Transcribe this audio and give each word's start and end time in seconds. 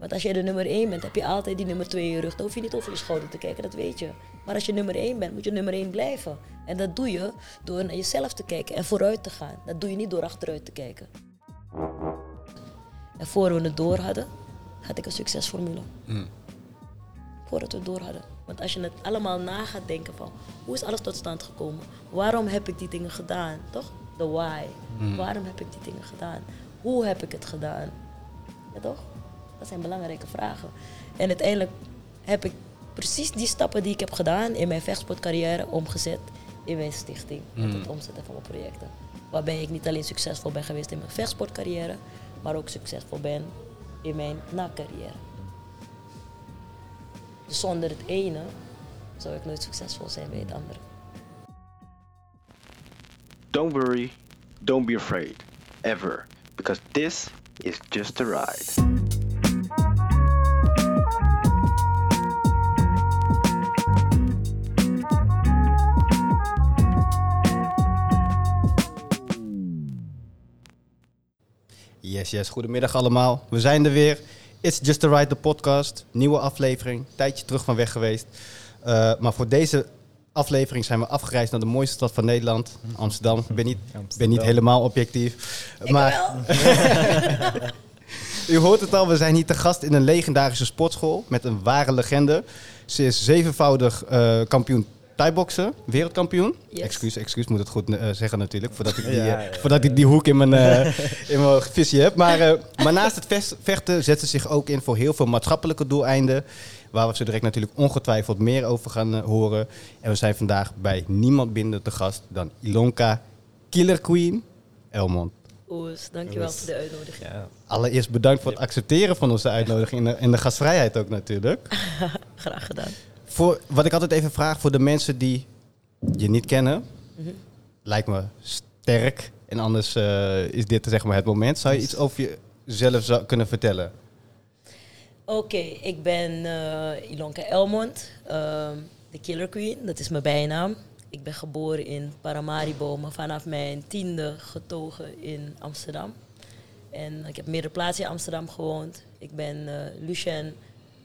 Want 0.00 0.12
als 0.12 0.22
je 0.22 0.32
de 0.32 0.42
nummer 0.42 0.66
1 0.66 0.88
bent, 0.90 1.02
heb 1.02 1.14
je 1.14 1.26
altijd 1.26 1.56
die 1.56 1.66
nummer 1.66 1.88
2 1.88 2.04
in 2.04 2.10
je 2.10 2.20
rug. 2.20 2.34
Dan 2.36 2.46
hoef 2.46 2.54
je 2.54 2.60
niet 2.60 2.74
over 2.74 2.90
je 2.90 2.96
schouder 2.96 3.28
te 3.28 3.38
kijken, 3.38 3.62
dat 3.62 3.74
weet 3.74 3.98
je. 3.98 4.10
Maar 4.44 4.54
als 4.54 4.66
je 4.66 4.72
nummer 4.72 4.94
1 4.94 5.18
bent, 5.18 5.34
moet 5.34 5.44
je 5.44 5.50
nummer 5.50 5.72
1 5.72 5.90
blijven. 5.90 6.38
En 6.66 6.76
dat 6.76 6.96
doe 6.96 7.10
je 7.10 7.32
door 7.64 7.84
naar 7.84 7.94
jezelf 7.94 8.32
te 8.32 8.42
kijken 8.42 8.76
en 8.76 8.84
vooruit 8.84 9.22
te 9.22 9.30
gaan. 9.30 9.54
Dat 9.66 9.80
doe 9.80 9.90
je 9.90 9.96
niet 9.96 10.10
door 10.10 10.22
achteruit 10.22 10.64
te 10.64 10.70
kijken. 10.72 11.08
En 13.18 13.26
voor 13.26 13.54
we 13.54 13.60
het 13.60 13.76
door 13.76 13.98
hadden, 13.98 14.26
had 14.80 14.98
ik 14.98 15.06
een 15.06 15.12
succesformule. 15.12 15.80
Voordat 17.46 17.72
we 17.72 17.76
het 17.76 17.86
door 17.86 18.00
hadden. 18.00 18.22
Want 18.46 18.60
als 18.60 18.72
je 18.72 18.80
het 18.80 18.92
allemaal 19.02 19.38
na 19.38 19.64
gaat 19.64 19.86
denken 19.86 20.14
van, 20.14 20.32
hoe 20.64 20.74
is 20.74 20.82
alles 20.82 21.00
tot 21.00 21.16
stand 21.16 21.42
gekomen? 21.42 21.80
Waarom 22.10 22.46
heb 22.46 22.68
ik 22.68 22.78
die 22.78 22.88
dingen 22.88 23.10
gedaan? 23.10 23.58
Toch? 23.70 23.92
De 24.18 24.26
why. 24.26 24.62
Waarom 25.16 25.44
heb 25.44 25.60
ik 25.60 25.72
die 25.72 25.92
dingen 25.92 26.02
gedaan? 26.02 26.42
Hoe 26.80 27.06
heb 27.06 27.22
ik 27.22 27.32
het 27.32 27.44
gedaan? 27.44 27.90
Ja, 28.74 28.80
toch? 28.80 28.98
Dat 29.60 29.68
zijn 29.68 29.80
belangrijke 29.80 30.26
vragen. 30.26 30.70
En 31.16 31.28
uiteindelijk 31.28 31.70
heb 32.24 32.44
ik 32.44 32.52
precies 32.94 33.30
die 33.30 33.46
stappen 33.46 33.82
die 33.82 33.92
ik 33.92 34.00
heb 34.00 34.12
gedaan 34.12 34.54
in 34.54 34.68
mijn 34.68 34.80
vechtsportcarrière 34.80 35.66
omgezet 35.66 36.20
in 36.64 36.76
mijn 36.76 36.92
stichting. 36.92 37.40
Met 37.54 37.72
het 37.72 37.86
omzetten 37.86 38.24
van 38.24 38.34
mijn 38.34 38.46
projecten. 38.46 38.88
Waarbij 39.30 39.62
ik 39.62 39.68
niet 39.68 39.88
alleen 39.88 40.04
succesvol 40.04 40.52
ben 40.52 40.64
geweest 40.64 40.90
in 40.90 40.98
mijn 40.98 41.10
vechtsportcarrière, 41.10 41.96
maar 42.42 42.54
ook 42.54 42.68
succesvol 42.68 43.20
ben 43.20 43.44
in 44.02 44.16
mijn 44.16 44.36
na-carrière. 44.50 45.14
Dus 47.46 47.60
zonder 47.60 47.88
het 47.88 48.02
ene 48.06 48.40
zou 49.16 49.34
ik 49.34 49.44
nooit 49.44 49.62
succesvol 49.62 50.08
zijn 50.08 50.30
bij 50.30 50.38
het 50.38 50.52
andere. 50.52 50.78
Don't 53.50 53.72
worry, 53.72 54.10
don't 54.60 54.86
be 54.86 54.96
afraid, 54.96 55.42
ever, 55.80 56.26
because 56.54 56.80
this 56.92 57.26
is 57.56 57.78
just 57.88 58.20
a 58.20 58.24
ride. 58.24 58.99
Yes, 72.20 72.30
yes. 72.30 72.48
Goedemiddag 72.48 72.94
allemaal. 72.94 73.44
We 73.48 73.60
zijn 73.60 73.84
er 73.84 73.92
weer. 73.92 74.18
It's 74.60 74.78
Just 74.82 75.00
the 75.00 75.08
Right, 75.08 75.28
de 75.28 75.34
podcast. 75.34 76.04
Nieuwe 76.10 76.38
aflevering. 76.38 77.04
Tijdje 77.14 77.44
terug 77.44 77.64
van 77.64 77.76
weg 77.76 77.92
geweest. 77.92 78.26
Uh, 78.86 79.12
maar 79.18 79.32
voor 79.32 79.48
deze 79.48 79.86
aflevering 80.32 80.84
zijn 80.84 80.98
we 80.98 81.06
afgereisd 81.06 81.50
naar 81.50 81.60
de 81.60 81.66
mooiste 81.66 81.94
stad 81.94 82.12
van 82.12 82.24
Nederland, 82.24 82.78
Amsterdam. 82.96 83.38
Ik 83.48 83.54
ben 83.54 83.64
niet, 83.64 83.78
ben 84.16 84.28
niet 84.28 84.42
helemaal 84.42 84.82
objectief. 84.82 85.34
Ik 85.84 85.90
maar 85.90 86.34
u 88.48 88.56
hoort 88.56 88.80
het 88.80 88.94
al, 88.94 89.08
we 89.08 89.16
zijn 89.16 89.34
hier 89.34 89.46
te 89.46 89.54
gast 89.54 89.82
in 89.82 89.92
een 89.92 90.04
legendarische 90.04 90.64
sportschool 90.64 91.24
met 91.28 91.44
een 91.44 91.62
ware 91.62 91.92
legende. 91.92 92.44
Ze 92.84 93.06
is 93.06 93.24
zevenvoudig 93.24 94.04
uh, 94.12 94.40
kampioen 94.48 94.86
Thai-boksen, 95.20 95.74
wereldkampioen. 95.84 96.54
Yes. 96.68 96.80
Excuus, 96.80 97.16
excuus, 97.16 97.46
moet 97.46 97.58
het 97.58 97.68
goed 97.68 97.90
uh, 97.90 98.10
zeggen 98.10 98.38
natuurlijk, 98.38 98.74
voordat 98.74 98.96
ik 98.96 99.04
die, 99.06 99.14
Ja, 99.14 99.24
ja, 99.24 99.40
ja. 99.40 99.52
voordat 99.60 99.84
ik 99.84 99.96
die 99.96 100.06
hoek 100.06 100.26
in 100.26 100.36
mijn, 100.36 100.52
uh, 100.52 100.98
in 101.34 101.40
mijn 101.40 101.62
visie 101.62 102.00
heb. 102.00 102.14
Maar, 102.14 102.40
uh, 102.40 102.52
maar 102.82 102.92
naast 102.92 103.14
het 103.16 103.56
vechten 103.62 104.04
zet 104.04 104.20
ze 104.20 104.26
zich 104.26 104.48
ook 104.48 104.68
in 104.68 104.80
voor 104.80 104.96
heel 104.96 105.12
veel 105.12 105.26
maatschappelijke 105.26 105.86
doeleinden. 105.86 106.44
Waar 106.90 107.08
we 107.08 107.16
zo 107.16 107.24
direct 107.24 107.42
natuurlijk 107.42 107.72
ongetwijfeld 107.76 108.38
meer 108.38 108.64
over 108.64 108.90
gaan 108.90 109.14
uh, 109.14 109.24
horen. 109.24 109.68
En 110.00 110.10
we 110.10 110.16
zijn 110.16 110.34
vandaag 110.34 110.72
bij 110.74 111.04
niemand 111.06 111.52
minder 111.52 111.82
te 111.82 111.90
gast 111.90 112.22
dan 112.28 112.50
Ilonka 112.60 113.22
Killer 113.68 114.00
Queen 114.00 114.42
Elmond. 114.90 115.32
Oes, 115.68 116.08
dankjewel 116.12 116.46
Oes. 116.48 116.56
voor 116.56 116.66
de 116.66 116.74
uitnodiging. 116.74 117.32
Ja, 117.32 117.48
Allereerst 117.66 118.10
bedankt 118.10 118.42
voor 118.42 118.50
het 118.52 118.60
accepteren 118.60 119.16
van 119.16 119.30
onze 119.30 119.48
uitnodiging 119.48 120.06
en 120.06 120.12
de, 120.12 120.18
en 120.18 120.30
de 120.30 120.38
gastvrijheid 120.38 120.96
ook 120.96 121.08
natuurlijk. 121.08 121.66
Graag 122.34 122.66
gedaan. 122.66 122.90
Voor, 123.30 123.60
wat 123.66 123.84
ik 123.84 123.92
altijd 123.92 124.12
even 124.12 124.30
vraag 124.30 124.60
voor 124.60 124.70
de 124.70 124.78
mensen 124.78 125.18
die 125.18 125.46
je 126.16 126.30
niet 126.30 126.46
kennen, 126.46 126.84
lijkt 127.82 128.08
me 128.08 128.22
sterk. 128.40 129.30
En 129.46 129.58
anders 129.58 129.94
eh, 129.94 130.44
is 130.44 130.64
dit 130.64 130.86
zeg 130.88 131.04
maar 131.04 131.16
het 131.16 131.24
moment. 131.24 131.58
Zou 131.58 131.74
je 131.74 131.80
iets 131.80 131.96
over 131.96 132.38
jezelf 132.64 133.26
kunnen 133.26 133.48
vertellen? 133.48 133.92
Oké, 135.24 135.56
ik 135.82 136.02
ben 136.02 136.44
eh, 136.44 137.10
Ilonka 137.10 137.42
Elmond, 137.42 138.10
ehm, 138.26 138.76
de 139.10 139.18
Killer 139.20 139.48
Queen, 139.48 139.78
dat 139.84 139.98
is 139.98 140.08
mijn 140.08 140.22
bijnaam. 140.22 140.76
Ik 141.08 141.22
ben 141.22 141.34
geboren 141.34 141.86
in 141.86 142.12
Paramaribo, 142.20 142.96
maar 142.96 143.12
vanaf 143.12 143.46
mijn 143.46 143.84
tiende 143.86 144.34
getogen 144.38 145.22
in 145.22 145.56
Amsterdam. 145.58 146.12
En 146.90 147.24
ik 147.26 147.36
heb 147.36 147.46
meerdere 147.46 147.72
plaatsen 147.72 148.04
in 148.04 148.10
Amsterdam 148.10 148.48
gewoond. 148.48 149.02
Ik 149.18 149.30
ben 149.30 149.68
eh 149.68 150.00
Lucien 150.06 150.54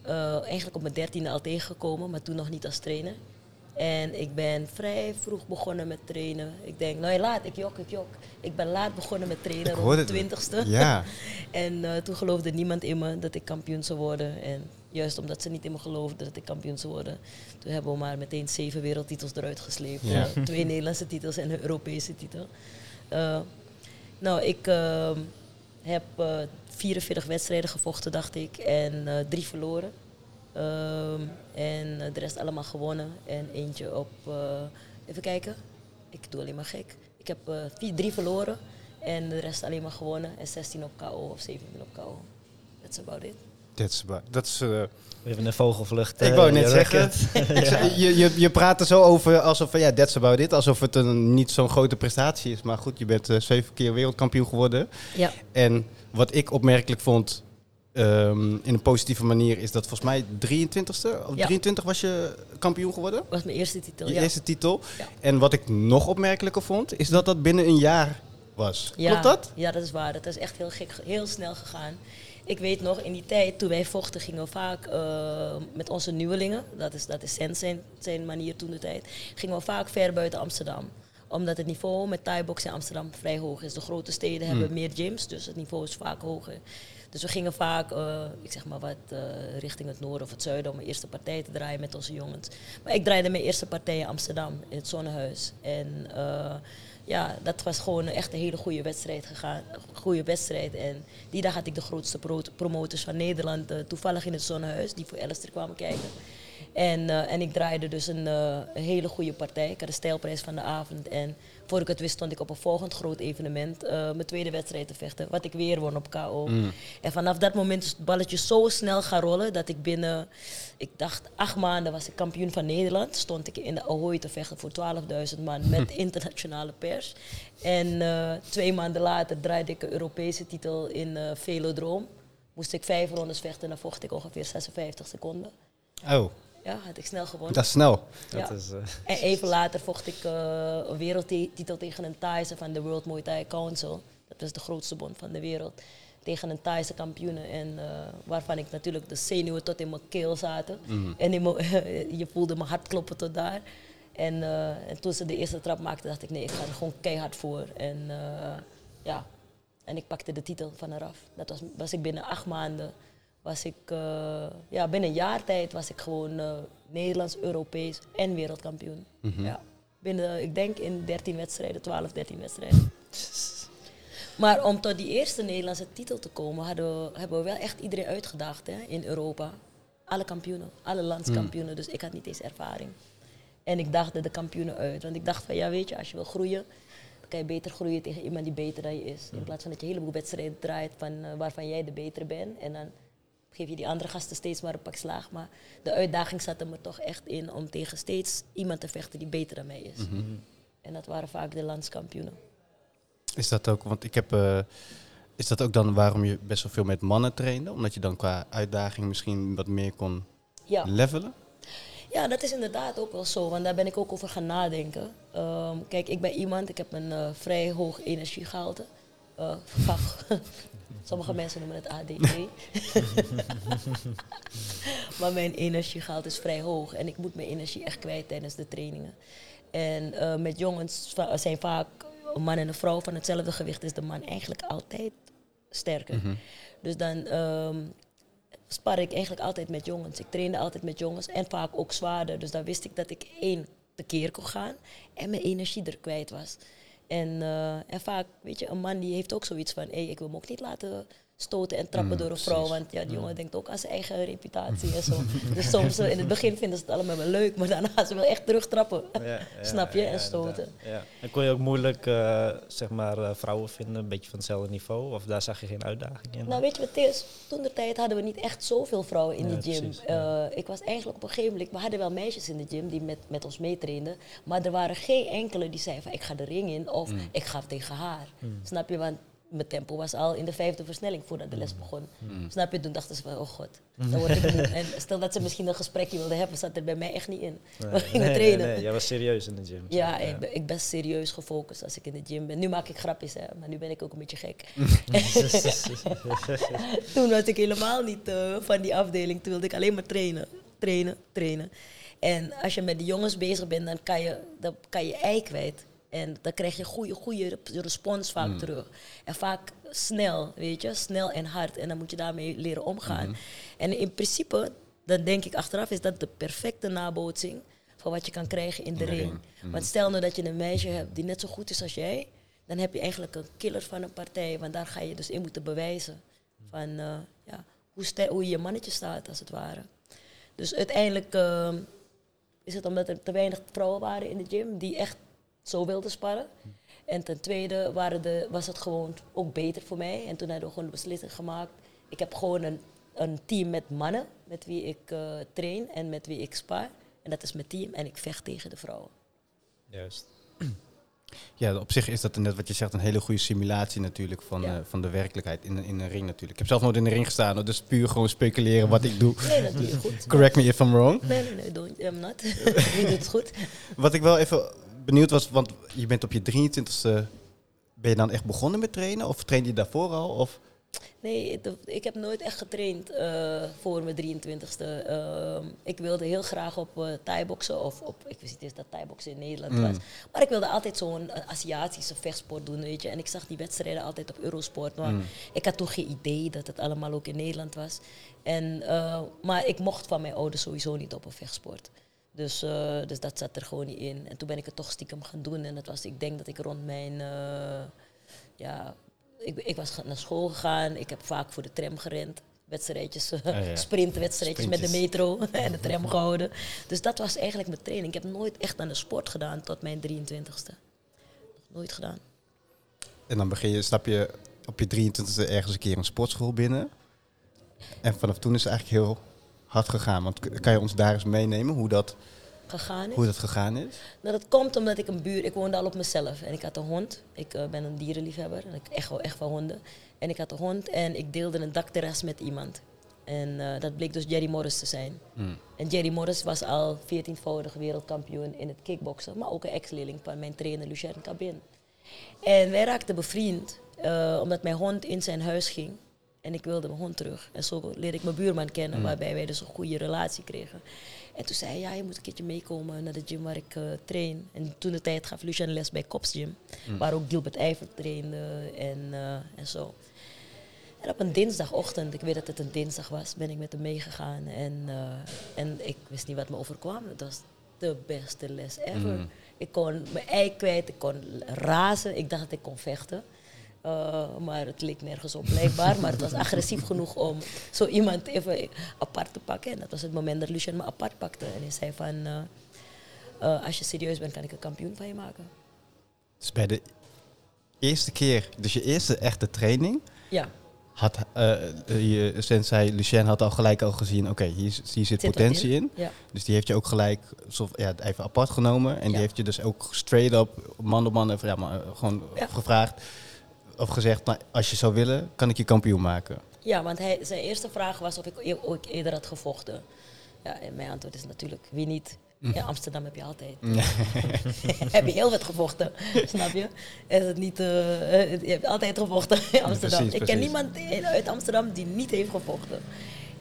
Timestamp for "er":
48.80-48.86, 156.66-156.74, 196.62-196.68, 245.84-245.98, 274.66-274.72, 286.78-286.84, 333.10-333.24, 393.56-393.62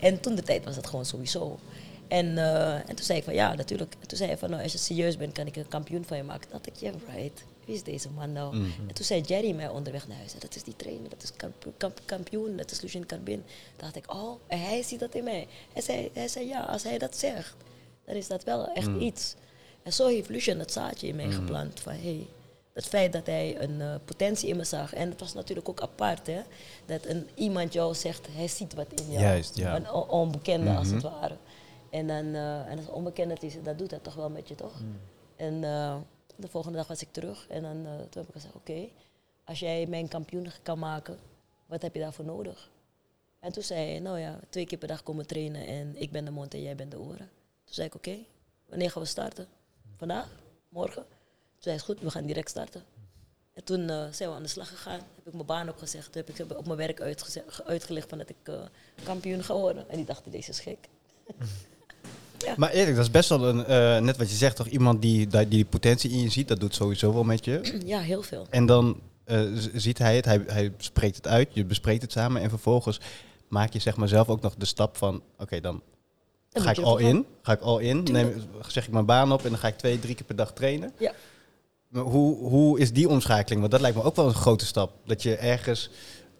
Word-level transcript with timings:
En 0.00 0.20
toen 0.20 0.34
de 0.34 0.42
tijd 0.42 0.64
was 0.64 0.74
dat 0.74 0.86
gewoon 0.86 1.04
sowieso. 1.04 1.58
En, 2.08 2.26
uh, 2.26 2.74
en 2.74 2.94
toen 2.94 3.04
zei 3.04 3.18
ik 3.18 3.24
van 3.24 3.34
ja, 3.34 3.54
natuurlijk. 3.54 3.94
En 4.00 4.08
toen 4.08 4.16
zei 4.16 4.28
hij 4.28 4.38
van 4.38 4.50
nou, 4.50 4.62
als 4.62 4.72
je 4.72 4.78
serieus 4.78 5.16
bent, 5.16 5.32
kan 5.32 5.46
ik 5.46 5.56
een 5.56 5.68
kampioen 5.68 6.04
van 6.04 6.16
je 6.16 6.22
maken. 6.22 6.50
Dacht 6.50 6.66
ik, 6.66 6.74
yeah, 6.76 6.94
right. 7.14 7.44
Wie 7.66 7.74
is 7.74 7.82
deze 7.82 8.10
man 8.10 8.32
nou? 8.32 8.56
Mhm. 8.56 8.64
En 8.88 8.94
toen 8.94 9.04
zei 9.04 9.20
Jerry 9.20 9.52
mij 9.54 9.68
onderweg 9.68 10.08
naar 10.08 10.16
huis. 10.16 10.34
Dat 10.38 10.56
is 10.56 10.62
die 10.62 10.76
trainer, 10.76 11.08
dat 11.10 11.22
is 11.22 11.32
kamp 11.36 11.66
kamp 11.76 12.00
kampioen, 12.04 12.56
dat 12.56 12.70
is 12.70 12.80
Lucien 12.80 13.06
Carbin. 13.06 13.42
Toen 13.44 13.76
dacht 13.76 13.96
ik, 13.96 14.12
oh, 14.14 14.40
en 14.46 14.60
hij 14.60 14.82
ziet 14.82 15.00
dat 15.00 15.14
in 15.14 15.24
mij. 15.24 15.46
Hij 15.72 15.82
zei, 15.82 16.10
hij 16.12 16.28
zei 16.28 16.46
ja, 16.46 16.60
als 16.60 16.82
hij 16.82 16.98
dat 16.98 17.16
zegt, 17.16 17.54
dan 18.04 18.14
is 18.14 18.26
dat 18.28 18.44
wel 18.44 18.68
echt 18.72 18.88
Mhm. 18.88 19.00
iets. 19.00 19.34
En 19.82 19.92
zo 19.92 20.06
heeft 20.06 20.28
Lucien 20.28 20.58
het 20.58 20.72
zaadje 20.72 21.06
in 21.06 21.16
mij 21.16 21.30
geplant. 21.30 21.80
Van 21.80 21.92
hey, 21.92 22.26
het 22.72 22.86
feit 22.86 23.12
dat 23.12 23.26
hij 23.26 23.60
een 23.60 23.80
uh, 23.80 23.94
potentie 24.04 24.48
in 24.48 24.56
me 24.56 24.64
zag. 24.64 24.94
En 24.94 25.10
het 25.10 25.20
was 25.20 25.34
natuurlijk 25.34 25.68
ook 25.68 25.80
apart, 25.80 26.26
hè. 26.26 26.40
Dat 26.86 27.06
een, 27.06 27.28
iemand 27.34 27.72
jou 27.72 27.94
zegt, 27.94 28.26
hij 28.30 28.48
ziet 28.48 28.74
wat 28.74 28.86
in 29.00 29.10
jou. 29.10 29.22
Juist, 29.22 29.56
ja. 29.56 29.76
Een 29.76 29.90
on- 29.90 30.08
onbekende, 30.08 30.70
als 30.70 30.86
Mhm. 30.86 30.94
het 30.94 31.02
ware. 31.02 31.36
En, 31.90 32.06
dan, 32.06 32.24
uh, 32.26 32.70
en 32.70 32.78
als 32.78 32.86
onbekende 32.88 33.34
is, 33.40 33.54
dat 33.62 33.78
doet 33.78 33.90
dat 33.90 34.04
toch 34.04 34.14
wel 34.14 34.30
met 34.30 34.48
je, 34.48 34.54
toch? 34.54 34.72
En 35.36 35.54
uh, 35.62 35.96
de 36.36 36.48
volgende 36.48 36.78
dag 36.78 36.86
was 36.86 37.02
ik 37.02 37.12
terug. 37.12 37.48
En 37.48 37.62
dan, 37.62 37.76
uh, 37.76 37.96
toen 37.96 38.22
heb 38.22 38.26
ik 38.26 38.32
gezegd, 38.32 38.54
oké, 38.54 38.88
als 39.44 39.58
jij 39.58 39.86
mijn 39.86 40.08
kampioen 40.08 40.46
kan 40.62 40.78
maken, 40.78 41.18
wat 41.66 41.82
heb 41.82 41.94
je 41.94 42.00
daarvoor 42.00 42.24
nodig? 42.24 42.70
En 43.40 43.52
toen 43.52 43.62
zei 43.62 43.90
hij, 43.90 43.98
nou 43.98 44.18
ja, 44.18 44.40
twee 44.48 44.66
keer 44.66 44.78
per 44.78 44.88
dag 44.88 45.02
komen 45.02 45.26
trainen 45.26 45.66
en 45.66 45.96
ik 45.96 46.10
ben 46.10 46.24
de 46.24 46.30
mond 46.30 46.54
en 46.54 46.62
jij 46.62 46.76
bent 46.76 46.90
de 46.90 47.00
oren. 47.00 47.30
Toen 47.64 47.74
zei 47.74 47.86
ik, 47.86 47.94
oké, 47.94 48.16
wanneer 48.66 48.90
gaan 48.90 49.02
we 49.02 49.08
starten? 49.08 49.48
Vandaag? 49.96 50.28
Morgen? 50.68 51.04
Toen 51.04 51.62
zei 51.62 51.76
hij, 51.76 51.84
goed, 51.84 52.00
we 52.00 52.10
gaan 52.10 52.26
direct 52.26 52.50
starten. 52.50 52.82
En 53.52 53.64
toen 53.64 53.80
uh, 53.80 54.06
zijn 54.10 54.28
we 54.28 54.34
aan 54.34 54.42
de 54.42 54.48
slag 54.48 54.68
gegaan. 54.68 55.00
Heb 55.14 55.26
ik 55.26 55.32
mijn 55.32 55.46
baan 55.46 55.68
opgezegd. 55.68 56.12
Toen 56.12 56.22
heb 56.26 56.50
ik 56.50 56.58
op 56.58 56.66
mijn 56.66 56.78
werk 56.78 57.00
uitgelegd 57.66 58.08
van 58.08 58.18
dat 58.18 58.28
ik 58.28 58.48
uh, 58.48 58.62
kampioen 59.04 59.44
ga 59.44 59.54
worden. 59.54 59.88
En 59.88 59.96
die 59.96 60.04
dachten, 60.04 60.30
deze 60.30 60.50
is 60.50 60.60
gek. 60.60 60.88
ja. 62.44 62.54
Maar 62.56 62.70
eerlijk, 62.70 62.96
dat 62.96 63.04
is 63.04 63.10
best 63.10 63.28
wel 63.28 63.48
een, 63.48 63.58
uh, 63.58 63.98
net 64.04 64.16
wat 64.16 64.30
je 64.30 64.36
zegt, 64.36 64.56
toch 64.56 64.66
iemand 64.66 65.02
die, 65.02 65.26
die 65.26 65.48
die 65.48 65.64
potentie 65.64 66.10
in 66.10 66.20
je 66.20 66.30
ziet, 66.30 66.48
dat 66.48 66.60
doet 66.60 66.74
sowieso 66.74 67.12
wel 67.12 67.24
met 67.24 67.44
je. 67.44 67.60
Ja, 67.84 68.00
heel 68.00 68.22
veel. 68.22 68.46
En 68.50 68.66
dan 68.66 69.00
uh, 69.26 69.40
ziet 69.74 69.98
hij 69.98 70.16
het, 70.16 70.24
hij, 70.24 70.42
hij 70.46 70.72
spreekt 70.76 71.16
het 71.16 71.28
uit, 71.28 71.48
je 71.52 71.64
bespreekt 71.64 72.02
het 72.02 72.12
samen 72.12 72.42
en 72.42 72.48
vervolgens 72.48 73.00
maak 73.48 73.72
je 73.72 73.78
zeg 73.78 73.96
maar 73.96 74.08
zelf 74.08 74.28
ook 74.28 74.40
nog 74.40 74.54
de 74.58 74.64
stap 74.64 74.96
van, 74.96 75.14
oké, 75.14 75.42
okay, 75.42 75.60
dan, 75.60 75.82
ga 76.52 76.70
ik 76.70 76.78
al 76.78 76.98
in, 76.98 77.26
ga 77.42 77.52
ik 77.52 77.60
al 77.60 77.78
in, 77.78 78.02
neem, 78.02 78.32
zeg 78.66 78.86
ik 78.86 78.92
mijn 78.92 79.06
baan 79.06 79.32
op 79.32 79.44
en 79.44 79.50
dan 79.50 79.58
ga 79.58 79.68
ik 79.68 79.76
twee, 79.76 79.98
drie 79.98 80.14
keer 80.14 80.26
per 80.26 80.36
dag 80.36 80.52
trainen. 80.52 80.92
Ja. 80.98 81.12
Maar 81.88 82.02
hoe, 82.02 82.36
hoe 82.36 82.78
is 82.78 82.92
die 82.92 83.08
omschakeling? 83.08 83.60
Want 83.60 83.72
dat 83.72 83.80
lijkt 83.80 83.96
me 83.96 84.02
ook 84.02 84.16
wel 84.16 84.26
een 84.26 84.34
grote 84.34 84.66
stap. 84.66 84.92
Dat 85.04 85.22
je 85.22 85.36
ergens 85.36 85.90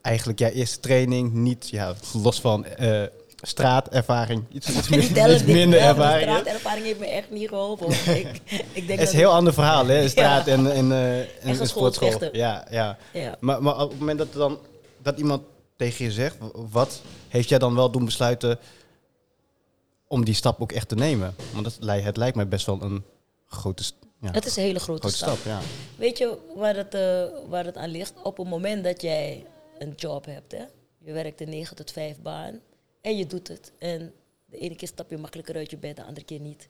eigenlijk 0.02 0.38
jouw 0.38 0.50
eerste 0.50 0.80
training 0.80 1.32
niet, 1.32 1.68
ja, 1.68 1.94
los 2.22 2.40
van 2.40 2.66
uh, 2.80 3.02
straatervaring, 3.46 4.44
iets, 4.52 4.68
iets, 4.68 4.88
meer, 5.12 5.34
iets 5.34 5.44
minder 5.44 5.80
ervaring. 5.80 6.30
Straatervaring 6.30 6.84
heeft 6.86 6.98
me 6.98 7.06
echt 7.06 7.30
niet 7.30 7.48
geholpen. 7.48 7.90
ik, 7.90 8.40
ik 8.72 8.86
denk 8.86 8.88
het 9.00 9.08
is 9.08 9.12
een 9.12 9.18
heel 9.18 9.32
ander 9.32 9.52
verhaal, 9.52 9.86
hè? 9.86 10.08
Straat 10.08 10.46
Ja. 10.46 10.52
en, 10.52 10.72
en, 10.72 10.90
uh, 10.90 11.18
en, 11.20 11.28
en 11.40 11.58
en 11.58 11.66
sportschool. 11.66 12.10
vechten. 12.10 12.30
Ja, 12.32 12.66
ja. 12.70 12.98
Ja. 13.12 13.36
Maar, 13.40 13.62
maar 13.62 13.80
op 13.80 13.90
het 13.90 13.98
moment 13.98 14.18
dat, 14.18 14.32
dan, 14.32 14.58
dat 15.02 15.18
iemand 15.18 15.42
tegen 15.76 16.04
je 16.04 16.12
zegt, 16.12 16.36
wat 16.52 17.00
heeft 17.28 17.48
jij 17.48 17.58
dan 17.58 17.74
wel 17.74 17.90
doen 17.90 18.04
besluiten 18.04 18.58
om 20.06 20.24
die 20.24 20.34
stap 20.34 20.60
ook 20.60 20.72
echt 20.72 20.88
te 20.88 20.94
nemen? 20.94 21.34
Want 21.52 21.64
dat, 21.64 21.78
het 22.04 22.16
lijkt 22.16 22.36
mij 22.36 22.48
best 22.48 22.66
wel 22.66 22.82
een 22.82 23.04
grote 23.46 23.84
stap. 23.84 24.02
Ja, 24.20 24.30
het 24.30 24.46
is 24.46 24.56
een 24.56 24.62
hele 24.62 24.78
grote, 24.80 25.00
grote 25.00 25.16
stap. 25.16 25.38
ja. 25.44 25.60
Weet 25.96 26.18
je 26.18 26.38
waar 26.56 26.76
het, 26.76 26.94
uh, 26.94 27.24
waar 27.48 27.64
het 27.64 27.76
aan 27.76 27.90
ligt? 27.90 28.12
Op 28.22 28.36
het 28.36 28.48
moment 28.48 28.84
dat 28.84 29.02
jij 29.02 29.46
een 29.78 29.92
job 29.96 30.24
hebt, 30.24 30.52
hè? 30.52 30.64
je 30.98 31.12
werkt 31.12 31.40
een 31.40 31.48
9 31.48 31.76
tot 31.76 31.90
5 31.90 32.16
baan 32.22 32.60
en 33.04 33.16
je 33.16 33.26
doet 33.26 33.48
het. 33.48 33.72
En 33.78 34.12
de 34.44 34.58
ene 34.58 34.76
keer 34.76 34.88
stap 34.88 35.10
je 35.10 35.16
makkelijker 35.16 35.56
uit 35.56 35.70
je 35.70 35.76
bed, 35.76 35.96
de 35.96 36.04
andere 36.04 36.26
keer 36.26 36.40
niet. 36.40 36.66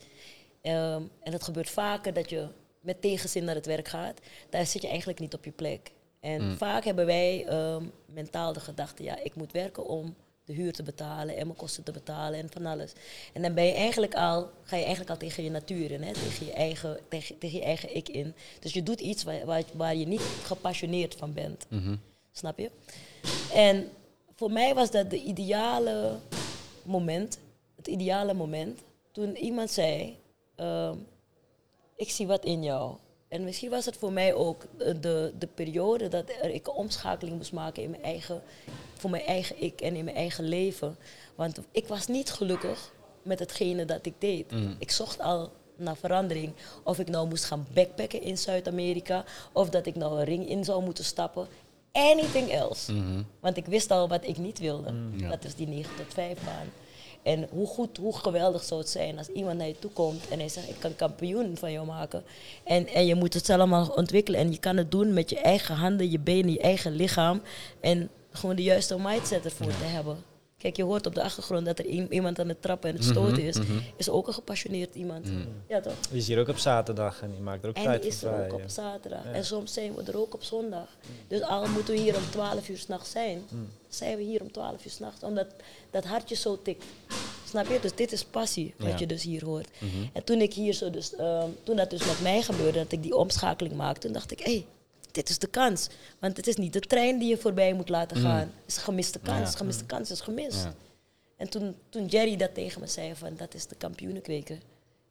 Um, 0.62 1.10
en 1.22 1.32
het 1.32 1.42
gebeurt 1.42 1.70
vaker 1.70 2.12
dat 2.12 2.30
je 2.30 2.48
met 2.80 3.00
tegenzin 3.00 3.44
naar 3.44 3.54
het 3.54 3.66
werk 3.66 3.88
gaat. 3.88 4.20
Daar 4.50 4.66
zit 4.66 4.82
je 4.82 4.88
eigenlijk 4.88 5.18
niet 5.18 5.34
op 5.34 5.44
je 5.44 5.50
plek. 5.50 5.90
En 6.20 6.42
mm. 6.42 6.56
vaak 6.56 6.84
hebben 6.84 7.06
wij 7.06 7.46
um, 7.72 7.92
mentaal 8.06 8.52
de 8.52 8.60
gedachte, 8.60 9.02
ja, 9.02 9.18
ik 9.18 9.34
moet 9.34 9.52
werken 9.52 9.86
om 9.86 10.14
de 10.44 10.52
huur 10.52 10.72
te 10.72 10.82
betalen 10.82 11.36
en 11.36 11.46
mijn 11.46 11.58
kosten 11.58 11.82
te 11.82 11.92
betalen 11.92 12.40
en 12.40 12.50
van 12.50 12.66
alles. 12.66 12.92
En 13.32 13.42
dan 13.42 13.54
ben 13.54 13.64
je 13.64 13.72
eigenlijk 13.72 14.14
al, 14.14 14.50
ga 14.62 14.76
je 14.76 14.82
eigenlijk 14.82 15.10
al 15.10 15.16
tegen 15.16 15.44
je 15.44 15.50
natuur 15.50 15.90
in, 15.90 16.02
hè? 16.02 16.12
Tegen, 16.12 16.46
je 16.46 16.52
eigen, 16.52 17.00
tegen, 17.08 17.38
tegen 17.38 17.58
je 17.58 17.64
eigen 17.64 17.96
ik 17.96 18.08
in. 18.08 18.34
Dus 18.60 18.72
je 18.72 18.82
doet 18.82 19.00
iets 19.00 19.24
waar, 19.24 19.46
waar, 19.46 19.62
waar 19.72 19.96
je 19.96 20.06
niet 20.06 20.20
gepassioneerd 20.20 21.14
van 21.14 21.32
bent. 21.32 21.66
Mm 21.68 21.82
-hmm. 21.82 22.00
Snap 22.32 22.58
je? 22.58 22.70
En 23.52 23.90
voor 24.34 24.50
mij 24.50 24.74
was 24.74 24.90
dat 24.90 25.10
de 25.10 25.22
ideale 25.22 26.18
moment, 26.82 27.38
het 27.76 27.86
ideale 27.86 28.34
moment, 28.34 28.80
toen 29.12 29.36
iemand 29.36 29.70
zei, 29.70 30.18
uh, 30.60 30.92
ik 31.96 32.10
zie 32.10 32.26
wat 32.26 32.44
in 32.44 32.62
jou. 32.62 32.96
En 33.28 33.44
misschien 33.44 33.70
was 33.70 33.84
het 33.84 33.96
voor 33.96 34.12
mij 34.12 34.34
ook 34.34 34.66
de, 35.00 35.32
de 35.38 35.46
periode 35.46 36.08
dat 36.08 36.30
ik 36.42 36.66
een 36.66 36.72
omschakeling 36.72 37.36
moest 37.36 37.52
maken 37.52 37.82
in 37.82 37.90
mijn 37.90 38.02
eigen, 38.02 38.42
voor 38.94 39.10
mijn 39.10 39.24
eigen 39.24 39.62
ik 39.62 39.80
en 39.80 39.94
in 39.94 40.04
mijn 40.04 40.16
eigen 40.16 40.44
leven. 40.44 40.96
Want 41.34 41.60
ik 41.70 41.86
was 41.86 42.06
niet 42.06 42.30
gelukkig 42.30 42.92
met 43.22 43.38
hetgene 43.38 43.84
dat 43.84 44.06
ik 44.06 44.14
deed. 44.18 44.50
Mm. 44.50 44.76
Ik 44.78 44.90
zocht 44.90 45.20
al 45.20 45.50
naar 45.76 45.96
verandering. 45.96 46.52
Of 46.82 46.98
ik 46.98 47.08
nou 47.08 47.28
moest 47.28 47.44
gaan 47.44 47.66
backpacken 47.72 48.22
in 48.22 48.38
Zuid-Amerika, 48.38 49.24
of 49.52 49.70
dat 49.70 49.86
ik 49.86 49.94
nou 49.94 50.18
een 50.18 50.24
ring 50.24 50.48
in 50.48 50.64
zou 50.64 50.82
moeten 50.82 51.04
stappen. 51.04 51.46
Anything 51.96 52.50
else. 52.50 52.92
Mm 52.92 53.04
-hmm. 53.04 53.26
Want 53.40 53.56
ik 53.56 53.66
wist 53.66 53.90
al 53.90 54.08
wat 54.08 54.26
ik 54.26 54.38
niet 54.38 54.58
wilde. 54.58 54.92
Mm, 54.92 55.18
ja. 55.18 55.28
Dat 55.28 55.44
is 55.44 55.54
die 55.54 55.66
9 55.66 55.96
tot 55.96 56.14
5 56.14 56.38
baan. 56.44 56.72
En 57.22 57.48
hoe 57.50 57.66
goed, 57.66 57.96
hoe 57.96 58.16
geweldig 58.16 58.62
zou 58.62 58.80
het 58.80 58.88
zijn 58.88 59.18
als 59.18 59.28
iemand 59.28 59.58
naar 59.58 59.66
je 59.66 59.78
toe 59.78 59.90
komt 59.90 60.28
en 60.28 60.38
hij 60.38 60.48
zegt, 60.48 60.68
ik 60.68 60.76
kan 60.78 60.96
kampioen 60.96 61.56
van 61.56 61.72
jou 61.72 61.86
maken. 61.86 62.22
En, 62.64 62.86
en 62.88 63.06
je 63.06 63.14
moet 63.14 63.34
het 63.34 63.50
allemaal 63.50 63.86
ontwikkelen. 63.86 64.40
En 64.40 64.50
je 64.50 64.58
kan 64.58 64.76
het 64.76 64.90
doen 64.90 65.12
met 65.12 65.30
je 65.30 65.40
eigen 65.40 65.74
handen, 65.74 66.10
je 66.10 66.18
benen, 66.18 66.52
je 66.52 66.60
eigen 66.60 66.92
lichaam. 66.92 67.42
En 67.80 68.10
gewoon 68.30 68.56
de 68.56 68.62
juiste 68.62 68.96
mindset 68.98 69.44
ervoor 69.44 69.66
te 69.66 69.84
hebben. 69.84 70.16
Kijk, 70.64 70.76
je 70.76 70.82
hoort 70.82 71.06
op 71.06 71.14
de 71.14 71.22
achtergrond 71.22 71.66
dat 71.66 71.78
er 71.78 71.86
iemand 71.86 72.38
aan 72.38 72.48
het 72.48 72.62
trappen 72.62 72.90
en 72.90 72.96
het 72.96 73.04
stoten 73.04 73.42
is. 73.42 73.56
Mm 73.58 73.64
-hmm. 73.66 73.82
Is 73.96 74.08
ook 74.08 74.26
een 74.26 74.34
gepassioneerd 74.34 74.94
iemand. 74.94 75.26
Mm. 75.26 75.44
Ja 75.68 75.80
toch? 75.80 75.92
Die 76.10 76.18
is 76.18 76.26
hier 76.26 76.38
ook 76.40 76.48
op 76.48 76.58
zaterdag 76.58 77.22
en 77.22 77.30
die 77.30 77.40
maakt 77.40 77.62
er 77.62 77.68
ook 77.68 77.76
En 77.76 77.82
tijd 77.82 78.02
die 78.02 78.12
voor 78.12 78.28
is 78.28 78.34
er 78.34 78.34
vrij. 78.44 78.50
ook 78.50 78.62
op 78.62 78.68
zaterdag. 78.70 79.24
Ja. 79.24 79.32
En 79.32 79.44
soms 79.44 79.72
zijn 79.72 79.94
we 79.94 80.02
er 80.02 80.18
ook 80.18 80.34
op 80.34 80.42
zondag. 80.42 80.86
Dus 81.28 81.40
al 81.42 81.66
moeten 81.68 81.94
we 81.94 82.00
hier 82.00 82.16
om 82.16 82.22
12 82.30 82.68
uur 82.68 82.78
s'nachts 82.78 83.10
zijn, 83.10 83.42
Mm. 83.50 83.68
zijn 83.88 84.16
we 84.16 84.22
hier 84.22 84.40
om 84.42 84.52
12 84.52 84.84
uur 84.84 84.90
s'nachts. 84.90 85.22
Omdat 85.22 85.46
dat 85.90 86.04
hartje 86.04 86.34
zo 86.34 86.62
tikt. 86.62 86.84
Snap 87.48 87.66
je? 87.66 87.78
Dus 87.80 87.94
dit 87.94 88.12
is 88.12 88.24
passie, 88.24 88.74
wat 88.78 88.88
Ja. 88.90 88.98
je 88.98 89.06
dus 89.06 89.22
hier 89.22 89.44
hoort. 89.44 89.68
Mhm. 89.78 89.90
En 90.12 90.24
toen 90.24 90.40
ik 90.40 90.54
hier 90.54 90.72
zo 90.72 90.90
dus, 90.90 91.14
ehm, 91.14 91.48
toen 91.62 91.76
dat 91.76 91.90
dus 91.90 92.06
met 92.06 92.22
mij 92.22 92.42
gebeurde, 92.42 92.78
dat 92.78 92.92
ik 92.92 93.02
die 93.02 93.16
omschakeling 93.16 93.74
maakte, 93.74 94.00
toen 94.00 94.12
dacht 94.12 94.30
ik, 94.32 94.38
hé, 94.38 94.52
hey, 94.52 94.64
dit 95.14 95.28
is 95.28 95.38
de 95.38 95.46
kans. 95.46 95.88
Want 96.18 96.36
het 96.36 96.46
is 96.46 96.56
niet 96.56 96.72
de 96.72 96.80
trein 96.80 97.18
die 97.18 97.28
je 97.28 97.36
voorbij 97.38 97.72
moet 97.72 97.88
laten 97.88 98.16
gaan. 98.16 98.38
Het 98.38 98.48
is 98.66 98.76
een 98.76 98.82
gemiste 98.82 99.18
kans. 99.18 99.50
Ja. 99.50 99.56
Gemiste 99.56 99.84
kans 99.84 100.10
is 100.10 100.20
gemist. 100.20 100.62
Ja. 100.64 100.74
En 101.36 101.48
toen, 101.48 101.76
toen 101.88 102.06
Jerry 102.06 102.36
dat 102.36 102.54
tegen 102.54 102.80
me 102.80 102.86
zei 102.86 103.14
van 103.14 103.36
dat 103.36 103.54
is 103.54 103.66
de 103.66 103.74
kampioenenkweker. 103.74 104.58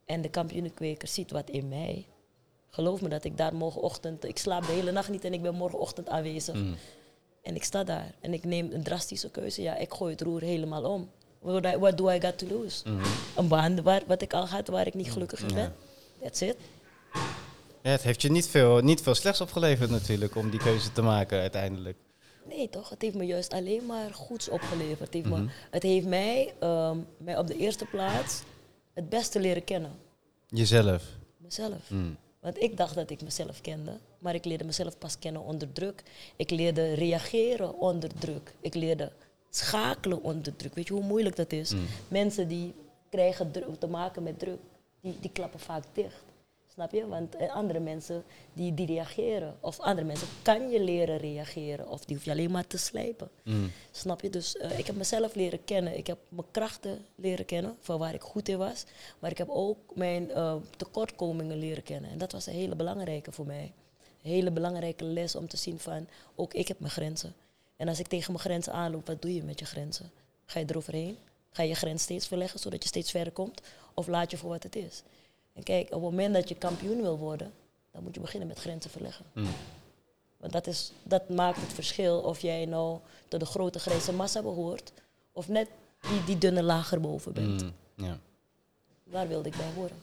En 0.04 0.20
de 0.22 0.28
kampioenenkweker 0.28 1.08
ziet 1.08 1.30
wat 1.30 1.50
in 1.50 1.68
mij. 1.68 2.06
Geloof 2.70 3.00
me 3.00 3.08
dat 3.08 3.24
ik 3.24 3.36
daar 3.36 3.54
morgenochtend, 3.54 4.24
ik 4.24 4.38
slaap 4.38 4.66
de 4.66 4.72
hele 4.72 4.92
nacht 4.92 5.08
niet 5.08 5.24
en 5.24 5.32
ik 5.32 5.42
ben 5.42 5.54
morgenochtend 5.54 6.08
aanwezig. 6.08 6.54
En 7.42 7.54
ik 7.54 7.64
sta 7.64 7.84
daar 7.84 8.14
en 8.20 8.32
ik 8.32 8.44
neem 8.44 8.72
een 8.72 8.82
drastische 8.82 9.30
keuze. 9.30 9.62
Ja, 9.62 9.76
ik 9.76 9.92
gooi 9.94 10.10
het 10.12 10.20
roer 10.20 10.40
helemaal 10.40 10.84
om. 10.84 11.10
What, 11.40 11.64
I- 11.64 11.76
what 11.78 11.96
do 11.98 12.10
I 12.10 12.20
got 12.20 12.38
to 12.38 12.46
lose? 12.46 12.84
Een 13.36 13.48
baan 13.48 13.82
waar, 13.82 14.02
wat 14.06 14.22
ik 14.22 14.32
al 14.32 14.46
had 14.46 14.68
waar 14.68 14.86
ik 14.86 14.94
niet 14.94 15.12
gelukkig 15.12 15.40
in 15.40 15.54
ben. 15.54 15.74
That's 16.22 16.40
it. 16.40 16.56
Ja, 17.84 17.90
het 17.90 18.02
heeft 18.02 18.22
je 18.22 18.30
niet 18.30 18.46
veel, 18.46 18.80
niet 18.80 19.00
veel 19.00 19.14
slechts 19.14 19.40
opgeleverd 19.40 19.90
natuurlijk 19.90 20.36
om 20.36 20.50
die 20.50 20.60
keuze 20.60 20.92
te 20.92 21.02
maken 21.02 21.40
uiteindelijk. 21.40 21.96
Nee, 22.48 22.70
toch? 22.70 22.88
Het 22.88 23.02
heeft 23.02 23.14
me 23.14 23.24
juist 23.24 23.52
alleen 23.52 23.86
maar 23.86 24.14
goeds 24.14 24.48
opgeleverd. 24.48 25.00
Het 25.00 25.12
heeft, 25.14 25.26
me, 25.26 25.46
het 25.70 25.82
heeft 25.82 26.06
mij, 26.06 26.54
ehm, 26.58 26.98
mij 27.16 27.38
op 27.38 27.46
de 27.46 27.56
eerste 27.56 27.84
plaats 27.84 28.42
het 28.94 29.08
beste 29.08 29.40
leren 29.40 29.64
kennen. 29.64 29.90
Jezelf. 30.48 31.02
Mezelf. 31.36 31.90
Mm. 31.90 32.16
Want 32.40 32.62
ik 32.62 32.76
dacht 32.76 32.94
dat 32.94 33.10
ik 33.10 33.22
mezelf 33.22 33.60
kende, 33.60 33.98
maar 34.18 34.34
ik 34.34 34.44
leerde 34.44 34.64
mezelf 34.64 34.98
pas 34.98 35.18
kennen 35.18 35.42
onder 35.42 35.72
druk. 35.72 36.02
Ik 36.36 36.50
leerde 36.50 36.94
reageren 36.94 37.78
onder 37.78 38.10
druk. 38.18 38.54
Ik 38.60 38.74
leerde 38.74 39.12
schakelen 39.50 40.22
onder 40.22 40.56
druk. 40.56 40.74
Weet 40.74 40.86
je 40.86 40.94
hoe 40.94 41.04
moeilijk 41.04 41.36
dat 41.36 41.52
is? 41.52 41.72
Mensen 42.08 42.48
die 42.48 42.74
krijgen 43.10 43.52
te 43.78 43.86
maken 43.86 44.22
met 44.22 44.38
druk, 44.38 44.58
die, 45.00 45.16
die 45.20 45.30
klappen 45.30 45.60
vaak 45.60 45.84
dicht. 45.92 46.22
Snap 46.74 46.92
je? 46.92 47.06
Want 47.06 47.36
eh, 47.36 47.54
andere 47.54 47.80
mensen 47.80 48.24
die, 48.52 48.74
die 48.74 48.86
reageren. 48.86 49.56
Of 49.60 49.80
andere 49.80 50.06
mensen 50.06 50.28
kan 50.42 50.70
je 50.70 50.80
leren 50.80 51.16
reageren. 51.16 51.88
Of 51.88 52.04
die 52.04 52.16
hoef 52.16 52.24
je 52.24 52.30
alleen 52.30 52.50
maar 52.50 52.66
te 52.66 52.78
slijpen. 52.78 53.30
Snap 53.90 54.20
je? 54.20 54.30
Dus 54.30 54.56
eh, 54.56 54.78
ik 54.78 54.86
heb 54.86 54.96
mezelf 54.96 55.34
leren 55.34 55.64
kennen. 55.64 55.96
Ik 55.96 56.06
heb 56.06 56.18
mijn 56.28 56.46
krachten 56.50 57.04
leren 57.14 57.44
kennen, 57.44 57.76
van 57.80 57.98
waar 57.98 58.14
ik 58.14 58.22
goed 58.22 58.48
in 58.48 58.58
was. 58.58 58.84
Maar 59.18 59.30
ik 59.30 59.38
heb 59.38 59.48
ook 59.48 59.78
mijn 59.94 60.30
eh, 60.30 60.54
tekortkomingen 60.76 61.58
leren 61.58 61.82
kennen. 61.82 62.10
En 62.10 62.18
dat 62.18 62.32
was 62.32 62.46
een 62.46 62.52
hele 62.52 62.74
belangrijke 62.74 63.32
voor 63.32 63.46
mij. 63.46 63.72
Een 64.22 64.30
hele 64.30 64.50
belangrijke 64.50 65.04
les 65.04 65.34
om 65.34 65.48
te 65.48 65.56
zien 65.56 65.78
van, 65.78 66.08
ook 66.34 66.54
ik 66.54 66.68
heb 66.68 66.80
mijn 66.80 66.92
grenzen. 66.92 67.34
En 67.76 67.88
als 67.88 67.98
ik 67.98 68.06
tegen 68.06 68.32
mijn 68.32 68.44
grenzen 68.44 68.72
aanloop, 68.72 69.06
wat 69.06 69.22
doe 69.22 69.34
je 69.34 69.42
met 69.42 69.58
je 69.58 69.64
grenzen? 69.64 70.10
Ga 70.46 70.58
je 70.58 70.66
eroverheen? 70.68 71.16
Ga 71.50 71.62
je 71.62 71.68
je 71.68 71.74
grens 71.74 72.02
steeds 72.02 72.26
verleggen, 72.26 72.60
zodat 72.60 72.82
je 72.82 72.88
steeds 72.88 73.10
verder 73.10 73.32
komt? 73.32 73.60
Of 73.94 74.06
laat 74.06 74.30
je 74.30 74.36
voor 74.36 74.50
wat 74.50 74.62
het 74.62 74.76
is? 74.76 75.02
En 75.54 75.62
kijk, 75.62 75.86
op 75.86 75.92
het 75.92 76.10
moment 76.10 76.34
dat 76.34 76.48
je 76.48 76.54
kampioen 76.54 77.00
wil 77.00 77.18
worden, 77.18 77.52
dan 77.90 78.02
moet 78.02 78.14
je 78.14 78.20
beginnen 78.20 78.48
met 78.48 78.58
grenzen 78.58 78.90
verleggen. 78.90 79.24
Want 80.36 80.52
dat, 80.52 80.66
is, 80.66 80.92
dat 81.02 81.28
maakt 81.28 81.60
het 81.60 81.72
verschil 81.72 82.20
of 82.20 82.40
jij 82.40 82.64
nou 82.64 82.98
tot 83.28 83.40
de 83.40 83.46
grote 83.46 83.78
grijze 83.78 84.12
massa 84.12 84.42
behoort, 84.42 84.92
of 85.32 85.48
net 85.48 85.68
die, 86.00 86.24
die 86.24 86.38
dunne 86.38 86.62
laag 86.62 86.92
erboven 86.92 87.32
bent. 87.32 87.62
Mm, 87.62 87.72
ja. 87.94 88.18
Daar 89.04 89.28
wilde 89.28 89.48
ik 89.48 89.56
bij 89.56 89.72
horen. 89.74 89.96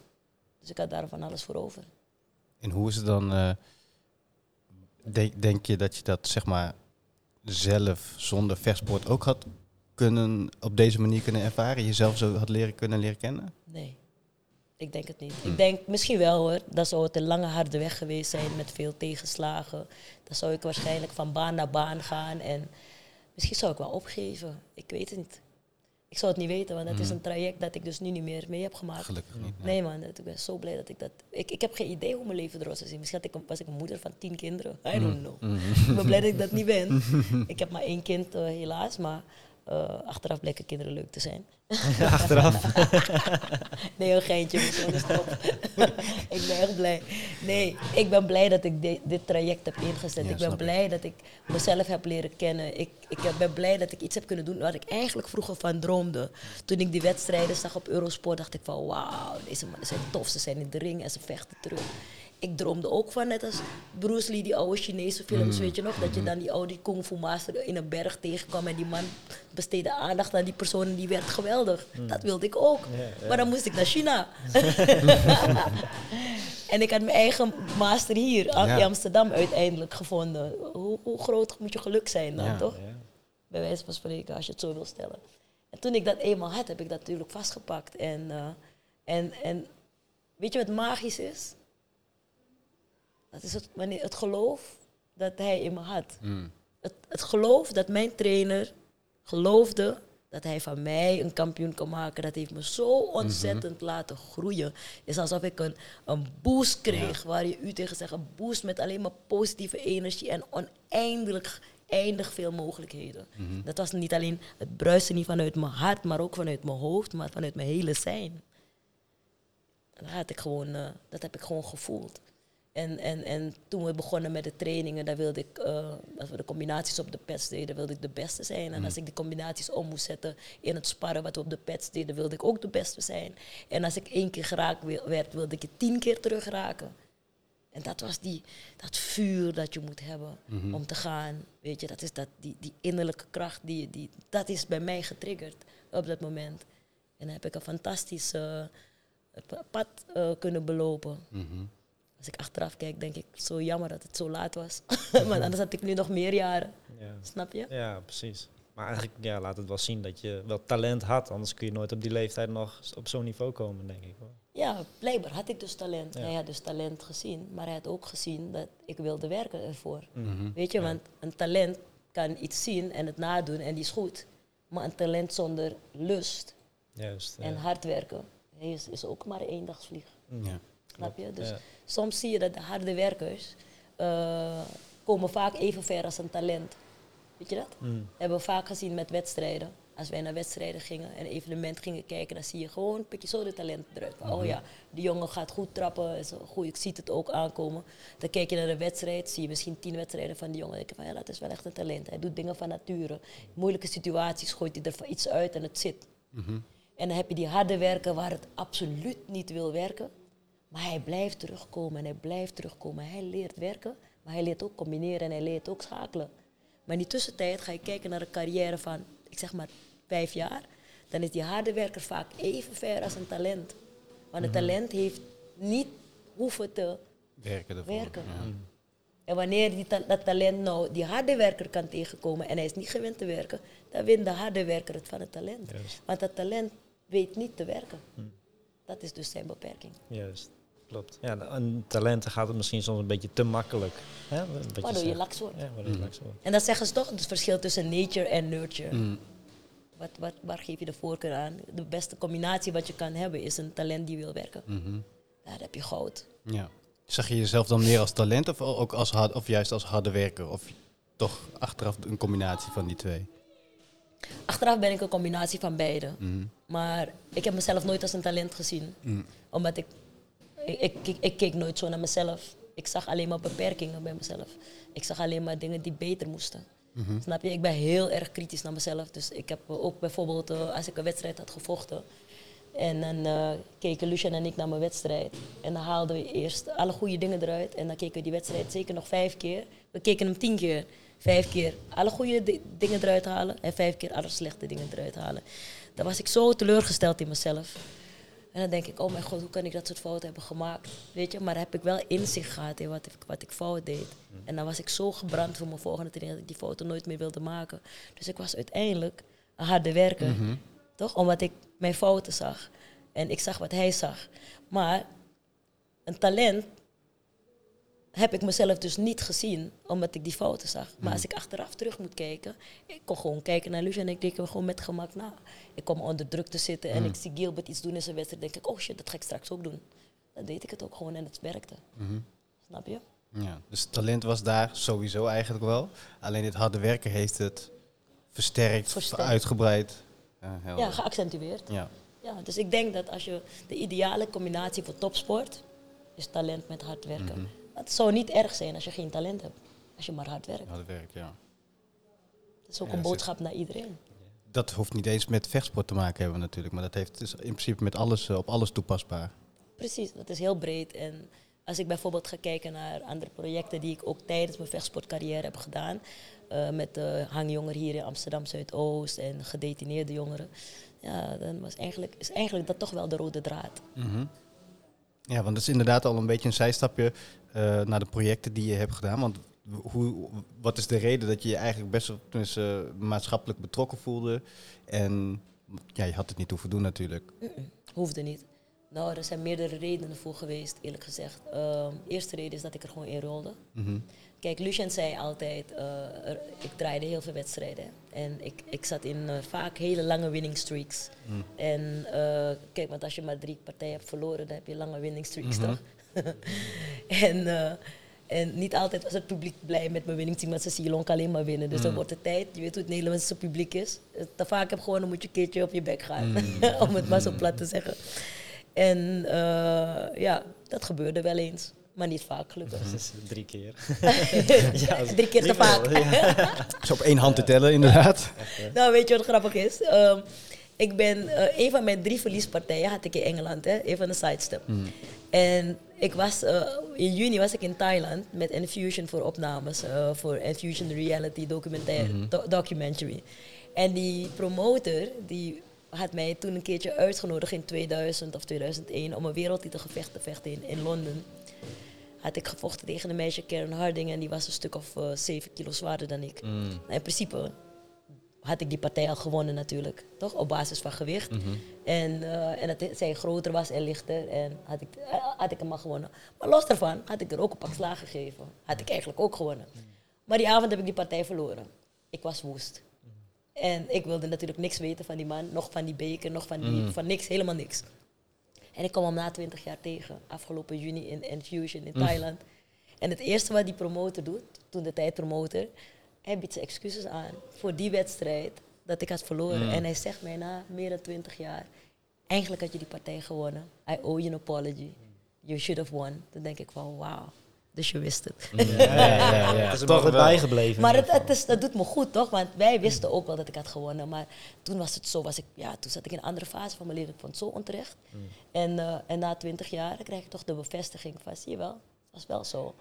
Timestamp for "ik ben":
30.18-30.40, 35.90-36.06, 46.30-46.60, 47.96-48.26, 50.32-50.52, 53.10-53.54, 277.52-277.72, 430.76-431.28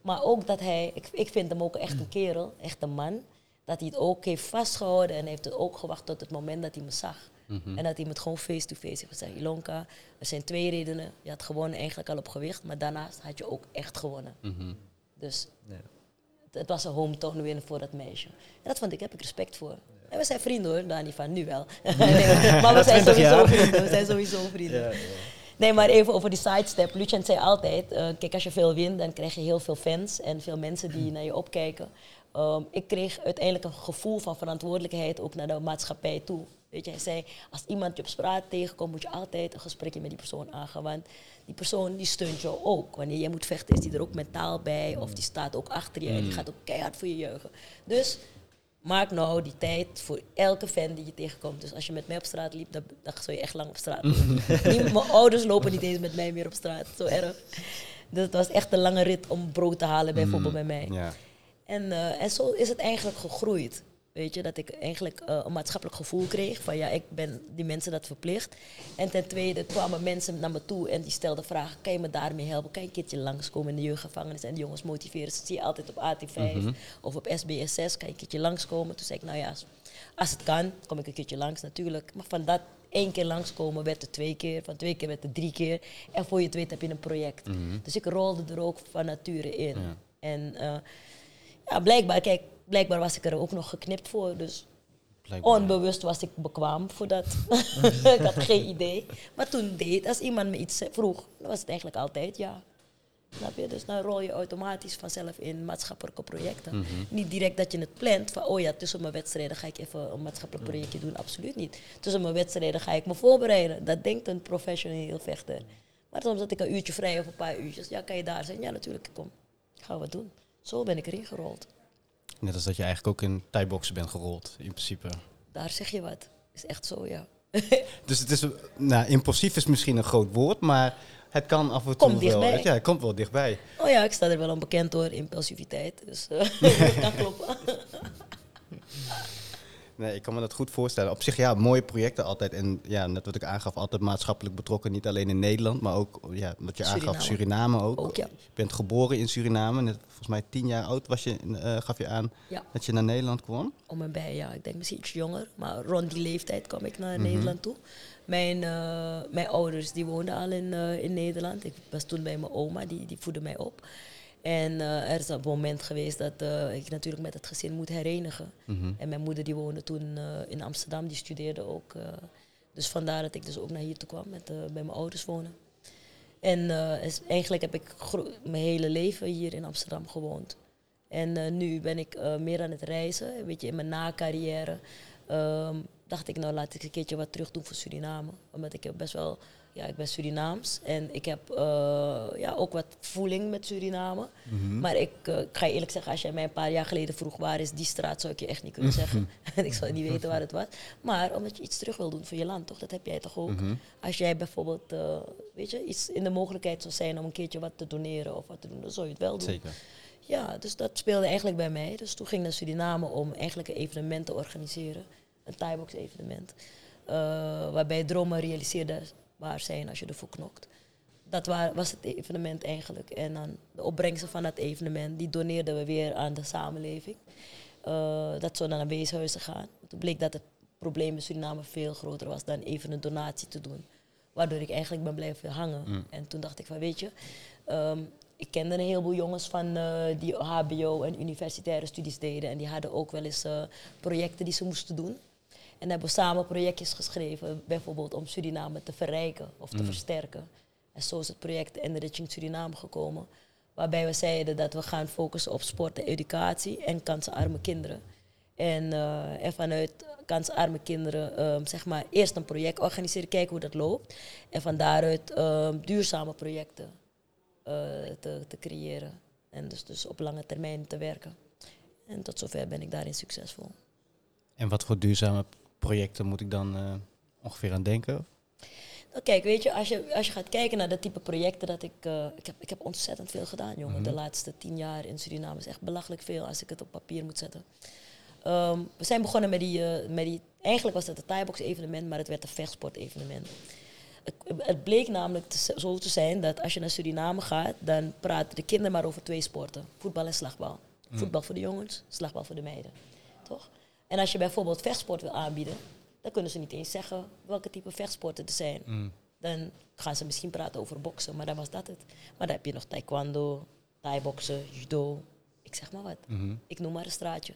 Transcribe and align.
Maar 0.00 0.22
ook 0.22 0.46
dat 0.46 0.60
hij, 0.60 0.90
ik, 0.94 1.08
ik 1.12 1.28
vind 1.30 1.48
hem 1.50 1.62
ook 1.62 1.76
echt 1.76 2.00
een 2.00 2.08
kerel, 2.08 2.54
echt 2.60 2.76
een 2.82 2.90
man. 2.94 3.22
Dat 3.64 3.80
hij 3.80 3.88
het 3.88 3.98
ook 3.98 4.24
heeft 4.24 4.46
vastgehouden 4.46 5.16
en 5.16 5.26
heeft 5.26 5.44
het 5.44 5.54
ook 5.54 5.76
gewacht 5.76 6.06
tot 6.06 6.20
het 6.20 6.30
moment 6.30 6.62
dat 6.62 6.74
hij 6.74 6.84
me 6.84 6.90
zag. 6.90 7.16
En 7.48 7.82
dat 7.84 7.96
het 7.98 8.18
gewoon 8.18 8.38
face-to-face 8.38 8.88
heeft 8.88 9.06
gezegd. 9.08 9.32
Ilonka, 9.36 9.86
er 10.18 10.26
zijn 10.26 10.44
twee 10.44 10.70
redenen. 10.70 11.12
Je 11.22 11.30
had 11.30 11.42
gewonnen 11.42 11.78
eigenlijk 11.78 12.08
al 12.08 12.16
op 12.16 12.28
gewicht, 12.28 12.62
maar 12.62 12.78
daarnaast 12.78 13.20
had 13.20 13.38
je 13.38 13.50
ook 13.50 13.64
echt 13.72 13.96
gewonnen. 13.98 14.34
Dus 15.14 15.46
Ja. 15.68 15.74
het, 16.44 16.54
het 16.54 16.68
was 16.68 16.84
een 16.84 16.92
hometown 16.92 17.40
win 17.40 17.62
voor 17.64 17.78
dat 17.78 17.92
meisje. 17.92 18.26
En 18.28 18.34
dat 18.68 18.78
vond 18.78 18.92
ik, 18.92 19.00
heb 19.00 19.12
ik 19.14 19.20
respect 19.20 19.56
voor. 19.56 19.76
En 20.08 20.18
we 20.18 20.24
zijn 20.24 20.40
vrienden 20.40 20.70
hoor, 20.72 20.86
daar 20.86 21.02
niet 21.02 21.14
van, 21.14 21.32
nu 21.32 21.44
wel. 21.44 21.66
Nee, 21.98 22.60
maar 22.62 22.74
we 22.74 22.82
zijn 22.92 23.02
20 23.02 23.14
sowieso 23.14 23.36
jaar. 23.36 23.48
vrienden. 23.48 23.82
We 23.82 23.88
zijn 23.88 24.06
sowieso 24.06 24.38
vrienden. 24.52 24.80
Ja, 24.80 24.90
ja. 24.90 24.96
Nee, 25.56 25.72
maar 25.72 25.88
even 25.88 26.12
over 26.14 26.30
die 26.30 26.38
sidestep. 26.38 26.94
Lucien 26.94 27.24
zei 27.24 27.38
altijd, 27.38 27.92
eh, 27.92 28.08
kijk, 28.18 28.34
als 28.34 28.42
je 28.42 28.50
veel 28.50 28.74
wint, 28.74 28.98
dan 28.98 29.12
krijg 29.12 29.34
je 29.34 29.40
heel 29.40 29.58
veel 29.58 29.74
fans 29.74 30.20
en 30.20 30.40
veel 30.40 30.58
mensen 30.58 30.90
die 30.90 31.10
naar 31.12 31.22
je 31.24 31.34
opkijken. 31.34 31.88
Ehm, 32.32 32.62
ik 32.70 32.88
kreeg 32.88 33.18
uiteindelijk 33.24 33.64
een 33.64 33.72
gevoel 33.72 34.18
van 34.18 34.36
verantwoordelijkheid 34.36 35.20
ook 35.20 35.34
naar 35.34 35.46
de 35.46 35.60
maatschappij 35.60 36.20
toe. 36.24 36.44
Weet 36.70 36.84
je, 36.84 36.90
hij 36.90 37.00
zei, 37.00 37.24
als 37.50 37.64
iemand 37.66 37.96
je 37.96 38.02
op 38.02 38.08
straat 38.08 38.42
tegenkomt, 38.48 38.90
moet 38.90 39.02
je 39.02 39.10
altijd 39.10 39.54
een 39.54 39.60
gesprekje 39.60 40.00
met 40.00 40.08
die 40.08 40.18
persoon 40.18 40.52
aangaan. 40.52 40.82
Want 40.82 41.06
die 41.44 41.54
persoon 41.54 41.96
die 41.96 42.06
steunt 42.06 42.40
jou 42.40 42.58
ook. 42.62 42.96
Wanneer 42.96 43.18
jij 43.18 43.28
moet 43.28 43.46
vechten, 43.46 43.74
is 43.74 43.80
die 43.80 43.92
er 43.92 44.00
ook 44.00 44.14
mentaal 44.14 44.60
bij. 44.60 44.96
Of 44.96 45.12
die 45.12 45.24
staat 45.24 45.56
ook 45.56 45.68
achter 45.68 46.02
je 46.02 46.08
en 46.08 46.22
die 46.22 46.32
gaat 46.32 46.48
ook 46.48 46.64
keihard 46.64 46.96
voor 46.96 47.08
je 47.08 47.16
juichen. 47.16 47.50
Dus 47.84 48.18
maak 48.80 49.10
nou 49.10 49.42
die 49.42 49.58
tijd 49.58 49.86
voor 50.00 50.20
elke 50.34 50.66
fan 50.68 50.94
die 50.94 51.04
je 51.04 51.14
tegenkomt. 51.14 51.60
Dus 51.60 51.74
als 51.74 51.86
je 51.86 51.92
met 51.92 52.06
mij 52.06 52.16
op 52.16 52.24
straat 52.24 52.54
liep, 52.54 52.72
dan, 52.72 52.82
dan 53.02 53.12
zou 53.20 53.36
je 53.36 53.42
echt 53.42 53.54
lang 53.54 53.68
op 53.68 53.76
straat 53.76 54.02
Mijn 54.92 55.10
ouders 55.10 55.44
lopen 55.44 55.70
niet 55.70 55.82
eens 55.82 55.98
met 55.98 56.14
mij 56.14 56.32
meer 56.32 56.46
op 56.46 56.52
straat. 56.52 56.86
Zo 56.96 57.04
erg. 57.04 57.36
Dus 58.10 58.24
het 58.24 58.32
was 58.32 58.48
echt 58.48 58.72
een 58.72 58.78
lange 58.78 59.02
rit 59.02 59.26
om 59.26 59.52
brood 59.52 59.78
te 59.78 59.84
halen, 59.84 60.14
bijvoorbeeld 60.14 60.52
bij 60.52 60.64
mij. 60.64 60.88
Ja. 60.90 61.12
En, 61.66 61.92
eh, 61.92 62.22
en 62.22 62.30
zo 62.30 62.50
is 62.50 62.68
het 62.68 62.78
eigenlijk 62.78 63.18
gegroeid. 63.18 63.82
Weet 64.16 64.34
je, 64.34 64.42
dat 64.42 64.56
ik 64.56 64.70
eigenlijk 64.70 65.20
eh, 65.20 65.40
een 65.44 65.52
maatschappelijk 65.52 65.96
gevoel 65.96 66.26
kreeg 66.26 66.62
van 66.62 66.76
ja, 66.76 66.88
ik 66.88 67.02
ben 67.08 67.42
die 67.54 67.64
mensen 67.64 67.92
dat 67.92 68.06
verplicht. 68.06 68.56
En 68.94 69.10
ten 69.10 69.26
tweede 69.26 69.64
kwamen 69.64 70.02
mensen 70.02 70.40
naar 70.40 70.50
me 70.50 70.64
toe 70.64 70.90
en 70.90 71.02
die 71.02 71.10
stelden 71.10 71.44
vragen, 71.44 71.76
kan 71.80 71.92
je 71.92 71.98
me 71.98 72.10
daarmee 72.10 72.46
helpen? 72.46 72.70
Kan 72.70 72.82
je 72.82 72.88
een 72.88 72.94
keertje 72.94 73.18
langskomen 73.18 73.70
in 73.70 73.76
de 73.76 73.82
jeugdgevangenis 73.82 74.42
en 74.42 74.54
de 74.54 74.60
jongens 74.60 74.82
motiveren? 74.82 75.28
Dat 75.28 75.42
zie 75.44 75.56
je 75.56 75.62
altijd 75.62 75.90
op 75.90 75.96
AT5 75.96 76.64
of 77.00 77.16
op 77.16 77.28
SBS 77.34 77.74
6, 77.74 77.96
kan 77.96 78.06
je 78.06 78.12
een 78.12 78.18
keertje 78.18 78.38
langskomen? 78.38 78.96
Toen 78.96 79.06
zei 79.06 79.18
ik, 79.18 79.24
nou 79.24 79.38
ja, 79.38 79.54
als 80.14 80.30
het 80.30 80.42
kan, 80.42 80.72
kom 80.86 80.98
ik 80.98 81.06
een 81.06 81.12
keertje 81.12 81.36
langs 81.36 81.62
natuurlijk. 81.62 82.14
Maar 82.14 82.26
van 82.28 82.44
dat 82.44 82.60
één 82.88 83.12
keer 83.12 83.24
langskomen 83.24 83.84
werd 83.84 84.02
het 84.02 84.12
twee 84.12 84.34
keer, 84.34 84.62
van 84.62 84.76
twee 84.76 84.94
keer 84.94 85.08
werd 85.08 85.22
het 85.22 85.34
drie 85.34 85.52
keer. 85.52 85.80
En 86.12 86.24
voor 86.24 86.38
je 86.38 86.46
het 86.46 86.54
weet 86.54 86.70
heb 86.70 86.82
je 86.82 86.90
een 86.90 86.98
project. 86.98 87.48
Dus 87.82 87.96
ik 87.96 88.04
rolde 88.04 88.52
er 88.52 88.60
ook 88.60 88.78
van 88.90 89.04
nature 89.04 89.56
in. 89.56 89.80
Ja. 89.80 89.96
En 90.18 90.54
eh, 90.54 90.76
ja, 91.68 91.80
blijkbaar, 91.80 92.20
kijk, 92.20 92.42
blijkbaar 92.68 92.98
was 92.98 93.16
ik 93.16 93.24
er 93.24 93.38
ook 93.38 93.52
nog 93.52 93.68
geknipt 93.68 94.08
voor. 94.08 94.36
Dus 94.36 94.66
Blijkbaar. 95.22 95.52
onbewust 95.52 96.02
was 96.02 96.22
ik 96.22 96.30
bekwaam 96.34 96.90
voor 96.90 97.06
dat. 97.08 97.26
ik 98.14 98.20
had 98.20 98.34
geen 98.44 98.68
idee. 98.68 99.06
Maar 99.34 99.48
toen 99.48 99.76
deed, 99.76 100.06
als 100.06 100.18
iemand 100.18 100.50
me 100.50 100.56
iets 100.56 100.82
vroeg, 100.90 101.24
dan 101.38 101.48
was 101.48 101.60
het 101.60 101.68
eigenlijk 101.68 101.98
altijd 101.98 102.36
ja. 102.36 102.62
Snap 103.36 103.56
je? 103.56 103.66
Dus 103.66 103.84
dan 103.84 104.00
rol 104.00 104.20
je 104.20 104.30
automatisch 104.30 104.94
vanzelf 104.94 105.38
in 105.38 105.64
maatschappelijke 105.64 106.22
projecten. 106.22 106.84
Niet 107.08 107.30
direct 107.30 107.56
dat 107.56 107.72
je 107.72 107.78
het 107.78 107.94
plant 107.94 108.30
van, 108.30 108.44
oh 108.44 108.60
ja, 108.60 108.72
tussen 108.72 109.00
mijn 109.00 109.12
wedstrijden 109.12 109.56
ga 109.56 109.66
ik 109.66 109.78
even 109.78 110.12
een 110.12 110.22
maatschappelijk 110.22 110.68
projectje 110.68 110.98
doen. 110.98 111.16
Absoluut 111.16 111.56
niet. 111.56 111.80
Tussen 112.00 112.20
mijn 112.22 112.34
wedstrijden 112.34 112.80
ga 112.80 112.92
ik 112.92 113.06
me 113.06 113.14
voorbereiden. 113.14 113.84
Dat 113.84 114.04
denkt 114.04 114.28
een 114.28 114.42
professioneel 114.42 115.18
vechter. 115.18 115.62
Maar 116.10 116.22
soms 116.22 116.40
had 116.40 116.50
ik 116.50 116.60
een 116.60 116.74
uurtje 116.74 116.92
vrij 116.92 117.18
of 117.20 117.26
een 117.26 117.36
paar 117.36 117.58
uurtjes. 117.58 117.88
Ja, 117.88 118.00
kan 118.00 118.16
je 118.16 118.24
daar 118.24 118.44
zijn? 118.44 118.60
Ja, 118.60 118.70
natuurlijk, 118.70 119.10
kom. 119.12 119.30
Gaan 119.74 120.00
we 120.00 120.08
doen. 120.08 120.30
Zo 120.62 120.82
ben 120.82 120.96
ik 120.96 121.06
erin 121.06 121.26
gerold. 121.26 121.66
Net 122.40 122.54
als 122.54 122.64
dat 122.64 122.76
je 122.76 122.82
eigenlijk 122.82 123.22
ook 123.22 123.28
in 123.30 123.42
thai-boksen 123.50 123.94
bent 123.94 124.10
gerold, 124.10 124.54
in 124.58 124.72
principe. 124.72 125.08
Daar 125.52 125.70
zeg 125.70 125.88
je 125.88 126.00
wat. 126.00 126.28
Is 126.54 126.66
echt 126.66 126.86
zo, 126.86 127.06
ja. 127.06 127.26
Dus 128.04 128.18
het 128.18 128.30
is, 128.30 128.44
nou, 128.76 129.06
impulsief 129.06 129.56
is 129.56 129.66
misschien 129.66 129.96
een 129.96 130.04
groot 130.04 130.28
woord, 130.32 130.60
maar 130.60 130.94
het 131.30 131.46
kan 131.46 131.70
af 131.70 131.78
en 131.86 131.96
toe 131.96 131.96
Komt 131.96 132.20
wel. 132.20 132.20
dichtbij. 132.20 132.62
Ja, 132.62 132.72
het 132.72 132.82
komt 132.82 133.00
wel 133.02 133.14
dichtbij. 133.14 133.58
Oh 133.78 133.88
ja, 133.88 134.04
ik 134.04 134.12
sta 134.12 134.26
er 134.26 134.38
wel 134.38 134.50
aan 134.50 134.58
bekend 134.58 134.92
door, 134.92 135.06
impulsiviteit. 135.12 136.02
Dus 136.06 136.26
eh, 136.28 136.38
dat 136.80 136.98
kan 137.00 137.14
kloppen. 137.14 137.56
Nee, 139.96 140.14
ik 140.14 140.22
kan 140.22 140.34
me 140.34 140.40
dat 140.40 140.52
goed 140.52 140.70
voorstellen. 140.70 141.10
Op 141.10 141.22
zich, 141.22 141.36
ja, 141.36 141.54
mooie 141.54 141.82
projecten 141.82 142.24
altijd. 142.24 142.52
En 142.52 142.80
ja, 142.88 143.06
net 143.06 143.26
wat 143.26 143.34
ik 143.34 143.44
aangaf, 143.44 143.74
altijd 143.76 144.02
maatschappelijk 144.02 144.54
betrokken. 144.56 144.92
Niet 144.92 145.06
alleen 145.06 145.28
in 145.28 145.38
Nederland, 145.38 145.80
maar 145.80 145.94
ook, 145.94 146.20
ja, 146.30 146.54
wat 146.58 146.76
je 146.76 146.84
aangaf, 146.84 147.22
Suriname. 147.22 147.80
Ook. 147.82 148.00
Ook, 148.00 148.16
ja. 148.16 148.26
Je 148.32 148.50
bent 148.54 148.72
geboren 148.72 149.18
in 149.18 149.28
Suriname. 149.28 149.82
Net, 149.82 149.96
volgens 150.06 150.28
mij 150.28 150.42
tien 150.48 150.66
jaar 150.66 150.84
oud 150.84 151.06
was 151.06 151.24
je, 151.24 151.36
eh, 151.62 151.76
gaf 151.80 151.98
je 151.98 152.06
aan 152.06 152.32
Ja. 152.48 152.62
dat 152.72 152.84
je 152.84 152.92
naar 152.92 153.04
Nederland 153.04 153.42
kwam. 153.42 153.72
Om 153.86 154.02
en 154.02 154.12
bij, 154.12 154.34
ja. 154.34 154.52
Ik 154.52 154.64
denk 154.64 154.76
misschien 154.76 154.98
iets 154.98 155.12
jonger. 155.12 155.48
Maar 155.54 155.84
rond 155.84 156.10
die 156.10 156.22
leeftijd 156.22 156.66
kwam 156.66 156.84
ik 156.84 156.92
Mhm. 156.98 157.00
naar 157.08 157.20
Nederland 157.20 157.62
toe. 157.62 157.74
Mijn, 158.24 158.62
eh, 158.64 159.18
mijn 159.30 159.48
ouders 159.48 159.92
die 159.92 160.06
woonden 160.06 160.34
al 160.34 160.50
in, 160.50 160.72
eh, 160.72 161.02
in 161.02 161.14
Nederland. 161.14 161.64
Ik 161.64 161.74
was 161.90 162.04
toen 162.04 162.22
bij 162.22 162.38
mijn 162.38 162.52
oma, 162.52 162.84
die, 162.86 163.06
die 163.06 163.16
voedde 163.20 163.40
mij 163.40 163.58
op. 163.58 163.86
En 164.46 164.80
eh, 164.80 165.12
er 165.12 165.20
is 165.20 165.28
een 165.28 165.40
moment 165.44 165.82
geweest 165.82 166.18
dat 166.18 166.42
eh, 166.42 166.74
ik 166.74 166.90
natuurlijk 166.90 167.22
met 167.22 167.34
het 167.34 167.46
gezin 167.46 167.72
moet 167.72 167.88
herenigen. 167.88 168.52
Mhm. 168.64 168.92
En 168.98 169.08
mijn 169.08 169.20
moeder 169.20 169.44
die 169.44 169.54
woonde 169.54 169.82
toen 169.82 170.16
eh, 170.16 170.40
in 170.48 170.62
Amsterdam, 170.62 171.06
die 171.06 171.16
studeerde 171.16 171.62
ook. 171.62 171.94
dus 172.72 172.88
vandaar 172.88 173.22
dat 173.22 173.34
ik 173.34 173.44
dus 173.44 173.58
ook 173.58 173.70
naar 173.70 173.80
hier 173.80 173.96
toe 173.96 174.08
kwam, 174.08 174.24
met, 174.28 174.44
bij 174.44 174.84
mijn 174.84 174.90
ouders 174.90 175.24
wonen. 175.24 175.54
En 176.40 176.70
is, 177.02 177.20
eigenlijk 177.28 177.62
heb 177.62 177.74
ik 177.74 177.94
mijn 178.42 178.62
hele 178.62 178.88
leven 178.88 179.26
hier 179.26 179.54
in 179.54 179.64
Amsterdam 179.64 180.08
gewoond. 180.08 180.56
En 181.08 181.56
nu 181.56 181.80
ben 181.80 181.98
ik 181.98 182.18
meer 182.38 182.62
aan 182.62 182.70
het 182.70 182.82
reizen. 182.82 183.38
Een 183.38 183.46
beetje 183.46 183.66
in 183.66 183.74
mijn 183.74 183.88
na-carrière 183.88 184.78
ehm, 185.26 185.76
dacht 186.06 186.28
ik, 186.28 186.36
nou 186.36 186.54
laat 186.54 186.74
ik 186.74 186.82
een 186.82 186.90
keertje 186.90 187.16
wat 187.16 187.32
terug 187.32 187.50
doen 187.50 187.64
voor 187.64 187.76
Suriname. 187.76 188.30
Omdat 188.50 188.72
ik 188.72 188.84
heb 188.84 188.94
best 188.96 189.12
wel, 189.12 189.38
ja, 189.76 189.84
ik 189.84 189.96
ben 189.96 190.08
Surinaams. 190.08 190.80
En 190.82 191.14
ik 191.14 191.24
heb 191.24 191.50
eh, 191.50 192.26
ja, 192.36 192.54
ook 192.54 192.72
wat 192.72 192.96
voeling 193.00 193.50
met 193.50 193.66
Suriname. 193.66 194.28
Maar 194.80 194.96
ik, 194.96 195.10
eh, 195.22 195.40
ik 195.40 195.48
ga 195.52 195.66
je 195.66 195.72
eerlijk 195.72 195.90
zeggen, 195.90 196.12
als 196.12 196.22
jij 196.22 196.32
mij 196.32 196.44
een 196.44 196.52
paar 196.52 196.70
jaar 196.70 196.84
geleden 196.84 197.14
vroeg 197.14 197.36
waar 197.36 197.60
is 197.60 197.70
die 197.70 197.84
straat, 197.84 198.20
zou 198.20 198.32
ik 198.32 198.40
je 198.40 198.46
echt 198.46 198.62
niet 198.62 198.72
kunnen 198.72 198.92
zeggen. 198.92 199.28
En 199.54 199.64
ik 199.70 199.74
zou 199.74 199.92
niet 199.92 200.08
weten 200.08 200.28
waar 200.28 200.40
het 200.40 200.52
was. 200.52 200.64
Maar 201.00 201.34
omdat 201.34 201.56
je 201.56 201.62
iets 201.62 201.78
terug 201.78 201.96
wil 201.96 202.10
doen 202.10 202.24
voor 202.24 202.38
je 202.38 202.44
land, 202.44 202.66
toch? 202.66 202.78
Dat 202.78 202.90
heb 202.90 203.06
jij 203.06 203.18
toch 203.18 203.38
ook? 203.38 203.52
Als 204.00 204.18
jij 204.18 204.36
bijvoorbeeld, 204.36 204.92
eh, 204.92 205.16
weet 205.54 205.70
je, 205.70 205.84
iets 205.84 206.08
in 206.10 206.24
de 206.24 206.30
mogelijkheid 206.30 206.82
zou 206.82 206.94
zijn 206.94 207.18
om 207.18 207.24
een 207.24 207.32
keertje 207.32 207.58
wat 207.58 207.72
te 207.76 207.86
doneren 207.86 208.36
of 208.36 208.46
wat 208.46 208.60
te 208.60 208.68
doen, 208.68 208.80
dan 208.80 208.90
zou 208.90 209.06
je 209.06 209.12
het 209.12 209.22
wel 209.22 209.38
doen. 209.38 209.48
Zeker. 209.48 209.70
Ja, 210.18 210.58
dus 210.58 210.76
dat 210.76 210.90
speelde 210.92 211.26
eigenlijk 211.26 211.56
bij 211.56 211.70
mij. 211.70 211.96
Dus 211.96 212.14
toen 212.14 212.26
ging 212.26 212.40
ik 212.40 212.46
naar 212.46 212.56
Suriname 212.56 213.06
om 213.06 213.32
eigenlijk 213.32 213.68
een 213.68 213.74
evenement 213.74 214.26
te 214.26 214.34
organiseren. 214.34 215.04
Een 215.44 215.54
Thaibox 215.54 215.92
evenement. 215.92 216.54
waarbij 217.72 218.04
dromen 218.04 218.40
realiseerbaar 219.38 219.60
zijn 219.60 219.88
als 219.88 219.98
je 219.98 220.06
ervoor 220.06 220.28
knokt. 220.28 220.66
Dat 221.28 221.46
wa- 221.46 221.72
was 221.74 221.90
het 221.90 222.04
evenement 222.04 222.64
eigenlijk. 222.64 223.10
En 223.10 223.34
dan 223.34 223.56
de 223.74 223.82
opbrengsten 223.82 224.28
van 224.28 224.42
dat 224.42 224.56
evenement, 224.58 225.18
die 225.18 225.30
doneerden 225.30 225.76
we 225.76 225.84
weer 225.84 226.14
aan 226.14 226.34
de 226.34 226.44
samenleving. 226.44 227.16
Eh, 227.84 228.38
dat 228.38 228.56
zou 228.56 228.68
naar 228.70 228.86
weeshuizen 228.86 229.40
gaan. 229.40 229.66
Toen 229.88 229.98
bleek 229.98 230.20
dat 230.20 230.32
het 230.32 230.42
probleem 230.78 231.14
in 231.14 231.22
Suriname 231.22 231.62
veel 231.62 231.94
groter 231.94 232.28
was 232.28 232.44
dan 232.44 232.60
even 232.60 232.92
een 232.92 233.00
donatie 233.00 233.48
te 233.48 233.60
doen. 233.60 233.84
Waardoor 234.32 234.60
ik 234.60 234.70
eigenlijk 234.70 235.04
ben 235.04 235.14
blijven 235.14 235.50
hangen. 235.50 236.06
En 236.10 236.26
toen 236.26 236.40
dacht 236.40 236.58
ik 236.58 236.66
van, 236.66 236.78
weet 236.78 237.00
je, 237.00 237.10
ehm, 237.64 237.98
ik 238.36 238.50
kende 238.50 238.74
een 238.74 238.80
heleboel 238.80 239.14
jongens 239.14 239.48
van 239.48 239.76
eh, 239.76 240.04
die 240.18 240.34
HBO 240.34 241.02
en 241.02 241.20
universitaire 241.20 241.86
studies 241.86 242.18
deden. 242.18 242.50
En 242.50 242.58
die 242.58 242.68
hadden 242.68 242.92
ook 242.92 243.10
wel 243.10 243.24
eens 243.24 243.44
eh, 243.44 243.62
projecten 244.00 244.44
die 244.44 244.54
ze 244.54 244.64
moesten 244.64 244.96
doen. 244.96 245.16
En 245.78 245.90
hebben 245.90 246.06
we 246.08 246.14
samen 246.14 246.46
projectjes 246.46 246.92
geschreven, 246.92 247.62
bijvoorbeeld 247.66 248.14
om 248.14 248.26
Suriname 248.26 248.82
te 248.82 248.92
verrijken 248.92 249.50
of 249.58 249.70
te 249.70 249.84
versterken. 249.84 250.48
En 250.92 251.02
zo 251.02 251.18
is 251.18 251.28
het 251.28 251.38
project 251.38 251.76
Enriching 251.76 252.32
Suriname 252.32 252.76
gekomen. 252.76 253.26
Waarbij 253.74 254.04
we 254.04 254.12
zeiden 254.12 254.56
dat 254.56 254.74
we 254.74 254.82
gaan 254.82 255.08
focussen 255.08 255.52
op 255.52 255.62
sport 255.62 255.98
en 255.98 256.04
educatie 256.04 256.84
en 256.84 257.02
kansenarme 257.02 257.60
kinderen. 257.60 258.02
En, 258.54 258.92
eh, 258.92 259.44
en 259.44 259.52
vanuit 259.52 259.92
kansarme 260.26 260.78
kinderen 260.78 261.36
ehm, 261.36 261.66
zeg 261.66 261.86
maar, 261.86 262.04
eerst 262.10 262.36
een 262.36 262.44
project 262.44 262.80
organiseren, 262.80 263.28
kijken 263.28 263.50
hoe 263.50 263.60
dat 263.60 263.74
loopt. 263.74 264.14
En 264.50 264.62
van 264.62 264.76
daaruit 264.76 265.30
ehm, 265.30 265.78
duurzame 265.80 266.32
projecten 266.32 266.90
eh, 267.62 267.74
te, 268.20 268.44
te 268.48 268.58
creëren. 268.58 269.20
En 269.50 269.68
dus, 269.68 269.84
dus 269.84 270.06
op 270.06 270.18
lange 270.18 270.46
termijn 270.46 270.86
te 270.86 270.96
werken. 270.96 271.36
En 272.06 272.22
tot 272.22 272.38
zover 272.38 272.68
ben 272.68 272.82
ik 272.82 272.90
daarin 272.90 273.14
succesvol. 273.14 273.70
En 274.54 274.68
wat 274.68 274.84
voor 274.84 274.98
duurzame 274.98 275.44
projecten 275.86 276.26
moet 276.26 276.40
ik 276.40 276.50
dan 276.50 276.76
eh, 276.76 276.94
ongeveer 277.42 277.72
aan 277.72 277.82
denken? 277.82 278.26
Nou, 279.12 279.22
kijk, 279.22 279.44
weet 279.44 279.62
je 279.62 279.72
als, 279.72 279.88
je, 279.88 280.14
als 280.14 280.26
je 280.26 280.32
gaat 280.32 280.48
kijken 280.48 280.78
naar 280.78 280.88
de 280.88 280.98
type 280.98 281.20
projecten 281.20 281.66
dat 281.66 281.82
ik... 281.82 281.92
eh, 282.00 282.26
ik, 282.36 282.46
heb, 282.46 282.54
ik 282.58 282.68
heb 282.70 282.84
ontzettend 282.84 283.30
veel 283.30 283.46
gedaan, 283.46 283.74
jongen. 283.76 284.02
De 284.02 284.12
laatste 284.12 284.52
tien 284.58 284.76
jaar 284.76 285.04
in 285.06 285.18
Suriname 285.18 285.58
is 285.58 285.66
echt 285.66 285.80
belachelijk 285.80 286.22
veel 286.22 286.46
als 286.46 286.62
ik 286.62 286.68
het 286.68 286.80
op 286.80 286.90
papier 286.90 287.24
moet 287.24 287.38
zetten. 287.38 287.64
Ehm, 288.42 288.80
we 288.96 289.04
zijn 289.04 289.22
begonnen 289.22 289.50
met 289.50 289.60
die, 289.60 289.84
eh, 289.84 290.08
met 290.08 290.24
die... 290.24 290.40
Eigenlijk 290.60 290.96
was 290.96 291.06
het 291.06 291.18
een 291.18 291.24
Thai-box 291.24 291.60
evenement, 291.60 292.08
maar 292.08 292.18
het 292.18 292.28
werd 292.28 292.42
een 292.42 292.48
vechtsport 292.48 292.96
evenement. 292.96 293.46
Het, 294.24 294.34
het 294.58 294.84
bleek 294.84 295.08
namelijk 295.08 295.48
te, 295.48 295.72
zo 295.76 295.98
te 295.98 296.08
zijn 296.08 296.40
dat 296.40 296.62
als 296.62 296.74
je 296.74 296.80
naar 296.80 296.90
Suriname 296.90 297.40
gaat, 297.40 297.74
dan 297.78 298.12
praten 298.20 298.54
de 298.54 298.62
kinderen 298.62 298.92
maar 298.92 299.04
over 299.04 299.22
twee 299.22 299.40
sporten. 299.40 299.84
Voetbal 299.98 300.26
en 300.26 300.34
slagbal. 300.34 300.78
Voetbal 301.10 301.42
voor 301.42 301.54
de 301.54 301.60
jongens, 301.60 302.02
slagbal 302.08 302.44
voor 302.44 302.54
de 302.54 302.62
meiden. 302.62 302.90
En 304.06 304.18
als 304.18 304.32
je 304.32 304.38
bijvoorbeeld 304.38 304.80
vechtsport 304.82 305.22
wil 305.22 305.30
aanbieden, 305.30 305.76
dan 306.20 306.32
kunnen 306.32 306.50
ze 306.50 306.58
niet 306.58 306.72
eens 306.72 306.90
zeggen 306.90 307.24
welke 307.46 307.70
type 307.70 307.90
vechtsporten 307.90 308.46
er 308.46 308.52
zijn. 308.52 308.82
Dan 309.40 309.70
gaan 309.94 310.16
ze 310.16 310.24
misschien 310.24 310.50
praten 310.50 310.80
over 310.80 311.00
boksen, 311.00 311.36
maar 311.36 311.46
dan 311.46 311.56
was 311.56 311.70
dat 311.70 311.86
het. 311.86 312.04
Maar 312.06 312.46
dan 312.46 312.56
heb 312.56 312.66
je 312.66 312.72
nog 312.72 312.84
taekwondo, 312.84 313.66
thai-boksen, 314.00 314.64
judo, 314.70 315.22
ik 315.62 315.74
zeg 315.74 315.92
maar 315.92 316.02
wat. 316.02 316.18
Ik 316.66 316.78
noem 316.78 316.92
maar 316.92 317.04
een 317.04 317.10
straatje. 317.10 317.54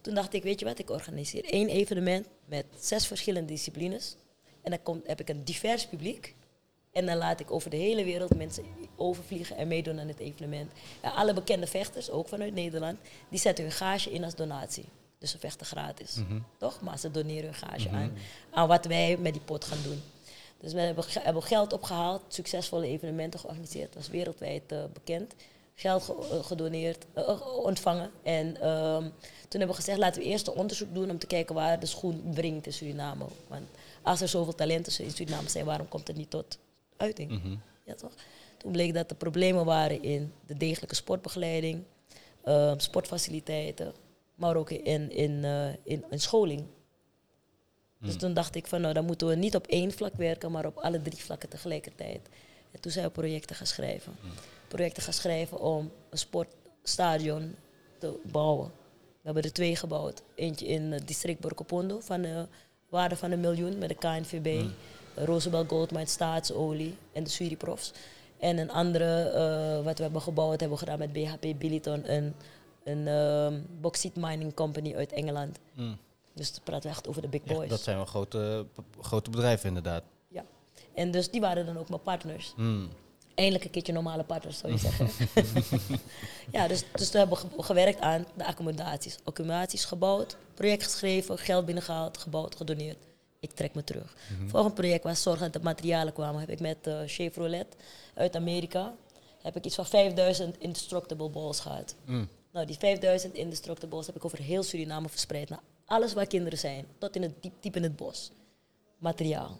Toen 0.00 0.14
dacht 0.14 0.32
ik, 0.34 0.42
weet 0.42 0.58
je 0.60 0.66
wat, 0.66 0.78
ik 0.78 0.90
organiseer 0.90 1.44
één 1.44 1.68
evenement 1.68 2.26
met 2.44 2.66
zes 2.78 3.06
verschillende 3.06 3.52
disciplines. 3.52 4.16
En 4.62 4.70
dan 4.70 4.82
komt, 4.82 5.06
heb 5.06 5.20
ik 5.20 5.28
een 5.28 5.44
divers 5.44 5.86
publiek. 5.86 6.34
En 6.92 7.06
dan 7.06 7.16
laat 7.16 7.40
ik 7.40 7.50
over 7.50 7.70
de 7.70 7.76
hele 7.76 8.04
wereld 8.04 8.36
mensen 8.36 8.64
overvliegen 8.96 9.56
en 9.56 9.68
meedoen 9.68 10.00
aan 10.00 10.08
het 10.08 10.18
evenement. 10.18 10.72
En 11.00 11.12
alle 11.12 11.34
bekende 11.34 11.66
vechters, 11.66 12.10
ook 12.10 12.28
vanuit 12.28 12.54
Nederland, 12.54 12.98
die 13.28 13.38
zetten 13.38 13.64
hun 13.64 13.72
gage 13.72 14.10
in 14.10 14.24
als 14.24 14.34
donatie. 14.34 14.84
Dus 15.26 15.34
ze 15.34 15.46
vechten 15.48 15.66
gratis. 15.66 16.16
Toch? 16.58 16.80
Maar 16.80 16.98
ze 16.98 17.10
doneren 17.10 17.44
hun 17.44 17.54
gage 17.54 17.88
aan, 17.88 18.12
aan 18.50 18.68
wat 18.68 18.84
wij 18.84 19.16
met 19.16 19.32
die 19.32 19.42
pot 19.42 19.64
gaan 19.64 19.78
doen. 19.84 20.02
Dus 20.60 20.72
we 20.72 20.80
hebben, 20.80 21.04
hebben 21.08 21.42
geld 21.42 21.72
opgehaald, 21.72 22.22
succesvolle 22.28 22.86
evenementen 22.86 23.40
georganiseerd, 23.40 23.94
was 23.94 24.08
wereldwijd 24.08 24.72
eh, 24.72 24.84
bekend. 24.92 25.34
Geld 25.74 26.02
ge- 26.02 26.28
eh, 26.30 26.44
gedoneerd, 26.44 27.04
eh, 27.12 27.40
ontvangen. 27.64 28.10
En 28.22 28.60
ehm, 28.60 29.02
toen 29.48 29.60
hebben 29.60 29.68
we 29.68 29.74
gezegd, 29.74 29.98
laten 29.98 30.22
we 30.22 30.28
eerst 30.28 30.46
een 30.46 30.54
onderzoek 30.54 30.94
doen 30.94 31.10
om 31.10 31.18
te 31.18 31.26
kijken 31.26 31.54
waar 31.54 31.80
de 31.80 31.86
schoen 31.86 32.34
wringt 32.34 32.66
in 32.66 32.72
Suriname. 32.72 33.24
Want 33.48 33.66
als 34.02 34.20
er 34.20 34.28
zoveel 34.28 34.54
talenten 34.54 35.04
in 35.04 35.10
Suriname 35.10 35.48
zijn, 35.48 35.64
waarom 35.64 35.88
komt 35.88 36.06
het 36.08 36.16
niet 36.16 36.30
tot 36.30 36.58
uiting? 36.96 37.30
Ja, 37.84 37.94
toch? 37.94 38.12
Toen 38.56 38.72
bleek 38.72 38.94
dat 38.94 39.10
er 39.10 39.16
problemen 39.16 39.64
waren 39.64 40.02
in 40.02 40.32
de 40.46 40.56
degelijke 40.56 40.94
sportbegeleiding, 40.94 41.82
ehm, 42.44 42.78
sportfaciliteiten, 42.78 43.92
maar 44.36 44.56
ook 44.56 44.70
in, 44.70 45.10
in, 45.10 45.44
eh, 45.44 45.68
in, 45.82 46.04
in 46.10 46.20
scholing. 46.20 46.64
Dus 47.98 48.16
toen 48.16 48.34
dacht 48.34 48.54
ik 48.54 48.66
van 48.66 48.80
nou, 48.80 48.94
dan 48.94 49.04
moeten 49.04 49.26
we 49.26 49.34
niet 49.34 49.54
op 49.54 49.66
één 49.66 49.92
vlak 49.92 50.14
werken, 50.14 50.50
maar 50.50 50.66
op 50.66 50.76
alle 50.76 51.02
drie 51.02 51.18
vlakken 51.18 51.48
tegelijkertijd. 51.48 52.28
En 52.70 52.80
toen 52.80 52.92
zijn 52.92 53.04
we 53.04 53.10
projecten 53.10 53.56
gaan 53.56 53.66
schrijven. 53.66 54.16
Projecten 54.68 55.02
gaan 55.02 55.12
schrijven 55.12 55.60
om 55.60 55.90
een 56.10 56.18
sportstadion 56.18 57.54
te 57.98 58.18
bouwen. 58.22 58.70
We 58.96 59.22
hebben 59.22 59.42
er 59.42 59.52
twee 59.52 59.76
gebouwd. 59.76 60.22
Eentje 60.34 60.66
in 60.66 60.82
het 60.82 61.06
district 61.08 61.40
Borkopondo 61.40 62.00
van 62.00 62.22
de 62.22 62.46
waarde 62.88 63.16
van 63.16 63.30
een 63.30 63.40
miljoen 63.40 63.78
met 63.78 63.88
de 63.88 63.94
KNVB, 63.94 64.64
Roosevelt 65.14 65.68
Goldmine 65.68 66.06
Staatsolie 66.06 66.96
en 67.12 67.24
de 67.24 67.30
Suriprofs. 67.30 67.92
En 68.38 68.58
een 68.58 68.70
andere 68.70 69.30
eh, 69.30 69.84
wat 69.84 69.96
we 69.96 70.02
hebben 70.02 70.22
gebouwd, 70.22 70.60
hebben 70.60 70.78
we 70.78 70.84
gedaan 70.84 70.98
met 70.98 71.12
BHP 71.12 71.58
Billiton, 71.58 72.12
een, 72.12 72.34
een 72.86 73.08
ehm 73.08 73.60
bauxite 73.80 74.20
mining 74.20 74.54
company 74.54 74.94
uit 74.94 75.12
Engeland. 75.12 75.58
Dus 76.34 76.52
dan 76.52 76.60
praten 76.64 76.82
we 76.90 76.96
echt 76.96 77.08
over 77.08 77.22
de 77.22 77.28
big 77.28 77.40
Ja, 77.44 77.54
boys. 77.54 77.68
dat 77.68 77.80
zijn 77.80 77.96
wel 77.96 78.04
grote, 78.06 78.66
grote 79.00 79.30
bedrijven 79.30 79.68
inderdaad. 79.68 80.02
Ja. 80.28 80.44
En 80.94 81.10
dus 81.10 81.30
die 81.30 81.40
waren 81.40 81.66
dan 81.66 81.78
ook 81.78 81.88
mijn 81.88 82.02
partners. 82.02 82.52
Hmm. 82.56 82.88
Eindelijk 83.34 83.64
een 83.64 83.70
keertje 83.70 83.92
normale 83.92 84.24
partners, 84.24 84.58
zou 84.58 84.72
je 84.72 84.78
zeggen. 84.88 85.08
ja, 86.52 86.68
dus, 86.68 86.84
dus 86.92 87.12
hebben 87.12 87.36
we 87.38 87.42
ge- 87.56 87.62
gewerkt 87.62 88.00
aan 88.00 88.26
de 88.36 88.46
accommodaties. 88.46 89.18
Accommodaties 89.24 89.84
gebouwd, 89.84 90.36
project 90.54 90.82
geschreven, 90.84 91.38
geld 91.38 91.64
binnengehaald, 91.64 92.18
gebouwd, 92.18 92.56
gedoneerd. 92.56 92.96
Ik 93.40 93.50
trek 93.52 93.74
me 93.74 93.84
terug. 93.84 94.14
Volgend 94.46 94.74
project 94.74 95.04
was 95.04 95.22
zorgen 95.22 95.42
dat 95.42 95.52
de 95.52 95.68
materialen 95.68 96.12
kwamen. 96.12 96.40
Heb 96.40 96.50
ik 96.50 96.60
met 96.60 96.86
eh 96.86 96.98
Chevrolet 97.06 97.66
uit 98.14 98.36
Amerika 98.36 98.94
heb 99.42 99.56
ik 99.56 99.64
iets 99.64 99.74
van 99.74 99.86
5000 99.86 100.58
indestructible 100.58 101.28
balls 101.28 101.60
gehad. 101.60 101.94
Nou, 102.56 102.68
die 102.68 102.76
5000 102.78 103.34
indestructible 103.34 103.88
balls 103.88 104.06
heb 104.06 104.16
ik 104.16 104.24
over 104.24 104.38
heel 104.38 104.62
Suriname 104.62 105.08
verspreid. 105.08 105.48
Naar 105.48 105.60
alles 105.84 106.12
waar 106.12 106.26
kinderen 106.26 106.58
zijn, 106.58 106.86
tot 106.98 107.16
in 107.16 107.22
het 107.22 107.42
diep, 107.42 107.52
diep 107.60 107.76
in 107.76 107.82
het 107.82 107.96
bos 107.96 108.30
materiaal. 108.98 109.58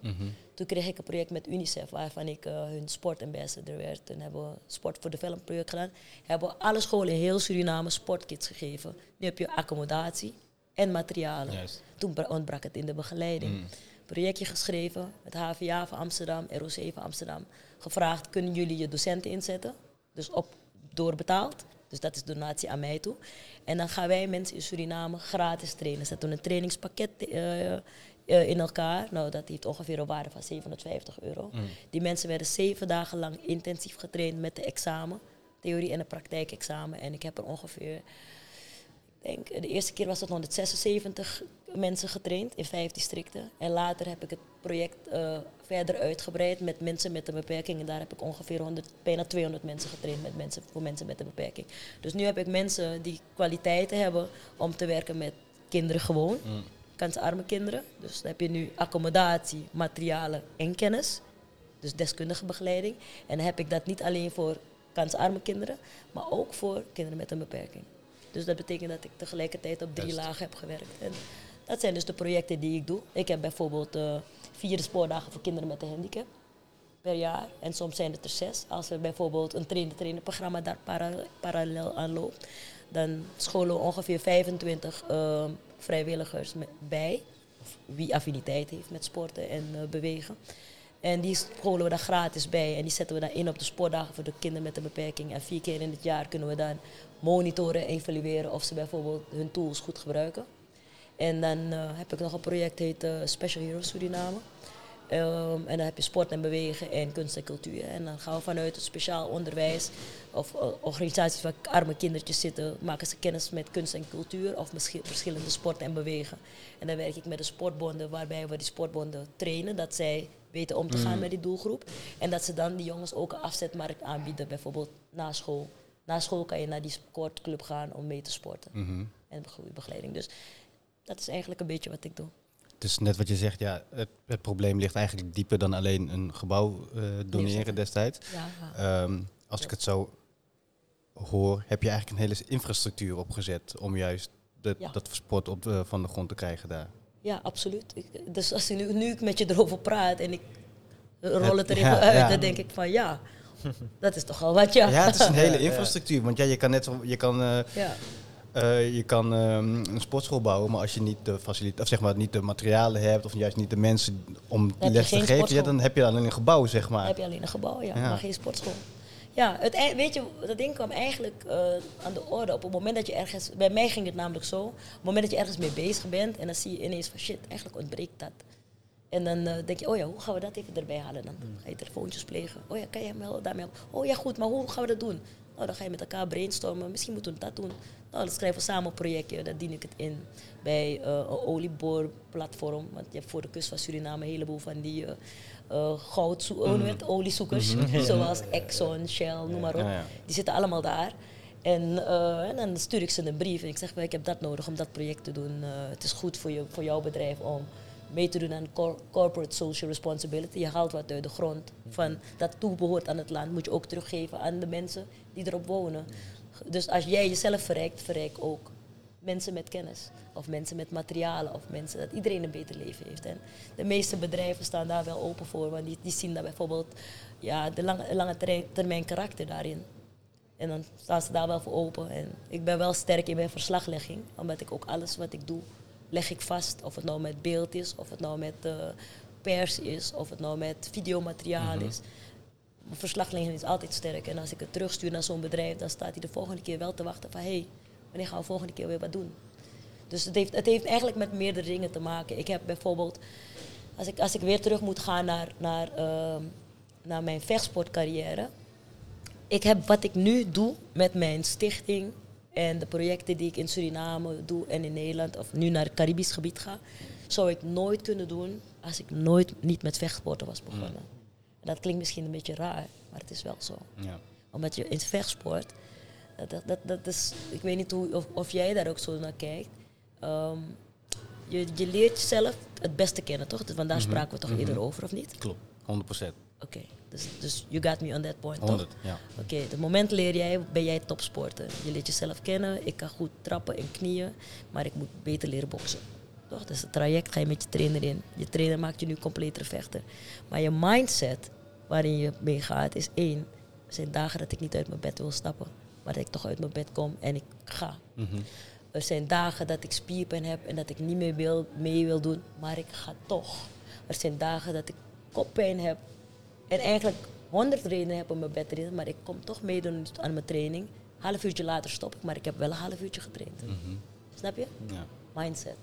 Toen 0.54 0.66
kreeg 0.66 0.86
ik 0.86 0.98
een 0.98 1.04
project 1.04 1.30
met 1.30 1.46
UNICEF, 1.48 1.90
waarvan 1.90 2.28
ik 2.28 2.44
eh, 2.46 2.64
hun 2.64 2.88
sportambassador 2.88 3.76
werd. 3.76 4.06
Toen 4.06 4.20
hebben 4.20 4.50
we 4.50 4.56
Sport 4.66 4.98
for 5.00 5.10
Development 5.10 5.44
project 5.44 5.70
gedaan. 5.70 5.90
Hebben 6.26 6.48
we 6.48 6.54
alle 6.54 6.80
scholen 6.80 7.14
in 7.14 7.20
heel 7.20 7.38
Suriname 7.38 7.90
sportkits 7.90 8.46
gegeven. 8.46 8.96
Nu 9.16 9.26
heb 9.26 9.38
je 9.38 9.56
accommodatie 9.56 10.34
en 10.74 10.90
materialen. 10.90 11.52
Juist. 11.54 11.82
Toen 11.98 12.12
bra- 12.12 12.28
ontbrak 12.28 12.62
het 12.62 12.76
in 12.76 12.86
de 12.86 12.94
begeleiding. 12.94 13.64
Projectje 14.06 14.44
geschreven 14.44 15.12
met 15.24 15.34
HVA 15.34 15.86
van 15.86 15.98
Amsterdam, 15.98 16.46
ROC 16.50 16.92
van 16.94 17.02
Amsterdam. 17.02 17.44
Gevraagd, 17.78 18.30
kunnen 18.30 18.52
jullie 18.54 18.76
je 18.76 18.88
docenten 18.88 19.30
inzetten? 19.30 19.74
Dus 20.12 20.30
op, 20.30 20.54
doorbetaald. 20.94 21.64
Dus 21.88 22.00
dat 22.00 22.16
is 22.16 22.24
donatie 22.24 22.70
aan 22.70 22.80
mij 22.80 22.98
toe. 22.98 23.16
En 23.64 23.76
dan 23.76 23.88
gaan 23.88 24.08
wij 24.08 24.26
mensen 24.26 24.56
in 24.56 24.62
Suriname 24.62 25.18
gratis 25.18 25.74
trainen. 25.74 26.06
Zetten 26.06 26.28
we 26.28 26.34
een 26.34 26.40
trainingspakket 26.40 27.10
eh, 27.18 27.72
eh, 27.72 27.80
in 28.26 28.60
elkaar. 28.60 29.08
Nou, 29.10 29.30
dat 29.30 29.48
heeft 29.48 29.64
ongeveer 29.64 29.98
een 29.98 30.06
waarde 30.06 30.30
van 30.30 30.42
750 30.42 31.20
euro. 31.20 31.50
Die 31.90 32.00
mensen 32.00 32.28
werden 32.28 32.46
zeven 32.46 32.88
dagen 32.88 33.18
lang 33.18 33.46
intensief 33.46 33.96
getraind 33.96 34.40
met 34.40 34.56
de 34.56 34.64
examen. 34.64 35.20
Theorie 35.60 35.92
en 35.92 36.00
een 36.00 36.06
praktijkexamen. 36.06 37.00
En 37.00 37.12
ik 37.12 37.22
heb 37.22 37.38
er 37.38 37.44
ongeveer 37.44 38.00
denk, 39.26 39.62
de 39.62 39.68
eerste 39.68 39.92
keer 39.92 40.06
was 40.06 40.20
het 40.20 40.28
176 40.28 41.42
mensen 41.74 42.08
getraind 42.08 42.54
in 42.54 42.64
vijf 42.64 42.92
districten. 42.92 43.50
En 43.58 43.70
later 43.70 44.08
heb 44.08 44.22
ik 44.22 44.30
het 44.30 44.38
project 44.60 45.08
eh, 45.08 45.38
verder 45.66 45.98
uitgebreid 45.98 46.60
met 46.60 46.80
mensen 46.80 47.12
met 47.12 47.28
een 47.28 47.34
beperking. 47.34 47.80
En 47.80 47.86
daar 47.86 47.98
heb 47.98 48.12
ik 48.12 48.22
ongeveer 48.22 48.60
100, 48.60 48.92
bijna 49.02 49.24
200 49.24 49.64
mensen 49.64 49.90
getraind 49.90 50.22
met 50.22 50.36
mensen, 50.36 50.62
voor 50.72 50.82
mensen 50.82 51.06
met 51.06 51.20
een 51.20 51.26
beperking. 51.26 51.66
Dus 52.00 52.14
nu 52.14 52.24
heb 52.24 52.38
ik 52.38 52.46
mensen 52.46 53.02
die 53.02 53.20
kwaliteiten 53.34 53.98
hebben 53.98 54.28
om 54.56 54.76
te 54.76 54.86
werken 54.86 55.18
met 55.18 55.32
kinderen 55.68 56.00
gewoon. 56.00 56.38
Kansarme 56.96 57.44
kinderen. 57.44 57.84
Dus 58.00 58.20
dan 58.22 58.30
heb 58.30 58.40
je 58.40 58.50
nu 58.50 58.70
accommodatie, 58.74 59.66
materialen 59.70 60.42
en 60.56 60.74
kennis. 60.74 61.20
Dus 61.80 61.94
deskundige 61.94 62.44
begeleiding. 62.44 62.94
En 63.26 63.36
dan 63.36 63.46
heb 63.46 63.58
ik 63.58 63.70
dat 63.70 63.86
niet 63.86 64.02
alleen 64.02 64.30
voor 64.30 64.56
kansarme 64.92 65.40
kinderen, 65.40 65.78
maar 66.12 66.30
ook 66.30 66.54
voor 66.54 66.82
kinderen 66.92 67.18
met 67.18 67.30
een 67.30 67.38
beperking. 67.38 67.84
Dus 68.36 68.44
dat 68.44 68.56
betekent 68.56 68.90
dat 68.90 69.04
ik 69.04 69.10
tegelijkertijd 69.16 69.82
op 69.82 69.94
drie 69.94 70.14
lagen 70.14 70.42
heb 70.42 70.54
gewerkt. 70.54 70.98
En 71.00 71.12
dat 71.64 71.80
zijn 71.80 71.94
dus 71.94 72.04
de 72.04 72.12
projecten 72.12 72.60
die 72.60 72.76
ik 72.76 72.86
doe. 72.86 73.00
Ik 73.12 73.28
heb 73.28 73.40
bijvoorbeeld 73.40 73.96
eh, 73.96 74.16
vier 74.52 74.78
spoordagen 74.78 75.32
voor 75.32 75.40
kinderen 75.40 75.68
met 75.68 75.82
een 75.82 75.88
handicap 75.88 76.26
per 77.00 77.14
jaar. 77.14 77.48
En 77.58 77.72
soms 77.72 77.96
zijn 77.96 78.12
het 78.12 78.24
er 78.24 78.30
zes. 78.30 78.64
Als 78.68 78.90
er 78.90 79.00
bijvoorbeeld 79.00 79.54
een 79.54 79.66
trainer-trainer 79.66 80.22
programma 80.22 80.60
daar 80.60 80.78
para- 80.84 81.24
parallel 81.40 81.96
aan 81.96 82.12
loopt, 82.12 82.46
dan 82.88 83.24
scholen 83.36 83.74
we 83.74 83.80
ongeveer 83.80 84.18
25 84.20 85.04
ehm, 85.08 85.50
vrijwilligers 85.78 86.52
bij. 86.78 87.22
Of 87.60 87.76
wie 87.84 88.14
affiniteit 88.14 88.70
heeft 88.70 88.90
met 88.90 89.04
sporten 89.04 89.48
en 89.48 89.68
eh, 89.72 89.88
bewegen. 89.88 90.36
En 91.06 91.20
die 91.20 91.34
scholen 91.34 91.82
we 91.82 91.88
daar 91.88 91.98
gratis 91.98 92.48
bij. 92.48 92.76
En 92.76 92.82
die 92.82 92.90
zetten 92.90 93.16
we 93.16 93.22
dan 93.22 93.30
in 93.30 93.48
op 93.48 93.58
de 93.58 93.64
sportdagen 93.64 94.14
voor 94.14 94.24
de 94.24 94.32
kinderen 94.38 94.62
met 94.62 94.76
een 94.76 94.82
beperking. 94.82 95.32
En 95.32 95.40
vier 95.40 95.60
keer 95.60 95.80
in 95.80 95.90
het 95.90 96.02
jaar 96.02 96.28
kunnen 96.28 96.48
we 96.48 96.54
dan 96.54 96.78
monitoren 97.20 97.80
en 97.80 97.86
evalueren 97.86 98.52
of 98.52 98.62
ze 98.62 98.74
bijvoorbeeld 98.74 99.24
hun 99.30 99.50
tools 99.50 99.80
goed 99.80 99.98
gebruiken. 99.98 100.44
En 101.16 101.40
dan 101.40 101.58
eh, 101.72 101.78
heb 101.92 102.12
ik 102.12 102.18
nog 102.18 102.32
een 102.32 102.40
project 102.40 102.78
heet 102.78 103.04
eh, 103.04 103.12
Special 103.24 103.64
Heroes 103.64 103.88
Suriname. 103.88 104.36
Ehm, 105.08 105.66
en 105.66 105.76
dan 105.76 105.86
heb 105.86 105.96
je 105.96 106.02
sport 106.02 106.32
en 106.32 106.40
bewegen 106.40 106.90
en 106.90 107.12
kunst 107.12 107.36
en 107.36 107.44
cultuur. 107.44 107.84
En 107.84 108.04
dan 108.04 108.18
gaan 108.18 108.34
we 108.34 108.40
vanuit 108.40 108.74
het 108.74 108.84
speciaal 108.84 109.28
onderwijs 109.28 109.90
of 110.30 110.54
eh, 110.54 110.66
organisaties 110.80 111.42
waar 111.42 111.54
arme 111.62 111.96
kindertjes 111.96 112.40
zitten, 112.40 112.76
maken 112.80 113.06
ze 113.06 113.16
kennis 113.16 113.50
met 113.50 113.70
kunst 113.70 113.94
en 113.94 114.08
cultuur 114.10 114.58
of 114.58 114.72
misschien 114.72 115.00
verschillende 115.04 115.50
sporten 115.50 115.86
en 115.86 115.94
bewegen. 115.94 116.38
En 116.78 116.86
dan 116.86 116.96
werk 116.96 117.16
ik 117.16 117.24
met 117.24 117.38
de 117.38 117.44
sportbonden 117.44 118.10
waarbij 118.10 118.48
we 118.48 118.56
die 118.56 118.66
sportbonden 118.66 119.26
trainen 119.36 119.76
dat 119.76 119.94
zij 119.94 120.28
weten 120.56 120.76
om 120.76 120.90
te 120.90 120.96
gaan 120.98 121.18
met 121.18 121.30
die 121.30 121.40
doelgroep. 121.40 121.84
En 122.18 122.30
dat 122.30 122.44
ze 122.44 122.54
dan 122.54 122.76
die 122.76 122.86
jongens 122.86 123.14
ook 123.14 123.32
een 123.32 123.40
afzetmarkt 123.40 124.02
aanbieden, 124.02 124.48
bijvoorbeeld 124.48 124.90
na 125.10 125.32
school. 125.32 125.70
Na 126.04 126.20
school 126.20 126.44
kan 126.44 126.60
je 126.60 126.66
naar 126.66 126.82
die 126.82 126.90
sportclub 126.90 127.62
gaan 127.62 127.92
om 127.92 128.06
mee 128.06 128.22
te 128.22 128.30
sporten. 128.32 128.70
En 129.28 129.48
goede 129.48 129.70
begeleiding. 129.72 130.14
Dus 130.14 130.28
dat 131.04 131.20
is 131.20 131.28
eigenlijk 131.28 131.60
een 131.60 131.66
beetje 131.66 131.90
wat 131.90 132.04
ik 132.04 132.16
doe. 132.16 132.26
Dus 132.78 132.98
net 132.98 133.16
wat 133.16 133.28
je 133.28 133.36
zegt, 133.36 133.58
ja, 133.58 133.82
het, 133.90 134.08
het 134.26 134.42
probleem 134.42 134.78
ligt 134.78 134.94
eigenlijk 134.94 135.34
dieper 135.34 135.58
dan 135.58 135.72
alleen 135.72 136.08
een 136.08 136.34
gebouw 136.34 136.88
eh, 136.94 137.02
doneren 137.26 137.74
destijds. 137.74 138.18
Ja, 138.32 138.48
Ehm, 139.02 139.20
als 139.48 139.60
ik 139.62 139.70
het 139.70 139.82
zo 139.82 140.10
hoor, 141.12 141.64
heb 141.66 141.82
je 141.82 141.88
eigenlijk 141.90 142.20
een 142.20 142.28
hele 142.28 142.44
infrastructuur 142.48 143.16
opgezet 143.16 143.78
om 143.80 143.96
juist 143.96 144.30
dat, 144.60 144.76
Ja. 144.78 144.90
dat 144.92 145.08
sport 145.12 145.48
op 145.48 145.62
de, 145.62 145.84
van 145.84 146.02
de 146.02 146.08
grond 146.08 146.28
te 146.28 146.34
krijgen 146.34 146.68
daar. 146.68 146.90
Ja, 147.26 147.40
absoluut. 147.42 147.84
Ik- 147.94 148.34
dus 148.34 148.52
als 148.52 148.70
ik 148.70 148.76
nu, 148.76 148.92
nu 148.92 149.04
ik 149.10 149.20
met 149.20 149.38
je 149.38 149.50
erover 149.50 149.78
praat 149.78 150.18
en 150.20 150.32
ik 150.32 150.40
rol 151.20 151.56
het 151.56 151.70
er 151.70 151.78
Ja, 151.78 151.86
even 151.86 152.00
uit, 152.00 152.16
ja. 152.16 152.28
dan 152.28 152.40
denk 152.40 152.56
ik 152.56 152.66
van 152.72 152.90
ja, 152.90 153.20
dat 154.00 154.16
is 154.16 154.24
toch 154.24 154.42
al 154.42 154.54
wat 154.54 154.72
ja. 154.72 154.88
Ja, 154.88 155.04
het 155.04 155.14
is 155.20 155.26
een 155.26 155.34
hele 155.34 155.58
infrastructuur. 155.68 156.22
Want 156.22 156.36
ja, 156.36 156.44
je 156.44 156.56
kan 156.56 156.70
net 156.70 156.84
zo, 156.84 157.00
je 157.02 157.16
kan, 157.16 157.42
eh, 157.42 157.58
Ja. 157.74 157.94
eh, 158.52 158.94
je 158.94 159.02
kan 159.02 159.34
ehm, 159.34 159.74
een 159.74 160.00
sportschool 160.00 160.40
bouwen, 160.40 160.70
maar 160.70 160.80
als 160.80 160.94
je 160.94 161.02
niet 161.02 161.16
de 161.22 161.38
faciliteit, 161.38 161.80
of 161.80 161.88
zeg 161.88 162.00
maar 162.00 162.16
niet 162.16 162.32
de 162.32 162.40
materialen 162.42 163.02
hebt, 163.02 163.24
of 163.24 163.34
juist 163.34 163.56
niet 163.56 163.70
de 163.70 163.76
mensen 163.76 164.24
om 164.48 164.70
les 164.80 165.08
te 165.08 165.20
geven, 165.20 165.54
ja, 165.54 165.62
dan 165.62 165.80
heb 165.80 165.96
je 165.96 166.04
alleen 166.04 166.24
een 166.24 166.32
gebouw, 166.32 166.66
zeg 166.66 166.82
Dan 166.82 166.92
maar. 166.92 167.06
heb 167.06 167.16
je 167.16 167.24
alleen 167.24 167.42
een 167.42 167.48
gebouw, 167.48 167.82
ja, 167.82 167.94
Ja. 167.96 168.08
maar 168.08 168.18
geen 168.18 168.32
sportschool. 168.34 168.72
Ja, 169.36 169.56
het, 169.60 169.94
weet 169.96 170.14
je, 170.14 170.22
dat 170.46 170.58
ding 170.58 170.74
kwam 170.74 170.90
eigenlijk 170.90 171.44
eh, 171.46 171.56
aan 172.02 172.12
de 172.12 172.26
orde 172.26 172.52
op 172.52 172.62
het 172.62 172.72
moment 172.72 172.96
dat 172.96 173.06
je 173.06 173.14
ergens... 173.14 173.50
Bij 173.56 173.70
mij 173.70 173.88
ging 173.88 174.06
het 174.06 174.14
namelijk 174.14 174.44
zo. 174.44 174.62
Op 174.62 174.74
het 174.76 175.02
moment 175.02 175.22
dat 175.22 175.32
je 175.32 175.38
ergens 175.38 175.56
mee 175.56 175.70
bezig 175.70 176.08
bent 176.08 176.36
en 176.36 176.46
dan 176.46 176.54
zie 176.54 176.72
je 176.72 176.84
ineens 176.84 177.08
van 177.08 177.18
shit, 177.18 177.38
eigenlijk 177.48 177.78
ontbreekt 177.78 178.18
dat. 178.18 178.30
En 179.08 179.24
dan 179.24 179.46
eh, 179.46 179.66
denk 179.66 179.80
je, 179.80 179.88
oh 179.88 179.96
ja, 179.96 180.04
hoe 180.04 180.20
gaan 180.20 180.34
we 180.34 180.40
dat 180.40 180.56
even 180.56 180.76
erbij 180.76 180.98
halen? 180.98 181.24
Dan 181.24 181.34
ga 181.62 181.68
je 181.68 181.74
telefoontjes 181.74 182.24
plegen. 182.24 182.60
Oh 182.66 182.78
ja, 182.78 182.84
kan 182.90 183.00
je 183.00 183.06
hem 183.06 183.18
wel 183.18 183.42
daarmee 183.42 183.64
helpen? 183.64 183.98
Oh 183.98 184.06
ja, 184.06 184.14
goed, 184.14 184.38
maar 184.38 184.48
hoe 184.48 184.68
gaan 184.68 184.82
we 184.82 184.88
dat 184.88 185.00
doen? 185.00 185.20
Nou, 185.54 185.66
dan 185.66 185.74
ga 185.76 185.84
je 185.84 185.90
met 185.90 186.00
elkaar 186.00 186.26
brainstormen. 186.26 186.90
Misschien 186.90 187.12
moeten 187.12 187.32
we 187.32 187.38
dat 187.38 187.56
doen. 187.56 187.70
Nou, 188.10 188.24
dan 188.24 188.34
schrijven 188.34 188.58
we 188.58 188.64
samen 188.64 188.86
een 188.86 188.94
projectje. 188.94 189.42
Dan 189.42 189.56
dien 189.56 189.72
ik 189.72 189.82
het 189.82 189.92
in 189.96 190.26
bij 190.66 191.00
eh, 191.02 191.08
een 191.10 191.26
olieboorplatform. 191.46 192.88
Want 192.92 193.06
je 193.10 193.18
hebt 193.18 193.30
voor 193.30 193.42
de 193.42 193.48
kust 193.48 193.68
van 193.68 193.78
Suriname 193.78 194.24
een 194.24 194.30
heleboel 194.30 194.58
van 194.58 194.80
die 194.80 195.06
eh 195.06 195.12
eh 195.68 195.98
goud, 195.98 196.52
het? 196.82 197.04
oliezoekers. 197.08 197.74
Zoals 198.08 198.40
Exxon, 198.50 199.08
Shell, 199.08 199.34
noem 199.34 199.60
maar 199.60 199.74
op. 199.74 199.86
Die 200.24 200.34
zitten 200.34 200.54
allemaal 200.54 200.80
daar. 200.80 201.12
En, 201.62 202.06
en 202.48 202.56
dan 202.56 202.76
stuur 202.76 203.02
ik 203.02 203.10
ze 203.10 203.28
een 203.28 203.36
brief 203.36 203.62
en 203.62 203.68
ik 203.68 203.78
zeg, 203.78 203.94
"Wel, 203.94 204.04
ik 204.04 204.12
heb 204.12 204.24
dat 204.24 204.40
nodig 204.40 204.68
om 204.68 204.76
dat 204.76 204.92
project 204.92 205.24
te 205.24 205.32
doen. 205.32 205.62
Het 205.62 206.04
is 206.04 206.12
goed 206.12 206.36
voor, 206.36 206.50
je, 206.50 206.64
voor 206.68 206.84
jouw 206.84 207.00
bedrijf 207.00 207.40
om 207.40 207.64
mee 208.12 208.28
te 208.28 208.38
doen 208.38 208.52
aan 208.52 208.66
cor- 208.72 208.98
corporate 209.10 209.54
social 209.54 209.90
responsibility. 209.90 210.58
Je 210.58 210.66
haalt 210.66 210.92
wat 210.92 211.12
uit 211.12 211.22
de 211.22 211.28
grond 211.28 211.72
van 211.88 212.18
dat 212.36 212.56
toebehoort 212.58 213.08
aan 213.08 213.18
het 213.18 213.30
land, 213.30 213.52
moet 213.52 213.64
je 213.64 213.70
ook 213.70 213.86
teruggeven 213.86 214.40
aan 214.40 214.58
de 214.58 214.66
mensen 214.66 215.06
die 215.34 215.46
erop 215.46 215.66
wonen. 215.66 216.06
Dus 216.66 216.88
als 216.88 217.04
jij 217.04 217.28
jezelf 217.28 217.60
verrijkt, 217.62 218.02
verrijk 218.02 218.36
ook 218.40 218.70
mensen 219.26 219.52
met 219.52 219.68
kennis. 219.68 220.10
Of 220.32 220.48
mensen 220.48 220.76
met 220.76 220.90
materialen. 220.90 221.54
Of 221.54 221.62
mensen 221.68 221.98
dat 221.98 222.12
iedereen 222.12 222.42
een 222.42 222.50
beter 222.50 222.76
leven 222.76 223.06
heeft. 223.08 223.24
En 223.24 223.38
de 223.76 223.84
meeste 223.84 224.16
bedrijven 224.16 224.64
staan 224.64 224.88
daar 224.88 225.04
wel 225.04 225.22
open 225.22 225.46
voor. 225.46 225.70
Want 225.70 225.84
die, 225.84 225.98
die 226.02 226.12
zien 226.12 226.34
daar 226.34 226.42
bijvoorbeeld 226.42 226.86
ja, 227.38 227.70
de 227.70 227.82
lange, 227.82 228.14
lange 228.14 228.36
termijn 228.72 229.04
karakter 229.04 229.46
daarin. 229.46 229.84
En 230.56 230.68
dan 230.68 230.84
staan 231.02 231.22
ze 231.22 231.32
daar 231.32 231.46
wel 231.46 231.60
voor 231.60 231.72
open. 231.72 232.10
En 232.10 232.32
ik 232.48 232.64
ben 232.64 232.78
wel 232.78 232.92
sterk 232.92 233.28
in 233.28 233.36
mijn 233.36 233.50
verslaglegging. 233.50 234.20
Omdat 234.34 234.60
ik 234.60 234.72
ook 234.72 234.84
alles 234.84 235.16
wat 235.16 235.32
ik 235.32 235.46
doe, 235.46 235.60
leg 236.08 236.30
ik 236.30 236.40
vast. 236.40 236.82
Of 236.82 236.94
het 236.94 237.04
nou 237.04 237.20
met 237.20 237.42
beeld 237.42 237.74
is, 237.74 237.94
of 237.96 238.10
het 238.10 238.20
nou 238.20 238.38
met 238.38 238.54
eh, 238.62 238.74
pers 239.40 239.78
is, 239.78 240.12
of 240.12 240.30
het 240.30 240.40
nou 240.40 240.58
met 240.58 240.88
videomateriaal 240.92 241.80
is. 241.80 242.00
Mijn 242.82 242.98
verslaglegging 242.98 243.54
is 243.54 243.62
altijd 243.62 243.92
sterk. 243.92 244.26
En 244.26 244.38
als 244.38 244.52
ik 244.52 244.60
het 244.60 244.72
terugstuur 244.72 245.10
naar 245.10 245.22
zo'n 245.22 245.40
bedrijf, 245.40 245.76
dan 245.76 245.90
staat 245.90 246.12
hij 246.12 246.20
de 246.20 246.28
volgende 246.28 246.62
keer 246.62 246.78
wel 246.78 246.94
te 246.94 247.02
wachten 247.02 247.30
van... 247.30 247.40
hé, 247.40 247.46
hey, 247.46 247.66
wanneer 248.16 248.34
gaan 248.34 248.40
we 248.40 248.44
volgende 248.52 248.72
keer 248.72 248.86
weer 248.86 248.98
wat 248.98 249.12
doen? 249.12 249.32
Dus 250.08 250.24
het 250.24 250.34
heeft, 250.34 250.54
het 250.54 250.66
heeft 250.66 250.84
eigenlijk 250.84 251.16
met 251.16 251.32
meerdere 251.32 251.66
dingen 251.66 251.90
te 251.90 252.00
maken. 252.00 252.38
Ik 252.38 252.46
heb 252.46 252.60
bijvoorbeeld, 252.66 253.18
als 253.96 254.06
ik, 254.06 254.18
als 254.20 254.34
ik 254.34 254.40
weer 254.40 254.60
terug 254.60 254.80
moet 254.80 254.98
gaan 254.98 255.24
naar, 255.24 255.52
naar, 255.58 255.92
ehm, 255.92 256.42
naar 257.02 257.22
mijn 257.22 257.40
vechtsportcarrière. 257.40 258.48
Ik 259.48 259.62
heb 259.62 259.86
wat 259.86 260.04
ik 260.04 260.14
nu 260.14 260.50
doe 260.50 260.74
met 260.92 261.14
mijn 261.14 261.44
stichting 261.44 262.12
en 262.52 262.78
de 262.78 262.86
projecten 262.86 263.36
die 263.36 263.48
ik 263.48 263.56
in 263.56 263.68
Suriname 263.68 264.44
doe 264.44 264.66
en 264.66 264.84
in 264.84 264.92
Nederland 264.92 265.36
of 265.36 265.52
nu 265.52 265.68
naar 265.68 265.84
het 265.84 265.94
Caribisch 265.94 266.32
gebied 266.32 266.58
ga, 266.58 266.78
zou 267.26 267.50
ik 267.50 267.62
nooit 267.62 268.02
kunnen 268.02 268.28
doen 268.28 268.60
als 268.80 269.00
ik 269.00 269.10
nooit 269.10 269.52
niet 269.62 269.82
met 269.82 269.98
vechtsporten 269.98 270.46
was 270.46 270.62
begonnen. 270.62 270.94
En 271.60 271.66
dat 271.72 271.80
klinkt 271.80 271.98
misschien 271.98 272.24
een 272.24 272.30
beetje 272.30 272.54
raar, 272.54 272.86
maar 273.10 273.20
het 273.20 273.30
is 273.30 273.42
wel 273.42 273.56
zo 273.58 273.74
Ja. 274.00 274.18
omdat 274.50 274.76
je 274.76 274.88
in 274.88 275.00
vechtsport, 275.00 275.72
dat, 276.36 276.50
dat, 276.50 276.62
dat, 276.66 276.78
dat 276.84 277.06
is, 277.06 277.32
ik 277.50 277.62
weet 277.62 277.76
niet 277.76 277.90
hoe, 277.90 278.14
of, 278.14 278.26
of 278.32 278.50
jij 278.50 278.74
daar 278.74 278.88
ook 278.88 278.98
zo 278.98 279.18
naar 279.18 279.32
kijkt. 279.32 279.68
Ehm, 280.20 280.58
je, 281.48 281.66
je 281.74 281.86
leert 281.86 282.20
jezelf 282.20 282.56
het 282.80 282.96
beste 282.96 283.22
kennen, 283.22 283.48
toch? 283.48 283.64
Dus 283.64 283.76
vandaar 283.76 284.00
spraken 284.00 284.30
we 284.30 284.38
toch 284.38 284.58
eerder 284.58 284.80
over, 284.80 285.04
of 285.04 285.12
niet? 285.12 285.38
Klopt, 285.38 285.58
100%. 286.24 286.26
Oké, 286.60 286.80
dus, 287.08 287.28
dus 287.40 287.66
you 287.68 287.88
got 287.88 288.00
me 288.00 288.14
on 288.14 288.22
that 288.22 288.40
point, 288.40 288.58
100, 288.58 288.90
toch? 288.90 288.98
ja. 289.02 289.18
Oké, 289.38 289.56
het 289.56 289.78
moment 289.78 290.10
leer 290.10 290.36
jij, 290.36 290.60
ben 290.72 290.84
jij 290.84 290.98
topsporter. 290.98 291.66
Je 291.84 291.92
leert 291.92 292.06
jezelf 292.06 292.42
kennen, 292.42 292.86
ik 292.86 292.96
kan 292.96 293.08
goed 293.08 293.30
trappen 293.40 293.76
en 293.76 293.90
knieën, 293.90 294.32
maar 294.70 294.86
ik 294.86 294.94
moet 294.94 295.08
beter 295.22 295.48
leren 295.48 295.68
boksen. 295.68 295.98
Toch? 296.48 296.64
Dus 296.64 296.80
het 296.80 296.92
traject 296.92 297.32
ga 297.32 297.40
je 297.40 297.46
met 297.46 297.62
je 297.62 297.68
trainer 297.68 298.02
in. 298.02 298.22
Je 298.36 298.48
trainer 298.48 298.78
maakt 298.78 299.00
je 299.00 299.06
nu 299.06 299.16
completere 299.16 299.64
vechter. 299.64 300.02
Maar 300.48 300.60
je 300.60 300.70
mindset 300.70 301.50
waarin 301.86 302.16
je 302.18 302.32
mee 302.40 302.62
gaat 302.62 302.94
is 302.94 303.08
één. 303.14 303.38
Er 303.86 303.94
zijn 303.94 304.10
dagen 304.10 304.38
dat 304.38 304.52
ik 304.52 304.60
niet 304.60 304.74
uit 304.74 304.88
mijn 304.88 305.00
bed 305.00 305.18
wil 305.18 305.30
stappen, 305.30 305.66
maar 306.06 306.14
dat 306.14 306.24
ik 306.24 306.32
toch 306.32 306.46
uit 306.46 306.58
mijn 306.58 306.72
bed 306.72 306.88
kom 306.92 307.16
en 307.20 307.34
ik 307.34 307.42
ga. 307.64 307.96
Mhm. 308.14 308.36
Er 308.90 309.02
zijn 309.02 309.26
dagen 309.26 309.66
dat 309.66 309.84
ik 309.84 309.92
spierpijn 309.92 310.44
heb 310.44 310.66
en 310.66 310.76
dat 310.76 310.90
ik 310.90 310.98
niet 310.98 311.16
meer 311.16 311.34
wil, 311.34 311.66
mee 311.76 312.06
wil 312.06 312.20
doen, 312.20 312.42
maar 312.58 312.78
ik 312.78 312.86
ga 312.90 313.14
toch. 313.26 313.66
Er 314.06 314.14
zijn 314.14 314.38
dagen 314.38 314.72
dat 314.72 314.88
ik 314.88 314.94
koppijn 315.32 315.80
heb 315.80 315.98
en 316.68 316.78
eigenlijk 316.78 317.16
honderd 317.50 317.84
redenen 317.84 318.16
heb 318.16 318.30
om 318.30 318.38
mijn 318.38 318.52
bed 318.52 318.68
te 318.68 318.74
redden, 318.74 318.94
maar 318.94 319.08
ik 319.08 319.16
kom 319.22 319.44
toch 319.44 319.62
meedoen 319.62 320.06
aan 320.20 320.32
mijn 320.32 320.44
training. 320.44 320.86
Half 321.18 321.44
uurtje 321.44 321.64
later 321.64 321.90
stop 321.90 322.14
ik, 322.14 322.22
maar 322.22 322.36
ik 322.36 322.44
heb 322.44 322.58
wel 322.58 322.70
een 322.70 322.76
half 322.76 323.00
uurtje 323.00 323.20
getraind. 323.20 323.62
Snap 324.34 324.56
je? 324.56 324.66
Ja. 324.86 325.06
Mindset, 325.34 325.76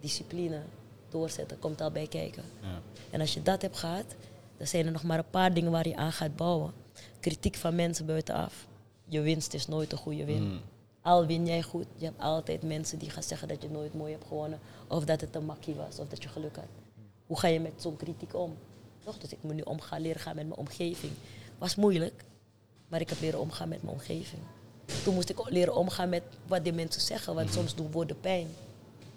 discipline, 0.00 0.60
doorzetten, 1.08 1.58
komt 1.58 1.80
al 1.80 1.90
bij 1.90 2.06
kijken. 2.06 2.42
Ja. 2.60 2.80
En 3.10 3.20
als 3.20 3.34
je 3.34 3.42
dat 3.42 3.62
hebt 3.62 3.78
gehad, 3.78 4.14
dan 4.56 4.66
zijn 4.66 4.86
er 4.86 4.92
nog 4.92 5.02
maar 5.02 5.18
een 5.18 5.30
paar 5.30 5.54
dingen 5.54 5.70
waar 5.70 5.88
je 5.88 5.96
aan 5.96 6.12
gaat 6.12 6.36
bouwen. 6.36 6.72
Kritiek 7.20 7.56
van 7.56 7.74
mensen 7.74 8.06
buitenaf. 8.06 8.68
Je 9.10 9.20
winst 9.20 9.54
is 9.54 9.66
nooit 9.66 9.92
een 9.92 9.98
goede 9.98 10.24
win. 10.24 10.42
Mm. 10.42 10.60
Al 11.02 11.26
win 11.26 11.46
jij 11.46 11.62
goed, 11.62 11.86
je 11.96 12.04
hebt 12.04 12.20
altijd 12.20 12.62
mensen 12.62 12.98
die 12.98 13.10
gaan 13.10 13.22
zeggen 13.22 13.48
dat 13.48 13.62
je 13.62 13.70
nooit 13.70 13.94
mooi 13.94 14.12
hebt 14.12 14.26
gewonnen. 14.26 14.60
Of 14.88 15.04
dat 15.04 15.20
het 15.20 15.34
een 15.34 15.44
makkie 15.44 15.74
was, 15.74 15.98
of 15.98 16.08
dat 16.08 16.22
je 16.22 16.28
geluk 16.28 16.56
had. 16.56 16.68
Hoe 17.26 17.38
ga 17.38 17.48
je 17.48 17.60
met 17.60 17.72
zo'n 17.76 17.96
kritiek 17.96 18.34
om? 18.34 18.56
Toch? 19.04 19.18
Dus 19.18 19.32
ik 19.32 19.38
moet 19.40 19.54
nu 19.54 19.60
omgaan, 19.60 20.00
leren 20.00 20.20
gaan 20.20 20.36
met 20.36 20.48
mijn 20.48 20.60
omgeving. 20.60 21.12
Was 21.58 21.74
moeilijk, 21.74 22.24
maar 22.88 23.00
ik 23.00 23.08
heb 23.08 23.20
leren 23.20 23.40
omgaan 23.40 23.68
met 23.68 23.82
mijn 23.82 23.94
omgeving. 23.94 24.42
Toen 25.04 25.14
moest 25.14 25.30
ik 25.30 25.40
ook 25.40 25.50
leren 25.50 25.74
omgaan 25.74 26.08
met 26.08 26.22
wat 26.46 26.64
die 26.64 26.72
mensen 26.72 27.00
zeggen, 27.00 27.34
want 27.34 27.52
soms 27.52 27.74
doen 27.74 27.90
woorden 27.90 28.20
pijn. 28.20 28.48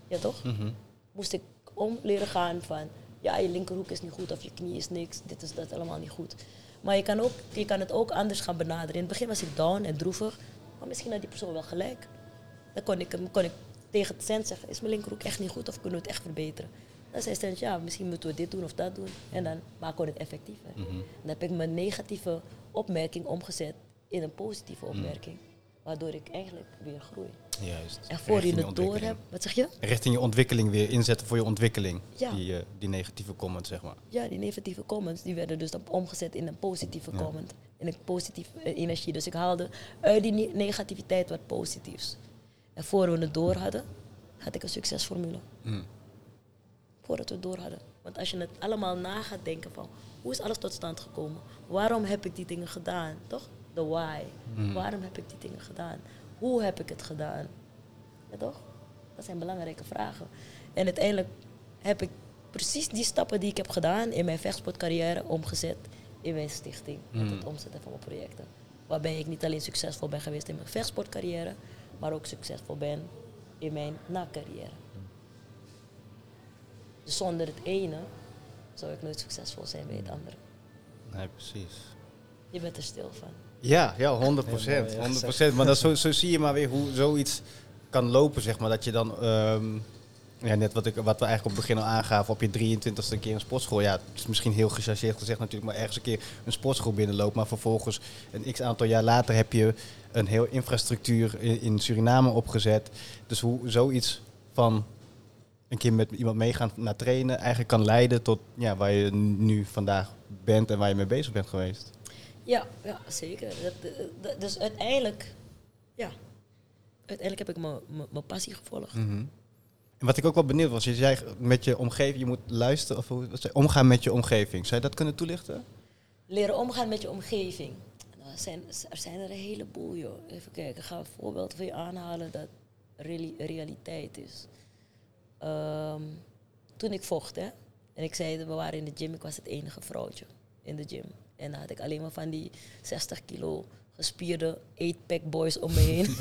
Ja 0.07 0.17
toch? 0.17 0.43
Mhm. 0.43 0.71
moest 1.11 1.33
ik 1.33 1.41
om 1.73 1.99
leren 2.01 2.27
gaan 2.27 2.61
van, 2.61 2.87
ja, 3.19 3.37
je 3.37 3.49
linkerhoek 3.49 3.89
is 3.89 4.01
niet 4.01 4.11
goed 4.11 4.31
of 4.31 4.43
je 4.43 4.51
knie 4.53 4.75
is 4.75 4.89
niks, 4.89 5.21
dit 5.25 5.41
is 5.41 5.53
dat 5.53 5.73
allemaal 5.73 5.99
niet 5.99 6.09
goed. 6.09 6.35
Maar 6.83 6.95
je 6.95 7.03
kan, 7.03 7.19
ook, 7.19 7.31
je 7.53 7.65
kan 7.65 7.79
het 7.79 7.91
ook 7.91 8.11
anders 8.11 8.39
gaan 8.41 8.57
benaderen. 8.57 8.93
In 8.93 8.99
het 8.99 9.07
begin 9.07 9.27
was 9.27 9.41
ik 9.41 9.55
down 9.55 9.83
en 9.83 9.97
droevig, 9.97 10.39
maar 10.79 10.87
misschien 10.87 11.11
had 11.11 11.19
die 11.19 11.29
persoon 11.29 11.53
wel 11.53 11.63
gelijk. 11.63 12.07
Dan 12.73 12.83
kon 12.83 12.99
ik, 12.99 13.11
hem- 13.11 13.31
kon 13.31 13.43
ik 13.43 13.51
tegen 13.89 14.15
het 14.15 14.23
cent 14.25 14.47
zeggen, 14.47 14.69
is 14.69 14.79
mijn 14.81 14.93
linkerhoek 14.93 15.23
echt 15.23 15.39
niet 15.39 15.49
goed 15.49 15.67
of 15.69 15.73
kunnen 15.81 15.91
we 15.91 16.05
het 16.05 16.07
echt 16.07 16.21
verbeteren? 16.21 16.71
Dan 17.11 17.21
zei 17.21 17.35
Cent, 17.35 17.59
ja, 17.59 17.77
misschien 17.77 18.07
moeten 18.07 18.29
we 18.29 18.35
dit 18.35 18.51
doen 18.51 18.63
of 18.63 18.73
dat 18.73 18.95
doen. 18.95 19.07
En 19.31 19.43
dan 19.43 19.59
maken 19.79 20.05
we 20.05 20.11
het 20.11 20.19
effectiever. 20.19 20.69
Dan 21.21 21.29
heb 21.29 21.43
ik 21.43 21.49
mijn 21.49 21.73
negatieve 21.73 22.41
opmerking 22.71 23.25
omgezet 23.25 23.73
in 24.07 24.23
een 24.23 24.33
positieve 24.33 24.85
opmerking. 24.85 25.37
Waardoor 25.83 26.13
ik 26.13 26.29
eigenlijk 26.31 26.67
weer 26.83 26.99
groei. 26.99 27.29
Juist. 27.61 27.99
En 28.07 28.19
voor 28.19 28.35
Richting 28.39 28.59
je 28.59 28.65
het 28.65 28.75
door 28.75 28.97
hebt, 28.97 29.19
wat 29.29 29.43
zeg 29.43 29.51
je? 29.53 29.67
Richting 29.79 30.13
je 30.13 30.19
ontwikkeling 30.19 30.69
weer 30.69 30.89
inzetten 30.89 31.27
voor 31.27 31.37
je 31.37 31.43
ontwikkeling. 31.43 32.01
Ja. 32.15 32.31
Die, 32.31 32.57
eh, 32.57 32.63
die 32.77 32.89
negatieve 32.89 33.35
comment, 33.35 33.67
zeg 33.67 33.81
maar. 33.81 33.95
Ja, 34.07 34.27
die 34.27 34.37
negatieve 34.39 34.85
comments 34.85 35.21
die 35.21 35.35
werden 35.35 35.59
dus 35.59 35.71
dan 35.71 35.81
omgezet 35.89 36.35
in 36.35 36.47
een 36.47 36.59
positieve 36.59 37.11
Ja. 37.11 37.17
comment. 37.17 37.53
In 37.77 37.87
een 37.87 37.95
positieve 38.03 38.59
eh, 38.59 38.77
energie. 38.77 39.13
Dus 39.13 39.27
ik 39.27 39.33
haalde 39.33 39.69
uit 39.99 40.23
die 40.23 40.31
ne- 40.31 40.51
negativiteit 40.53 41.29
wat 41.29 41.45
positiefs. 41.47 42.17
En 42.73 42.83
voor 42.83 43.11
we 43.11 43.17
het 43.17 43.33
door 43.33 43.55
hadden, 43.55 43.83
had 44.37 44.55
ik 44.55 44.63
een 44.63 44.69
succesformule. 44.69 45.39
Mm. 45.61 45.83
Voordat 47.01 47.29
we 47.29 47.33
het 47.35 47.43
door 47.43 47.57
hadden. 47.57 47.79
Want 48.01 48.17
als 48.17 48.31
je 48.31 48.37
het 48.37 48.49
allemaal 48.59 48.95
na 48.97 49.21
gaat 49.21 49.39
denken 49.45 49.71
van, 49.73 49.89
hoe 50.21 50.31
is 50.31 50.41
alles 50.41 50.57
tot 50.57 50.73
stand 50.73 50.99
gekomen? 50.99 51.41
Waarom 51.67 52.03
heb 52.03 52.25
ik 52.25 52.35
die 52.35 52.45
dingen 52.45 52.67
gedaan? 52.67 53.17
Toch? 53.27 53.49
De 53.73 53.83
why. 53.83 54.21
Waarom 54.73 55.01
heb 55.01 55.17
ik 55.17 55.29
die 55.29 55.37
dingen 55.37 55.59
gedaan? 55.59 55.99
Hoe 56.37 56.63
heb 56.63 56.79
ik 56.79 56.89
het 56.89 57.03
gedaan? 57.03 57.47
Ja, 58.31 58.37
toch? 58.37 58.61
Dat 59.15 59.25
zijn 59.25 59.39
belangrijke 59.39 59.83
vragen. 59.83 60.27
En 60.73 60.85
uiteindelijk 60.85 61.27
heb 61.81 62.01
ik 62.01 62.09
precies 62.49 62.87
die 62.87 63.03
stappen 63.03 63.39
die 63.39 63.49
ik 63.49 63.57
heb 63.57 63.69
gedaan 63.69 64.11
in 64.11 64.25
mijn 64.25 64.39
vechtsportcarrière 64.39 65.23
omgezet 65.23 65.77
in 66.21 66.33
mijn 66.33 66.49
stichting. 66.49 66.99
Met 67.11 67.29
het 67.29 67.43
omzetten 67.43 67.81
van 67.81 67.91
mijn 67.91 68.03
projecten. 68.03 68.45
Waarbij 68.87 69.19
ik 69.19 69.27
niet 69.27 69.45
alleen 69.45 69.61
succesvol 69.61 70.09
ben 70.09 70.21
geweest 70.21 70.47
in 70.47 70.55
mijn 70.55 70.67
vechtsportcarrière, 70.67 71.55
maar 71.99 72.13
ook 72.13 72.25
succesvol 72.25 72.77
ben 72.77 73.07
in 73.57 73.73
mijn 73.73 73.97
na-carrière. 74.05 74.71
Dus 77.03 77.17
zonder 77.17 77.47
het 77.47 77.63
ene 77.63 77.99
zou 78.73 78.91
ik 78.91 79.01
nooit 79.01 79.19
succesvol 79.19 79.65
zijn 79.65 79.87
bij 79.87 79.95
het 79.95 80.09
andere. 80.09 80.35
Nee, 81.11 81.27
precies. 81.27 81.77
Je 82.49 82.59
bent 82.59 82.77
er 82.77 82.83
stil 82.83 83.11
van. 83.11 83.42
Ja, 83.65 83.93
ja, 83.97 84.13
100 84.15 84.47
procent. 84.47 84.89
Heel 84.89 84.99
mooi, 84.99 85.13
ja, 85.13 85.21
100 85.21 85.55
Maar 85.55 85.65
dat, 85.65 85.77
zo, 85.77 85.95
zo 85.95 86.11
zie 86.11 86.31
je 86.31 86.39
maar 86.39 86.53
weer 86.53 86.69
hoe 86.69 86.93
zoiets 86.93 87.41
kan 87.89 88.09
lopen, 88.09 88.41
zeg 88.41 88.59
maar, 88.59 88.69
dat 88.69 88.83
je 88.83 88.91
dan... 88.91 89.21
ehm, 89.21 89.65
ja, 90.37 90.55
net 90.55 90.73
wat, 90.73 90.85
ik, 90.85 90.95
wat 90.95 91.19
we 91.19 91.25
eigenlijk 91.25 91.45
op 91.45 91.51
het 91.51 91.67
begin 91.67 91.77
al 91.77 91.89
aangaven, 91.89 92.33
op 92.33 92.41
je 92.41 92.49
23ste 92.49 93.11
een 93.11 93.19
keer 93.19 93.33
een 93.33 93.39
sportschool. 93.39 93.81
Ja, 93.81 93.91
het 93.91 94.01
is 94.15 94.27
misschien 94.27 94.51
heel 94.51 94.69
gechargeerd 94.69 95.17
gezegd 95.17 95.39
natuurlijk, 95.39 95.71
maar 95.71 95.79
ergens 95.79 95.95
een 95.95 96.03
keer 96.03 96.19
een 96.45 96.51
sportschool 96.51 96.93
binnenloopt. 96.93 97.35
Maar 97.35 97.47
vervolgens, 97.47 97.99
een 98.31 98.51
x 98.51 98.61
aantal 98.61 98.87
jaar 98.87 99.03
later, 99.03 99.35
heb 99.35 99.53
je 99.53 99.73
een 100.11 100.27
heel 100.27 100.47
infrastructuur 100.49 101.35
in, 101.39 101.61
in 101.61 101.79
Suriname 101.79 102.29
opgezet. 102.29 102.89
Dus 103.27 103.39
hoe 103.39 103.59
zoiets 103.65 104.21
van 104.53 104.85
een 105.67 105.77
keer 105.77 105.93
met 105.93 106.11
iemand 106.11 106.37
meegaan 106.37 106.71
naar 106.75 106.95
trainen 106.95 107.37
eigenlijk 107.37 107.69
kan 107.69 107.85
leiden 107.85 108.21
tot 108.21 108.39
ja, 108.55 108.75
waar 108.75 108.91
je 108.91 109.11
nu 109.13 109.65
vandaag 109.71 110.11
bent 110.43 110.71
en 110.71 110.77
waar 110.77 110.89
je 110.89 110.95
mee 110.95 111.05
bezig 111.05 111.31
bent 111.33 111.47
geweest. 111.47 111.91
Ja, 112.43 112.67
ja 112.83 112.99
zeker. 113.07 113.53
Dat, 114.21 114.41
dus 114.41 114.59
uiteindelijk, 114.59 115.33
ja, 115.95 116.11
uiteindelijk 117.05 117.47
heb 117.47 117.49
ik 117.57 117.63
mijn- 118.11 118.25
passie 118.25 118.53
gevolgd. 118.53 118.93
Mhm. 118.93 119.25
En 119.97 120.05
wat 120.09 120.17
ik 120.17 120.25
ook 120.25 120.33
wel 120.33 120.45
benieuwd 120.45 120.71
was, 120.71 120.83
je 120.83 120.95
zei 120.95 121.17
met 121.37 121.63
je 121.63 121.77
omgeving, 121.77 122.19
je 122.19 122.25
moet 122.25 122.39
luisteren 122.47 122.97
of 122.97 123.07
hoe- 123.07 123.27
wat 123.27 123.41
zei- 123.41 123.53
omgaan 123.53 123.87
met 123.87 124.03
je 124.03 124.13
omgeving. 124.13 124.65
Zou 124.65 124.81
je 124.81 124.87
dat 124.87 124.95
kunnen 124.95 125.15
toelichten? 125.15 125.63
Leren 126.25 126.57
omgaan 126.57 126.87
met 126.89 127.01
je 127.01 127.09
omgeving. 127.09 127.73
Nou, 128.19 128.31
er, 128.31 128.37
zijn, 128.37 128.61
er 128.89 128.97
zijn 128.97 129.19
er 129.19 129.31
een 129.31 129.37
heleboel, 129.37 129.95
joh. 129.95 130.19
Even 130.31 130.51
kijken, 130.51 130.77
ik 130.77 130.83
ga 130.87 130.97
een 130.97 131.05
voorbeeld 131.05 131.53
voor 131.53 131.65
je 131.65 131.73
aanhalen 131.73 132.31
dat 132.31 132.47
reali- 132.95 133.35
realiteit 133.37 134.17
is. 134.17 134.47
Ehm, 135.37 136.01
toen 136.75 136.91
ik 136.93 137.03
vocht, 137.03 137.35
hè. 137.35 137.49
En 137.93 138.03
ik 138.03 138.15
zei, 138.15 138.37
we 138.37 138.45
waren 138.53 138.79
in 138.79 138.85
de 138.85 138.91
gym, 138.95 139.13
ik 139.13 139.21
was 139.21 139.35
het 139.35 139.45
enige 139.45 139.81
vrouwtje 139.81 140.25
in 140.61 140.75
de 140.75 140.83
gym. 140.87 141.05
En 141.43 141.51
dan 141.51 141.59
had 141.59 141.69
ik 141.69 141.79
alleen 141.79 142.01
maar 142.01 142.11
van 142.11 142.29
die 142.29 142.51
60 142.81 143.25
kilo 143.25 143.65
gespierde 143.95 144.57
8-pack 144.73 145.21
boys 145.23 145.59
om 145.59 145.73
me 145.73 145.79
heen. 145.79 146.15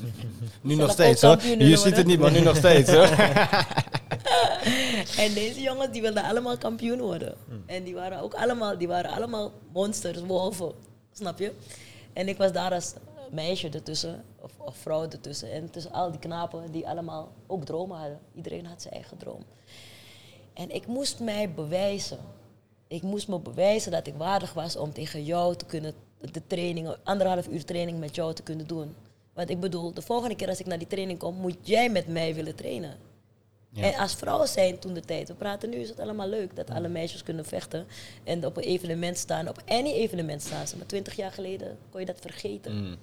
Nu 0.60 0.74
nog 0.74 0.90
steeds 0.90 1.22
hoor. 1.22 1.42
Je 1.42 1.76
ziet 1.76 1.96
het 1.96 2.06
niet, 2.06 2.18
maar 2.18 2.32
nu 2.32 2.40
nog 2.40 2.56
steeds 2.56 2.90
hoor. 2.90 3.08
En 5.16 5.34
deze 5.34 5.60
jongens 5.60 5.92
die 5.92 6.02
wilden 6.02 6.22
allemaal 6.22 6.58
kampioen 6.58 7.00
worden. 7.00 7.34
Hmm. 7.48 7.62
En 7.66 7.84
die 7.84 7.94
waren 7.94 8.20
ook 8.20 8.34
allemaal, 8.34 8.78
die 8.78 8.88
waren 8.88 9.10
allemaal 9.10 9.52
monsters, 9.72 10.20
wolven. 10.20 10.72
Snap 11.12 11.38
je? 11.38 11.52
En 12.12 12.28
ik 12.28 12.36
was 12.36 12.52
daar 12.52 12.72
als 12.72 12.94
meisje 13.30 13.68
ertussen, 13.68 14.24
of, 14.40 14.52
of 14.58 14.76
vrouw 14.76 15.02
ertussen. 15.02 15.52
En 15.52 15.70
tussen 15.70 15.92
al 15.92 16.10
die 16.10 16.20
knapen 16.20 16.72
die 16.72 16.88
allemaal 16.88 17.32
ook 17.46 17.64
dromen 17.64 17.98
hadden. 17.98 18.18
Iedereen 18.34 18.66
had 18.66 18.82
zijn 18.82 18.94
eigen 18.94 19.16
droom. 19.16 19.44
En 20.54 20.70
ik 20.70 20.86
moest 20.86 21.20
mij 21.20 21.52
bewijzen. 21.52 22.18
Ik 22.92 23.02
moest 23.02 23.28
me 23.28 23.38
bewijzen 23.38 23.92
dat 23.92 24.06
ik 24.06 24.14
waardig 24.14 24.52
was 24.52 24.76
om 24.76 24.92
tegen 24.92 25.24
jou 25.24 25.56
te 25.56 25.64
kunnen, 25.64 25.94
de 26.32 26.46
training, 26.46 26.96
anderhalf 27.02 27.48
uur 27.48 27.64
training 27.64 27.98
met 27.98 28.14
jou 28.14 28.34
te 28.34 28.42
kunnen 28.42 28.66
doen. 28.66 28.94
Want 29.32 29.50
ik 29.50 29.60
bedoel, 29.60 29.92
de 29.92 30.02
volgende 30.02 30.36
keer 30.36 30.48
als 30.48 30.60
ik 30.60 30.66
naar 30.66 30.78
die 30.78 30.86
training 30.86 31.18
kom, 31.18 31.34
moet 31.34 31.56
jij 31.60 31.90
met 31.90 32.06
mij 32.08 32.34
willen 32.34 32.54
trainen. 32.54 32.96
Ja. 33.70 33.92
En 33.92 33.98
als 33.98 34.14
vrouwen 34.14 34.48
zijn 34.48 34.78
toen 34.78 34.94
de 34.94 35.00
tijd, 35.00 35.28
we 35.28 35.34
praten 35.34 35.70
nu, 35.70 35.76
is 35.76 35.88
het 35.88 36.00
allemaal 36.00 36.28
leuk 36.28 36.56
dat 36.56 36.70
alle 36.70 36.88
meisjes 36.88 37.22
kunnen 37.22 37.44
vechten 37.44 37.86
en 38.24 38.46
op 38.46 38.56
een 38.56 38.62
evenement 38.62 39.18
staan. 39.18 39.48
Op 39.48 39.62
any 39.66 39.92
evenement 39.92 40.42
staan 40.42 40.66
ze. 40.66 40.76
Maar 40.76 40.86
twintig 40.86 41.16
jaar 41.16 41.32
geleden 41.32 41.78
kon 41.90 42.00
je 42.00 42.06
dat 42.06 42.20
vergeten. 42.20 42.76
Mm. 42.76 42.96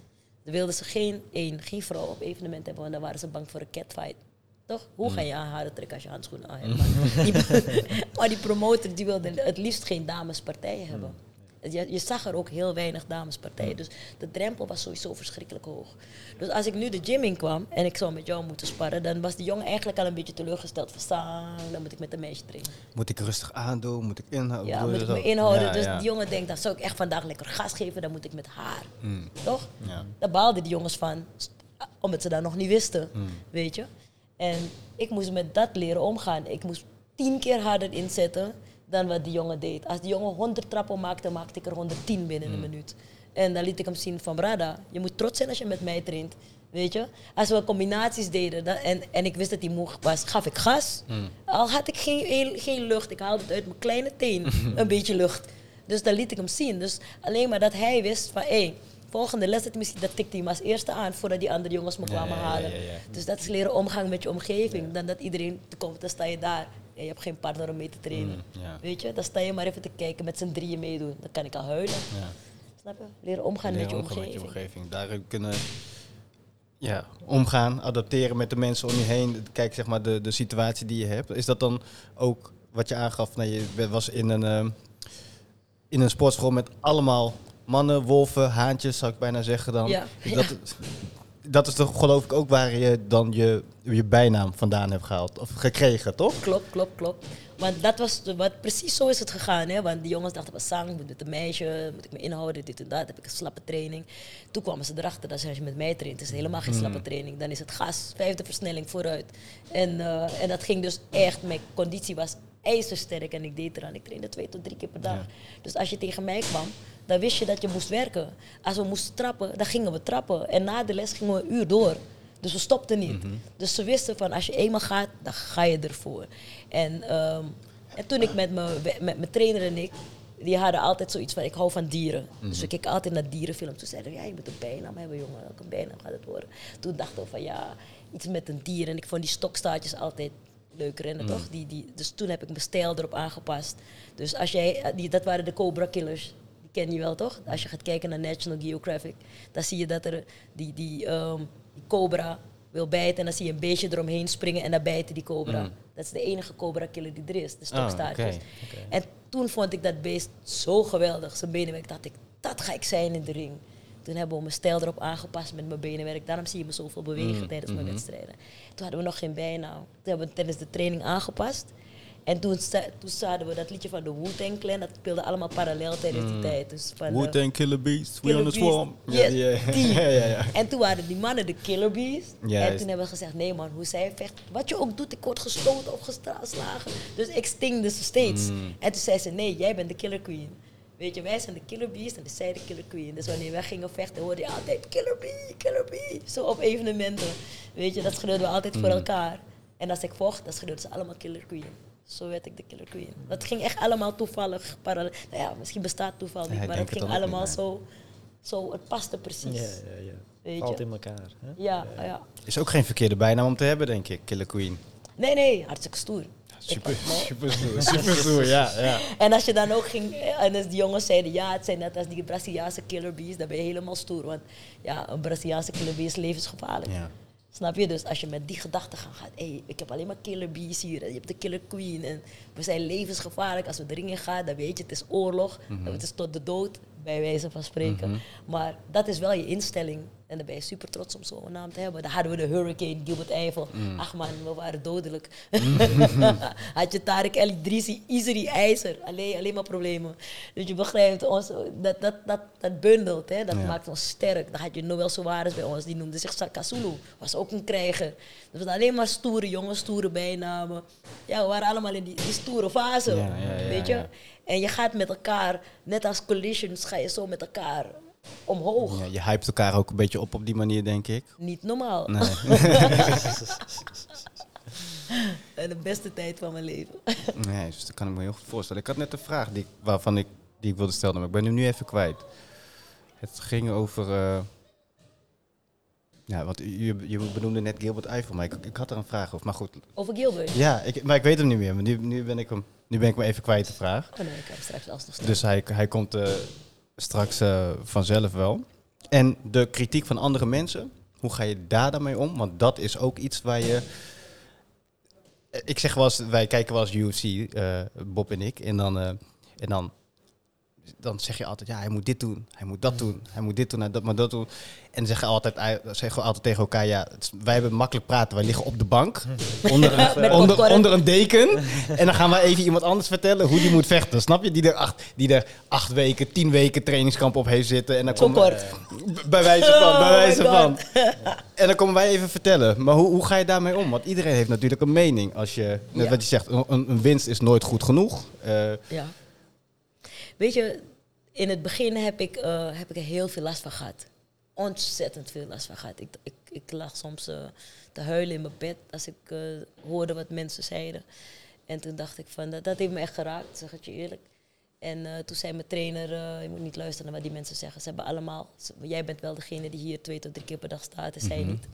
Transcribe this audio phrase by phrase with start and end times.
[0.43, 3.49] Dan wilden ze geen, één, geen vrouw op evenement hebben, want dan waren ze bang
[3.49, 4.15] voor een catfight.
[4.69, 4.87] Toch?
[4.95, 6.77] Hoe ga je aan haren trekken als je handschoenen aan hebt?
[6.77, 7.33] Maar die,
[8.17, 11.13] maar die promotor die wilde het liefst geen damespartijen hebben.
[11.61, 13.75] Je, je zag er ook heel weinig damespartijen.
[13.77, 15.87] Dus de drempel was sowieso verschrikkelijk hoog.
[16.37, 19.03] Dus als ik nu de gym in kwam en ik zou met jou moeten sparren,
[19.03, 20.91] dan was die jongen eigenlijk al een beetje teleurgesteld.
[20.91, 22.71] Van, "Sang, dan moet ik met een meisje trainen.
[22.93, 24.05] Moet ik rustig aandoen?
[24.05, 24.73] Moet ik inhouden?
[24.73, 25.61] Ja, moet ik me inhouden.
[25.63, 25.97] Ja, dus ja.
[25.97, 28.47] die jongen denkt, dan zou ik echt vandaag lekker gas geven, dan moet ik met
[28.47, 28.83] haar.
[28.99, 29.29] Mm.
[29.43, 29.67] Toch?
[29.87, 30.05] Ja.
[30.19, 31.25] Daar baalden die jongens van,
[31.99, 33.27] omdat ze dat nog niet wisten, Mm.
[33.49, 33.85] weet je.
[34.39, 34.55] En
[34.95, 36.47] ik moest met dat leren omgaan.
[36.47, 36.83] Ik moest
[37.15, 38.53] tien keer harder inzetten
[38.85, 39.85] dan wat die jongen deed.
[39.87, 42.53] Als die jongen 100 trappen maakte, maakte ik er 110 binnen Mm.
[42.53, 42.95] een minuut.
[43.33, 45.81] En dan liet ik hem zien van, Brada, je moet trots zijn als je met
[45.81, 46.35] mij traint.
[46.69, 47.05] Weet je?
[47.35, 50.57] Als we combinaties deden dan- en, en ik wist dat hij moe was, gaf ik
[50.57, 51.03] gas.
[51.07, 51.29] Mm.
[51.45, 55.15] Al had ik geen, geen lucht, ik haalde het uit mijn kleine teen, een beetje
[55.15, 55.47] lucht.
[55.85, 56.79] Dus dan liet ik hem zien.
[56.79, 58.73] Dus alleen maar dat hij wist van, hé,
[59.09, 61.97] volgende les, dat, misschien, dat tikte hij me als eerste aan voordat die andere jongens
[61.97, 62.71] me kwamen halen.
[63.11, 64.91] Dus dat is leren omgaan met je omgeving.
[64.91, 66.67] Dan dat iedereen komt, dan sta je daar.
[66.93, 68.43] Ja, je hebt geen partner om mee te trainen.
[68.55, 68.61] Mm.
[68.81, 71.15] Weet je, dan sta je maar even te kijken met z'n drieën meedoen.
[71.19, 71.95] Dan kan ik al huilen.
[72.19, 72.29] Ja.
[72.81, 73.03] Snap je?
[73.19, 74.33] Leren omgaan met je omgaan omgeving.
[74.33, 74.89] met je omgeving.
[74.89, 75.53] Daar kunnen
[76.77, 79.47] ja, omgaan, adapteren met de mensen om je heen.
[79.51, 81.29] Kijk, zeg maar, de, de situatie die je hebt.
[81.35, 81.81] Is dat dan
[82.15, 83.35] ook wat je aangaf?
[83.35, 84.69] Nou, je was in een, ehm,
[85.89, 87.33] in een sportschool met allemaal
[87.69, 89.89] mannen, wolven, haantjes, zou ik bijna zeggen dan.
[89.89, 90.05] Ja.
[90.33, 90.55] Dat,
[91.41, 95.39] dat is toch geloof ik ook waar je dan je, je bijnaam vandaan hebt gehaald.
[95.39, 96.39] Of gekregen, toch?
[96.39, 97.25] Klopt, klopt, klopt.
[97.57, 99.69] Want dat was wat, precies zo is het gegaan.
[99.69, 99.81] Hè?
[99.81, 102.79] Want die jongens dachten, wat zang, moet met een meisje, moet ik me inhouden, dit
[102.79, 103.07] en dat.
[103.07, 104.05] Heb ik een slappe training.
[104.51, 107.01] Toen kwamen ze erachter dat als je met mij traint, is het helemaal geen slappe
[107.01, 107.39] training.
[107.39, 109.25] Dan is het gas, vijfde versnelling vooruit.
[109.71, 113.95] En, eh, en dat ging dus echt, mijn conditie was ijzersterk en ik deed eraan.
[113.95, 115.15] Ik trainde twee tot drie keer per dag.
[115.15, 115.25] Ja.
[115.61, 116.67] Dus als je tegen mij kwam,
[117.09, 118.33] dan wist je dat je moest werken.
[118.61, 120.49] Als we moesten trappen, dan gingen we trappen.
[120.49, 121.95] En na de les gingen we een uur door.
[122.39, 123.21] Dus we stopten niet.
[123.57, 126.25] Dus ze wisten van als je eenmaal gaat, dan ga je ervoor.
[126.67, 127.43] En, ehm,
[127.95, 129.91] en toen ik met mijn met mijn trainer en ik,
[130.37, 132.27] die hadden altijd zoiets van ik hou van dieren.
[132.41, 133.77] Dus we keken altijd naar dierenfilms.
[133.77, 135.41] Toen zeiden we, ja, je moet een bijnaam hebben, jongen.
[135.41, 136.49] Welke bijnaam gaat het worden?
[136.79, 137.75] Toen dachten we van ja,
[138.13, 138.87] iets met een dier.
[138.87, 140.31] En ik vond die stokstaartjes altijd
[140.75, 141.49] leuk rennen, toch?
[141.49, 143.75] Die, die, dus toen heb ik mijn stijl erop aangepast.
[144.15, 146.33] Dus als jij, die, dat waren de Cobra Killers.
[146.71, 147.41] Die ken je wel, toch?
[147.45, 149.15] Als je gaat kijken naar National Geographic,
[149.51, 151.07] dan zie je dat er die, die, die
[151.87, 152.39] cobra
[152.71, 155.61] wil bijten en dan zie je een beestje eromheen springen en dan bijten die cobra.
[155.61, 155.71] Mm.
[155.95, 158.37] Dat is de enige cobra killer die er is, de Ah, stokstaartjes.
[158.89, 162.83] En toen vond ik dat beest zo geweldig, zijn benenwerk, dacht ik, dat ga ik
[162.83, 163.51] zijn in de ring.
[164.01, 166.27] Toen hebben we mijn stijl erop aangepast met mijn benenwerk.
[166.27, 167.81] Daarom zie je me zoveel bewegen Mm, tijdens mhm.
[167.81, 168.35] mijn wedstrijden.
[168.75, 169.77] Toen hadden we nog geen bijnaam.
[169.77, 171.65] Toen hebben we tijdens de training aangepast.
[172.23, 172.57] En toen,
[172.97, 176.39] toen zouden we dat liedje van de Wu-Tang Clan, dat speelde allemaal parallel tijdens die
[176.39, 176.69] tijd.
[176.69, 178.95] Dus van, eh, Wu-Tang Killer Beast, we Killer on the swarm.
[179.05, 179.49] Yes, Ja, ja,
[180.01, 180.45] ja, ja, ja.
[180.53, 182.23] En toen waren die mannen de Killer Bees.
[182.41, 185.23] En toen hebben we gezegd, nee man, hoe zij vecht, wat je ook doet, ik
[185.23, 186.91] word gestoten of geslagen.
[187.15, 188.49] Dus ik stingde ze steeds.
[188.49, 188.75] Mm.
[188.79, 190.49] En toen zei ze, nee, jij bent de Killer Queen.
[190.99, 193.15] Weet je, wij zijn de killer bees en zij de killer queen.
[193.15, 196.21] Dus wanneer wij gingen vechten, hoorde je altijd killer bee, killer bee.
[196.25, 197.27] Zo op evenementen.
[197.73, 199.39] Weet je, dat schreeuwden we altijd voor elkaar.
[199.77, 201.63] En als ik vocht, dan schreeuwden ze allemaal killer queen.
[202.09, 203.13] Zo werd ik de killer queen.
[203.27, 204.77] Dat ging echt allemaal toevallig.
[204.81, 205.11] Parallel.
[205.31, 207.81] Nou ja, misschien bestaat toeval niet, Ja, maar het ging allemaal niet, zo,
[208.41, 208.71] zo.
[208.71, 209.55] Het paste precies.
[209.55, 210.13] Ja, ja, ja.
[210.41, 210.83] Weet Valt je?
[210.83, 211.31] in elkaar.
[211.39, 211.51] Hè?
[211.57, 212.21] Ja, ja.
[212.45, 214.77] Is ook geen verkeerde bijnaam om te hebben, denk ik, Killer Queen.
[215.15, 216.23] Nee, nee, hartstikke stoer.
[216.59, 217.81] Super, super stoer.
[217.81, 218.71] Super stoer, ja.
[218.79, 218.99] ja.
[219.17, 221.97] En als je dan ook ging, en als die jongens zeiden, ja, het zijn net
[221.97, 224.25] als die Braziliaanse killer bees, dan ben je helemaal stoer.
[224.25, 224.41] Want
[224.81, 226.91] ja, een Braziliaanse killer bee is levensgevaarlijk.
[226.91, 227.09] ja.
[227.51, 227.87] Snap je?
[227.87, 230.81] Dus als je met die gedachte gaat, gaat hey, ik heb alleen maar killer bees
[230.81, 232.21] hier, en je hebt de killer queen en
[232.53, 233.67] we zijn levensgevaarlijk.
[233.67, 236.33] Als we de ring in gaan, dan weet je, het is oorlog, het is tot
[236.33, 238.21] de dood, bij wijze van spreken.
[238.45, 240.01] Maar dat is wel je instelling.
[240.29, 242.01] En dan ben je super trots om zo'n naam te hebben.
[242.01, 243.67] Dan hadden we de Hurricane, Gilbert Eiffel.
[243.97, 245.27] Ach man, we waren dodelijk.
[246.73, 248.97] Had je Tarek El Idrissi, Iseri, IJzer.
[249.03, 250.15] Alleen, alleen maar problemen.
[250.53, 251.47] Dus je begrijpt, ons,
[251.81, 253.45] dat, dat, dat, dat bundelt, hè?
[253.45, 253.65] dat Ja.
[253.65, 254.51] maakt ons sterk.
[254.51, 256.91] Dan had je Noël Soares bij ons, die noemde zich Sakasulu.
[257.17, 258.13] Was ook een krijger.
[258.51, 260.83] Dat was alleen maar stoere jongens, stoere bijnamen.
[261.25, 263.15] Ja, we waren allemaal in die, die stoere fase.
[263.15, 264.05] Ja, ja, ja, weet je?
[264.45, 267.85] En je gaat met elkaar, net als collisions, ga je zo met elkaar
[268.45, 268.99] omhoog.
[268.99, 271.23] Ja, je hypt elkaar ook een beetje op op die manier, denk ik.
[271.37, 272.07] Niet normaal.
[275.55, 275.67] Nee.
[275.67, 276.95] De beste tijd van mijn leven.
[277.47, 278.81] nee, dus dat kan ik me heel goed voorstellen.
[278.81, 280.27] Ik had net een vraag die, waarvan ik,
[280.59, 282.15] die ik wilde stellen, maar ik ben hem nu even kwijt.
[283.15, 284.11] Het ging over...
[284.11, 284.39] eh,
[286.25, 289.33] ja, want je, je benoemde net Gilbert Eiffel, maar ik, ik had er een vraag
[289.33, 289.45] over.
[289.45, 290.49] Maar goed, Over Gilbert.
[290.51, 291.73] ja, ik, maar ik weet hem niet meer.
[291.73, 294.09] Maar nu, nu, ben ik hem, nu ben ik me even kwijt, de vraag.
[294.11, 295.25] Oh nee, ik heb straks alsnog staan.
[295.27, 296.31] Dus hij, hij komt eh,
[297.01, 298.63] straks eh, vanzelf wel.
[299.09, 302.37] En de kritiek van andere mensen, hoe ga je daar dan mee om?
[302.37, 303.81] Want dat is ook iets waar je...
[305.49, 308.59] Eh, Ik zeg wel eens, wij kijken wel eens UFC, eh, Bob en ik.
[308.59, 309.17] En dan, en
[309.67, 309.91] dan,
[310.99, 313.55] dan zeg je altijd, ja, hij moet dit doen, hij moet dat doen, hij moet
[313.55, 314.47] dit doen, hij dat, maar dat doen.
[314.91, 315.55] En zeggen, altijd,
[315.91, 318.37] zeggen altijd tegen elkaar, ja, is- wij hebben makkelijk praten.
[318.37, 319.23] Wij liggen op de bank,
[319.71, 321.49] onder, Met een, onder, onder een deken.
[321.99, 324.21] En dan gaan wij even iemand anders vertellen hoe die moet vechten.
[324.21, 324.51] Snap je?
[324.51, 327.97] Die er acht, die er acht weken, tien weken trainingskamp op heeft zitten.
[327.97, 328.63] En dan Zo komen- kort.
[329.29, 330.77] Bij wijze van, bij Oh wijze van.
[330.77, 330.85] God.
[331.53, 332.83] En dan komen wij even vertellen.
[332.83, 333.89] Maar hoe, hoe ga je daarmee om?
[333.89, 335.35] Want iedereen heeft natuurlijk een mening.
[335.35, 336.09] Als je, net Ja.
[336.09, 338.23] wat je zegt, een, een winst is nooit goed genoeg.
[338.41, 339.05] Eh, Ja.
[340.39, 340.79] Weet je,
[341.31, 344.05] in het begin heb ik, eh, heb ik er heel veel last van gehad.
[344.53, 345.99] Ontzettend veel last van gehad.
[345.99, 347.45] Ik, ik, ik lag soms eh,
[347.91, 349.37] te huilen in mijn bed als ik eh,
[349.87, 351.03] hoorde wat mensen zeiden.
[351.65, 354.21] En toen dacht ik van, dat, dat heeft me echt geraakt, zeg het je eerlijk.
[354.79, 357.81] En toen zei mijn trainer, je moet niet luisteren naar wat die mensen zeggen.
[357.81, 360.69] Ze hebben allemaal, ze- jij bent wel degene die hier twee tot drie keer per
[360.69, 361.65] dag staat en zij niet.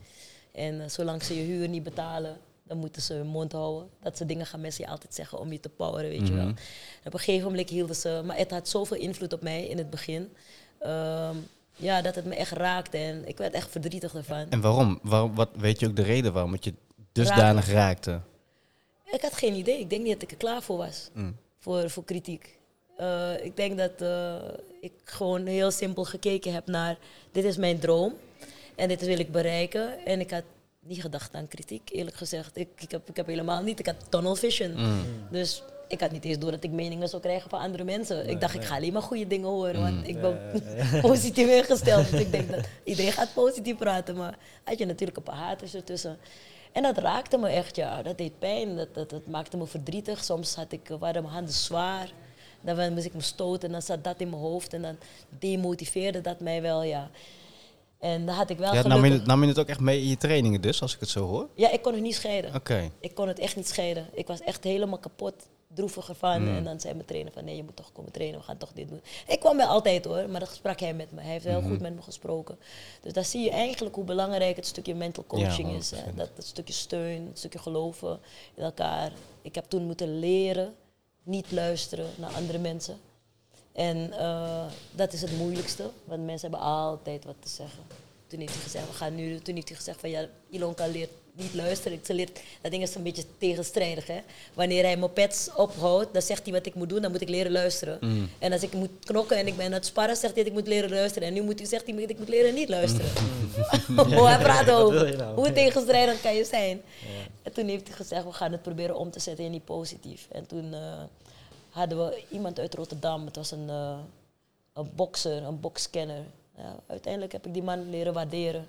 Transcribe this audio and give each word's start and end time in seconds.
En 0.52 0.90
zolang 0.90 1.22
ze 1.22 1.34
je 1.36 1.42
huur 1.42 1.68
niet 1.68 1.82
betalen, 1.82 2.36
dan 2.66 2.78
moeten 2.78 3.02
ze 3.02 3.14
hun 3.14 3.26
mond 3.26 3.52
houden. 3.52 3.88
Dat 4.02 4.16
soort 4.16 4.28
dingen 4.28 4.46
gaan 4.46 4.60
mensen 4.60 4.84
je 4.84 4.90
altijd 4.90 5.14
zeggen 5.14 5.38
om 5.38 5.52
je 5.52 5.60
te 5.60 5.68
poweren, 5.68 6.10
weet 6.10 6.28
je 6.28 6.34
wel. 6.34 6.46
En 6.46 6.56
op 7.04 7.12
een 7.12 7.18
gegeven 7.18 7.48
moment 7.50 7.70
hielden 7.70 7.96
ze... 7.96 8.22
Maar 8.24 8.36
het 8.36 8.50
had 8.50 8.68
zoveel 8.68 8.96
invloed 8.96 9.32
op 9.32 9.42
mij 9.42 9.66
in 9.66 9.78
het 9.78 9.90
begin. 9.90 10.32
ehm, 10.78 11.36
ja, 11.76 12.02
dat 12.02 12.14
het 12.14 12.24
me 12.24 12.34
echt 12.34 12.52
raakte. 12.52 12.96
En 12.96 13.28
ik 13.28 13.36
werd 13.36 13.54
echt 13.54 13.70
verdrietig 13.70 14.14
ervan. 14.14 14.46
en 14.50 14.60
waarom? 14.60 14.98
waarom 15.02 15.34
wat, 15.34 15.48
weet 15.56 15.80
je 15.80 15.86
ook 15.86 15.96
de 15.96 16.02
reden 16.02 16.32
waarom 16.32 16.52
het 16.52 16.64
je 16.64 16.74
dusdanig 17.12 17.70
raakte? 17.70 18.20
Ik 19.04 19.22
had 19.22 19.34
geen 19.34 19.54
idee. 19.54 19.80
Ik 19.80 19.90
denk 19.90 20.02
niet 20.02 20.12
dat 20.12 20.22
ik 20.22 20.30
er 20.30 20.36
klaar 20.36 20.62
voor 20.62 20.76
was. 20.76 21.10
Mm. 21.12 21.36
Voor, 21.58 21.90
voor 21.90 22.04
kritiek. 22.04 22.58
Eh, 22.96 23.44
ik 23.44 23.56
denk 23.56 23.78
dat 23.78 24.00
eh, 24.02 24.34
ik 24.80 24.92
gewoon 25.04 25.46
heel 25.46 25.70
simpel 25.70 26.04
gekeken 26.04 26.52
heb 26.52 26.66
naar... 26.66 26.98
Dit 27.32 27.44
is 27.44 27.56
mijn 27.56 27.78
droom. 27.78 28.14
En 28.74 28.88
dit 28.88 29.04
wil 29.04 29.18
ik 29.18 29.32
bereiken. 29.32 30.04
En 30.06 30.20
ik 30.20 30.30
had 30.30 30.44
niet 30.88 31.00
gedacht 31.00 31.34
aan 31.34 31.48
kritiek, 31.48 31.90
eerlijk 31.92 32.16
gezegd. 32.16 32.56
Ik, 32.56 32.68
ik, 32.78 32.90
heb, 32.90 33.08
ik 33.08 33.16
heb 33.16 33.26
helemaal 33.26 33.62
niet... 33.62 33.78
Ik 33.78 33.86
had 33.86 34.10
tunnel 34.10 34.36
vision. 34.36 34.72
Mm. 34.76 35.02
Dus 35.30 35.62
ik 35.88 36.00
had 36.00 36.10
niet 36.10 36.24
eens 36.24 36.38
door 36.38 36.50
dat 36.50 36.64
ik 36.64 36.70
meningen 36.70 37.08
zou 37.08 37.22
krijgen 37.22 37.50
van 37.50 37.60
andere 37.60 37.84
mensen. 37.84 38.28
ik 38.28 38.40
dacht, 38.40 38.54
ik 38.54 38.64
ga 38.64 38.76
alleen 38.76 38.92
maar 38.92 39.02
goede 39.02 39.26
dingen 39.26 39.48
horen. 39.48 39.80
Want 39.80 40.08
ik 40.08 40.20
ben 40.20 40.38
positief 41.02 41.48
ingesteld. 41.48 42.10
Dus 42.10 42.20
ik 42.20 42.32
denk 42.32 42.50
dat 42.50 42.68
iedereen 42.84 43.12
gaat 43.12 43.34
positief 43.34 43.76
praten. 43.76 44.16
Maar 44.16 44.38
had 44.64 44.78
je 44.78 44.86
natuurlijk 44.86 45.16
een 45.16 45.22
paar 45.22 45.34
haters 45.34 45.74
ertussen. 45.74 46.18
En 46.72 46.82
dat 46.82 46.98
raakte 46.98 47.38
me 47.38 47.48
echt, 47.48 47.76
ja. 47.76 48.02
Dat 48.02 48.18
deed 48.18 48.38
pijn. 48.38 48.76
Dat, 48.76 48.94
dat, 48.94 49.10
dat 49.10 49.26
maakte 49.26 49.56
me 49.56 49.66
verdrietig. 49.66 50.24
Soms 50.24 50.54
had 50.54 50.72
ik, 50.72 50.90
eh, 50.90 50.96
waren 50.98 51.22
mijn 51.22 51.34
handen 51.34 51.54
zwaar. 51.54 52.12
Dan 52.60 52.92
moest 52.92 53.06
ik 53.06 53.14
me 53.14 53.20
stoten 53.20 53.66
en 53.66 53.72
dan 53.72 53.82
zat 53.82 54.04
dat 54.04 54.20
in 54.20 54.30
mijn 54.30 54.42
hoofd. 54.42 54.72
En 54.72 54.82
dan 54.82 54.96
demotiveerde 55.38 56.20
dat 56.20 56.40
mij 56.40 56.62
wel, 56.62 56.82
ja. 56.82 57.10
En 57.98 58.26
dan 58.26 58.34
had 58.34 58.50
ik 58.50 58.58
wel 58.58 58.74
Ja, 58.74 58.86
nam, 58.86 59.04
je, 59.04 59.20
nam 59.24 59.42
je 59.42 59.48
het 59.48 59.58
ook 59.58 59.68
echt 59.68 59.80
mee 59.80 60.00
in 60.00 60.08
je 60.08 60.16
trainingen 60.16 60.60
dus, 60.60 60.82
als 60.82 60.94
ik 60.94 61.00
het 61.00 61.08
zo 61.08 61.26
hoor? 61.26 61.48
Ja, 61.54 61.70
ik 61.70 61.82
kon 61.82 61.92
het 61.92 62.02
niet 62.02 62.14
scheiden. 62.14 62.54
Oké. 62.54 62.90
Ik 63.00 63.14
kon 63.14 63.28
het 63.28 63.38
echt 63.38 63.56
niet 63.56 63.68
scheiden. 63.68 64.06
Ik 64.12 64.26
was 64.26 64.40
echt 64.40 64.64
helemaal 64.64 64.98
kapot, 64.98 65.34
droevig 65.74 66.08
ervan. 66.08 66.36
Hmm. 66.36 66.56
En 66.56 66.64
dan 66.64 66.80
zei 66.80 66.94
mijn 66.94 67.06
trainer 67.06 67.32
van, 67.32 67.44
nee, 67.44 67.56
je 67.56 67.62
moet 67.62 67.76
toch 67.76 67.92
komen 67.92 68.12
trainen, 68.12 68.38
we 68.38 68.44
gaan 68.44 68.56
toch 68.56 68.72
dit 68.72 68.88
doen. 68.88 69.00
Ik 69.26 69.40
kwam 69.40 69.56
wel 69.56 69.66
altijd 69.68 70.04
hoor, 70.04 70.28
maar 70.30 70.40
dat 70.40 70.54
sprak 70.54 70.80
hij 70.80 70.94
met 70.94 71.12
me. 71.12 71.20
Hij 71.20 71.30
heeft 71.30 71.44
heel 71.44 71.60
Hmm. 71.60 71.68
goed 71.70 71.80
met 71.80 71.94
me 71.94 72.02
gesproken. 72.02 72.58
Dus 73.02 73.12
daar 73.12 73.24
zie 73.24 73.44
je 73.44 73.50
eigenlijk 73.50 73.94
hoe 73.94 74.04
belangrijk 74.04 74.56
het 74.56 74.66
stukje 74.66 74.94
mental 74.94 75.24
coaching 75.26 75.70
Ja, 75.70 75.76
is. 75.76 75.90
Hè. 75.90 75.96
100%. 75.96 76.14
Dat, 76.16 76.30
dat 76.36 76.46
stukje 76.46 76.72
steun, 76.74 77.26
het 77.26 77.38
stukje 77.38 77.58
geloven 77.58 78.18
in 78.54 78.62
elkaar. 78.62 79.12
Ik 79.42 79.54
heb 79.54 79.64
toen 79.68 79.84
moeten 79.84 80.18
leren 80.18 80.74
niet 81.22 81.52
luisteren 81.52 82.06
naar 82.16 82.30
andere 82.32 82.58
mensen. 82.58 82.96
En 83.76 84.12
eh, 84.18 84.64
dat 84.90 85.12
is 85.12 85.20
het 85.20 85.38
moeilijkste, 85.38 85.90
want 86.04 86.24
mensen 86.24 86.50
hebben 86.50 86.68
altijd 86.68 87.24
wat 87.24 87.34
te 87.40 87.48
zeggen. 87.48 87.82
Toen 88.26 88.40
heeft 88.40 88.52
hij 88.52 88.62
gezegd, 88.62 88.86
we 88.86 88.92
gaan 88.92 89.14
nu, 89.14 89.40
toen 89.40 89.54
heeft 89.54 89.68
hij 89.68 89.76
gezegd 89.76 90.00
van 90.00 90.10
ja, 90.10 90.26
Ilonka 90.50 90.86
leert 90.86 91.10
niet 91.32 91.54
luisteren. 91.54 92.00
Ze 92.04 92.14
leert, 92.14 92.40
dat 92.60 92.70
ding 92.70 92.82
is 92.82 92.94
een 92.94 93.02
beetje 93.02 93.24
tegenstrijdig. 93.38 94.06
Hè? 94.06 94.18
Wanneer 94.54 94.84
hij 94.84 94.96
mopeds 94.96 95.50
ophoudt, 95.54 96.12
dan 96.12 96.22
zegt 96.22 96.44
hij 96.44 96.52
wat 96.52 96.66
ik 96.66 96.74
moet 96.74 96.88
doen, 96.88 97.02
dan 97.02 97.10
moet 97.10 97.20
ik 97.20 97.28
leren 97.28 97.52
luisteren. 97.52 97.98
Mm. 98.00 98.28
En 98.38 98.52
als 98.52 98.62
ik 98.62 98.72
moet 98.72 98.90
knokken 99.04 99.36
en 99.36 99.46
ik 99.46 99.56
ben 99.56 99.66
aan 99.66 99.72
het 99.72 99.86
sparren, 99.86 100.16
zegt 100.16 100.34
hij 100.34 100.42
dat 100.42 100.52
ik 100.52 100.58
moet 100.58 100.68
leren 100.68 100.90
luisteren. 100.90 101.28
En 101.28 101.34
nu 101.34 101.42
moet 101.42 101.58
hij, 101.58 101.68
zegt 101.68 101.86
hij 101.86 102.00
dat 102.00 102.10
ik 102.10 102.18
moet 102.18 102.28
leren 102.28 102.54
niet 102.54 102.68
luisteren. 102.68 103.10
Hoe 104.16 104.26
hij 104.26 104.38
praat 104.38 104.70
over. 104.70 105.16
nou? 105.16 105.34
Hoe 105.34 105.52
tegenstrijdig 105.52 106.20
kan 106.20 106.34
je 106.34 106.44
zijn? 106.44 106.82
En 107.42 107.52
toen 107.52 107.68
heeft 107.68 107.86
hij 107.86 107.96
gezegd, 107.96 108.24
we 108.24 108.32
gaan 108.32 108.52
het 108.52 108.62
proberen 108.62 108.96
om 108.96 109.10
te 109.10 109.20
zetten 109.20 109.44
in 109.44 109.50
die 109.50 109.60
positief. 109.64 110.26
En 110.32 110.46
toen 110.46 110.74
eh, 110.74 111.02
hadden 111.76 111.98
we 111.98 112.22
iemand 112.30 112.58
uit 112.58 112.74
Rotterdam, 112.74 113.24
het 113.24 113.36
was 113.36 113.50
een, 113.50 113.68
eh, 113.68 113.98
een 114.72 114.90
bokser, 114.94 115.42
een 115.42 115.60
bokscanner. 115.60 116.24
Ja, 116.56 116.76
uiteindelijk 116.86 117.32
heb 117.32 117.46
ik 117.46 117.52
die 117.52 117.62
man 117.62 117.90
leren 117.90 118.12
waarderen. 118.12 118.68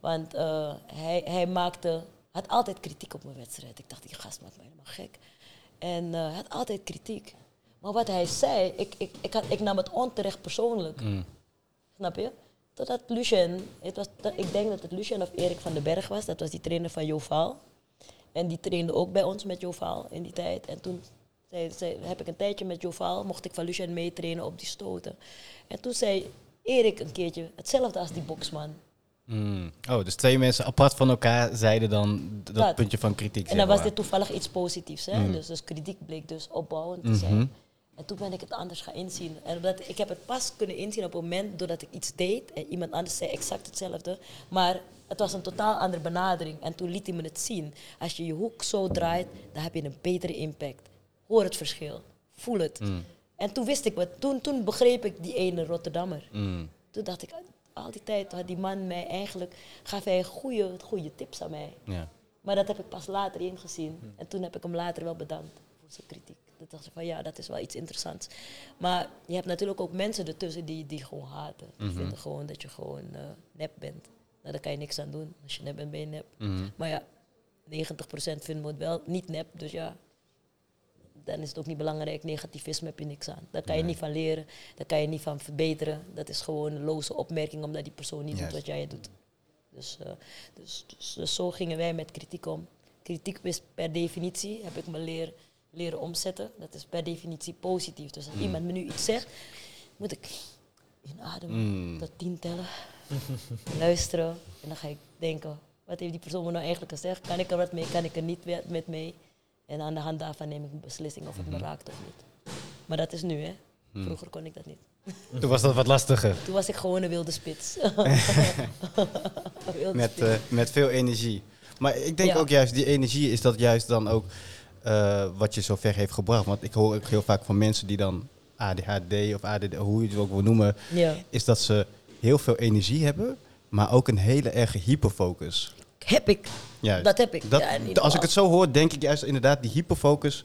Want 0.00 0.34
eh, 0.34 0.74
hij, 0.86 1.22
hij 1.24 1.46
maakte, 1.46 2.02
had 2.30 2.48
altijd 2.48 2.80
kritiek 2.80 3.14
op 3.14 3.24
mijn 3.24 3.36
wedstrijd. 3.36 3.78
Ik 3.78 3.88
dacht, 3.88 4.02
die 4.02 4.14
gast 4.14 4.40
maakt 4.40 4.56
me 4.56 4.62
helemaal 4.62 4.84
gek. 4.84 5.18
En 5.78 6.14
eh, 6.14 6.20
hij 6.20 6.34
had 6.34 6.50
altijd 6.50 6.84
kritiek. 6.84 7.34
Maar 7.78 7.92
wat 7.92 8.06
hij 8.06 8.26
zei, 8.26 8.72
ik, 8.76 8.94
ik, 8.98 9.14
ik, 9.20 9.32
had, 9.32 9.44
ik 9.48 9.60
nam 9.60 9.76
het 9.76 9.90
onterecht 9.90 10.40
persoonlijk. 10.40 11.00
Mm. 11.00 11.24
Snap 11.96 12.16
je? 12.16 12.30
Totdat 12.74 13.00
Lucien, 13.06 13.68
het 13.80 13.96
was, 13.96 14.06
ik 14.34 14.52
denk 14.52 14.68
dat 14.68 14.82
het 14.82 14.92
Lucien 14.92 15.22
of 15.22 15.30
Erik 15.34 15.58
van 15.58 15.72
den 15.72 15.82
Berg 15.82 16.08
was, 16.08 16.24
dat 16.24 16.40
was 16.40 16.50
die 16.50 16.60
trainer 16.60 16.90
van 16.90 17.06
Jovaal. 17.06 17.58
En 18.32 18.48
die 18.48 18.60
trainde 18.60 18.94
ook 18.94 19.12
bij 19.12 19.22
ons 19.22 19.44
met 19.44 19.60
Jovaal 19.60 20.06
in 20.10 20.22
die 20.22 20.32
tijd. 20.32 20.66
En 20.66 20.80
toen 20.80 21.02
zei, 21.50 21.70
zei, 21.76 21.96
heb 22.02 22.20
ik 22.20 22.26
een 22.26 22.36
tijdje 22.36 22.64
met 22.64 22.82
Jovaal, 22.82 23.24
mocht 23.24 23.44
ik 23.44 23.54
van 23.54 23.64
Lucien 23.64 23.92
meetrainen 23.92 24.44
op 24.44 24.58
die 24.58 24.68
stoten. 24.68 25.16
En 25.66 25.80
toen 25.80 25.92
zei 25.92 26.30
Erik 26.62 27.00
een 27.00 27.12
keertje 27.12 27.50
hetzelfde 27.56 27.98
als 27.98 28.12
die 28.12 28.22
boksman. 28.22 28.74
Mm. 29.24 29.72
Oh, 29.90 30.04
dus 30.04 30.14
twee 30.14 30.38
mensen 30.38 30.64
apart 30.64 30.94
van 30.94 31.08
elkaar 31.08 31.56
zeiden 31.56 31.90
dan 31.90 32.30
dat, 32.44 32.54
Dat. 32.54 32.74
puntje 32.74 32.98
van 32.98 33.14
kritiek. 33.14 33.48
En 33.48 33.56
dan 33.56 33.66
was 33.66 33.82
dit 33.82 33.94
toevallig 33.94 34.32
iets 34.32 34.48
positiefs. 34.48 35.06
Hè? 35.06 35.18
Mm. 35.18 35.32
Dus, 35.32 35.46
dus 35.46 35.64
kritiek 35.64 36.06
bleek 36.06 36.28
dus 36.28 36.48
opbouwend 36.50 37.02
te 37.02 37.08
Mhm. 37.08 37.18
zijn. 37.18 37.52
En 37.94 38.04
toen 38.04 38.16
ben 38.16 38.32
ik 38.32 38.40
het 38.40 38.52
anders 38.52 38.80
gaan 38.80 38.94
inzien. 38.94 39.36
En 39.44 39.56
omdat, 39.56 39.88
ik 39.88 39.98
heb 39.98 40.08
het 40.08 40.26
pas 40.26 40.52
kunnen 40.56 40.76
inzien 40.76 41.04
op 41.04 41.12
het 41.12 41.22
moment 41.22 41.58
doordat 41.58 41.82
ik 41.82 41.88
iets 41.90 42.12
deed 42.14 42.52
en 42.52 42.66
iemand 42.68 42.92
anders 42.92 43.16
zei 43.16 43.30
exact 43.30 43.66
hetzelfde. 43.66 44.18
Maar 44.48 44.80
het 45.06 45.18
was 45.18 45.32
een 45.32 45.42
totaal 45.42 45.74
andere 45.78 46.02
benadering. 46.02 46.56
En 46.62 46.74
toen 46.74 46.90
liet 46.90 47.06
hij 47.06 47.16
me 47.16 47.22
het 47.22 47.40
zien. 47.40 47.74
Als 47.98 48.16
je 48.16 48.24
je 48.24 48.32
hoek 48.32 48.62
zo 48.62 48.88
draait, 48.88 49.26
dan 49.52 49.62
heb 49.62 49.74
je 49.74 49.84
een 49.84 49.96
betere 50.00 50.36
impact. 50.36 50.88
Hoor 51.28 51.42
het 51.42 51.56
verschil. 51.56 52.00
Voel 52.32 52.58
het. 52.58 52.80
Mm. 52.80 53.04
En 53.36 53.52
toen 53.52 53.64
wist 53.64 53.84
ik 53.84 53.94
wat. 53.94 54.08
Toen, 54.20 54.40
toen 54.40 54.64
begreep 54.64 55.04
ik 55.04 55.22
die 55.22 55.34
ene 55.34 55.64
Rotterdammer. 55.64 56.28
Mm. 56.32 56.68
Toen 56.90 57.04
dacht 57.04 57.22
ik, 57.22 57.30
al 57.72 57.90
die 57.90 58.02
tijd 58.02 58.32
had 58.32 58.46
die 58.46 58.58
man 58.58 58.86
mij 58.86 59.06
eigenlijk, 59.06 59.54
gaf 59.82 60.04
hij 60.04 60.24
goede, 60.24 60.76
goede 60.84 61.14
tips 61.14 61.42
aan 61.42 61.50
mij. 61.50 61.76
Ja. 61.84 62.08
Maar 62.40 62.54
dat 62.54 62.68
heb 62.68 62.78
ik 62.78 62.88
pas 62.88 63.06
later 63.06 63.40
ingezien. 63.40 64.00
En 64.16 64.28
toen 64.28 64.42
heb 64.42 64.56
ik 64.56 64.62
hem 64.62 64.74
later 64.74 65.04
wel 65.04 65.16
bedankt 65.16 65.60
voor 65.80 65.90
zijn 65.90 66.06
kritiek. 66.06 66.36
Toen 66.56 66.66
dacht 66.70 66.86
ik 66.86 66.92
van 66.92 67.06
ja, 67.06 67.22
dat 67.22 67.38
is 67.38 67.48
wel 67.48 67.58
iets 67.58 67.74
interessants. 67.74 68.28
Maar 68.76 69.08
je 69.26 69.34
hebt 69.34 69.46
natuurlijk 69.46 69.80
ook 69.80 69.92
mensen 69.92 70.26
ertussen 70.26 70.64
die, 70.64 70.86
die 70.86 71.04
gewoon 71.04 71.28
haten. 71.28 71.70
Die 71.78 71.90
vinden 71.90 72.18
gewoon 72.18 72.46
dat 72.46 72.62
je 72.62 72.68
gewoon 72.68 73.14
eh, 73.14 73.20
nep 73.52 73.72
bent. 73.78 74.08
Nou, 74.40 74.52
daar 74.52 74.60
kan 74.60 74.72
je 74.72 74.78
niks 74.78 74.98
aan 74.98 75.10
doen. 75.10 75.34
Als 75.42 75.56
je 75.56 75.62
nep 75.62 75.76
bent, 75.76 75.90
ben 75.90 76.00
je 76.00 76.06
nep. 76.06 76.26
Mhm. 76.38 76.68
Maar 76.76 76.88
ja, 76.88 77.02
90% 77.70 78.42
vinden 78.42 78.64
het 78.64 78.76
wel 78.76 79.02
niet 79.06 79.28
nep. 79.28 79.46
Dus 79.52 79.70
ja, 79.70 79.96
dan 81.28 81.40
is 81.40 81.48
het 81.48 81.58
ook 81.58 81.66
niet 81.66 81.76
belangrijk. 81.76 82.24
Negativisme 82.24 82.86
heb 82.88 82.98
je 82.98 83.04
niks 83.04 83.28
aan. 83.28 83.48
Daar 83.50 83.62
kan 83.62 83.74
je 83.76 83.80
Nee. 83.82 83.90
niet 83.90 83.98
van 83.98 84.12
leren. 84.12 84.46
Daar 84.76 84.86
kan 84.86 85.00
je 85.00 85.06
niet 85.06 85.20
van 85.20 85.40
verbeteren. 85.40 86.04
Dat 86.14 86.28
is 86.28 86.40
gewoon 86.40 86.72
een 86.72 86.84
loze 86.84 87.14
opmerking 87.16 87.64
omdat 87.64 87.84
die 87.84 87.92
persoon 87.92 88.24
niet 88.24 88.38
doet 88.38 88.52
wat 88.52 88.66
jij 88.66 88.86
doet. 88.86 89.08
Dus, 89.70 89.96
eh, 90.02 90.10
dus, 90.54 90.84
dus, 90.96 91.12
dus 91.14 91.34
zo 91.34 91.50
gingen 91.50 91.76
wij 91.76 91.94
met 91.94 92.10
kritiek 92.10 92.46
om. 92.46 92.66
Kritiek 93.02 93.38
is 93.42 93.60
per 93.74 93.92
definitie, 93.92 94.60
heb 94.64 94.76
ik 94.76 94.86
me 94.86 94.98
leer, 94.98 95.32
leren 95.70 96.00
omzetten. 96.00 96.50
Dat 96.58 96.74
is 96.74 96.84
per 96.84 97.04
definitie 97.04 97.52
positief. 97.52 98.10
Dus 98.10 98.26
als 98.26 98.40
iemand 98.40 98.64
me 98.64 98.72
nu 98.72 98.84
iets 98.84 99.04
zegt, 99.04 99.26
moet 99.96 100.12
ik 100.12 100.28
inademen, 101.02 101.56
Mm. 101.92 101.98
tot 101.98 102.10
tien 102.16 102.38
tellen, 102.38 102.66
luisteren. 103.78 104.28
En 104.62 104.68
dan 104.68 104.76
ga 104.76 104.88
ik 104.88 104.98
denken, 105.18 105.58
wat 105.84 106.00
heeft 106.00 106.12
die 106.12 106.20
persoon 106.20 106.44
me 106.44 106.50
nou 106.50 106.62
eigenlijk 106.62 106.92
gezegd? 106.92 107.26
Kan 107.26 107.38
ik 107.38 107.50
er 107.50 107.56
wat 107.56 107.72
mee, 107.72 107.90
kan 107.92 108.04
ik 108.04 108.16
er 108.16 108.22
niet 108.22 108.44
met 108.68 108.86
mee? 108.86 109.14
En 109.68 109.80
aan 109.80 109.94
de 109.94 110.00
hand 110.00 110.18
daarvan 110.18 110.48
neem 110.48 110.64
ik 110.64 110.72
een 110.72 110.80
beslissing 110.80 111.26
of 111.28 111.36
het 111.36 111.50
me 111.50 111.58
raakt 111.58 111.88
of 111.88 111.94
niet. 112.04 112.54
Maar 112.86 112.96
dat 112.96 113.12
is 113.12 113.22
nu, 113.22 113.40
hè. 113.42 113.54
Vroeger 113.94 114.28
kon 114.28 114.46
ik 114.46 114.54
dat 114.54 114.66
niet. 114.66 114.78
Toen 115.40 115.50
was 115.50 115.62
dat 115.62 115.74
wat 115.74 115.86
lastiger. 115.86 116.36
Toen 116.44 116.54
was 116.54 116.68
ik 116.68 116.74
gewoon 116.76 117.02
een 117.02 117.08
wilde 117.08 117.30
spits. 117.30 117.76
Wilde 119.74 119.94
Met, 119.98 120.10
spits. 120.10 120.28
eh, 120.28 120.34
met 120.48 120.70
veel 120.70 120.88
energie. 120.88 121.42
Maar 121.78 121.96
ik 121.96 122.16
denk 122.16 122.30
Ja. 122.30 122.36
ook 122.38 122.48
juist, 122.48 122.74
die 122.74 122.84
energie 122.84 123.30
is 123.32 123.40
dat 123.40 123.58
juist 123.58 123.86
dan 123.88 124.08
ook 124.08 124.24
eh, 124.82 125.28
wat 125.36 125.54
je 125.54 125.60
zo 125.60 125.76
ver 125.76 125.94
heeft 125.94 126.12
gebracht. 126.12 126.44
Want 126.44 126.62
ik 126.62 126.72
hoor 126.72 126.94
ook 126.94 127.06
heel 127.08 127.22
vaak 127.22 127.44
van 127.44 127.58
mensen 127.58 127.86
die 127.86 127.96
dan 127.96 128.28
ADHD 128.56 129.34
of 129.34 129.42
ADD, 129.44 129.74
hoe 129.74 130.02
je 130.02 130.08
het 130.08 130.18
ook 130.18 130.30
wil 130.30 130.42
noemen, 130.42 130.76
ja. 130.92 131.14
is 131.30 131.44
dat 131.44 131.58
ze 131.60 131.86
heel 132.20 132.38
veel 132.38 132.56
energie 132.56 133.04
hebben, 133.04 133.38
maar 133.68 133.92
ook 133.92 134.08
een 134.08 134.18
hele 134.18 134.50
erge 134.50 134.78
hyperfocus. 134.78 135.74
Heb 136.04 136.28
ik. 136.28 136.48
Juist. 136.80 137.04
Dat 137.04 137.18
heb 137.18 137.34
ik. 137.34 137.50
Dat, 137.50 137.60
Ja, 137.60 138.00
als 138.00 138.14
ik 138.14 138.22
het 138.22 138.30
zo 138.30 138.48
hoor, 138.48 138.72
denk 138.72 138.92
ik 138.92 139.02
juist 139.02 139.22
inderdaad 139.22 139.62
die 139.62 139.70
hyperfocus 139.70 140.44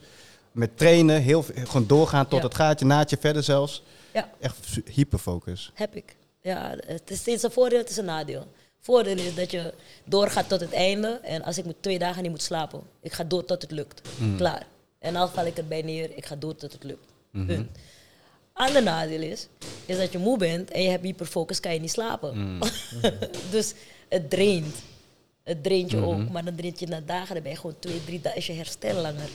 met 0.51 0.77
trainen, 0.77 1.21
heel, 1.21 1.45
gewoon 1.53 1.87
doorgaan 1.87 2.27
tot 2.27 2.39
Ja. 2.41 2.45
het 2.45 2.55
gaatje, 2.55 2.85
naadje, 2.85 3.17
verder 3.19 3.43
zelfs. 3.43 3.83
Ja. 4.13 4.29
Echt 4.39 4.57
hyperfocus. 4.91 5.71
Heb 5.73 5.95
ik. 5.95 6.15
Ja, 6.41 6.75
het 6.85 7.09
is, 7.11 7.17
het 7.17 7.27
is 7.27 7.43
een 7.43 7.51
voordeel, 7.51 7.77
het 7.79 7.89
is 7.89 7.97
een 7.97 8.05
nadeel. 8.05 8.47
Voordeel 8.79 9.17
is 9.17 9.35
dat 9.35 9.51
je 9.51 9.73
doorgaat 10.05 10.49
tot 10.49 10.59
het 10.59 10.71
einde. 10.73 11.19
En 11.23 11.43
als 11.43 11.57
ik 11.57 11.65
moet 11.65 11.75
twee 11.79 11.99
dagen 11.99 12.21
niet 12.21 12.31
moet 12.31 12.41
slapen, 12.41 12.81
ik 13.01 13.13
ga 13.13 13.23
door 13.23 13.45
tot 13.45 13.61
het 13.61 13.71
lukt. 13.71 14.01
Klaar. 14.37 14.65
En 14.99 15.13
dan 15.13 15.29
val 15.29 15.45
ik 15.45 15.57
erbij 15.57 15.81
neer, 15.81 16.09
ik 16.17 16.25
ga 16.25 16.35
door 16.35 16.55
tot 16.55 16.71
het 16.73 16.83
lukt. 16.83 17.05
Punt. 17.31 17.77
Ander 18.53 18.83
nadeel 18.83 19.21
is, 19.21 19.47
is 19.85 19.97
dat 19.97 20.11
je 20.11 20.17
moe 20.17 20.37
bent 20.37 20.71
en 20.71 20.81
je 20.81 20.89
hebt 20.89 21.03
hyperfocus, 21.03 21.59
kan 21.59 21.73
je 21.73 21.79
niet 21.79 21.91
slapen. 21.91 22.59
dus 23.51 23.73
het 24.09 24.29
draint. 24.29 24.75
Het 25.43 25.63
draint 25.63 25.91
je 25.91 25.97
ook, 25.97 26.29
maar 26.29 26.45
dan 26.45 26.55
draint 26.55 26.79
je 26.79 26.87
na 26.87 27.01
dagen, 27.01 27.33
dan 27.33 27.43
ben 27.43 27.51
je 27.51 27.57
gewoon 27.57 27.79
twee, 27.79 28.03
drie 28.03 28.21
dagen, 28.21 28.37
is 28.37 28.47
je 28.47 28.53
herstel 28.53 29.01
langer 29.01 29.29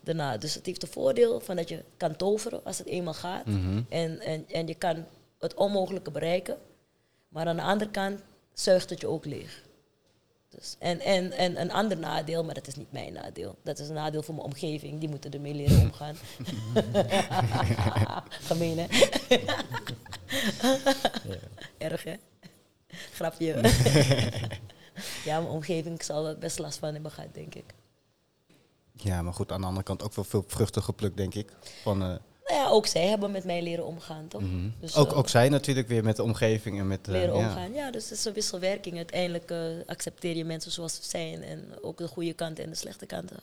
daarna. 0.00 0.36
Dus 0.36 0.54
het 0.54 0.66
heeft 0.66 0.82
het 0.82 0.90
voordeel 0.90 1.40
van 1.40 1.56
dat 1.56 1.68
je 1.68 1.84
kan 1.96 2.16
toveren 2.16 2.64
als 2.64 2.78
het 2.78 2.86
eenmaal 2.86 3.14
gaat. 3.14 3.46
en, 3.88 4.20
en, 4.20 4.44
en 4.48 4.66
je 4.66 4.74
kan 4.74 5.04
het 5.38 5.54
onmogelijke 5.54 6.10
bereiken. 6.10 6.56
Maar 7.28 7.46
aan 7.46 7.56
de 7.56 7.62
andere 7.62 7.90
kant 7.90 8.20
zuigt 8.52 8.90
het 8.90 9.00
je 9.00 9.06
ook 9.06 9.24
leeg. 9.24 9.64
Dus, 10.48 10.76
en, 10.78 11.00
en, 11.00 11.32
en 11.32 11.60
een 11.60 11.72
ander 11.72 11.98
nadeel, 11.98 12.44
maar 12.44 12.54
dat 12.54 12.66
is 12.66 12.74
niet 12.74 12.92
mijn 12.92 13.12
nadeel. 13.12 13.56
Dat 13.62 13.78
is 13.78 13.88
een 13.88 13.94
nadeel 13.94 14.22
voor 14.22 14.34
mijn 14.34 14.46
omgeving. 14.46 15.00
Die 15.00 15.08
moeten 15.08 15.32
ermee 15.32 15.54
leren 15.54 15.80
omgaan. 15.86 16.16
Gemeen, 18.48 18.78
hè? 18.78 18.86
Erg, 21.88 22.04
hè? 22.04 22.14
Grapje. 23.12 23.60
Ja, 25.24 25.40
mijn 25.40 25.52
omgeving 25.52 26.02
zal 26.02 26.26
er 26.26 26.38
best 26.38 26.58
last 26.58 26.78
van 26.78 26.92
hebben 26.92 27.10
gehad, 27.10 27.34
denk 27.34 27.54
ik. 27.54 27.64
Ja, 28.92 29.22
maar 29.22 29.34
goed, 29.34 29.52
aan 29.52 29.60
de 29.60 29.66
andere 29.66 29.84
kant 29.84 30.02
ook 30.02 30.14
wel 30.14 30.24
veel 30.24 30.44
vruchten 30.46 30.82
geplukt, 30.82 31.16
denk 31.16 31.34
ik. 31.34 31.52
Van, 31.82 32.02
eh, 32.02 32.08
Nou 32.08 32.20
ja, 32.60 32.68
ook 32.68 32.86
zij 32.86 33.06
hebben 33.06 33.30
met 33.30 33.44
mij 33.44 33.62
leren 33.62 33.86
omgaan, 33.86 34.28
toch? 34.28 34.40
mhm. 34.42 34.68
Dus, 34.80 34.96
ook, 34.96 35.10
eh, 35.10 35.18
ook 35.18 35.28
zij 35.28 35.48
natuurlijk 35.48 35.88
weer 35.88 36.04
met 36.04 36.16
de 36.16 36.22
omgeving 36.22 36.78
en 36.78 36.86
met... 36.86 37.06
eh, 37.06 37.12
leren 37.12 37.36
ja. 37.38 37.46
omgaan. 37.48 37.72
Ja, 37.72 37.90
dus 37.90 38.08
het 38.08 38.18
is 38.18 38.24
een 38.24 38.32
wisselwerking. 38.32 38.96
Uiteindelijk 38.96 39.52
accepteer 39.86 40.36
je 40.36 40.44
mensen 40.44 40.70
zoals 40.72 40.94
ze 40.94 41.02
zijn. 41.02 41.42
En 41.42 41.64
ook 41.82 41.98
de 41.98 42.08
goede 42.08 42.32
kanten 42.32 42.64
en 42.64 42.70
de 42.70 42.76
slechte 42.76 43.06
kanten. 43.06 43.36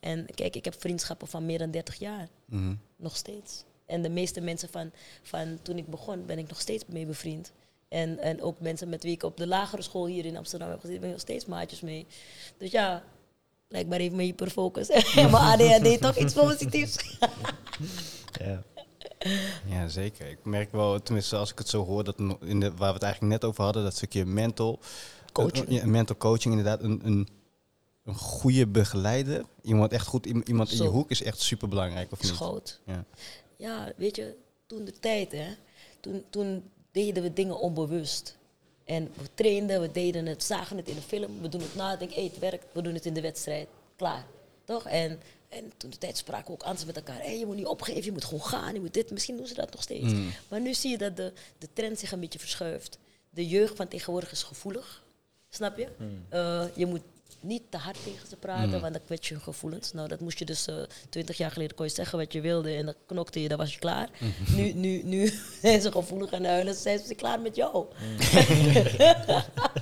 En 0.00 0.26
kijk, 0.34 0.56
ik 0.56 0.64
heb 0.64 0.80
vriendschappen 0.80 1.28
van 1.28 1.46
meer 1.46 1.58
dan 1.58 1.70
30 1.70 1.94
jaar. 1.98 2.28
Mhm. 2.44 2.74
Nog 2.96 3.16
steeds. 3.16 3.64
En 3.86 4.02
de 4.02 4.08
meeste 4.10 4.40
mensen 4.40 4.68
van, 4.68 4.90
van 5.22 5.58
toen 5.62 5.76
ik 5.78 5.86
begon, 5.86 6.26
ben 6.26 6.38
ik 6.38 6.48
nog 6.48 6.60
steeds 6.60 6.84
mee 6.86 7.06
bevriend. 7.06 7.52
En, 7.88 8.18
en 8.18 8.42
ook 8.42 8.60
mensen 8.60 8.88
met 8.88 9.02
wie 9.02 9.12
ik 9.12 9.22
op 9.22 9.36
de 9.36 9.46
lagere 9.46 9.82
school 9.82 10.06
hier 10.06 10.24
in 10.24 10.36
Amsterdam 10.36 10.68
heb 10.70 10.80
gezeten, 10.80 11.00
ben 11.00 11.08
ik 11.08 11.14
nog 11.14 11.24
steeds 11.24 11.46
maatjes 11.46 11.80
mee. 11.80 12.06
Dus 12.58 12.70
ja, 12.70 13.04
blijkbaar 13.68 13.98
heeft 13.98 14.14
me 14.14 14.22
hyperfocus. 14.22 14.88
en 14.90 15.30
mijn 15.30 15.34
ADHD 15.34 16.00
toch 16.00 16.16
iets 16.16 16.34
positiefs. 16.34 16.96
Ja. 18.40 18.62
Ja, 19.68 19.88
zeker. 19.88 20.26
Ik 20.28 20.44
merk 20.44 20.72
wel, 20.72 21.02
tenminste 21.02 21.36
als 21.36 21.50
ik 21.52 21.58
het 21.58 21.68
zo 21.68 21.84
hoor, 21.84 22.04
dat 22.04 22.18
in 22.40 22.60
de, 22.60 22.70
waar 22.74 22.88
we 22.88 22.94
het 22.94 23.02
eigenlijk 23.02 23.32
net 23.32 23.44
over 23.44 23.64
hadden, 23.64 23.82
dat 23.82 23.94
stukje 23.96 24.24
mental 24.24 24.78
Coaching. 25.32 25.66
eh, 25.68 25.72
ja, 25.76 25.86
mental 25.86 26.16
coaching, 26.16 26.54
inderdaad. 26.56 26.82
Een, 26.82 27.00
een, 27.04 27.28
een 28.04 28.14
goede 28.14 28.66
begeleider, 28.66 29.44
iemand 29.62 29.92
echt 29.92 30.06
goed, 30.06 30.26
iem- 30.26 30.42
iemand 30.46 30.70
in 30.70 30.82
je 30.82 30.88
hoek 30.88 31.10
is 31.10 31.22
echt 31.22 31.40
super 31.40 31.68
belangrijk, 31.68 32.12
of 32.12 32.22
niet? 32.22 32.32
groot. 32.32 32.80
Ja. 32.86 33.04
Ja, 33.56 33.92
weet 33.96 34.16
je, 34.16 34.34
toen 34.66 34.84
de 34.84 34.92
tijd, 35.00 35.32
hè, 35.32 35.46
toen, 36.00 36.24
toen 36.30 36.70
deden 36.96 37.22
we 37.22 37.32
dingen 37.32 37.58
onbewust. 37.58 38.36
En 38.84 39.10
we 39.14 39.28
trainden, 39.34 39.80
we 39.80 39.90
deden 39.92 40.26
het, 40.26 40.42
zagen 40.42 40.76
het 40.76 40.88
in 40.88 40.94
de 40.94 41.00
film, 41.00 41.40
we 41.40 41.48
doen 41.48 41.60
het 41.60 41.74
na, 41.74 41.96
denk, 41.96 42.12
hey, 42.12 42.24
het 42.24 42.38
werkt, 42.38 42.66
we 42.72 42.82
doen 42.82 42.94
het 42.94 43.06
in 43.06 43.14
de 43.14 43.20
wedstrijd, 43.20 43.68
klaar. 43.96 44.26
Toch? 44.64 44.86
En, 44.86 45.20
en 45.48 45.72
toen 45.76 45.90
de 45.90 45.98
tijd 45.98 46.16
spraken 46.16 46.46
we 46.46 46.52
ook 46.52 46.62
anders 46.62 46.84
met 46.84 46.96
elkaar. 46.96 47.18
Hey, 47.18 47.38
je 47.38 47.46
moet 47.46 47.56
niet 47.56 47.66
opgeven, 47.66 48.04
je 48.04 48.12
moet 48.12 48.24
gewoon 48.24 48.42
gaan, 48.42 48.74
je 48.74 48.80
moet 48.80 48.94
dit. 48.94 49.10
Misschien 49.10 49.36
doen 49.36 49.46
ze 49.46 49.54
dat 49.54 49.72
nog 49.72 49.82
steeds. 49.82 50.12
Mm. 50.12 50.30
Maar 50.48 50.60
nu 50.60 50.74
zie 50.74 50.90
je 50.90 50.98
dat 50.98 51.16
de, 51.16 51.32
de 51.58 51.68
trend 51.72 51.98
zich 51.98 52.12
een 52.12 52.20
beetje 52.20 52.38
verschuift. 52.38 52.98
De 53.30 53.46
jeugd 53.46 53.76
van 53.76 53.88
tegenwoordig 53.88 54.32
is 54.32 54.42
gevoelig, 54.42 55.04
snap 55.48 55.78
je? 55.78 55.88
Eh, 56.28 56.64
je 56.74 56.86
moet 56.86 57.02
niet 57.40 57.62
te 57.68 57.76
hard 57.76 57.96
tegen 58.04 58.28
ze 58.28 58.36
praten, 58.36 58.80
want 58.80 58.92
dan 58.92 59.04
kwets 59.04 59.28
je 59.28 59.34
hun 59.34 59.42
gevoelens. 59.42 59.92
Nou, 59.92 60.08
dat 60.08 60.20
moest 60.20 60.38
je 60.38 60.44
dus 60.44 60.68
twintig 61.08 61.36
jaar 61.36 61.50
geleden 61.50 61.76
kon 61.76 61.86
je 61.86 61.92
zeggen 61.92 62.18
wat 62.18 62.32
je 62.32 62.40
wilde 62.40 62.74
en 62.74 62.84
dan 62.84 62.94
knokte 63.06 63.42
je, 63.42 63.48
dan 63.48 63.58
was 63.58 63.72
je 63.72 63.78
klaar. 63.78 64.10
Nu, 64.56 64.72
nu, 64.72 65.02
nu 65.02 65.32
zijn 65.62 65.80
ze 65.80 65.92
gevoelig 65.92 66.30
en 66.30 66.44
huilen, 66.44 66.74
zijn 66.74 66.98
ze 66.98 67.14
klaar 67.14 67.40
met 67.40 67.56
jou. 67.56 67.86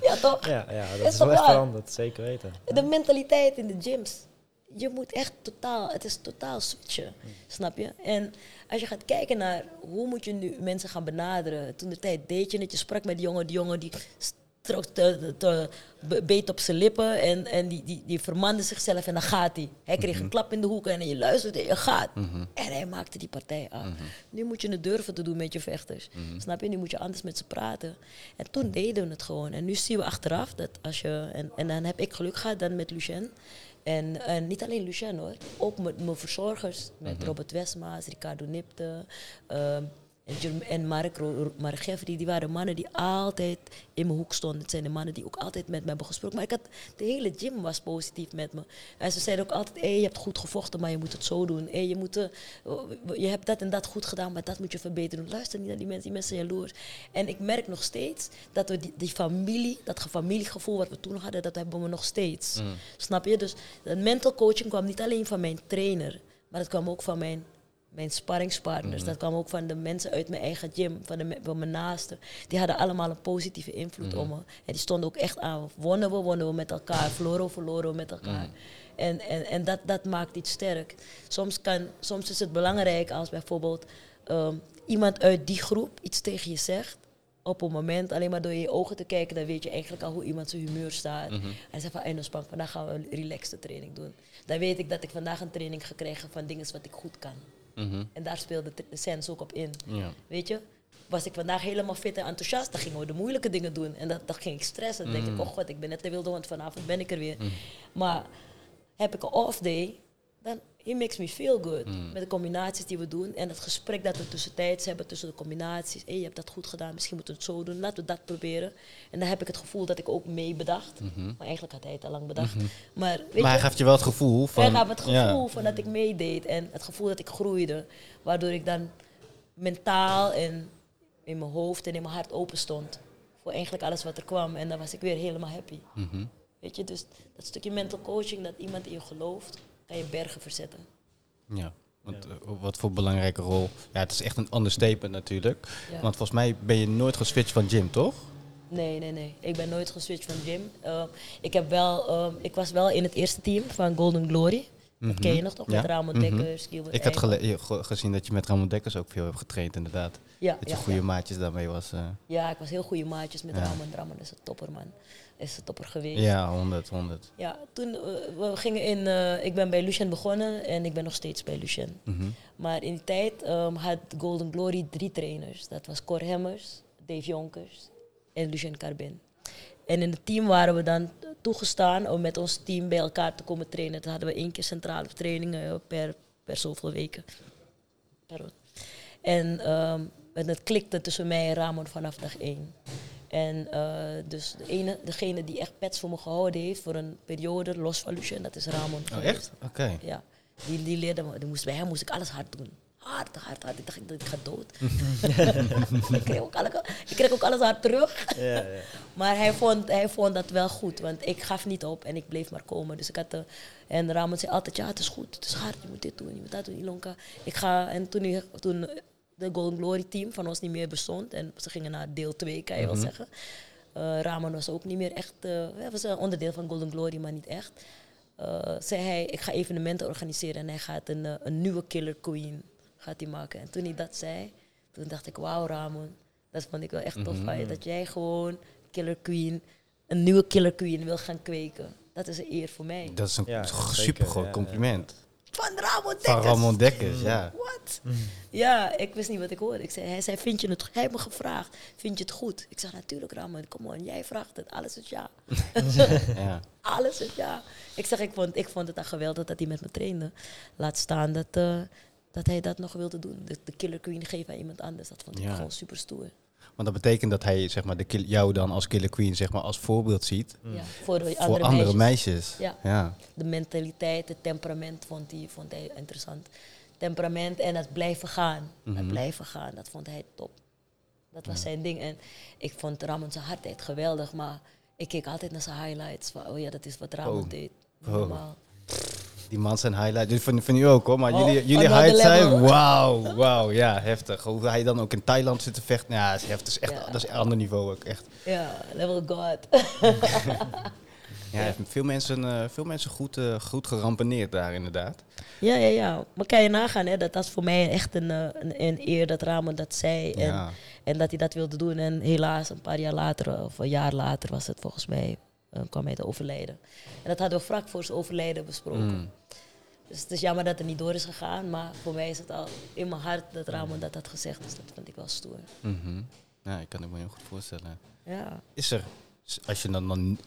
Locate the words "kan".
81.60-81.86, 97.18-97.32, 139.86-139.96, 222.62-222.80, 306.46-306.62, 326.88-327.02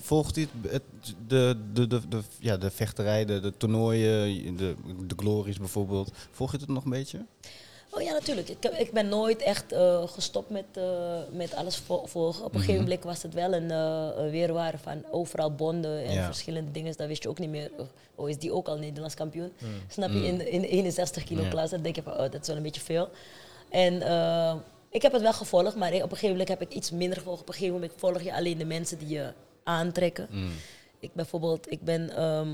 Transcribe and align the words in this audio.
volgt 0.00 0.34
dit 0.34 0.48
het, 0.68 0.82
de, 1.26 1.56
de, 1.72 1.86
de, 1.86 2.08
de, 2.08 2.22
ja, 2.38 2.56
de 2.56 2.70
vechterij, 2.70 3.24
de, 3.24 3.40
de 3.40 3.56
toernooien, 3.56 4.56
de, 4.56 4.74
de 5.06 5.14
glories 5.16 5.58
bijvoorbeeld, 5.58 6.12
volg 6.30 6.52
je 6.52 6.58
het 6.58 6.68
nog 6.68 6.84
een 6.84 6.90
beetje? 6.90 7.24
Oh 7.96 8.02
ja, 8.02 8.12
natuurlijk. 8.12 8.48
Ik, 8.48 8.64
ik 8.64 8.92
ben 8.92 9.08
nooit 9.08 9.42
echt 9.42 9.72
eh, 9.72 10.02
gestopt 10.06 10.50
met, 10.50 10.64
eh, 10.72 10.84
met 11.32 11.54
alles 11.54 11.76
vo- 11.76 12.06
volgen. 12.06 12.44
Op 12.44 12.54
een 12.54 12.60
gegeven 12.60 12.82
moment 12.82 13.04
was 13.04 13.22
het 13.22 13.34
wel 13.34 13.52
een, 13.52 13.70
eh 13.70 14.08
een 14.16 14.30
weerwaar 14.30 14.74
van 14.82 15.04
overal 15.10 15.52
bonden 15.54 16.04
en 16.04 16.12
Ja. 16.12 16.24
verschillende 16.24 16.70
dingen. 16.70 16.94
Dan 16.96 17.06
wist 17.06 17.22
je 17.22 17.28
ook 17.28 17.38
niet 17.38 17.50
meer, 17.50 17.70
oh, 17.78 17.86
oh, 18.14 18.28
is 18.28 18.38
die 18.38 18.52
ook 18.52 18.68
al 18.68 18.76
Nederlands 18.78 19.14
kampioen? 19.14 19.52
Snap 19.88 20.10
je, 20.10 20.26
in, 20.26 20.38
de- 20.38 20.50
in 20.50 20.60
de 20.60 20.68
61 20.68 21.24
kilo 21.24 21.42
klasse, 21.48 21.74
dan 21.74 21.82
denk 21.84 21.96
je 21.96 22.02
van, 22.02 22.12
oh, 22.12 22.18
dat 22.18 22.40
is 22.40 22.46
wel 22.46 22.56
een 22.56 22.62
beetje 22.62 22.80
veel. 22.80 23.08
En 23.70 24.02
eh, 24.02 24.54
ik 24.90 25.02
heb 25.02 25.12
het 25.12 25.22
wel 25.22 25.32
gevolgd, 25.32 25.76
maar 25.76 25.92
op 25.92 26.02
een 26.02 26.08
gegeven 26.08 26.30
moment 26.30 26.48
heb 26.48 26.60
ik 26.62 26.72
iets 26.72 26.90
minder 26.90 27.18
gevolgd. 27.18 27.40
Op 27.40 27.48
een 27.48 27.54
gegeven 27.54 27.74
moment 27.74 27.92
volg 27.96 28.22
je 28.22 28.34
alleen 28.34 28.58
de 28.58 28.64
mensen 28.64 28.98
die 28.98 29.08
je 29.08 29.32
aantrekken. 29.64 30.26
Mm. 30.30 30.50
Ik 31.00 31.10
bijvoorbeeld, 31.12 31.70
ik 31.72 31.82
ben 31.84 32.16
ehm, 32.16 32.48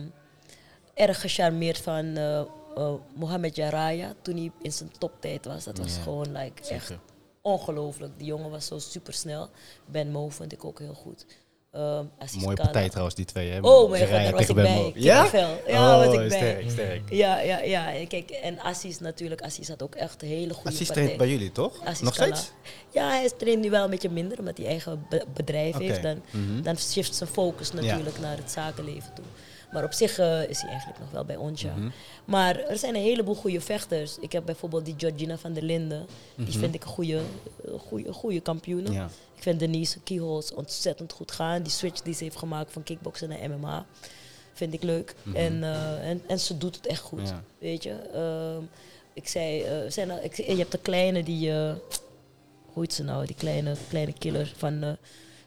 erg 0.94 1.20
gecharmeerd 1.20 1.78
van 1.78 2.16
eh 2.76 2.82
eh, 2.82 2.92
Mohamed 3.14 3.56
Jaraya 3.56 4.14
toen 4.22 4.36
hij 4.36 4.50
in 4.62 4.72
zijn 4.72 4.90
toptijd 4.98 5.44
was. 5.44 5.64
Dat 5.64 5.78
was 5.78 5.94
Ja, 5.96 6.02
gewoon 6.02 6.32
like, 6.32 6.52
zeker. 6.64 6.74
echt 6.76 6.92
ongelooflijk. 7.42 8.12
Die 8.16 8.26
jongen 8.26 8.50
was 8.50 8.66
zo 8.66 8.78
super 8.78 9.12
snel. 9.12 9.48
Ben 9.86 10.10
Mo 10.10 10.28
vond 10.28 10.52
ik 10.52 10.64
ook 10.64 10.78
heel 10.78 10.94
goed. 10.94 11.26
Ehm 11.72 12.04
Mooie 12.40 12.56
partij 12.56 12.88
trouwens, 12.88 13.14
die 13.14 13.24
twee. 13.24 13.50
Hè? 13.50 13.60
Oh 13.60 13.92
Geraya 13.92 14.22
daar 14.22 14.32
was 14.32 14.48
ik 14.48 14.54
Ben 14.54 14.64
bij. 14.64 14.92
Ja? 14.94 15.28
Ja, 15.66 15.96
was 15.98 16.06
oh, 16.06 16.12
ik 16.12 16.28
bij. 16.28 16.38
sterk, 16.38 16.70
sterk. 16.70 17.10
Ja, 17.10 17.40
ja, 17.40 17.58
ja. 17.60 17.94
En 17.94 18.06
kijk, 18.06 18.30
en 18.30 18.58
Assis 18.60 18.98
natuurlijk. 18.98 19.42
Assis 19.42 19.68
had 19.68 19.82
ook 19.82 19.94
echt 19.94 20.22
een 20.22 20.28
hele 20.28 20.54
goede 20.54 20.68
Assis 20.68 20.88
traint 20.88 21.16
bij 21.16 21.28
jullie, 21.28 21.52
toch? 21.52 21.80
Assis 21.84 22.00
Nog 22.00 22.14
Kala. 22.16 22.34
steeds? 22.34 22.52
Ja, 22.92 23.08
hij 23.08 23.30
traint 23.38 23.62
nu 23.62 23.70
wel 23.70 23.84
een 23.84 23.90
beetje 23.90 24.10
minder, 24.10 24.38
omdat 24.38 24.56
hij 24.56 24.66
eigen 24.66 25.06
be- 25.08 25.24
bedrijf 25.34 25.76
heeft. 25.76 26.02
Dan, 26.02 26.22
Mhm. 26.30 26.62
dan 26.62 26.78
shift 26.78 27.14
zijn 27.14 27.28
focus 27.30 27.72
natuurlijk 27.72 28.18
naar 28.18 28.36
het 28.36 28.50
zakenleven 28.50 29.14
toe. 29.14 29.24
Maar 29.72 29.84
op 29.84 29.92
zich 29.92 30.18
eh, 30.18 30.48
is 30.48 30.60
hij 30.60 30.70
eigenlijk 30.70 31.00
nog 31.00 31.10
wel 31.10 31.24
bij 31.24 31.36
ons, 31.36 31.60
ja. 31.60 31.74
Mhm. 31.74 31.88
Maar 32.24 32.56
er 32.56 32.78
zijn 32.78 32.94
een 32.94 33.02
heleboel 33.02 33.34
goede 33.34 33.60
vechters. 33.60 34.18
Ik 34.18 34.32
heb 34.32 34.44
bijvoorbeeld 34.44 34.84
die 34.84 34.94
Georgina 34.98 35.38
van 35.38 35.52
der 35.52 35.62
Linden. 35.62 36.06
Die 36.36 36.58
vind 36.58 36.74
ik 36.74 36.82
een 36.82 36.88
goede, 36.88 37.20
goede, 37.78 38.12
goede 38.12 38.40
kampioen. 38.40 38.82
Mhm. 38.82 38.92
Ja. 38.92 39.08
Ik 39.36 39.42
vind 39.42 39.58
Denise 39.60 40.00
Keyholes 40.00 40.54
ontzettend 40.54 41.12
goed 41.12 41.32
gaan. 41.32 41.62
Die 41.62 41.72
switch 41.72 42.00
die 42.00 42.14
ze 42.14 42.24
heeft 42.24 42.36
gemaakt 42.36 42.72
van 42.72 42.82
kickboksen 42.82 43.28
naar 43.28 43.50
MMA. 43.50 43.86
Vind 44.52 44.74
ik 44.74 44.82
leuk. 44.82 45.14
en, 45.34 45.62
eh, 45.62 46.08
en, 46.08 46.22
en 46.26 46.40
ze 46.40 46.58
doet 46.58 46.76
het 46.76 46.86
echt 46.86 47.00
goed. 47.00 47.22
Mhm. 47.22 47.28
Ja. 47.28 47.42
Weet 47.58 47.82
je. 47.82 47.92
Ehm, 47.92 48.62
ik 49.12 49.28
zei, 49.28 49.62
eh, 49.62 49.90
zijn 49.90 50.10
er, 50.10 50.22
ik, 50.22 50.36
je 50.36 50.56
hebt 50.56 50.72
de 50.72 50.78
kleine 50.78 51.22
die... 51.22 51.52
hoe 52.72 52.82
heet 52.82 52.94
ze 52.94 53.02
nou? 53.02 53.26
Die 53.26 53.36
kleine, 53.36 53.76
kleine 53.88 54.12
killer 54.12 54.52
van... 54.56 54.96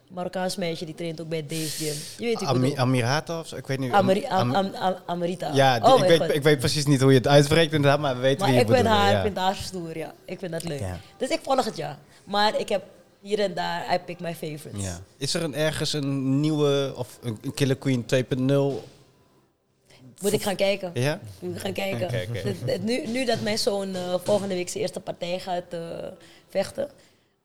Marokkaans 0.08 0.56
meisje, 0.56 0.86
die 0.86 0.95
traint 0.95 1.22
ook 1.22 1.30
bij 1.30 1.41
Dave 1.47 1.68
Gym. 1.70 1.93
Je 2.18 2.26
weet 2.26 2.41
ik 2.41 2.47
Ami-. 2.47 2.76
Amirata 2.76 3.39
of 3.39 3.47
zo? 3.47 3.56
Ik 3.56 3.68
weet 3.68 3.80
niet. 3.80 3.91
Ameri- 3.91 4.26
Am- 4.26 4.56
Am- 4.56 5.24
ja, 5.53 5.80
oh 5.84 5.99
ik, 6.01 6.08
weet, 6.08 6.20
god. 6.20 6.34
ik 6.36 6.43
weet 6.43 6.60
precies 6.60 6.86
niet 6.86 7.01
hoe 7.01 7.12
je 7.12 7.18
het 7.18 7.28
uitspreekt 7.28 7.74
inderdaad, 7.74 7.99
maar 7.99 8.16
we 8.16 8.22
weten 8.22 8.39
Maar 8.39 8.47
wie 8.47 8.58
je 8.58 8.62
ik 8.66 8.72
ben 8.72 8.86
haar, 8.86 9.12
ja. 9.12 9.18
ik 9.18 9.24
vind 9.24 9.38
haar 9.38 9.56
stoer, 9.56 9.97
ja. 9.97 10.14
Ik 10.26 10.39
vind 10.39 10.51
dat 10.51 10.64
leuk. 10.64 10.80
Ja. 10.80 10.99
Dus 11.18 11.30
ik 11.30 11.39
volg 11.43 11.66
het, 11.66 11.78
ja. 11.78 11.97
Maar 12.24 12.60
ik 12.60 12.70
heb 12.70 12.84
hier 13.22 13.39
en 13.39 13.53
daar, 13.53 13.93
I 13.93 13.99
pick 13.99 14.20
my 14.20 14.36
favorites. 14.36 14.84
Ja. 14.84 14.99
Is 15.18 15.34
er 15.34 15.43
een, 15.43 15.56
ergens 15.56 15.93
een 15.93 16.39
nieuwe, 16.39 16.93
of 16.95 17.20
een, 17.22 17.53
Killer 17.53 17.76
Queen 17.78 18.06
2.0? 18.16 18.84
Moet 20.22 20.34
ik 20.34 20.43
gaan 20.43 20.56
kijken? 20.56 20.91
Ja? 20.93 21.20
We 21.39 21.60
gaan 21.60 21.74
kijken. 21.74 22.10
Nu, 22.82 23.08
nu 23.08 23.26
dat 23.26 23.41
mijn 23.41 23.58
zoon 23.58 23.95
eh, 23.95 24.14
volgende 24.24 24.56
week 24.56 24.70
zijn 24.70 24.84
eerste 24.84 24.99
partij 24.99 25.39
gaat 25.39 25.64
eh, 25.70 25.80
vechten. 26.49 26.89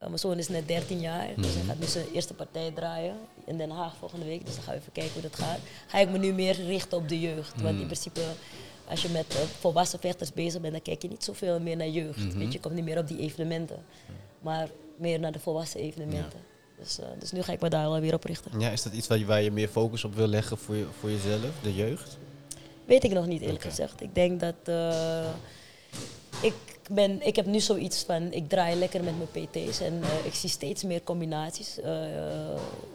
Eh, 0.01 0.07
mijn 0.07 0.19
zoon 0.19 0.39
is 0.39 0.49
net 0.49 0.69
13 0.69 1.01
jaar, 1.01 1.27
dus 1.37 1.47
Mhm. 1.47 1.57
hij 1.57 1.65
gaat 1.67 1.79
nu 1.79 1.87
zijn 1.87 2.07
eerste 2.13 2.35
partij 2.35 2.71
draaien 2.75 3.15
in 3.45 3.59
Den 3.59 3.71
Haag 3.71 3.97
volgende 3.97 4.25
week. 4.27 4.45
Dus 4.47 4.55
dan 4.55 4.65
gaan 4.65 4.75
we 4.75 4.81
even 4.81 4.93
kijken 4.93 5.13
hoe 5.13 5.23
dat 5.23 5.35
gaat. 5.37 5.59
Ga 5.87 5.99
ik 5.99 6.11
me 6.11 6.19
nu 6.19 6.33
meer 6.33 6.55
richten 6.65 6.99
op 6.99 7.09
de 7.09 7.21
jeugd. 7.21 7.53
Want 7.61 7.73
Mhm. 7.73 7.81
in 7.81 7.87
principe, 7.87 8.21
als 8.89 9.03
je 9.03 9.09
met 9.09 9.35
eh, 9.35 9.41
volwassen 9.59 9.99
vechters 9.99 10.33
bezig 10.33 10.61
bent, 10.61 10.73
dan 10.73 10.83
kijk 10.83 11.03
je 11.03 11.09
niet 11.09 11.25
zoveel 11.25 11.61
meer 11.61 11.77
naar 11.77 11.89
jeugd. 11.89 12.19
Mhm. 12.19 12.39
Weet 12.39 12.47
je, 12.47 12.53
je 12.53 12.61
komt 12.61 12.75
niet 12.75 12.85
meer 12.85 12.99
op 12.99 13.09
die 13.09 13.19
evenementen. 13.19 13.85
Maar 14.41 14.69
meer 14.97 15.21
naar 15.21 15.33
de 15.33 15.39
volwassen 15.39 15.81
evenementen. 15.81 16.39
Dus, 16.79 16.99
eh, 16.99 17.07
dus 17.19 17.33
nu 17.33 17.43
ga 17.43 17.53
ik 17.53 17.61
me 17.61 17.69
daar 17.69 17.91
wel 17.91 18.01
weer 18.01 18.15
op 18.15 18.25
richten. 18.25 18.61
Ja, 18.61 18.71
is 18.71 18.83
dat 18.83 18.93
iets 18.93 19.07
waar 19.07 19.19
je, 19.19 19.25
waar 19.25 19.43
je 19.43 19.51
meer 19.51 19.69
focus 19.69 20.05
op 20.05 20.15
wil 20.15 20.27
leggen 20.27 20.59
voor, 20.59 20.77
je, 20.77 20.87
voor 21.01 21.11
jezelf, 21.11 21.51
de 21.63 21.75
jeugd? 21.75 22.19
Weet 22.85 23.05
ik 23.05 23.11
nog 23.13 23.27
niet 23.27 23.43
eerlijk 23.43 23.63
gezegd. 23.63 24.01
Ik 24.03 24.15
denk 24.15 24.41
dat 24.41 24.55
ik 26.43 26.55
ben, 26.91 27.27
ik 27.27 27.37
heb 27.37 27.47
nu 27.47 27.61
zoiets 27.61 28.03
van, 28.03 28.33
ik 28.33 28.49
draai 28.49 28.77
lekker 28.77 29.05
met 29.05 29.15
mijn 29.17 29.47
PT's 29.47 29.81
en 29.81 30.03
eh, 30.03 30.27
ik 30.27 30.35
zie 30.35 30.49
steeds 30.49 30.83
meer 30.83 31.03
combinaties 31.03 31.81
eh, 31.81 32.05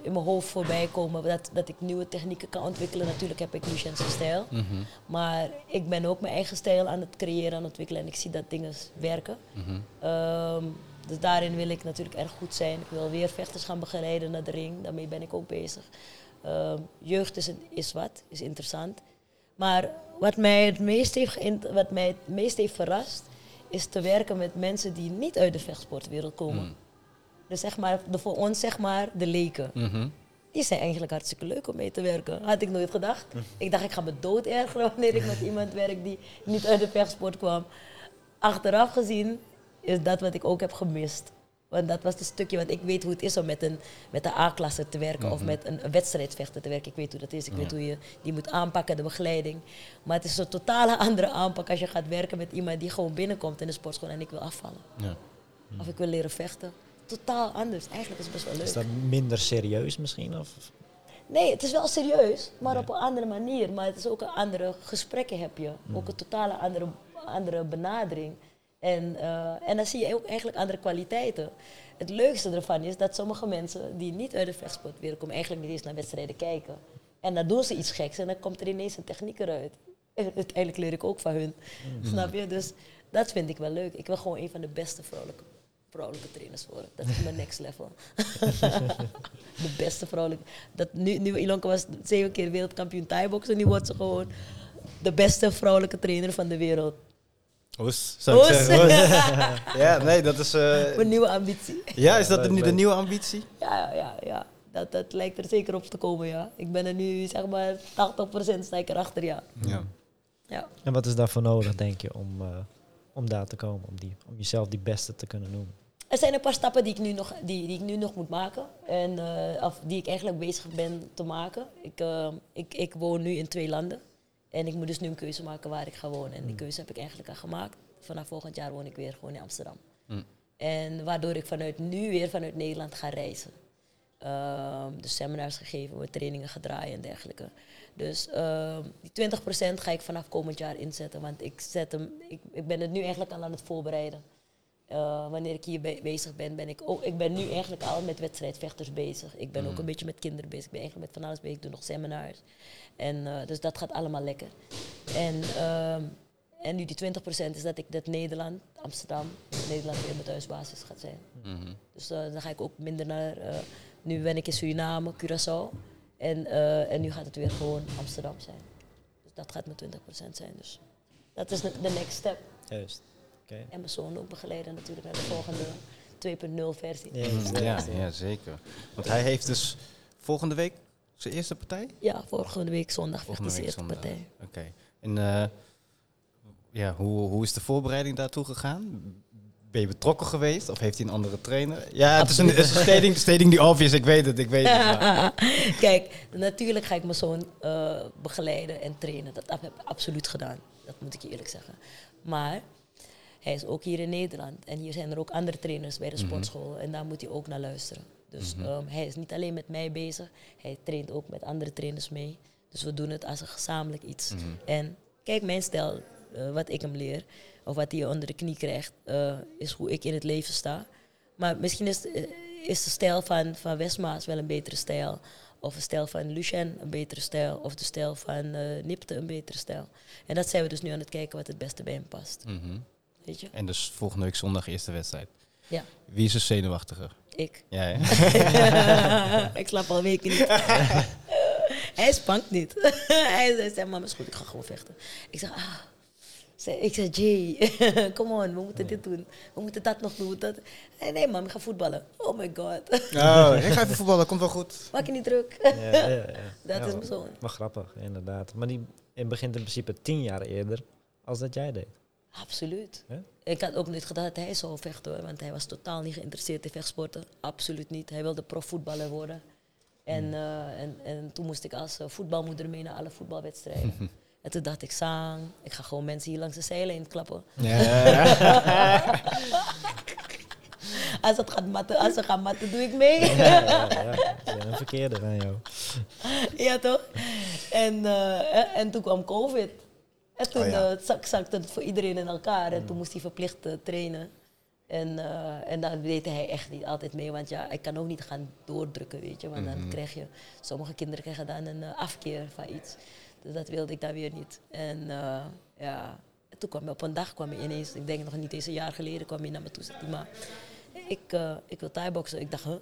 in 0.01 0.11
mijn 0.11 0.25
hoofd 0.25 0.47
voorbij 0.47 0.89
komen. 0.91 1.23
Dat, 1.23 1.49
dat 1.53 1.69
ik 1.69 1.75
nieuwe 1.77 2.07
technieken 2.07 2.49
kan 2.49 2.63
ontwikkelen. 2.63 3.05
Natuurlijk 3.05 3.39
heb 3.39 3.55
ik 3.55 3.65
nu 3.65 3.73
Jensen 3.73 4.09
stijl. 4.09 4.45
Mhm. 4.49 4.63
Maar 5.05 5.49
ik 5.65 5.89
ben 5.89 6.05
ook 6.05 6.21
mijn 6.21 6.33
eigen 6.33 6.57
stijl 6.57 6.87
aan 6.87 6.99
het 6.99 7.15
creëren, 7.15 7.51
aan 7.51 7.57
het 7.57 7.67
ontwikkelen 7.67 8.01
en 8.01 8.07
ik 8.07 8.15
zie 8.15 8.31
dat 8.31 8.49
dingen 8.49 8.73
werken. 8.93 9.37
Ehm, 9.99 10.63
dus 11.07 11.19
daarin 11.19 11.55
wil 11.55 11.69
ik 11.69 11.83
natuurlijk 11.83 12.15
erg 12.15 12.31
goed 12.31 12.53
zijn. 12.53 12.79
Ik 12.79 12.87
wil 12.89 13.09
weer 13.09 13.29
vechters 13.29 13.63
gaan 13.63 13.79
begeleiden 13.79 14.31
naar 14.31 14.43
de 14.43 14.51
ring. 14.51 14.83
Daarmee 14.83 15.07
ben 15.07 15.21
ik 15.21 15.33
ook 15.33 15.47
bezig. 15.47 15.83
Ehm, 16.41 16.77
jeugd 16.99 17.37
is, 17.37 17.51
is 17.69 17.93
wat, 17.93 18.23
is 18.27 18.41
interessant. 18.41 19.01
Maar 19.55 19.89
wat 20.19 20.37
mij, 20.37 20.65
het 20.65 20.79
meest 20.79 21.15
heeft, 21.15 21.37
wat 21.73 21.91
mij 21.91 22.07
het 22.07 22.27
meest 22.27 22.57
heeft 22.57 22.75
verrast, 22.75 23.23
is 23.69 23.85
te 23.85 24.01
werken 24.01 24.37
met 24.37 24.55
mensen 24.55 24.93
die 24.93 25.09
niet 25.09 25.37
uit 25.37 25.53
de 25.53 25.59
vechtsportwereld 25.59 26.35
komen. 26.35 26.63
Mm. 26.63 26.75
Dus 27.47 27.59
zeg 27.59 27.77
maar, 27.77 27.99
de, 28.09 28.17
voor 28.17 28.35
ons 28.35 28.59
zeg 28.59 28.77
maar 28.77 29.09
de 29.13 29.27
leken. 29.27 29.71
Mhm. 29.73 30.07
Die 30.51 30.63
zijn 30.63 30.79
eigenlijk 30.79 31.11
hartstikke 31.11 31.45
leuk 31.45 31.67
om 31.67 31.75
mee 31.75 31.91
te 31.91 32.01
werken. 32.01 32.43
Had 32.43 32.61
ik 32.61 32.69
nooit 32.69 32.91
gedacht. 32.91 33.25
Ik 33.57 33.71
dacht, 33.71 33.83
ik 33.83 33.91
ga 33.91 34.01
me 34.01 34.13
dood 34.19 34.45
ergeren 34.45 34.89
wanneer 34.91 35.15
ik 35.15 35.25
met 35.25 35.41
iemand 35.41 35.73
werk 35.73 36.03
die 36.03 36.19
niet 36.43 36.67
uit 36.67 36.79
de 36.79 36.87
vechtsport 36.87 37.37
kwam. 37.37 37.65
Achteraf 38.39 38.91
gezien 38.91 39.39
is 39.81 40.03
dat 40.03 40.21
wat 40.21 40.33
ik 40.33 40.45
ook 40.45 40.59
heb 40.59 40.71
gemist. 40.71 41.31
Want 41.75 41.87
dat 41.87 42.03
was 42.03 42.13
het 42.13 42.23
stukje, 42.23 42.57
want 42.57 42.69
ik 42.69 42.81
weet 42.81 43.03
hoe 43.03 43.11
het 43.11 43.21
is 43.21 43.37
om 43.37 43.45
met 43.45 43.63
een, 43.63 43.79
met 44.09 44.23
de 44.23 44.37
A-klasse 44.37 44.89
te 44.89 44.97
werken 44.97 45.31
of 45.31 45.43
met 45.43 45.65
een, 45.65 45.85
een 45.85 45.91
wedstrijdvechter 45.91 46.61
te 46.61 46.69
werken. 46.69 46.91
Ik 46.91 46.95
weet 46.95 47.11
hoe 47.11 47.19
dat 47.21 47.33
is, 47.33 47.47
ik 47.47 47.53
weet 47.53 47.71
hoe 47.71 47.85
je 47.85 47.97
die 48.21 48.33
moet 48.33 48.49
aanpakken, 48.49 48.95
de 48.95 49.03
begeleiding. 49.03 49.59
Maar 50.03 50.15
het 50.15 50.25
is 50.25 50.37
een 50.37 50.47
totale 50.47 50.97
andere 51.07 51.29
aanpak 51.29 51.69
als 51.69 51.79
je 51.79 51.87
gaat 51.87 52.07
werken 52.07 52.37
met 52.37 52.51
iemand 52.51 52.79
die 52.79 52.89
gewoon 52.89 53.13
binnenkomt 53.13 53.61
in 53.61 53.67
de 53.67 53.73
sportschool 53.73 54.09
en 54.09 54.21
ik 54.21 54.29
wil 54.29 54.39
afvallen. 54.39 54.77
Ja. 54.95 55.15
Of 55.79 55.87
ik 55.87 55.97
wil 55.97 56.07
leren 56.07 56.29
vechten. 56.29 56.73
Totaal 57.05 57.49
anders. 57.49 57.87
Eigenlijk 57.87 58.19
is 58.19 58.25
het 58.25 58.33
best 58.33 58.45
wel 58.45 58.53
leuk. 58.53 58.63
Is 58.63 58.73
dat 58.73 58.85
minder 59.09 59.37
serieus 59.37 59.97
misschien? 59.97 60.39
Of? 60.39 60.71
Nee, 61.27 61.51
het 61.51 61.63
is 61.63 61.71
wel 61.71 61.87
serieus, 61.87 62.51
maar 62.57 62.77
op 62.77 62.89
een 62.89 62.95
andere 62.95 63.25
manier. 63.25 63.71
Maar 63.71 63.85
het 63.85 63.97
is 63.97 64.07
ook 64.07 64.21
een 64.21 64.27
andere 64.27 64.73
gesprekken 64.81 65.39
heb 65.39 65.57
je. 65.57 65.71
Ook 65.93 66.07
een 66.07 66.15
totale 66.15 66.53
andere, 66.53 66.87
andere 67.25 67.63
benadering. 67.63 68.33
En, 68.85 69.15
eh, 69.15 69.69
en 69.69 69.75
dan 69.77 69.85
zie 69.85 70.07
je 70.07 70.15
ook 70.15 70.25
eigenlijk 70.25 70.57
andere 70.57 70.77
kwaliteiten. 70.77 71.49
Het 71.97 72.09
leukste 72.09 72.49
ervan 72.49 72.83
is 72.83 72.97
dat 72.97 73.15
sommige 73.15 73.47
mensen 73.47 73.97
die 73.97 74.11
niet 74.11 74.35
uit 74.35 74.45
de 74.45 74.53
vechtsportwereld 74.53 75.19
komen, 75.19 75.35
eigenlijk 75.35 75.63
niet 75.63 75.73
eens 75.73 75.83
naar 75.83 75.95
wedstrijden 75.95 76.35
kijken. 76.35 76.75
En 77.19 77.33
dan 77.33 77.47
doen 77.47 77.63
ze 77.63 77.75
iets 77.75 77.91
geks 77.91 78.17
en 78.17 78.27
dan 78.27 78.39
komt 78.39 78.61
er 78.61 78.67
ineens 78.67 78.97
een 78.97 79.03
techniek 79.03 79.39
eruit. 79.39 79.73
En 80.13 80.31
uiteindelijk 80.35 80.77
leer 80.77 80.93
ik 80.93 81.03
ook 81.03 81.19
van 81.19 81.33
hun. 81.33 81.53
Snap 82.03 82.33
je? 82.33 82.47
Dus 82.47 82.71
dat 83.09 83.31
vind 83.31 83.49
ik 83.49 83.57
wel 83.57 83.69
leuk. 83.69 83.93
Ik 83.93 84.07
wil 84.07 84.17
gewoon 84.17 84.37
een 84.37 84.49
van 84.49 84.61
de 84.61 84.67
beste 84.67 85.03
vrouwelijke, 85.03 85.43
vrouwelijke 85.89 86.31
trainers 86.31 86.65
worden. 86.65 86.89
Dat 86.95 87.07
is 87.07 87.23
mijn 87.23 87.35
next 87.35 87.59
level. 87.59 87.91
de 89.65 89.73
beste 89.77 90.05
vrouwelijke. 90.05 90.43
Dat 90.71 90.93
nu, 90.93 91.17
nu 91.17 91.37
Ilonka 91.37 91.67
was 91.67 91.85
zeven 92.03 92.31
keer 92.31 92.51
wereldkampioen 92.51 93.05
Thai-boksen. 93.05 93.57
Nu 93.57 93.65
wordt 93.65 93.87
ze 93.87 93.95
gewoon 93.95 94.31
de 95.01 95.13
beste 95.13 95.51
vrouwelijke 95.51 95.99
trainer 95.99 96.33
van 96.33 96.47
de 96.47 96.57
wereld. 96.57 96.95
Oes, 97.79 98.15
zou 98.19 98.37
ik 98.37 98.43
Oes. 98.43 98.65
zeggen. 98.65 98.85
Oes. 98.85 99.73
ja, 99.83 99.97
nee, 100.03 100.21
dat 100.21 100.39
is... 100.39 100.53
eh, 100.53 100.95
Mijn 100.95 101.07
nieuwe 101.07 101.29
ambitie. 101.29 101.83
ja, 101.95 102.17
is 102.17 102.27
dat 102.27 102.43
de, 102.43 102.53
leuk, 102.53 102.63
de 102.63 102.71
nieuwe 102.71 102.93
ambitie? 102.93 103.43
Ja, 103.59 103.77
ja, 103.77 103.93
ja. 103.95 104.15
ja. 104.25 104.45
Dat, 104.71 104.91
dat 104.91 105.13
lijkt 105.13 105.37
er 105.37 105.45
zeker 105.47 105.75
op 105.75 105.85
te 105.85 105.97
komen, 105.97 106.27
ja. 106.27 106.51
Ik 106.55 106.71
ben 106.71 106.85
er 106.85 106.93
nu, 106.93 107.27
zeg 107.27 107.45
maar, 107.45 107.75
80% 107.75 107.79
sta 108.59 108.77
ik 108.77 108.89
erachter, 108.89 109.23
ja. 109.23 109.43
Ja. 109.65 109.83
ja. 110.47 110.67
En 110.83 110.93
wat 110.93 111.05
is 111.05 111.15
daarvoor 111.15 111.41
nodig, 111.41 111.75
denk 111.75 112.01
je, 112.01 112.13
om, 112.13 112.41
eh, 112.41 112.47
om 113.13 113.29
daar 113.29 113.45
te 113.45 113.55
komen? 113.55 113.81
Om, 113.89 113.99
die, 113.99 114.15
om 114.29 114.33
jezelf 114.37 114.67
die 114.67 114.79
beste 114.79 115.15
te 115.15 115.25
kunnen 115.27 115.51
noemen? 115.51 115.73
er 116.07 116.17
zijn 116.17 116.33
een 116.33 116.39
paar 116.39 116.53
stappen 116.53 116.83
die 116.83 116.93
ik 116.93 116.99
nu 116.99 117.13
nog, 117.13 117.33
die, 117.43 117.67
die 117.67 117.75
ik 117.77 117.83
nu 117.83 117.97
nog 117.97 118.15
moet 118.15 118.29
maken. 118.29 118.65
En, 118.87 119.19
eh, 119.19 119.63
of 119.63 119.79
die 119.83 119.97
ik 119.97 120.07
eigenlijk 120.07 120.39
bezig 120.39 120.67
ben 120.67 121.09
te 121.13 121.23
maken. 121.23 121.65
Ik, 121.81 121.99
eh, 121.99 122.27
ik, 122.53 122.73
ik 122.73 122.93
woon 122.93 123.21
nu 123.21 123.31
in 123.31 123.47
twee 123.47 123.69
landen. 123.69 123.99
En 124.55 124.67
ik 124.67 124.73
moet 124.73 124.87
dus 124.87 124.99
nu 124.99 125.07
een 125.07 125.15
keuze 125.15 125.43
maken 125.43 125.69
waar 125.69 125.87
ik 125.87 125.93
ga 125.93 126.09
wonen. 126.09 126.33
En 126.33 126.45
die 126.45 126.55
keuze 126.55 126.79
heb 126.79 126.89
ik 126.89 126.97
eigenlijk 126.97 127.29
al 127.29 127.35
gemaakt. 127.35 127.77
Vanaf 127.99 128.27
volgend 128.27 128.55
jaar 128.55 128.71
woon 128.71 128.85
ik 128.85 128.95
weer 128.95 129.13
gewoon 129.13 129.35
in 129.35 129.41
Amsterdam. 129.41 129.77
En 130.57 131.03
waardoor 131.03 131.35
ik 131.35 131.45
vanuit 131.45 131.79
nu 131.79 132.09
weer 132.09 132.29
vanuit 132.29 132.55
Nederland 132.55 132.93
ga 132.93 133.09
reizen. 133.09 133.51
Dus 135.01 135.15
seminars 135.15 135.57
gegeven, 135.57 136.11
trainingen 136.11 136.49
gedraaid 136.49 136.93
en 136.93 137.01
dergelijke. 137.01 137.49
Dus 137.93 138.29
ehm, 138.29 138.83
die 139.01 139.29
20% 139.29 139.79
ga 139.79 139.91
ik 139.91 140.01
vanaf 140.01 140.29
komend 140.29 140.57
jaar 140.57 140.75
inzetten. 140.75 141.21
Want 141.21 141.41
ik, 141.41 141.61
zet 141.61 141.91
hem, 141.91 142.11
ik, 142.29 142.39
ik 142.51 142.67
ben 142.67 142.79
het 142.79 142.91
nu 142.91 142.99
eigenlijk 143.01 143.31
al 143.31 143.43
aan 143.43 143.51
het 143.51 143.61
voorbereiden. 143.61 144.23
Eh, 144.85 145.29
wanneer 145.29 145.53
ik 145.53 145.65
hier 145.65 145.81
be- 145.81 145.99
bezig 146.03 146.35
ben, 146.35 146.55
ben 146.55 146.69
ik 146.69 146.81
ook. 146.85 147.03
Ik 147.03 147.17
ben 147.17 147.33
nu 147.33 147.51
eigenlijk 147.51 147.83
al 147.83 148.01
met 148.01 148.19
wedstrijdvechters 148.19 148.93
bezig. 148.93 149.35
Ik 149.37 149.51
ben 149.51 149.65
ook 149.67 149.77
een 149.79 149.85
beetje 149.85 150.05
met 150.05 150.19
kinderen 150.19 150.49
bezig. 150.49 150.65
Ik 150.65 150.71
ben 150.71 150.79
eigenlijk 150.79 151.09
met 151.11 151.21
van 151.21 151.29
alles 151.29 151.41
bezig. 151.41 151.55
Ik 151.55 151.61
doe 151.61 151.71
nog 151.71 151.83
seminars. 151.83 152.37
En, 152.95 153.27
eh, 153.27 153.47
dus 153.47 153.59
dat 153.59 153.77
gaat 153.77 153.91
allemaal 153.91 154.21
lekker. 154.23 154.47
En, 155.15 155.41
ehm, 155.57 156.03
en 156.61 156.75
nu 156.75 156.85
die 156.85 156.95
20% 156.95 157.55
is 157.55 157.61
dat 157.61 157.77
ik 157.77 157.85
dat 157.91 158.05
Nederland, 158.05 158.61
Amsterdam, 158.81 159.31
Nederland 159.69 160.01
weer 160.01 160.13
mijn 160.13 160.23
thuisbasis 160.25 160.83
gaat 160.83 160.99
zijn. 160.99 161.17
Dus 161.93 162.09
eh, 162.09 162.17
dan 162.31 162.41
ga 162.41 162.49
ik 162.49 162.61
ook 162.61 162.77
minder 162.77 163.05
naar. 163.05 163.37
nu 164.01 164.21
ben 164.23 164.37
ik 164.37 164.47
in 164.47 164.53
Suriname, 164.53 165.13
Curaçao. 165.13 165.75
En, 166.17 166.45
en 166.89 167.01
nu 167.01 167.11
gaat 167.11 167.25
het 167.25 167.35
weer 167.35 167.51
gewoon 167.51 167.83
Amsterdam 167.99 168.35
zijn. 168.37 168.59
Dus 169.23 169.31
dat 169.33 169.51
gaat 169.51 169.65
mijn 169.65 169.77
20% 169.77 170.35
zijn. 170.35 170.51
Dus 170.57 170.79
dat 171.33 171.51
is 171.51 171.61
de 171.61 171.71
next 171.81 172.11
step. 172.11 172.37
Juist. 172.69 173.01
Oké. 173.45 173.55
En 173.69 173.79
mijn 173.79 173.89
zoon 173.89 174.17
ook 174.17 174.29
begeleiden 174.29 174.73
natuurlijk 174.73 175.03
naar 175.05 175.13
de 175.13 175.19
volgende 175.19 175.63
2.0 176.75 176.79
versie. 176.79 177.09
Ja, 177.13 177.59
Ja, 177.61 177.83
ja, 177.97 178.09
zeker. 178.11 178.59
Want 178.95 179.07
hij 179.07 179.21
heeft 179.21 179.45
dus 179.45 179.77
volgende 180.17 180.55
week 180.55 180.73
zijn 181.15 181.33
eerste 181.33 181.55
partij? 181.55 181.87
Ja, 181.99 182.23
vorige 182.27 182.63
week 182.63 182.91
zondag 182.91 183.23
Volgende 183.23 183.51
hij 183.51 183.61
week 183.61 183.71
zijn 183.73 183.85
eerste 183.87 184.03
zondag. 184.05 184.27
partij. 184.39 184.67
Oké. 184.67 184.71
En 184.99 185.17
eh, 185.17 185.49
ja, 186.71 186.93
hoe, 186.95 187.29
hoe 187.29 187.43
is 187.43 187.53
de 187.53 187.61
voorbereiding 187.61 188.15
daartoe 188.15 188.45
gegaan? 188.45 189.01
Ben 189.71 189.81
je 189.81 189.87
betrokken 189.89 190.27
geweest 190.27 190.69
of 190.69 190.79
heeft 190.79 190.97
hij 190.97 191.07
een 191.07 191.13
andere 191.13 191.41
trainer? 191.41 191.87
Ja, 191.95 192.17
het 192.17 192.29
is 192.29 192.37
een, 192.37 192.47
het 192.47 192.57
is 192.57 192.75
een 192.75 192.81
stating, 192.81 193.17
stating 193.17 193.49
die 193.49 193.63
obvious, 193.63 193.91
ik 193.93 194.05
weet 194.05 194.25
het, 194.25 194.39
ik 194.39 194.49
weet 194.49 194.67
het. 194.69 194.77
maar- 194.99 195.33
Kijk, 195.79 196.27
natuurlijk 196.33 196.85
ga 196.85 196.95
ik 196.95 197.03
mijn 197.03 197.15
zoon 197.15 197.45
eh, 197.61 198.01
begeleiden 198.21 198.81
en 198.81 198.97
trainen. 198.97 199.33
Dat 199.33 199.43
heb 199.61 199.63
ik 199.63 199.81
absoluut 199.83 200.27
gedaan. 200.27 200.59
Dat 200.85 200.95
moet 200.99 201.13
ik 201.13 201.21
je 201.21 201.29
eerlijk 201.29 201.49
zeggen. 201.49 201.73
Maar 202.21 202.61
hij 203.45 203.53
is 203.53 203.65
ook 203.65 203.83
hier 203.83 203.99
in 203.99 204.09
Nederland. 204.09 204.65
En 204.65 204.79
hier 204.79 204.93
zijn 204.93 205.11
er 205.11 205.19
ook 205.19 205.29
andere 205.29 205.59
trainers 205.59 205.97
bij 205.97 206.09
de 206.09 206.17
sportschool. 206.17 206.79
En 206.79 206.91
daar 206.91 207.05
moet 207.05 207.21
hij 207.21 207.29
ook 207.29 207.47
naar 207.47 207.59
luisteren. 207.59 208.03
Dus 208.29 208.55
ehm, 208.55 208.87
hij 208.87 209.05
is 209.05 209.15
niet 209.15 209.33
alleen 209.33 209.53
met 209.53 209.67
mij 209.67 209.91
bezig. 209.91 210.29
Hij 210.61 210.77
traint 210.83 211.11
ook 211.11 211.29
met 211.29 211.43
andere 211.43 211.73
trainers 211.73 212.09
mee. 212.09 212.37
Dus 212.69 212.83
we 212.83 212.93
doen 212.93 213.09
het 213.09 213.25
als 213.25 213.41
een 213.41 213.47
gezamenlijk 213.47 214.03
iets. 214.03 214.33
En 214.65 214.95
kijk, 215.23 215.41
mijn 215.41 215.63
stijl, 215.63 216.01
eh, 216.33 216.51
wat 216.51 216.69
ik 216.69 216.81
hem 216.81 216.95
leer, 216.95 217.23
of 217.63 217.75
wat 217.75 217.91
hij 217.91 218.05
onder 218.05 218.27
de 218.27 218.33
knie 218.33 218.57
krijgt, 218.57 218.91
eh, 219.03 219.37
is 219.57 219.71
hoe 219.71 219.91
ik 219.91 220.03
in 220.03 220.13
het 220.13 220.23
leven 220.23 220.53
sta. 220.53 220.87
Maar 221.35 221.57
misschien 221.57 221.87
is, 221.87 222.07
eh, 222.07 222.23
is 222.63 222.83
de 222.83 222.89
stijl 222.89 223.21
van, 223.21 223.55
van 223.55 223.77
Westmaas 223.77 224.25
wel 224.25 224.37
een 224.37 224.47
betere 224.47 224.75
stijl. 224.75 225.19
Of 225.59 225.75
de 225.75 225.81
stijl 225.81 226.07
van 226.07 226.31
Lucien 226.31 226.77
een 226.81 226.89
betere 226.89 227.21
stijl. 227.21 227.57
Of 227.57 227.75
de 227.75 227.83
stijl 227.83 228.15
van 228.15 228.53
eh, 228.53 228.83
Nipte 228.83 229.15
een 229.15 229.25
betere 229.25 229.57
stijl. 229.57 229.87
En 230.25 230.35
dat 230.35 230.49
zijn 230.49 230.63
we 230.63 230.69
dus 230.69 230.81
nu 230.81 230.89
aan 230.89 230.99
het 230.99 231.09
kijken 231.09 231.37
wat 231.37 231.47
het 231.47 231.57
beste 231.57 231.83
bij 231.83 231.93
hem 231.93 232.07
past. 232.07 232.43
Mhm. 232.45 232.77
Weet 233.25 233.39
je? 233.39 233.47
En 233.51 233.65
dus 233.65 233.91
volgende 233.95 234.25
week 234.25 234.35
zondag 234.35 234.67
eerste 234.67 234.91
wedstrijd. 234.91 235.27
Ja, 235.67 235.83
Wie 236.05 236.25
is 236.25 236.33
er 236.33 236.39
zenuwachtiger? 236.39 237.15
ik. 237.35 237.63
Ja, 237.69 237.87
ja. 237.87 239.51
ik 239.61 239.67
slaap 239.67 239.89
al 239.89 240.01
weken 240.01 240.29
niet. 240.29 240.45
hij 242.01 242.11
spankt 242.11 242.51
niet. 242.51 242.73
hij 243.07 243.55
zei, 243.57 243.69
zei, 243.73 243.89
mama 243.89 244.05
is 244.05 244.13
goed, 244.13 244.27
ik 244.27 244.35
ga 244.35 244.43
gewoon 244.43 244.63
vechten. 244.63 244.95
Ik 245.29 245.39
zeg, 245.39 245.51
ah. 245.51 245.73
Zei- 246.55 246.77
Ik 246.77 246.93
zeg, 246.93 247.07
Jay, 247.15 247.71
come 248.13 248.33
on, 248.33 248.53
we 248.55 248.61
moeten 248.61 248.87
dit 248.87 249.03
doen. 249.03 249.25
We 249.53 249.61
moeten 249.61 249.83
dat 249.83 250.01
nog 250.01 250.15
doen. 250.15 250.39
Dat. 250.39 250.55
Nee, 251.01 251.11
nee, 251.11 251.27
mam, 251.27 251.45
ik 251.45 251.51
ga 251.51 251.59
voetballen. 251.59 252.05
Oh 252.17 252.37
my 252.37 252.51
god. 252.55 252.81
Oh, 253.15 253.55
ik 253.57 253.63
ga 253.71 253.83
even 253.83 253.95
voetballen, 253.95 254.25
komt 254.25 254.39
wel 254.39 254.49
goed. 254.49 254.75
Maak 254.91 255.05
je 255.05 255.11
niet 255.11 255.23
druk. 255.23 255.57
Ja, 255.63 255.69
ja, 255.75 256.07
ja. 256.07 256.25
Dat 256.61 256.77
Ja, 256.77 256.85
is 256.85 256.93
mijn 256.93 257.05
zoon. 257.05 257.27
Maar 257.39 257.49
grappig, 257.49 257.93
inderdaad. 257.99 258.53
Maar 258.53 258.67
die 258.67 258.85
in 259.13 259.27
begint 259.27 259.55
in 259.55 259.61
principe 259.61 259.93
tien 260.01 260.21
jaar 260.23 260.41
eerder 260.41 260.79
als 261.23 261.39
dat 261.39 261.53
jij 261.53 261.71
deed. 261.71 261.87
Absoluut. 262.41 263.03
Ik 263.43 263.61
had 263.61 263.75
ook 263.75 263.87
niet 263.87 264.05
gedacht 264.05 264.35
dat 264.35 264.45
hij 264.45 264.53
zou 264.53 264.77
vechten 264.77 265.13
hoor, 265.13 265.21
want 265.21 265.39
hij 265.39 265.51
was 265.51 265.65
totaal 265.65 266.01
niet 266.01 266.13
geïnteresseerd 266.13 266.65
in 266.65 266.71
vechtsporten. 266.71 267.23
Absoluut 267.39 267.89
niet. 267.89 268.09
Hij 268.09 268.21
wilde 268.21 268.41
profvoetballer 268.41 269.09
worden. 269.09 269.41
En, 270.03 270.33
eh, 270.33 270.81
en, 270.81 270.99
en 271.03 271.31
toen 271.33 271.45
moest 271.45 271.63
ik 271.63 271.73
als 271.73 271.99
eh, 271.99 272.07
voetbalmoeder 272.07 272.69
mee 272.69 272.83
naar 272.83 272.93
alle 272.93 273.09
voetbalwedstrijden. 273.09 273.93
en 274.41 274.51
toen 274.51 274.63
dacht 274.63 274.81
ik, 274.81 274.91
Sang, 274.91 275.41
ik 275.63 275.73
ga 275.73 275.83
gewoon 275.83 276.05
mensen 276.05 276.31
hier 276.31 276.39
langs 276.39 276.55
de 276.55 276.61
zijlijn 276.61 277.07
klappen. 277.07 277.43
Ja. 277.53 279.03
Als, 281.21 281.37
het 281.37 281.51
gaat 281.51 281.65
matten, 281.65 281.97
als 281.97 282.13
ze 282.13 282.23
gaan 282.23 282.41
matten, 282.41 282.71
doe 282.71 282.81
ik 282.81 282.93
mee. 282.93 283.35
Ja, 283.35 283.87
een 284.45 284.75
verkeerde 284.75 285.19
van 285.19 285.35
jou. 285.35 285.55
ja, 286.57 286.79
toch? 286.79 287.01
En, 287.71 288.05
eh, 288.05 288.77
en 288.77 288.91
toen 288.91 289.01
kwam 289.01 289.25
COVID. 289.25 289.69
En 290.35 290.49
toen 290.49 290.61
Oh 290.61 290.69
ja. 290.69 290.91
eh, 290.91 290.97
zak, 290.97 291.25
zakte 291.25 291.57
het 291.57 291.71
voor 291.71 291.83
iedereen 291.83 292.17
in 292.17 292.27
elkaar. 292.27 292.71
En 292.71 292.85
toen 292.85 292.97
moest 292.97 293.11
hij 293.11 293.21
verplicht 293.21 293.65
eh, 293.65 293.73
trainen. 293.83 294.29
En, 294.87 295.19
eh, 295.19 295.71
en 295.71 295.79
dan 295.79 296.01
deed 296.01 296.25
hij 296.25 296.49
echt 296.49 296.69
niet 296.69 296.85
altijd 296.85 297.13
mee. 297.13 297.31
Want 297.31 297.49
ja, 297.49 297.71
ik 297.71 297.81
kan 297.81 297.97
ook 297.97 298.07
niet 298.07 298.21
gaan 298.21 298.49
doordrukken, 298.65 299.19
weet 299.19 299.41
je. 299.41 299.49
Want 299.49 299.65
dan 299.65 299.87
krijg 299.89 300.13
je... 300.13 300.25
Sommige 300.61 300.93
kinderen 300.93 301.21
krijgen 301.21 301.47
dan 301.47 301.65
een 301.65 301.95
afkeer 301.95 302.47
van 302.53 302.69
iets. 302.69 302.95
Dus 303.41 303.53
dat 303.53 303.67
wilde 303.67 303.93
ik 303.93 304.01
dan 304.01 304.13
weer 304.13 304.31
niet. 304.33 304.59
En 304.71 305.07
ja... 305.77 306.19
En 306.49 306.61
toen 306.61 306.69
kwam 306.69 306.89
op 306.89 307.01
een 307.01 307.13
dag, 307.13 307.33
kwam 307.33 307.49
hij 307.49 307.63
ineens... 307.63 307.93
Ik 307.93 308.07
denk 308.07 308.23
nog 308.23 308.35
niet 308.35 308.53
eens 308.53 308.65
een 308.65 308.73
jaar 308.73 308.91
geleden, 308.91 309.27
kwam 309.27 309.39
hij 309.39 309.49
naar 309.49 309.61
me 309.61 309.71
toe. 309.71 309.83
Zei 309.83 310.07
maar 310.09 310.27
ik, 311.07 311.37
ik 311.65 311.79
wil 311.79 311.91
thai-boksen. 311.91 312.39
Ik 312.39 312.51
dacht, 312.51 312.63
huh? 312.63 312.75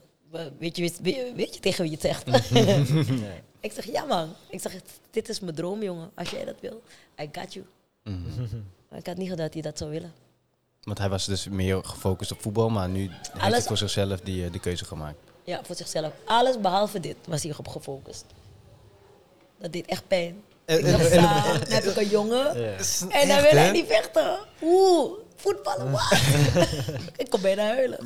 Weet 0.60 0.78
je, 0.78 0.82
weet, 1.02 1.34
weet 1.36 1.54
je 1.54 1.60
tegen 1.60 1.82
wie 1.84 1.92
je 2.00 2.08
het 2.08 2.24
zegt? 2.26 2.28
Ik 3.60 3.72
zeg, 3.72 3.86
ja 3.92 4.04
man. 4.06 4.34
Ik 4.50 4.62
zeg, 4.62 4.74
dit 5.12 5.30
is 5.30 5.40
mijn 5.40 5.56
droom, 5.56 5.84
jongen. 5.84 6.12
Als 6.16 6.30
jij 6.30 6.46
dat 6.46 6.56
wil, 6.60 6.82
I 7.22 7.30
got 7.32 7.54
you. 7.54 7.66
Maar 8.90 9.00
ik 9.00 9.06
had 9.06 9.18
niet 9.18 9.30
gedacht 9.30 9.54
dat 9.54 9.54
hij 9.54 9.62
dat 9.72 9.78
zou 9.78 9.90
willen. 9.92 10.14
Want 10.84 10.98
hij 10.98 11.10
was 11.10 11.26
dus 11.26 11.48
meer 11.48 11.84
gefocust 11.86 12.32
op 12.32 12.42
voetbal, 12.42 12.70
maar 12.70 12.90
nu 12.90 13.10
heeft 13.38 13.52
hij 13.54 13.62
voor 13.62 13.78
zichzelf 13.78 14.20
die, 14.20 14.46
eh, 14.46 14.52
die 14.52 14.60
keuze 14.60 14.86
gemaakt. 14.86 15.18
Ja, 15.44 15.60
voor 15.64 15.76
zichzelf. 15.76 16.14
Alles 16.26 16.60
behalve 16.60 17.00
dit 17.00 17.16
was 17.28 17.44
hij 17.44 17.54
op 17.58 17.68
gefocust. 17.68 18.26
Dat 19.58 19.72
deed 19.74 19.86
echt 19.86 20.08
pijn. 20.08 20.42
En- 20.66 20.80
Ik 20.80 20.86
dacht, 20.86 21.12
"Sam, 21.12 21.22
dan 21.60 21.72
heb 21.74 21.84
ik 21.84 21.96
een 21.96 22.10
jongen. 22.10 22.62
Ja. 22.62 22.76
En 23.10 23.28
dan 23.28 23.42
wil 23.42 23.52
hij 23.52 23.72
niet 23.72 23.88
vechten. 23.88 24.40
Oeh, 24.62 25.12
voetballen, 25.36 25.92
wat? 25.92 26.12
ik 27.24 27.28
kom 27.30 27.42
bijna 27.42 27.64
huilen. 27.64 28.00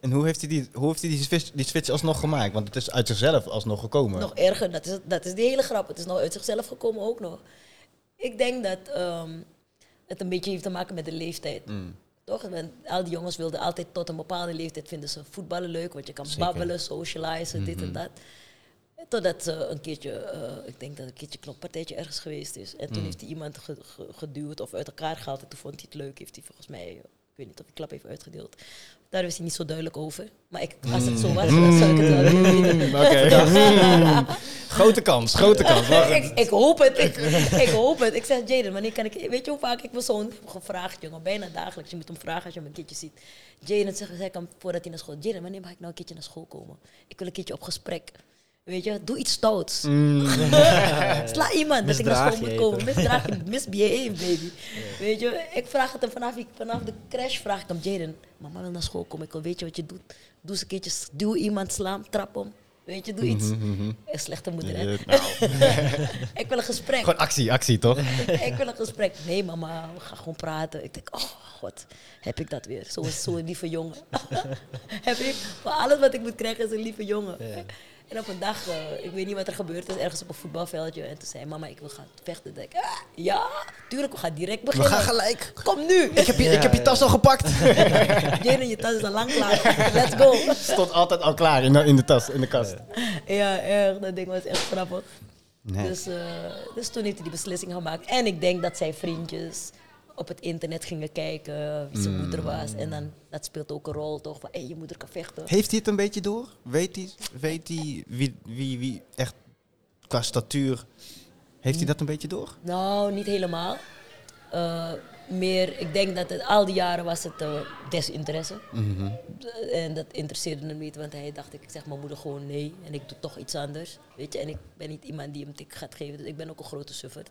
En 0.00 0.12
hoe 0.12 0.24
heeft 0.24 0.40
hij, 0.40 0.48
die, 0.48 0.68
hoe 0.72 0.86
heeft 0.86 1.00
hij 1.00 1.10
die, 1.10 1.22
switch, 1.22 1.50
die 1.50 1.64
switch 1.64 1.88
alsnog 1.88 2.20
gemaakt? 2.20 2.52
Want 2.52 2.66
het 2.66 2.76
is 2.76 2.90
uit 2.90 3.06
zichzelf 3.06 3.46
alsnog 3.46 3.80
gekomen. 3.80 4.20
Nog 4.20 4.34
erger, 4.34 4.70
dat 4.70 4.86
is, 4.86 4.98
dat 5.04 5.24
is 5.24 5.34
die 5.34 5.48
hele 5.48 5.62
grap. 5.62 5.88
Het 5.88 5.98
is 5.98 6.04
nog 6.06 6.18
uit 6.18 6.32
zichzelf 6.32 6.66
gekomen 6.66 7.02
ook 7.02 7.20
nog. 7.20 7.40
Ik 8.16 8.38
denk 8.38 8.64
dat 8.64 8.78
ehm, 8.94 9.30
het 10.06 10.20
een 10.20 10.28
beetje 10.28 10.50
heeft 10.50 10.62
te 10.62 10.70
maken 10.70 10.94
met 10.94 11.04
de 11.04 11.12
leeftijd. 11.12 11.66
Mm. 11.66 11.94
Toch? 12.24 12.44
Al 12.86 13.02
die 13.04 13.12
jongens 13.12 13.36
wilden 13.36 13.60
altijd 13.60 13.86
tot 13.92 14.08
een 14.08 14.16
bepaalde 14.16 14.54
leeftijd 14.54 14.88
vinden 14.88 15.08
ze 15.08 15.20
voetballen 15.30 15.70
leuk, 15.70 15.92
want 15.92 16.06
je 16.06 16.12
kan 16.12 16.26
Zeker. 16.26 16.44
Babbelen, 16.44 16.80
socializen, 16.80 17.64
dit 17.64 17.82
en 17.82 17.92
dat. 17.92 18.08
Totdat 19.08 19.42
ze 19.42 19.52
een 19.52 19.80
keertje, 19.80 20.12
eh, 20.12 20.52
ik 20.68 20.80
denk 20.80 20.96
dat 20.96 21.06
een 21.06 21.12
keertje 21.12 21.38
een 21.38 21.44
knokpartijtje 21.44 21.94
ergens 21.94 22.18
geweest 22.18 22.56
is. 22.56 22.76
En 22.76 22.86
toen 22.88 22.98
Mm. 22.98 23.04
heeft 23.04 23.20
hij 23.20 23.28
iemand 23.30 23.58
ge- 23.58 23.76
ge- 23.80 24.08
geduwd 24.12 24.60
of 24.60 24.74
uit 24.74 24.86
elkaar 24.86 25.16
gehaald. 25.16 25.42
En 25.42 25.48
toen 25.48 25.58
vond 25.58 25.74
hij 25.74 25.84
het 25.84 25.94
leuk. 26.00 26.18
Heeft 26.18 26.34
hij 26.34 26.44
volgens 26.44 26.66
mij, 26.66 26.90
ik 26.90 27.02
weet 27.34 27.46
niet 27.46 27.58
of 27.58 27.64
hij 27.64 27.74
klap 27.74 27.90
heeft 27.90 28.06
uitgedeeld. 28.06 28.56
Daar 29.10 29.22
was 29.22 29.34
hij 29.36 29.44
niet 29.44 29.54
zo 29.54 29.64
duidelijk 29.64 29.96
over. 29.96 30.28
Maar 30.48 30.62
ik, 30.62 30.76
als 30.92 31.04
het 31.04 31.18
zo 31.18 31.32
was, 31.32 31.46
dan 31.46 31.78
zou 31.78 31.90
ik 31.90 31.98
het 31.98 32.08
wel 32.08 32.22
willen 32.22 32.62
weten. 32.62 32.78
Mm, 32.90 34.18
Oké. 34.18 34.26
grote 34.68 35.00
kans, 35.00 35.34
grote 35.34 35.62
kans. 35.62 35.88
Ik, 36.18 36.38
ik 36.38 36.48
hoop 36.48 36.78
het, 36.78 36.98
ik, 36.98 37.16
ik 37.60 37.68
hoop 37.68 37.98
het. 37.98 38.14
Ik 38.14 38.24
zeg, 38.24 38.38
Jaden, 38.46 38.72
wanneer 38.72 38.92
kan 38.92 39.04
ik... 39.04 39.30
Weet 39.30 39.44
je 39.44 39.50
hoe 39.50 39.60
vaak 39.60 39.80
ik 39.80 39.92
mijn 39.92 40.04
zoon 40.04 40.24
heb 40.40 40.48
gevraagd, 40.48 41.02
jongen? 41.02 41.22
Bijna 41.22 41.48
dagelijks. 41.52 41.90
Je 41.90 41.96
moet 41.96 42.08
hem 42.08 42.16
vragen 42.18 42.44
als 42.44 42.54
je 42.54 42.58
hem 42.60 42.68
een 42.68 42.74
keertje 42.74 42.96
ziet. 42.96 43.12
Jaden 43.58 43.96
zegt, 43.96 44.10
zei 44.14 44.24
ik 44.24 44.34
hem 44.34 44.48
voordat 44.58 44.80
hij 44.80 44.90
naar 44.90 44.98
school... 45.00 45.16
Jaden, 45.20 45.42
wanneer 45.42 45.60
mag 45.60 45.70
ik 45.70 45.76
nou 45.78 45.88
een 45.88 45.94
keertje 45.94 46.14
naar 46.14 46.24
school 46.24 46.44
komen? 46.48 46.76
Ik 47.08 47.18
wil 47.18 47.26
een 47.26 47.32
keertje 47.32 47.54
op 47.54 47.62
gesprek. 47.62 48.12
Weet 48.70 48.84
je, 48.84 49.00
doe 49.04 49.18
iets 49.18 49.32
stouts. 49.32 49.80
Sla 51.32 51.52
iemand 51.54 51.86
dat 51.86 51.98
ik 51.98 52.04
naar 52.04 52.16
school 52.32 52.40
moet 52.40 52.50
je 52.50 52.56
komen. 52.56 52.84
Misdraag 52.84 53.26
je, 53.28 53.36
misbehave, 53.50 54.10
baby. 54.10 54.50
Weet 54.98 55.20
je, 55.20 55.44
ik 55.54 55.66
vraag 55.66 55.92
het 55.92 56.00
hem 56.00 56.10
vanaf, 56.10 56.36
ik- 56.36 56.46
vanaf 56.56 56.82
de 56.82 56.92
crash 57.08 57.38
vraag 57.38 57.60
ik 57.62 57.68
hem, 57.68 57.78
Jaden, 57.82 58.16
mama 58.36 58.60
wil 58.60 58.70
naar 58.70 58.82
school 58.82 59.04
komen. 59.04 59.26
Ik 59.26 59.32
wil 59.32 59.42
weten 59.42 59.66
wat 59.66 59.76
je 59.76 59.86
doet. 59.86 60.00
Doe 60.40 60.50
eens 60.50 60.60
een 60.60 60.66
keertje, 60.66 60.90
duw 61.12 61.34
iemand, 61.34 61.72
sla 61.72 61.92
hem, 61.92 62.04
trap 62.10 62.34
hem. 62.34 62.52
Weet 62.84 62.94
Weet 62.94 63.06
je, 63.06 63.14
doe 63.14 63.24
iets. 63.24 63.44
Een 63.50 63.96
slechte 64.12 64.50
moeder, 64.50 64.76
hè? 64.76 64.84
Nou, 64.84 65.20
Ik 66.42 66.46
wil 66.48 66.58
een 66.58 66.64
gesprek. 66.64 66.98
gewoon 66.98 67.18
actie, 67.18 67.52
actie 67.52 67.78
toch? 67.78 67.98
ik 68.26 68.54
wil 68.56 68.66
een 68.68 68.76
gesprek. 68.76 69.14
Nee, 69.26 69.44
mama, 69.44 69.90
we 69.94 70.00
gaan 70.00 70.16
gewoon 70.16 70.36
praten. 70.36 70.84
Ik 70.84 70.94
denk, 70.94 71.08
oh 71.14 71.20
god, 71.58 71.86
heb 72.20 72.40
ik 72.40 72.50
dat 72.50 72.66
weer? 72.66 72.84
Zo'n 72.88 73.04
zo 73.04 73.36
lieve 73.36 73.68
jongen. 73.68 73.94
heb 75.02 75.16
ik, 75.16 75.34
voor 75.60 75.70
alles 75.70 75.98
wat 75.98 76.14
ik 76.14 76.20
moet 76.20 76.34
krijgen 76.34 76.64
is 76.64 76.70
een 76.70 76.82
lieve 76.82 77.04
jongen. 77.04 77.36
En 78.10 78.18
op 78.18 78.28
een 78.28 78.38
dag, 78.38 78.68
eh, 78.68 79.04
ik 79.04 79.10
weet 79.10 79.26
niet 79.26 79.34
wat 79.34 79.46
er 79.46 79.54
gebeurd 79.54 79.88
is, 79.88 79.96
ergens 79.96 80.22
op 80.22 80.28
een 80.28 80.34
voetbalveldje. 80.34 81.02
En 81.02 81.18
toen 81.18 81.28
zei 81.28 81.46
mama, 81.46 81.66
ik 81.66 81.78
wil 81.78 81.88
gaan 81.88 82.06
vechten. 82.22 82.56
Ik, 82.58 82.74
ah, 82.74 82.82
ja, 83.14 83.46
tuurlijk, 83.88 84.12
we 84.12 84.18
gaan 84.18 84.34
direct 84.34 84.60
We 84.60 84.64
beginnen. 84.64 84.90
gaan 84.90 85.02
gelijk. 85.02 85.52
Kom 85.64 85.86
nu. 85.86 86.02
Ik 86.14 86.26
heb 86.26 86.38
je, 86.38 86.44
ik 86.50 86.62
heb 86.62 86.72
je 86.72 86.82
tas 86.82 87.02
al 87.02 87.08
gepakt. 87.08 87.50
Jane, 88.46 88.68
je 88.68 88.76
tas 88.76 88.92
is 88.92 89.04
al 89.04 89.10
lang 89.10 89.32
klaar. 89.32 89.90
Let's 89.92 90.14
go. 90.14 90.34
Stond 90.54 90.92
altijd 90.92 91.20
al 91.20 91.34
klaar 91.34 91.62
in 91.62 91.72
de, 91.72 91.84
in 91.84 91.96
de 91.96 92.04
tas, 92.04 92.28
in 92.28 92.40
de 92.40 92.46
kast. 92.46 92.74
Ja, 93.26 93.60
erg. 93.60 93.98
Dat 93.98 94.16
ding 94.16 94.26
was 94.28 94.44
echt 94.44 94.66
grappig. 94.66 95.02
Nee. 95.62 95.88
Dus, 95.88 96.06
eh, 96.06 96.14
dus 96.74 96.88
toen 96.88 97.02
heeft 97.02 97.14
hij 97.14 97.22
die 97.22 97.32
beslissing 97.32 97.72
gemaakt. 97.72 98.06
En 98.06 98.26
ik 98.26 98.40
denk 98.40 98.62
dat 98.62 98.76
zijn 98.76 98.94
vriendjes 98.94 99.70
op 100.20 100.28
het 100.28 100.40
internet 100.40 100.84
gingen 100.84 101.12
kijken 101.12 101.88
wie 101.92 102.02
zijn 102.02 102.16
moeder 102.16 102.42
was. 102.42 102.74
En 102.74 102.90
dan, 102.90 103.10
dat 103.30 103.44
speelt 103.44 103.72
ook 103.72 103.86
een 103.86 103.92
rol 103.92 104.20
toch, 104.20 104.40
van 104.40 104.68
je 104.68 104.76
moeder 104.76 104.96
kan 104.96 105.08
vechten. 105.08 105.42
Heeft 105.46 105.70
hij 105.70 105.78
het 105.78 105.88
een 105.88 105.96
beetje 105.96 106.20
door? 106.20 106.48
Weet 106.62 106.96
hij, 106.96 107.08
weet 107.40 107.68
hij 107.68 108.04
wie, 108.06 108.34
wie, 108.44 108.78
wie 108.78 109.02
echt 109.14 109.34
qua 110.06 110.22
statuur... 110.22 110.84
Heeft 111.60 111.76
hij 111.76 111.86
dat 111.86 112.00
een 112.00 112.06
beetje 112.06 112.28
door? 112.28 112.56
Nou, 112.60 113.12
niet 113.12 113.26
helemaal. 113.26 113.76
Eh, 114.50 114.92
meer, 115.28 115.78
ik 115.78 115.92
denk 115.92 116.16
dat 116.16 116.30
het 116.30 116.44
al 116.46 116.64
die 116.64 116.74
jaren 116.74 117.04
was 117.04 117.22
het 117.22 117.40
eh, 117.40 117.60
desinteresse. 117.90 118.58
Eh, 118.72 119.84
En 119.84 119.94
dat 119.94 120.06
interesseerde 120.12 120.66
hem 120.66 120.78
niet, 120.78 120.96
want 120.96 121.12
hij 121.12 121.32
dacht, 121.32 121.52
ik 121.52 121.60
zeg 121.66 121.86
mijn 121.86 122.00
moeder 122.00 122.18
gewoon 122.18 122.46
nee. 122.46 122.74
En 122.86 122.94
ik 122.94 123.08
doe 123.08 123.18
toch 123.20 123.38
iets 123.38 123.54
anders. 123.54 123.98
Weet 124.16 124.32
je, 124.32 124.38
en 124.38 124.48
ik 124.48 124.56
ben 124.76 124.88
niet 124.88 125.04
iemand 125.04 125.34
die 125.34 125.44
hem 125.44 125.54
tik 125.56 125.74
gaat 125.74 125.94
geven. 125.94 126.18
Dus 126.18 126.26
ik 126.26 126.36
ben 126.36 126.50
ook 126.50 126.58
een 126.58 126.64
grote 126.64 126.94
sufferd. 126.94 127.28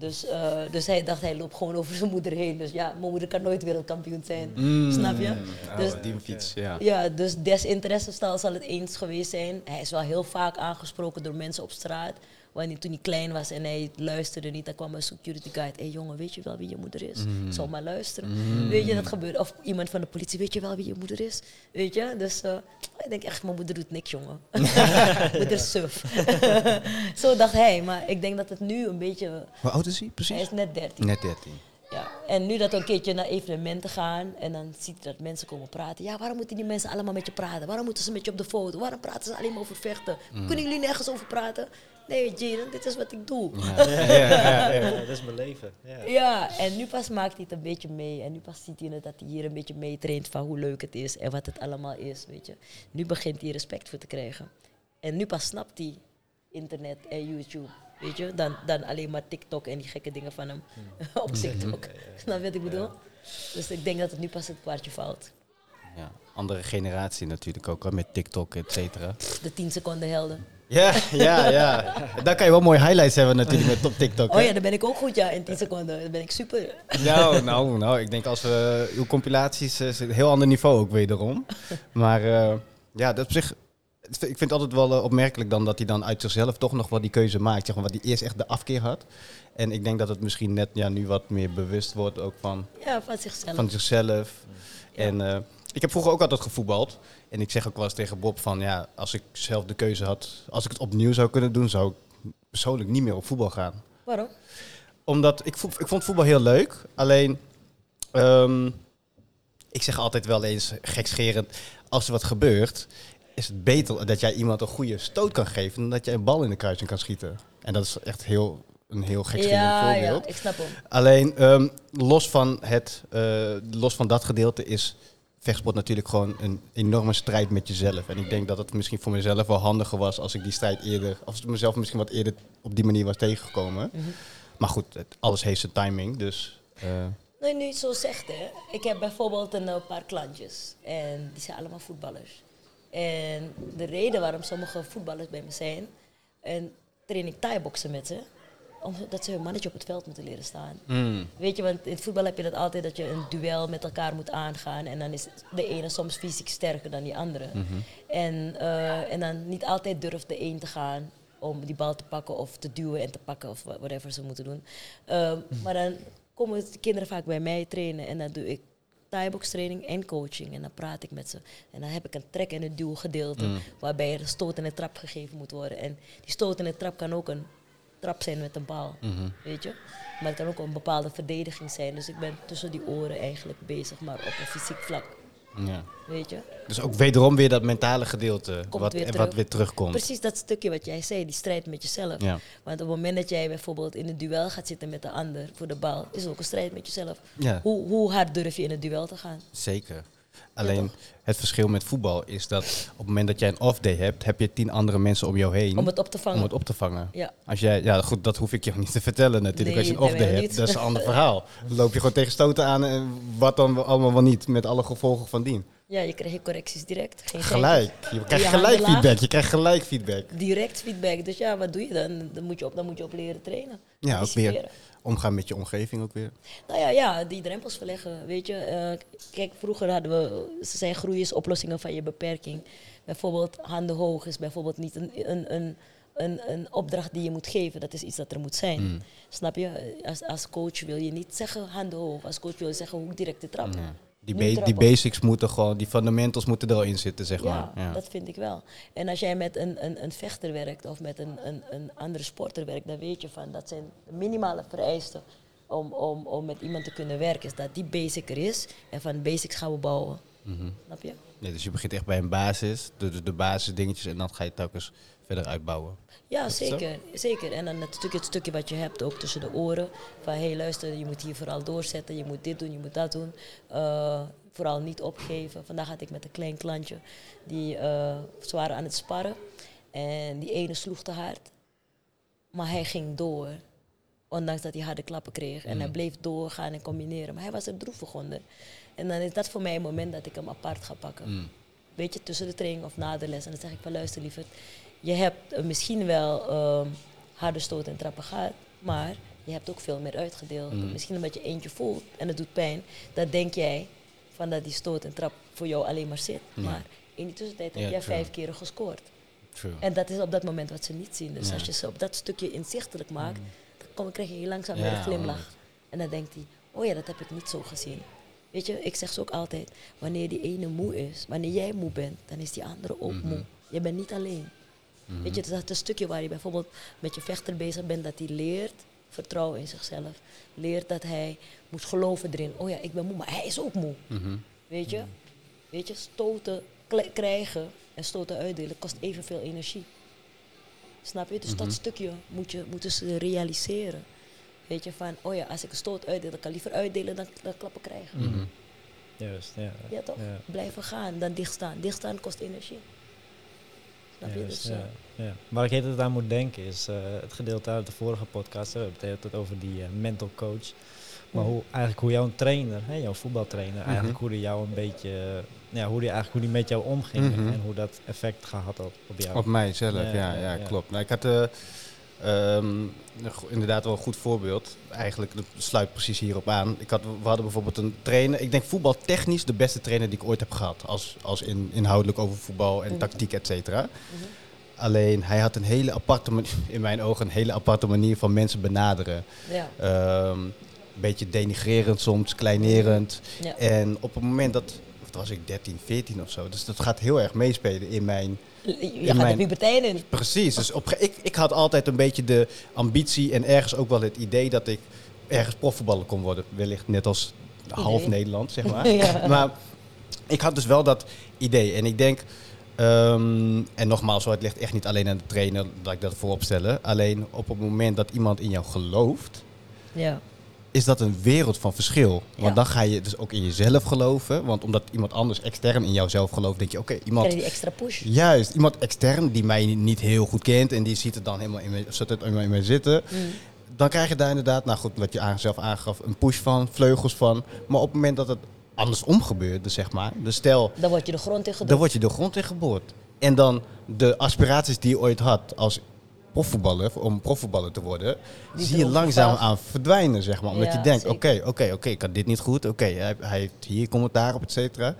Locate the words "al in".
246.74-246.98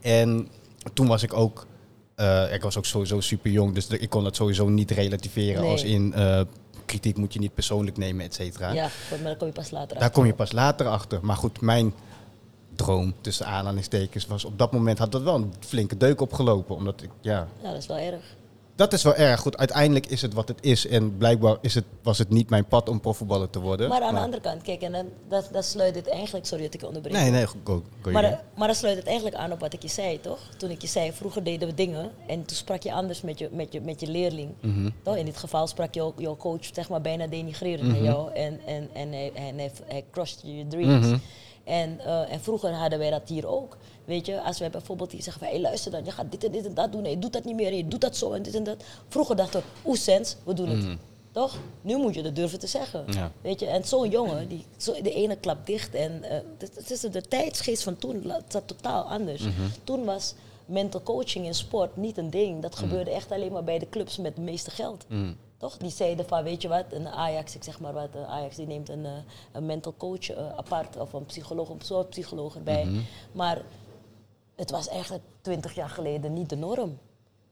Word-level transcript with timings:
En 0.00 0.48
toen 0.94 1.06
was 1.06 1.22
ik 1.22 1.32
ook, 1.34 1.66
eh, 2.14 2.52
ik 2.52 2.62
was 2.62 2.76
ook 2.78 2.86
sowieso 2.86 3.20
super 3.20 3.50
jong, 3.50 3.74
dus 3.74 3.86
ik 3.88 4.10
kon 4.10 4.24
dat 4.24 4.36
sowieso 4.36 4.68
niet 4.68 4.90
relativeren 4.90 5.62
Nee. 5.62 5.70
als 5.70 5.82
in 5.82 6.12
eh, 6.14 6.40
kritiek 6.84 7.16
moet 7.16 7.32
je 7.32 7.38
niet 7.38 7.54
persoonlijk 7.54 7.96
nemen, 7.96 8.24
et 8.24 8.34
cetera. 8.34 8.72
Ja, 8.72 8.88
maar 9.10 9.22
daar 9.22 9.36
kom 9.36 9.46
je 9.46 9.52
pas 9.52 9.70
later 9.70 9.88
Daar 9.88 9.96
achter. 9.96 10.10
kom 10.12 10.26
je 10.26 10.34
pas 10.34 10.52
later 10.52 10.86
achter. 10.86 11.18
Maar 11.22 11.36
goed, 11.36 11.60
mijn 11.60 11.92
droom, 12.76 13.14
tussen 13.20 13.46
aanhalingstekens, 13.46 14.26
was 14.26 14.44
op 14.44 14.58
dat 14.58 14.72
moment 14.72 14.98
had 14.98 15.12
dat 15.12 15.22
wel 15.22 15.34
een 15.34 15.52
flinke 15.60 15.96
deuk 15.96 16.20
opgelopen. 16.20 16.76
Omdat 16.76 17.02
ik, 17.02 17.10
ja, 17.20 17.48
Ja, 17.62 17.68
dat 17.70 17.78
is 17.78 17.86
wel 17.86 17.96
erg. 17.98 18.22
Dat 18.80 18.92
is 18.92 19.02
wel 19.02 19.14
erg 19.14 19.40
goed. 19.40 19.56
Uiteindelijk 19.56 20.06
is 20.06 20.22
het 20.22 20.34
wat 20.34 20.48
het 20.48 20.58
is. 20.60 20.86
En 20.86 21.16
blijkbaar 21.16 21.56
is 21.60 21.74
het, 21.74 21.84
was 22.02 22.18
het 22.18 22.28
niet 22.30 22.50
mijn 22.50 22.64
pad 22.64 22.88
om 22.88 23.00
profvoetballer 23.00 23.50
te 23.50 23.60
worden. 23.60 23.88
Maar 23.88 24.02
aan 24.02 24.14
de 24.14 24.20
andere 24.20 24.42
kant, 24.42 24.62
kijk, 24.62 24.82
en 24.82 24.92
dan, 24.92 25.06
dat, 25.28 25.48
dat 25.52 25.64
sluit 25.64 25.94
het 25.94 26.08
eigenlijk... 26.08 26.46
Sorry 26.46 26.64
dat 26.64 26.74
ik 26.74 26.80
je 26.80 26.86
onderbreek. 26.86 27.14
Nee, 27.14 27.30
nee, 27.30 27.46
go, 27.46 27.82
go 28.02 28.10
Maar, 28.10 28.42
maar 28.56 28.68
dat 28.68 28.76
sluit 28.76 28.96
het 28.96 29.06
eigenlijk 29.06 29.36
aan 29.36 29.52
op 29.52 29.60
wat 29.60 29.72
ik 29.72 29.82
je 29.82 29.88
zei, 29.88 30.20
toch? 30.20 30.38
Toen 30.56 30.70
ik 30.70 30.82
je 30.82 30.88
zei, 30.88 31.12
vroeger 31.12 31.44
deden 31.44 31.68
we 31.68 31.74
dingen 31.74 32.10
en 32.26 32.44
toen 32.44 32.56
sprak 32.56 32.82
je 32.82 32.92
anders 32.92 33.20
met 33.20 33.38
je, 33.38 33.48
met 33.52 33.72
je, 33.72 33.80
met 33.80 34.00
je 34.00 34.06
leerling. 34.06 34.50
Mhm. 34.60 34.90
Toch? 35.02 35.16
In 35.16 35.24
dit 35.24 35.36
geval 35.36 35.66
sprak 35.66 35.94
jouw, 35.94 36.14
jouw 36.16 36.36
coach 36.36 36.64
zeg 36.72 36.88
maar, 36.88 37.00
bijna 37.00 37.26
denigrerend 37.26 37.88
naar 37.88 38.02
jou 38.02 38.32
en, 38.32 38.60
en, 38.66 38.88
en 38.92 39.12
hij, 39.12 39.32
en 39.34 39.58
hij, 39.58 39.70
hij 39.86 40.04
crushed 40.10 40.40
your 40.42 40.68
dreams. 40.68 41.06
Mhm. 41.06 41.18
En, 41.64 42.00
eh, 42.00 42.32
en 42.32 42.40
vroeger 42.40 42.72
hadden 42.72 42.98
wij 42.98 43.10
dat 43.10 43.28
hier 43.28 43.46
ook. 43.46 43.76
Weet 44.10 44.26
je, 44.26 44.40
als 44.40 44.58
wij 44.58 44.70
bijvoorbeeld 44.70 45.12
hier 45.12 45.22
zeggen 45.22 45.42
van, 45.42 45.52
hey, 45.52 45.60
luister 45.60 45.90
dan, 45.90 46.04
je 46.04 46.10
gaat 46.10 46.30
dit 46.30 46.44
en 46.44 46.52
dit 46.52 46.66
en 46.66 46.74
dat 46.74 46.92
doen. 46.92 47.02
Nee, 47.02 47.10
je 47.10 47.18
doet 47.18 47.32
dat 47.32 47.44
niet 47.44 47.54
meer, 47.54 47.74
je 47.74 47.88
doet 47.88 48.00
dat 48.00 48.16
zo 48.16 48.32
en 48.32 48.42
dit 48.42 48.54
en 48.54 48.64
dat. 48.64 48.84
Vroeger 49.08 49.36
dachten 49.36 49.60
we, 49.60 49.66
oeh, 49.88 49.96
sens, 49.98 50.36
we 50.44 50.54
doen 50.54 50.68
het. 50.68 50.98
Toch? 51.32 51.58
Nu 51.80 51.96
moet 51.96 52.14
je 52.14 52.22
dat 52.22 52.34
durven 52.34 52.58
te 52.58 52.66
zeggen. 52.66 53.04
Mhm. 53.06 53.18
Ja. 53.18 53.32
Weet 53.40 53.60
je, 53.60 53.66
en 53.66 53.84
zo'n 53.84 54.10
jongen, 54.10 54.48
die, 54.48 54.64
zo, 54.76 55.02
de 55.02 55.12
ene 55.12 55.36
klap 55.36 55.66
dicht. 55.66 55.94
En 55.94 56.22
eh, 56.22 56.38
het, 56.58 56.90
is 56.90 57.00
de 57.00 57.22
tijdsgeest 57.28 57.82
van 57.82 57.96
toen 57.96 58.32
zat 58.48 58.66
totaal 58.66 59.02
anders. 59.02 59.42
Mhm. 59.42 59.68
Toen 59.84 60.04
was 60.04 60.34
mental 60.66 61.02
coaching 61.02 61.46
in 61.46 61.54
sport 61.54 61.96
niet 61.96 62.18
een 62.18 62.30
ding. 62.30 62.62
Dat 62.62 62.76
gebeurde 62.76 63.10
echt 63.10 63.32
alleen 63.32 63.52
maar 63.52 63.64
bij 63.64 63.78
de 63.78 63.88
clubs 63.88 64.16
met 64.16 64.34
het 64.34 64.44
meeste 64.44 64.70
geld. 64.70 65.04
Mhm. 65.08 65.32
Toch? 65.56 65.76
Die 65.76 65.90
zeiden 65.90 66.26
van, 66.26 66.42
weet 66.42 66.62
je 66.62 66.68
wat, 66.68 66.84
een 66.90 67.08
Ajax, 67.08 67.54
ik 67.54 67.62
zeg 67.62 67.80
maar 67.80 67.92
wat, 67.92 68.08
een 68.14 68.24
Ajax 68.24 68.56
die 68.56 68.66
neemt 68.66 68.88
een, 68.88 69.04
eh, 69.04 69.12
een 69.52 69.66
mental 69.66 69.94
coach 69.96 70.30
eh, 70.30 70.48
apart 70.56 70.96
of 70.96 71.12
een 71.12 71.26
psycholoog, 71.26 71.68
een 71.68 71.80
soort 71.82 72.08
psycholoog 72.08 72.54
erbij. 72.54 72.84
Mhm. 72.84 73.00
Maar 73.32 73.62
het 74.60 74.70
was 74.70 74.88
eigenlijk 74.88 75.24
twintig 75.40 75.74
jaar 75.74 75.88
geleden 75.88 76.32
niet 76.32 76.48
de 76.48 76.56
norm. 76.56 76.98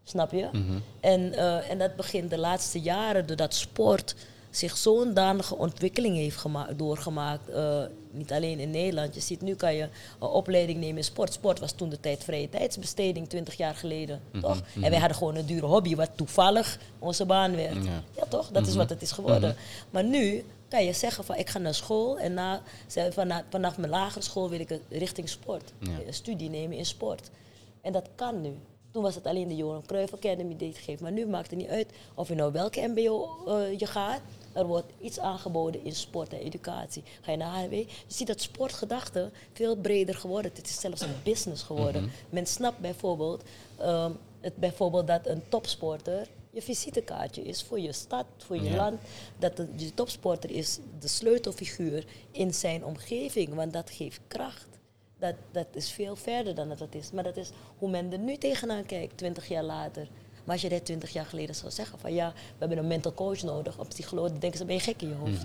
Snap 0.05 0.33
je? 0.33 0.49
Mhm. 0.53 0.79
en, 1.01 1.33
eh, 1.33 1.71
en 1.71 1.79
dat 1.79 1.97
begint 1.97 2.31
de 2.31 2.39
laatste 2.39 2.81
jaren 2.81 3.27
doordat 3.27 3.55
sport 3.55 4.15
zich 4.51 4.77
zo'n 4.77 5.15
danige 5.15 5.57
ontwikkeling 5.57 6.17
heeft 6.17 6.37
gema- 6.37 6.69
doorgemaakt. 6.77 7.49
eh, 7.49 7.83
niet 8.11 8.33
alleen 8.33 8.59
in 8.59 8.71
Nederland. 8.71 9.15
Je 9.15 9.21
ziet, 9.21 9.41
nu 9.43 9.55
kan 9.55 9.75
je 9.75 9.83
een 10.19 10.29
opleiding 10.29 10.79
nemen 10.81 10.97
in 10.97 11.05
sport. 11.05 11.33
Sport 11.33 11.61
was 11.61 11.73
toen 11.73 11.89
de 11.89 12.01
tijd 12.01 12.25
vrije 12.25 12.49
tijdsbesteding, 12.49 13.29
20 13.29 13.55
jaar 13.55 13.75
geleden. 13.75 14.21
Mhm, 14.33 14.41
Toch? 14.43 14.61
En 14.81 14.91
wij 14.91 14.99
hadden 14.99 15.17
gewoon 15.17 15.37
een 15.37 15.47
dure 15.47 15.67
hobby, 15.67 15.95
wat 15.97 16.11
toevallig 16.15 16.79
onze 16.99 17.25
baan 17.27 17.57
werd. 17.57 17.85
Ja. 17.85 18.03
Ja, 18.17 18.25
toch? 18.29 18.49
Dat 18.51 18.67
is 18.67 18.75
wat 18.75 18.91
het 18.91 19.03
is 19.03 19.13
geworden. 19.13 19.57
Maar 19.91 20.05
nu 20.05 20.45
kan 20.69 20.85
je 20.85 20.93
zeggen 20.93 21.25
van 21.25 21.37
ik 21.37 21.49
ga 21.49 21.59
naar 21.59 21.75
school 21.75 22.19
en 22.19 22.35
na, 22.35 22.63
vanaf, 23.11 23.43
vanaf 23.51 23.79
mijn 23.79 23.91
lagere 23.91 24.25
school 24.25 24.49
wil 24.49 24.61
ik 24.61 24.81
richting 24.89 25.29
sport. 25.29 25.73
Ja. 25.79 25.91
Een 26.07 26.15
studie 26.15 26.51
nemen 26.51 26.77
in 26.77 26.87
sport. 26.87 27.31
En 27.81 27.93
dat 27.93 28.09
kan 28.15 28.41
nu. 28.41 28.55
Toen 28.91 29.03
was 29.03 29.15
het 29.15 29.27
alleen 29.27 29.49
de 29.49 29.57
Johan 29.57 29.87
Cruijff 29.87 30.15
Academy 30.15 30.57
die 30.57 30.69
het 30.69 30.79
geeft. 30.79 31.01
Maar 31.01 31.13
nu 31.13 31.27
maakt 31.27 31.51
het 31.51 31.59
niet 31.59 31.69
uit 31.69 31.93
of 32.15 32.29
je 32.29 32.35
nou 32.35 32.53
welke 32.53 32.87
mbo 32.87 33.29
eh, 33.47 33.79
je 33.79 33.87
gaat. 33.87 34.21
Er 34.53 34.67
wordt 34.67 34.93
iets 35.01 35.19
aangeboden 35.19 35.85
in 35.85 35.95
sport 35.95 36.33
en 36.33 36.39
educatie. 36.39 37.03
Ga 37.21 37.31
je 37.31 37.37
naar 37.37 37.63
HW, 37.63 37.73
je 37.73 37.87
ziet 38.07 38.27
dat 38.27 38.41
sportgedachte 38.41 39.31
veel 39.53 39.77
breder 39.77 40.15
geworden. 40.15 40.51
Het 40.55 40.69
is 40.69 40.81
zelfs 40.81 41.01
een 41.01 41.15
business 41.23 41.63
geworden. 41.63 42.11
Men 42.31 42.47
snapt 42.47 42.79
bijvoorbeeld, 42.79 43.43
ehm, 43.77 44.13
het, 44.41 44.57
bijvoorbeeld 44.57 45.07
dat 45.07 45.27
een 45.27 45.43
topsporter 45.49 46.29
je 46.59 46.65
visitekaartje 46.65 47.43
is 47.43 47.63
voor 47.63 47.81
je 47.81 47.93
stad, 47.93 48.27
voor 48.37 48.57
je 48.57 48.63
Ja. 48.71 48.77
land. 48.77 49.01
Dat 49.39 49.57
de, 49.57 49.75
de 49.77 49.95
topsporter 49.95 50.51
is 50.51 50.79
de 51.01 51.09
sleutelfiguur 51.09 52.05
in 52.31 52.55
zijn 52.55 52.85
omgeving, 52.85 53.55
want 53.55 53.73
dat 53.73 53.91
geeft 53.91 54.21
kracht. 54.29 54.67
Dat, 55.19 55.35
dat 55.53 55.67
is 55.73 55.91
veel 55.91 56.17
verder 56.17 56.55
dan 56.55 56.69
dat 56.69 56.79
het 56.79 56.95
is. 56.95 57.11
Maar 57.11 57.25
dat 57.25 57.37
is 57.37 57.51
hoe 57.79 57.91
men 57.91 58.13
er 58.13 58.19
nu 58.19 58.37
tegenaan 58.37 58.87
kijkt, 58.87 59.17
20 59.17 59.49
jaar 59.49 59.65
later. 59.65 60.09
Maar 60.45 60.53
als 60.55 60.63
je 60.63 60.69
dat 60.69 60.85
20 60.85 61.11
jaar 61.13 61.27
geleden 61.27 61.55
zou 61.55 61.71
zeggen 61.73 61.99
van 61.99 62.15
ja, 62.15 62.33
we 62.35 62.55
hebben 62.59 62.79
een 62.79 62.87
mental 62.87 63.15
coach 63.15 63.43
nodig, 63.43 63.79
een 63.79 63.87
psycholoog, 63.89 64.29
dan 64.29 64.39
denken 64.39 64.59
ze 64.59 64.65
ben 64.65 64.75
je 64.75 64.81
gek 64.81 65.03
in 65.03 65.09
je 65.09 65.15
hoofd. 65.15 65.43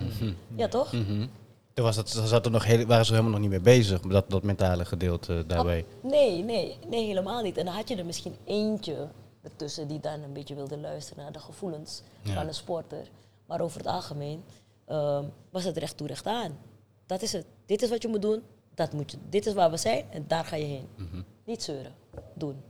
Ja 0.56 0.68
toch? 0.68 0.92
Mhm. 0.92 1.26
Toen 1.72 1.84
was 1.84 1.96
dat, 1.96 2.08
zat 2.10 2.44
er 2.44 2.50
nog 2.50 2.64
heel, 2.64 2.86
waren 2.86 3.04
ze 3.04 3.10
helemaal 3.10 3.32
nog 3.32 3.40
niet 3.40 3.50
mee 3.50 3.60
bezig, 3.60 4.00
dat, 4.00 4.30
dat 4.30 4.42
mentale 4.42 4.84
gedeelte 4.84 5.34
eh, 5.38 5.42
daarbij. 5.46 5.84
Nee, 6.02 6.42
nee, 6.42 6.76
nee, 6.88 7.06
helemaal 7.06 7.42
niet. 7.42 7.56
En 7.56 7.64
dan 7.64 7.74
had 7.74 7.88
je 7.88 7.96
er 7.96 8.06
misschien 8.06 8.34
eentje 8.44 9.08
ertussen 9.44 9.88
die 9.88 10.00
dan 10.00 10.22
een 10.22 10.32
beetje 10.32 10.54
wilde 10.54 10.78
luisteren 10.78 11.22
naar 11.22 11.32
de 11.32 11.38
gevoelens 11.38 12.02
Ja. 12.22 12.34
van 12.34 12.46
een 12.46 12.54
sporter. 12.54 13.08
Maar 13.46 13.60
over 13.60 13.78
het 13.78 13.86
algemeen 13.86 14.44
ehm, 14.84 15.24
was 15.50 15.64
het 15.64 15.76
recht 15.76 15.96
toe 15.96 16.06
recht 16.06 16.26
aan. 16.26 16.58
Dat 17.06 17.22
is 17.22 17.32
het. 17.32 17.46
Dit 17.66 17.82
is 17.82 17.90
wat 17.90 18.02
je 18.02 18.08
moet 18.08 18.22
doen. 18.22 18.42
Dat 18.74 18.92
moet 18.92 19.10
je. 19.10 19.16
Dit 19.28 19.46
is 19.46 19.52
waar 19.52 19.70
we 19.70 19.76
zijn 19.76 20.10
en 20.10 20.24
daar 20.26 20.44
ga 20.44 20.56
je 20.56 20.64
heen. 20.64 20.88
Mhm. 20.96 21.22
Niet 21.44 21.62
zeuren. 21.62 21.94
Doen. 22.34 22.62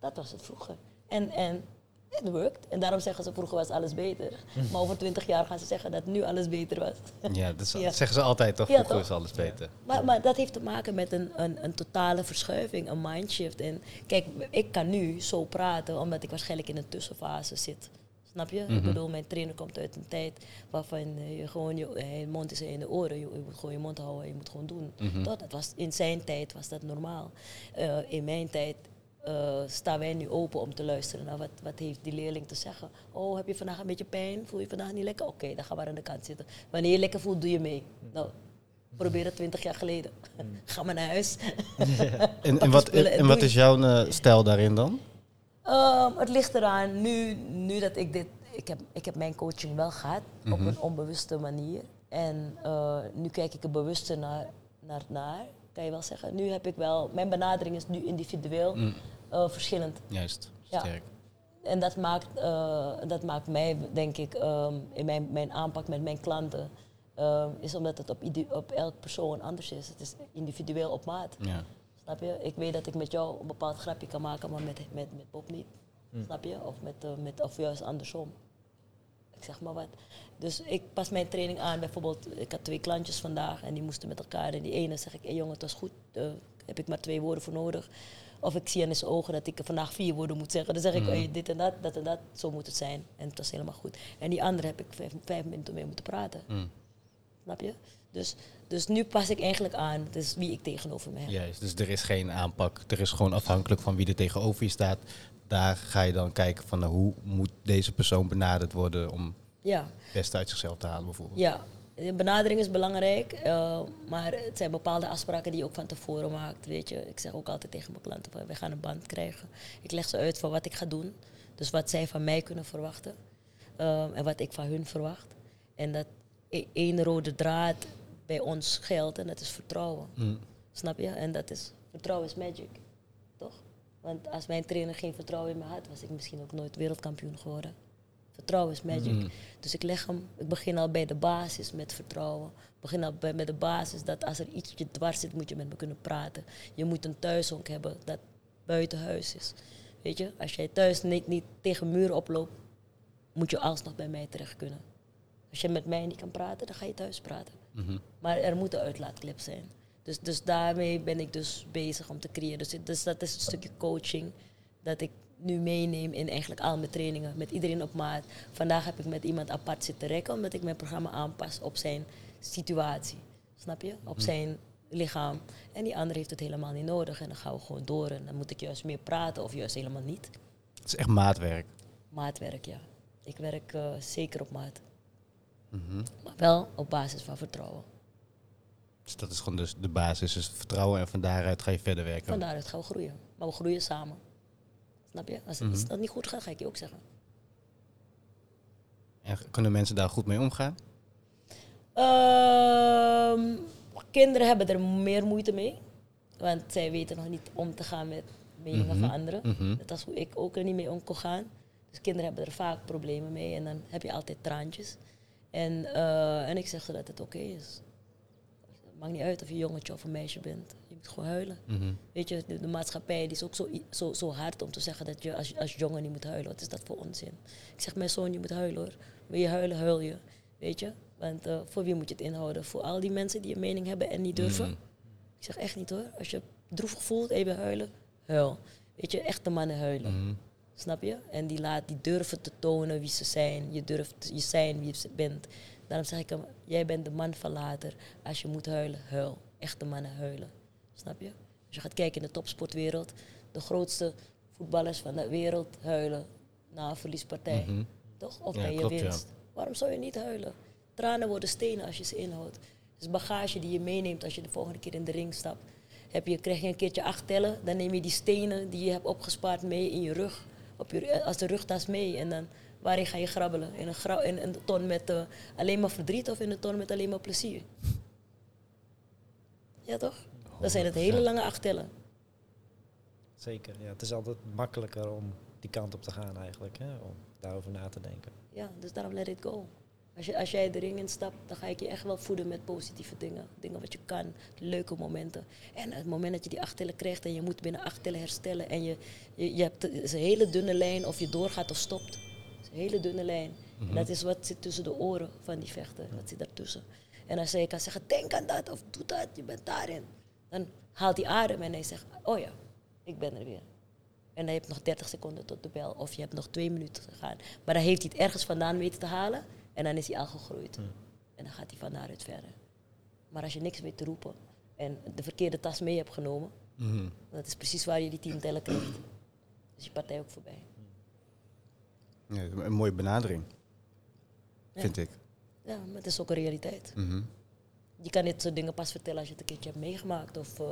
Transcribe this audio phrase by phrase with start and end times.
[0.00, 0.76] Dat was het vroeger.
[1.08, 1.64] En, en
[2.12, 2.68] het werkt.
[2.68, 4.32] En daarom zeggen ze vroeger was alles beter.
[4.72, 7.32] Maar over twintig jaar gaan ze zeggen dat nu alles beter was.
[7.32, 7.90] Ja, dat, Ja.
[7.90, 8.66] zeggen ze altijd toch?
[8.66, 9.68] Vroeger is alles beter.
[9.84, 13.60] Maar, maar dat heeft te maken met een, een, een totale verschuiving, een mindshift.
[13.60, 17.90] En kijk, ik kan nu zo praten omdat ik waarschijnlijk in een tussenfase zit.
[18.32, 18.62] Snap je?
[18.62, 18.76] Mhm.
[18.76, 22.26] Ik bedoel, mijn trainer komt uit een tijd waarvan eh, je gewoon je, eh, je
[22.26, 23.18] mond is in de oren.
[23.18, 24.92] Je, je moet gewoon je mond houden, je moet gewoon doen.
[24.98, 25.22] Mhm.
[25.22, 27.30] Dat, dat was, in zijn tijd was dat normaal.
[27.72, 28.76] Eh, in mijn tijd
[29.24, 32.54] eh, staan wij nu open om te luisteren naar wat, wat heeft die leerling te
[32.54, 32.90] zeggen.
[33.12, 34.46] Oh, heb je vandaag een beetje pijn?
[34.46, 35.26] Voel je vandaag niet lekker?
[35.26, 36.46] Oké, dan ga maar aan de kant zitten.
[36.70, 37.82] Wanneer je lekker voelt, doe je mee.
[38.12, 38.28] Nou,
[38.96, 40.10] probeer het twintig jaar geleden.
[40.64, 41.36] Ga maar naar huis.
[42.42, 45.00] En, en wat, en en wat is jouw eh, stijl daarin dan?
[45.62, 48.26] Ehm, het ligt eraan, nu, nu dat ik dit...
[48.52, 50.66] Ik heb, ik heb mijn coaching wel gehad, op Mhm.
[50.66, 51.82] een onbewuste manier.
[52.08, 54.46] En eh, nu kijk ik er bewuster naar,
[54.80, 56.34] naar, naar, kan je wel zeggen.
[56.34, 57.10] Nu heb ik wel...
[57.12, 58.94] Mijn benadering is nu individueel Mm,
[59.28, 60.00] eh, verschillend.
[60.06, 60.78] juist, Ja.
[60.78, 61.02] sterk.
[61.62, 66.02] En dat maakt, eh, dat maakt mij, denk ik, ehm, in mijn, mijn aanpak met
[66.02, 66.70] mijn klanten...
[67.14, 69.88] ehm, is omdat het op, op elk persoon anders is.
[69.88, 71.36] Het is individueel op maat.
[71.40, 71.64] Ja.
[72.02, 72.38] Snap je?
[72.42, 75.30] Ik weet dat ik met jou een bepaald grapje kan maken, maar met, met, met
[75.30, 75.66] Bob niet.
[76.24, 76.62] Snap je?
[76.64, 78.32] Of, met, eh, met, of juist andersom.
[79.36, 79.88] Ik zeg maar wat.
[80.38, 81.80] Dus ik pas mijn training aan.
[81.80, 84.52] Bijvoorbeeld, ik had twee klantjes vandaag en die moesten met elkaar.
[84.54, 85.90] En die ene zeg ik, hey jongen, het was goed.
[86.12, 86.22] eh,
[86.66, 87.88] heb ik maar twee woorden voor nodig.
[88.40, 90.74] Of ik zie aan zijn ogen dat ik vandaag vier woorden moet zeggen.
[90.74, 93.04] Dan zeg ik, hey, dit en dat, dat en dat, zo moet het zijn.
[93.16, 93.96] En het was helemaal goed.
[94.18, 96.42] En die andere heb ik vijf, vijf minuten mee moeten praten.
[96.48, 96.70] Mm,
[97.44, 97.74] Snap je?
[98.10, 98.34] Dus,
[98.68, 100.06] dus nu pas ik eigenlijk aan.
[100.10, 101.30] Dus wie ik tegenover me heb.
[101.30, 102.84] juist, dus er is geen aanpak.
[102.88, 104.98] Er is gewoon afhankelijk van wie er tegenover je staat.
[105.46, 109.80] Daar ga je dan kijken van nou, hoe moet deze persoon benaderd worden om Ja.
[109.98, 111.38] het beste uit zichzelf te halen bijvoorbeeld.
[111.38, 111.64] Ja,
[111.94, 116.30] de benadering is belangrijk, eh, maar het zijn bepaalde afspraken die je ook van tevoren
[116.30, 116.66] maakt.
[116.66, 119.48] Weet je, ik zeg ook altijd tegen mijn klanten: van, wij gaan een band krijgen.
[119.82, 121.14] Ik leg ze uit van wat ik ga doen,
[121.54, 123.14] dus wat zij van mij kunnen verwachten
[123.76, 125.26] eh, en wat ik van hun verwacht.
[125.74, 126.06] En dat
[126.48, 127.86] e- één rode draad
[128.26, 130.06] bij ons geldt en dat is vertrouwen.
[130.14, 130.38] Mm,
[130.72, 131.08] Snap je?
[131.08, 132.68] En dat is vertrouwen is magic,
[133.38, 133.52] toch?
[134.00, 137.38] Want als mijn trainer geen vertrouwen in me had, was ik misschien ook nooit wereldkampioen
[137.38, 137.74] geworden.
[138.32, 139.12] Vertrouwen is magic.
[139.12, 139.30] Mm.
[139.60, 142.48] Dus ik leg hem, ik begin al bij de basis met vertrouwen.
[142.56, 145.48] Ik begin al bij, met de basis dat als er iets je dwars zit, moet
[145.48, 146.44] je met me kunnen praten.
[146.74, 148.18] Je moet een thuishonk hebben dat
[148.64, 149.52] buiten huis is.
[150.02, 152.52] Weet je, als jij thuis niet, niet tegen muren oploopt,
[153.32, 154.80] moet je alsnog bij mij terecht kunnen.
[155.50, 157.54] Als je met mij niet kan praten, dan ga je thuis praten.
[157.72, 157.98] mhm.
[158.18, 159.70] Maar er moet een uitlaatklep zijn.
[160.02, 162.58] Dus, dus daarmee ben ik dus bezig om te creëren.
[162.58, 164.32] Dus, dus dat is een stukje coaching
[164.82, 165.10] dat ik
[165.44, 167.36] nu meeneem in eigenlijk al mijn trainingen.
[167.36, 168.24] Met iedereen op maat.
[168.52, 172.04] Vandaag heb ik met iemand apart zitten rekken, omdat ik mijn programma aanpas op zijn
[172.40, 173.18] situatie.
[173.56, 173.94] Snap je?
[174.04, 174.58] Op zijn
[174.88, 175.40] lichaam.
[175.72, 177.20] En die ander heeft het helemaal niet nodig.
[177.20, 178.08] En dan gaan we gewoon door.
[178.08, 180.30] En dan moet ik juist meer praten of juist helemaal niet.
[180.74, 181.66] Het is echt maatwerk.
[182.08, 182.78] Maatwerk, ja.
[183.24, 184.80] Ik werk eh, zeker op maat.
[185.68, 186.02] Mhm.
[186.24, 187.82] Maar wel op basis van vertrouwen.
[189.04, 192.04] Dus dat is gewoon dus de basis, is vertrouwen en van daaruit ga je verder
[192.04, 192.26] werken.
[192.26, 193.14] Van daaruit gaan we groeien.
[193.36, 194.16] Maar we groeien samen.
[195.12, 195.40] Snap je?
[195.46, 195.76] Als het Mhm.
[195.76, 196.98] iets dat niet goed gaat, ga ik je ook zeggen.
[199.22, 200.76] En kunnen mensen daar goed mee omgaan?
[201.92, 203.56] Ehm,
[204.10, 205.78] kinderen hebben er meer moeite mee.
[206.38, 208.24] Want zij weten nog niet om te gaan met
[208.62, 209.40] meningen van anderen.
[209.44, 209.76] Mhm.
[209.86, 211.44] Dat is hoe ik ook er niet mee om kon gaan.
[211.90, 214.96] Dus kinderen hebben er vaak problemen mee en dan heb je altijd traantjes.
[215.50, 217.80] En, eh, en ik zeg ze dat het oké is.
[218.60, 220.74] Het maakt niet uit of je jongetje of een meisje bent.
[221.02, 221.58] Moet gewoon huilen.
[221.66, 221.92] Mhm.
[222.12, 225.06] Weet je, de, de maatschappij die is ook zo, zo, zo hard om te zeggen
[225.06, 226.50] dat je als, als jongen niet moet huilen.
[226.50, 227.32] Wat is dat voor onzin?
[227.74, 228.96] Ik zeg, mijn zoon, je moet huilen hoor.
[229.26, 230.16] Wil je huilen, huil je.
[230.58, 230.92] Weet je?
[231.18, 232.64] Want eh, voor wie moet je het inhouden?
[232.64, 234.64] Voor al die mensen die een mening hebben en niet durven?
[234.64, 234.76] Mhm.
[235.38, 236.10] Ik zeg echt niet hoor.
[236.18, 237.90] Als je droevig voelt en je wil huilen,
[238.26, 238.58] huil.
[238.96, 240.24] Weet je, echte mannen huilen.
[240.24, 240.34] Mhm.
[240.74, 241.16] Snap je?
[241.30, 243.72] En die, laat, die durven te tonen wie ze zijn.
[243.72, 245.46] Je durft je zijn wie je bent.
[245.86, 247.94] Daarom zeg ik hem, jij bent de man van later.
[248.22, 249.38] Als je moet huilen, huil.
[249.58, 250.50] Echte mannen huilen.
[250.94, 251.30] Snap je?
[251.66, 253.12] Als je gaat kijken in de topsportwereld,
[253.52, 254.12] de grootste
[254.52, 256.26] voetballers van de wereld huilen
[256.70, 257.64] na een verliespartij.
[257.68, 257.82] Mhm.
[258.16, 258.40] Toch?
[258.40, 258.88] Of Ja, bij je ja.
[258.88, 259.26] winst.
[259.52, 260.52] Waarom zou je niet huilen?
[260.94, 262.58] Tranen worden stenen als je ze inhoudt.
[263.00, 265.62] Is bagage die je meeneemt als je de volgende keer in de ring stapt.
[266.10, 268.90] Heb je, krijg je een keertje acht tellen, dan neem je die stenen die je
[268.90, 270.46] hebt opgespaard mee in je rug.
[270.76, 272.16] Op je, eh, als de rugtas mee.
[272.16, 272.46] En dan,
[272.80, 273.74] waarin ga je grabbelen?
[273.74, 275.22] In een, gra in een ton met eh,
[275.56, 277.62] alleen maar verdriet of in een ton met alleen maar plezier?
[279.82, 280.26] Ja toch?
[280.62, 281.90] Dat zijn het hele lange acht tellen.
[283.34, 283.88] Zeker, ja.
[283.88, 286.96] Het is altijd makkelijker om die kant op te gaan eigenlijk, hè?
[287.02, 288.32] om daarover na te denken.
[288.50, 289.66] Ja, dus daarom let it go.
[290.16, 292.64] Als, je, als jij de ring instapt, dan ga ik je echt wel voeden met
[292.64, 293.46] positieve dingen.
[293.60, 295.44] Dingen wat je kan, leuke momenten.
[295.74, 298.18] En het moment dat je die acht tellen krijgt en je moet binnen acht tellen
[298.18, 298.68] herstellen.
[298.68, 298.96] En je,
[299.34, 302.18] je, je hebt is een hele dunne lijn of je doorgaat of stopt.
[302.60, 303.52] Is een hele dunne lijn.
[303.80, 306.06] En dat is wat zit tussen de oren van die vechter.
[306.16, 306.82] Dat zit daartussen.
[307.26, 310.04] En als hij kan zeggen, denk aan dat of doe dat, je bent daarin.
[310.52, 312.50] Dan haalt hij adem en hij zegt, oh ja,
[313.04, 313.62] ik ben er weer.
[314.34, 315.90] En dan heb je nog 30 seconden tot de bel.
[315.92, 317.36] Of je hebt nog twee minuten te gaan.
[317.64, 319.44] Maar dan heeft hij het ergens vandaan weten te halen.
[319.72, 320.76] En dan is hij al gegroeid.
[321.34, 322.50] En dan gaat hij van daaruit verder.
[323.28, 324.34] Maar als je niks weet te roepen.
[324.76, 326.50] En de verkeerde tas mee hebt genomen.
[326.74, 327.08] Mhm.
[327.30, 328.98] Dat is precies waar je die tien tellen krijgt.
[329.74, 330.58] Dus je partij ook voorbij.
[332.26, 333.42] Ja, een mooie benadering,
[334.74, 334.80] Ja.
[334.80, 335.10] vind ik.
[335.62, 336.92] Ja, maar het is ook een realiteit.
[336.96, 337.22] Mhm.
[338.02, 340.36] Je kan dit soort dingen pas vertellen als je het een keertje hebt meegemaakt.
[340.36, 340.66] Of, eh,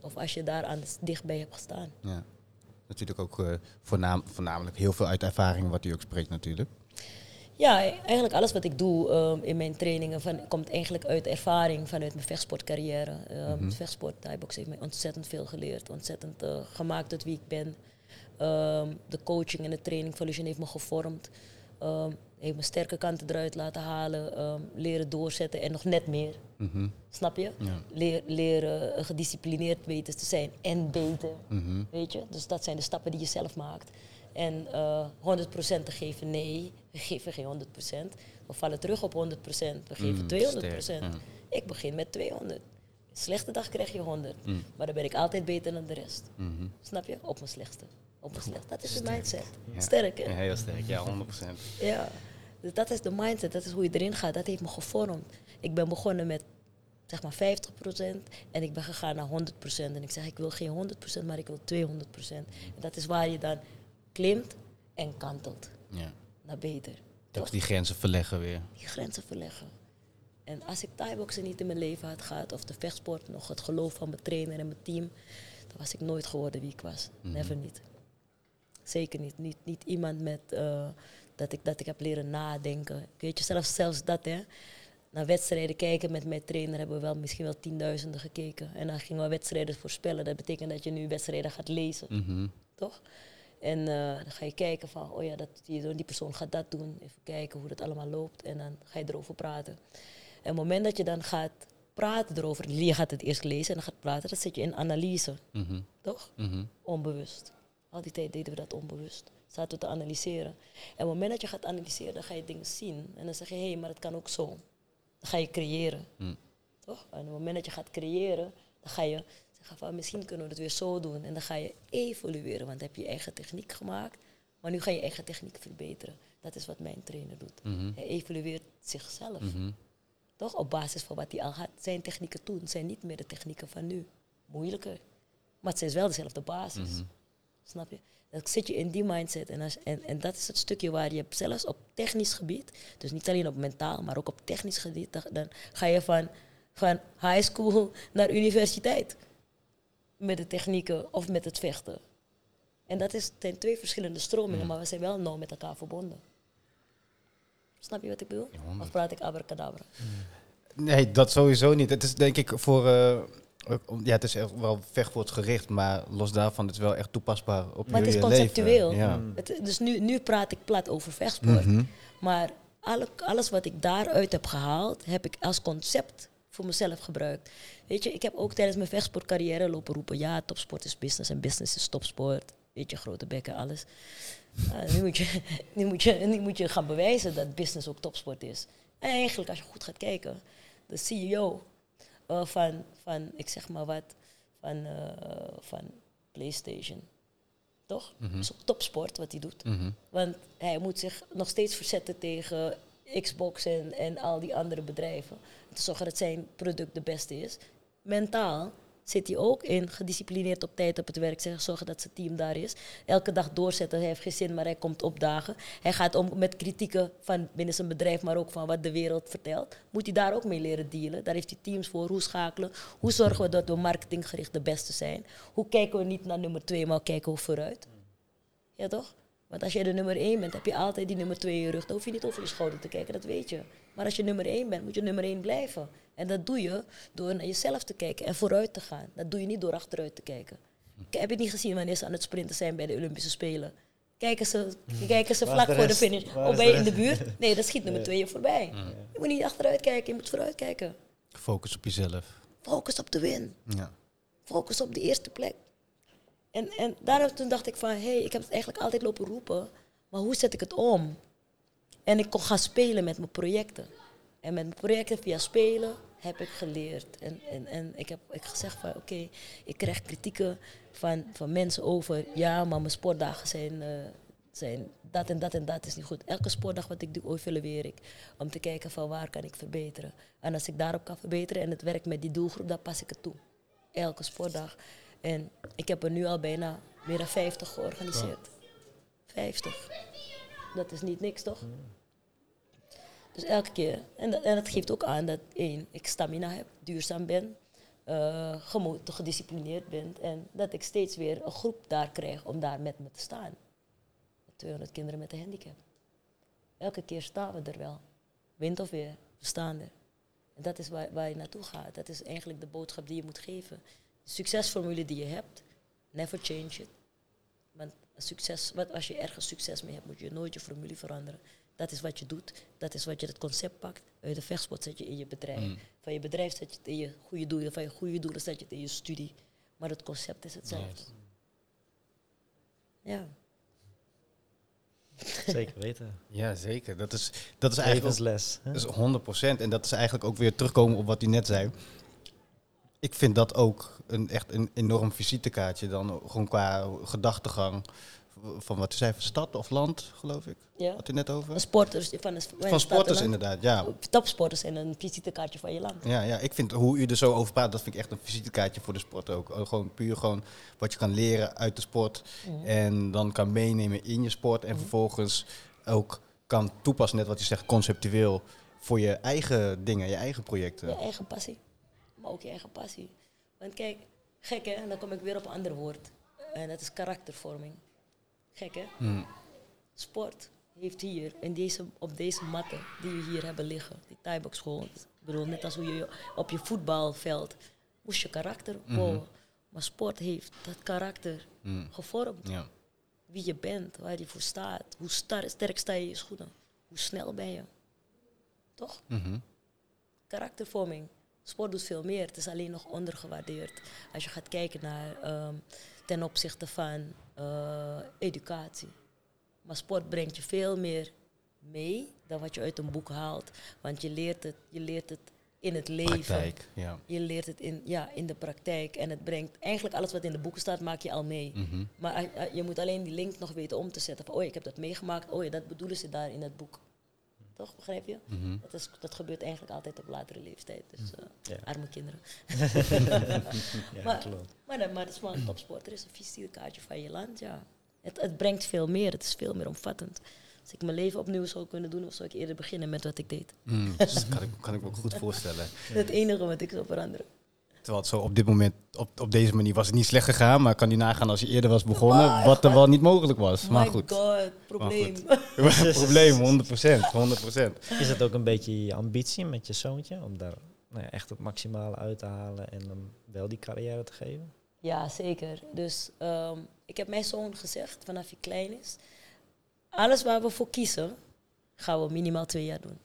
[0.00, 1.90] of als je daar aan dichtbij hebt gestaan.
[2.00, 2.24] Ja.
[2.86, 6.70] Natuurlijk ook eh, voornaam, voornamelijk heel veel uit ervaring wat u ook spreekt natuurlijk.
[7.58, 11.88] Ja, eigenlijk alles wat ik doe ehm, in mijn trainingen van, komt eigenlijk uit ervaring
[11.88, 13.10] vanuit mijn vechtsportcarrière.
[13.28, 15.90] Ehm Vechtsport, Thaibox heeft mij ontzettend veel geleerd.
[15.90, 17.76] Ontzettend eh, gemaakt tot wie ik ben.
[18.36, 21.30] Ehm, de coaching en de training van Lucien heeft me gevormd.
[22.38, 24.36] Heeft me sterke kanten eruit laten halen.
[24.36, 26.34] ehm, leren doorzetten en nog net meer.
[26.56, 26.86] Mhm.
[27.10, 27.50] Snap je?
[27.58, 27.80] Ja.
[27.92, 31.30] Leer, leren eh, gedisciplineerd weten te zijn en beter.
[31.48, 31.82] Mhm.
[31.90, 32.22] Weet je?
[32.30, 33.90] Dus dat zijn de stappen die je zelf maakt.
[34.32, 38.14] En eh 100% te geven, nee, we geven geen 100%.
[38.46, 40.82] We vallen terug op 100%, we geven Mm, 200%.
[40.82, 41.04] sterk,
[41.48, 42.60] Ik begin met 200.
[43.12, 44.34] Slechte dag krijg je 100.
[44.46, 44.62] Mm.
[44.76, 46.22] Maar dan ben ik altijd beter dan de rest.
[46.34, 46.66] Mhm.
[46.82, 47.16] Snap je?
[47.20, 47.84] Op mijn slechtste.
[48.20, 48.68] Op mijn slechtste.
[48.68, 49.44] Dat is de mindset.
[49.74, 49.80] Ja.
[49.80, 50.24] Sterk, hè?
[50.24, 51.58] Ja, heel sterk, ja, 100%.
[51.80, 52.08] Ja,
[52.68, 54.34] dus dat is de mindset, dat is hoe je erin gaat.
[54.34, 55.32] Dat heeft me gevormd.
[55.60, 56.42] Ik ben begonnen met
[57.06, 57.36] zeg maar 50%
[58.50, 59.94] en ik ben gegaan naar 100%.
[59.94, 60.90] En ik zeg, ik wil geen
[61.20, 62.30] 100%, maar ik wil 200%.
[62.30, 63.58] En dat is waar je dan
[64.12, 64.54] klimt
[64.94, 66.12] en kantelt Ja.
[66.42, 66.92] naar beter.
[67.30, 67.50] Toch?
[67.50, 68.60] die grenzen verleggen weer.
[68.78, 69.66] Die grenzen verleggen.
[70.44, 73.60] En als ik Thai-boxen niet in mijn leven had gehad, of de vechtsport, nog het
[73.60, 75.10] geloof van mijn trainer en mijn team,
[75.66, 77.08] dan was ik nooit geworden wie ik was.
[77.20, 77.80] Never niet.
[78.82, 79.38] Zeker niet.
[79.38, 80.88] Niet, niet iemand met, eh,
[81.38, 83.06] dat, ik, dat ik heb leren nadenken.
[83.18, 84.40] Weet je, zelfs, zelfs dat, hè.
[85.10, 88.74] Naar wedstrijden kijken met mijn trainer hebben we wel misschien wel tienduizenden gekeken.
[88.74, 90.24] En dan gingen we wedstrijden voorspellen.
[90.24, 92.46] Dat betekent dat je nu wedstrijden gaat lezen Mhm.
[92.74, 93.00] toch?
[93.60, 96.70] En eh, dan ga je kijken van, oh ja, dat, die, die persoon gaat dat
[96.70, 96.96] doen.
[97.02, 98.42] Even kijken hoe dat allemaal loopt.
[98.42, 99.72] En dan ga je erover praten.
[99.72, 101.50] En op het moment dat je dan gaat
[101.94, 104.74] praten erover, je gaat het eerst lezen en dan gaat praten, dan zit je in
[104.76, 105.80] analyse, Mhm.
[106.00, 106.30] toch?
[106.36, 106.64] Mhm.
[106.82, 107.52] Onbewust.
[107.90, 109.30] Al die tijd deden we dat onbewust.
[109.48, 110.56] Zaten we te analyseren.
[110.74, 113.12] En op het moment dat je gaat analyseren, dan ga je dingen zien.
[113.16, 114.46] En dan zeg je, hé, hey, maar het kan ook zo.
[115.18, 116.06] Dan ga je creëren.
[116.16, 116.36] Mm.
[116.78, 117.06] Toch?
[117.10, 119.24] En op het moment dat je gaat creëren, dan ga je
[119.56, 121.24] zeggen van misschien kunnen we het weer zo doen.
[121.24, 124.18] En dan ga je evolueren, want dan heb je je eigen techniek gemaakt.
[124.60, 126.18] Maar nu ga je je eigen techniek verbeteren.
[126.40, 127.62] Dat is wat mijn trainer doet.
[127.62, 127.92] Mhm.
[127.94, 129.40] Hij evalueert zichzelf.
[129.40, 129.70] Mhm.
[130.36, 130.54] Toch?
[130.54, 131.68] Op basis van wat hij al had.
[131.80, 134.06] Zijn technieken toen zijn niet meer de technieken van nu.
[134.46, 134.98] Moeilijker.
[135.60, 136.90] Maar het is wel dezelfde basis.
[136.90, 137.04] Mhm.
[137.64, 137.98] Snap je?
[138.30, 139.50] Dan zit je in die mindset.
[139.50, 143.10] En, als, en, en dat is het stukje waar je zelfs op technisch gebied, dus
[143.10, 146.28] niet alleen op mentaal, maar ook op technisch gebied, dan, dan ga je van,
[146.72, 149.16] van high school naar universiteit.
[150.16, 151.98] Met de technieken of met het vechten.
[152.86, 156.20] En dat is, zijn twee verschillende stromingen, maar we zijn wel nauw met elkaar verbonden.
[157.78, 158.48] Snap je wat ik bedoel?
[158.52, 158.80] Ja.
[158.80, 159.84] Of praat ik abracadabra?
[160.74, 161.90] Nee, dat sowieso niet.
[161.90, 162.88] Het is denk ik voor...
[162.88, 163.20] eh,
[164.04, 167.90] ja, het is echt wel vechtsportgericht, maar los daarvan het is wel echt toepasbaar op
[167.90, 168.92] Maar het is conceptueel.
[168.92, 169.16] Ja.
[169.16, 169.32] Mm.
[169.34, 171.66] Het, dus nu, nu praat ik plat over vechtsport.
[171.66, 171.82] Mhm.
[172.20, 172.50] Maar
[172.80, 177.50] alle, alles wat ik daaruit heb gehaald, heb ik als concept voor mezelf gebruikt.
[177.86, 180.18] Weet je, ik heb ook tijdens mijn vechtsportcarrière lopen roepen...
[180.18, 182.52] ja, topsport is business en business is topsport.
[182.72, 183.84] Weet je, grote bekken, alles.
[184.72, 185.40] Ah, nu, moet je,
[185.72, 188.66] nu, moet je, nu moet je gaan bewijzen dat business ook topsport is.
[188.98, 190.40] En eigenlijk, als je goed gaat kijken...
[190.86, 191.62] de CEO
[192.28, 194.14] eh, van, van, ik zeg maar wat,
[194.60, 195.90] van, eh, van
[196.32, 197.02] PlayStation...
[197.86, 198.14] toch?
[198.22, 199.64] Ook topsport wat hij doet.
[199.64, 199.90] Mhm.
[200.08, 202.76] Want hij moet zich nog steeds verzetten tegen
[203.20, 205.38] Xbox en, en al die andere bedrijven.
[205.72, 207.58] Te zorgen dat zijn product de beste is.
[208.02, 208.72] Mentaal
[209.10, 212.56] zit hij ook in, gedisciplineerd op tijd op het werk, zorgen dat zijn team daar
[212.56, 212.74] is.
[213.04, 215.56] Elke dag doorzetten, hij heeft geen zin, maar hij komt opdagen.
[215.82, 219.28] Hij gaat om met kritieken van binnen zijn bedrijf, maar ook van wat de wereld
[219.28, 219.76] vertelt.
[219.90, 221.24] Moet hij daar ook mee leren dealen.
[221.24, 222.70] Daar heeft hij teams voor, hoe schakelen.
[222.98, 225.26] Hoe zorgen we dat we marketinggericht de beste zijn.
[225.52, 227.86] Hoe kijken we niet naar nummer twee, maar kijken we vooruit.
[228.74, 229.14] Ja, toch?
[229.48, 231.70] Want als jij de nummer 1 bent, heb je altijd die nummer 2 in je
[231.70, 231.86] rug.
[231.86, 233.60] Dan hoef je niet over je schouder te kijken, dat weet je.
[233.94, 235.88] Maar als je nummer 1 bent, moet je nummer 1 blijven.
[236.14, 239.10] En dat doe je door naar jezelf te kijken en vooruit te gaan.
[239.14, 240.56] Dat doe je niet door achteruit te kijken.
[241.10, 243.72] Ik heb je niet gezien wanneer ze aan het sprinten zijn bij de Olympische Spelen.
[244.18, 244.72] Kijken ze,
[245.06, 246.24] kijken ze vlak de voor de finish.
[246.24, 247.38] Of ben je in de buurt?
[247.38, 248.72] Nee, dat schiet nummer 2 je voorbij.
[249.12, 250.96] Je moet niet achteruit kijken, je moet vooruit kijken.
[251.28, 252.26] Focus op jezelf.
[252.60, 253.54] Focus op de win.
[253.76, 253.92] Ja.
[254.44, 255.54] Focus op de eerste plek.
[256.58, 259.26] En, en daarom toen dacht ik van, hé, hey, ik heb het eigenlijk altijd lopen
[259.26, 259.68] roepen,
[260.08, 261.16] maar hoe zet ik het om?
[262.04, 263.86] En ik kon gaan spelen met mijn projecten.
[264.40, 267.18] En met mijn projecten via spelen heb ik geleerd.
[267.18, 269.28] En, en, en ik heb ik gezegd van, oké,
[269.64, 270.58] ik krijg kritieken
[270.92, 273.88] van, van mensen over, ja, maar mijn sportdagen zijn, eh,
[274.52, 276.24] zijn dat en dat en dat is niet goed.
[276.24, 277.98] Elke sportdag wat ik doe, evalueer ik.
[278.38, 280.12] Om te kijken van waar kan ik verbeteren.
[280.40, 283.08] En als ik daarop kan verbeteren en het werkt met die doelgroep, dan pas ik
[283.08, 283.34] het toe
[283.92, 284.76] elke sportdag.
[285.20, 288.48] En ik heb er nu al bijna meer dan 50 georganiseerd.
[289.26, 289.90] 50.
[290.74, 291.62] Dat is niet niks, toch?
[293.32, 294.02] Dus elke keer.
[294.16, 297.56] En dat, en dat geeft ook aan dat één, ik stamina heb, duurzaam ben,
[298.04, 298.56] eh,
[299.04, 300.16] gedisciplineerd ben.
[300.20, 303.54] En dat ik steeds weer een groep daar krijg om daar met me te staan.
[304.56, 305.76] 200 kinderen met een handicap.
[306.78, 308.00] Elke keer staan we er wel.
[308.56, 309.90] Wind of weer, we staan er.
[310.54, 311.94] En dat is waar, waar je naartoe gaat.
[311.94, 313.82] Dat is eigenlijk de boodschap die je moet geven.
[314.28, 315.62] Succesformule die je hebt,
[316.10, 316.88] never change it.
[317.72, 320.96] Want een succes, wat als je ergens succes mee hebt, moet je nooit je formule
[320.96, 321.40] veranderen.
[321.76, 322.52] Dat is wat je doet.
[322.78, 324.00] Dat is wat je het concept pakt.
[324.20, 325.60] Uit de vechtsport zet je in je bedrijf.
[325.60, 325.78] Mm.
[326.00, 327.72] Van je bedrijf zet je het in je goede doelen.
[327.72, 329.34] Van je goede doelen zet je het in je studie.
[329.76, 331.02] Maar het concept is hetzelfde.
[333.02, 333.26] Ja.
[335.46, 336.18] Zeker weten.
[336.26, 336.96] Ja, zeker.
[336.96, 338.58] Dat is, dat is eigenlijk Levensles.
[338.62, 338.72] hè?
[338.72, 339.60] Dat is 100%.
[339.60, 341.70] En dat is eigenlijk ook weer terugkomen op wat u net zei.
[343.00, 346.20] Ik vind dat ook een, echt een enorm visitekaartje dan.
[346.26, 347.84] Gewoon qua gedachtegang.
[348.58, 350.56] Van wat zei, van stad of land, geloof ik.
[350.76, 350.94] ja.
[350.94, 351.60] Had u net over?
[351.60, 353.86] Sporters van, een, van, sporters inderdaad, ja.
[354.10, 355.94] Topsporters en een visitekaartje van je land.
[356.04, 358.18] Ja, ja, ik vind hoe u er zo over praat, dat vind ik echt een
[358.22, 359.50] visitekaartje voor de sport ook.
[359.50, 360.42] Oh, Gewoon puur gewoon
[360.78, 362.22] wat je kan leren uit de sport.
[362.46, 362.66] Mhm.
[362.66, 364.64] En dan kan meenemen in je sport.
[364.64, 365.46] En vervolgens
[365.86, 368.42] ook kan toepassen, net wat je zegt, conceptueel.
[368.78, 370.88] Voor je eigen dingen, je eigen projecten.
[370.88, 371.58] Je eigen passie.
[372.28, 373.10] Maar ook je eigen passie.
[373.58, 373.98] Want kijk,
[374.40, 376.10] gek hè, en dan kom ik weer op een ander woord.
[376.52, 377.74] En dat is karaktervorming.
[378.52, 378.86] Gek hè?
[378.96, 379.26] Hmm.
[379.94, 384.82] Sport heeft hier, in deze, op deze matten die we hier hebben liggen, die school.
[384.82, 387.56] Ik bedoel, net als hoe je op je voetbalveld
[388.02, 389.26] moest je karakter bouwen.
[389.68, 391.88] Maar sport heeft dat karakter Hmm.
[391.90, 392.48] gevormd.
[392.48, 392.66] Ja.
[393.26, 394.96] Wie je bent, waar je voor staat.
[394.98, 396.52] Hoe star- sterk sta je je schoenen.
[396.88, 397.62] Hoe snel ben je.
[398.74, 399.02] Toch?
[399.06, 399.38] Mhm.
[400.26, 401.08] karaktervorming.
[401.48, 402.26] Sport doet veel meer.
[402.26, 403.80] Het is alleen nog ondergewaardeerd.
[404.12, 405.54] Als je gaat kijken naar ehm,
[406.06, 408.88] ten opzichte van eh, educatie.
[409.62, 411.12] Maar sport brengt je veel meer
[411.58, 413.50] mee dan wat je uit een boek haalt.
[413.80, 415.18] Want je leert het, je leert het
[415.60, 416.18] in het leven.
[416.18, 416.98] Praktijk, ja.
[417.06, 418.96] Je leert het in, ja, in de praktijk.
[418.96, 421.52] En het brengt eigenlijk alles wat in de boeken staat, maak je al mee.
[421.54, 421.84] Mhm.
[421.96, 424.24] Maar eh, eh, je moet alleen die link nog weten om te zetten.
[424.24, 425.30] Van, oh, ik heb dat meegemaakt.
[425.30, 426.80] Oh ja, dat bedoelen ze daar in het boek.
[427.58, 428.16] Toch, begrijp je?
[428.24, 428.56] Mhm.
[428.60, 430.82] Dat, is, dat gebeurt eigenlijk altijd op latere leeftijd.
[430.90, 431.56] Dus eh, Ja.
[431.64, 432.20] arme kinderen.
[433.94, 434.54] Ja, Maar- klopt.
[434.66, 435.92] Maar, maar het is wel een topsporter.
[435.92, 437.62] is een visitekaartje van je land, ja.
[438.00, 439.12] Het, het brengt veel meer.
[439.12, 440.20] Het is veel meer omvattend.
[440.62, 443.18] Als ik mijn leven opnieuw zou kunnen doen, of zou ik eerder beginnen met wat
[443.18, 443.52] ik deed.
[443.62, 445.66] Mm, dat kan ik, kan ik me ook goed voorstellen.
[445.92, 447.26] Het enige wat ik zou veranderen.
[447.80, 450.62] Terwijl het zo op dit moment, op, op deze manier was het niet slecht gegaan.
[450.62, 453.68] Maar kan die nagaan als je eerder was begonnen, wat er wel niet mogelijk was.
[453.68, 454.12] Maar My goed.
[454.12, 455.14] god, probleem.
[455.92, 456.64] Probleem, 100%.
[456.64, 457.98] 100%.
[458.00, 460.18] Is het ook een beetje je ambitie met je zoontje?
[460.24, 460.54] Om daar
[460.88, 464.52] nou ja, echt het maximale uit te halen en hem wel die carrière te geven?
[464.80, 465.62] Ja, zeker.
[465.72, 468.96] Dus ehm, ik heb mijn zoon gezegd, vanaf hij klein is,
[469.90, 471.16] alles waar we voor kiezen,
[471.74, 472.98] gaan we minimaal twee jaar doen.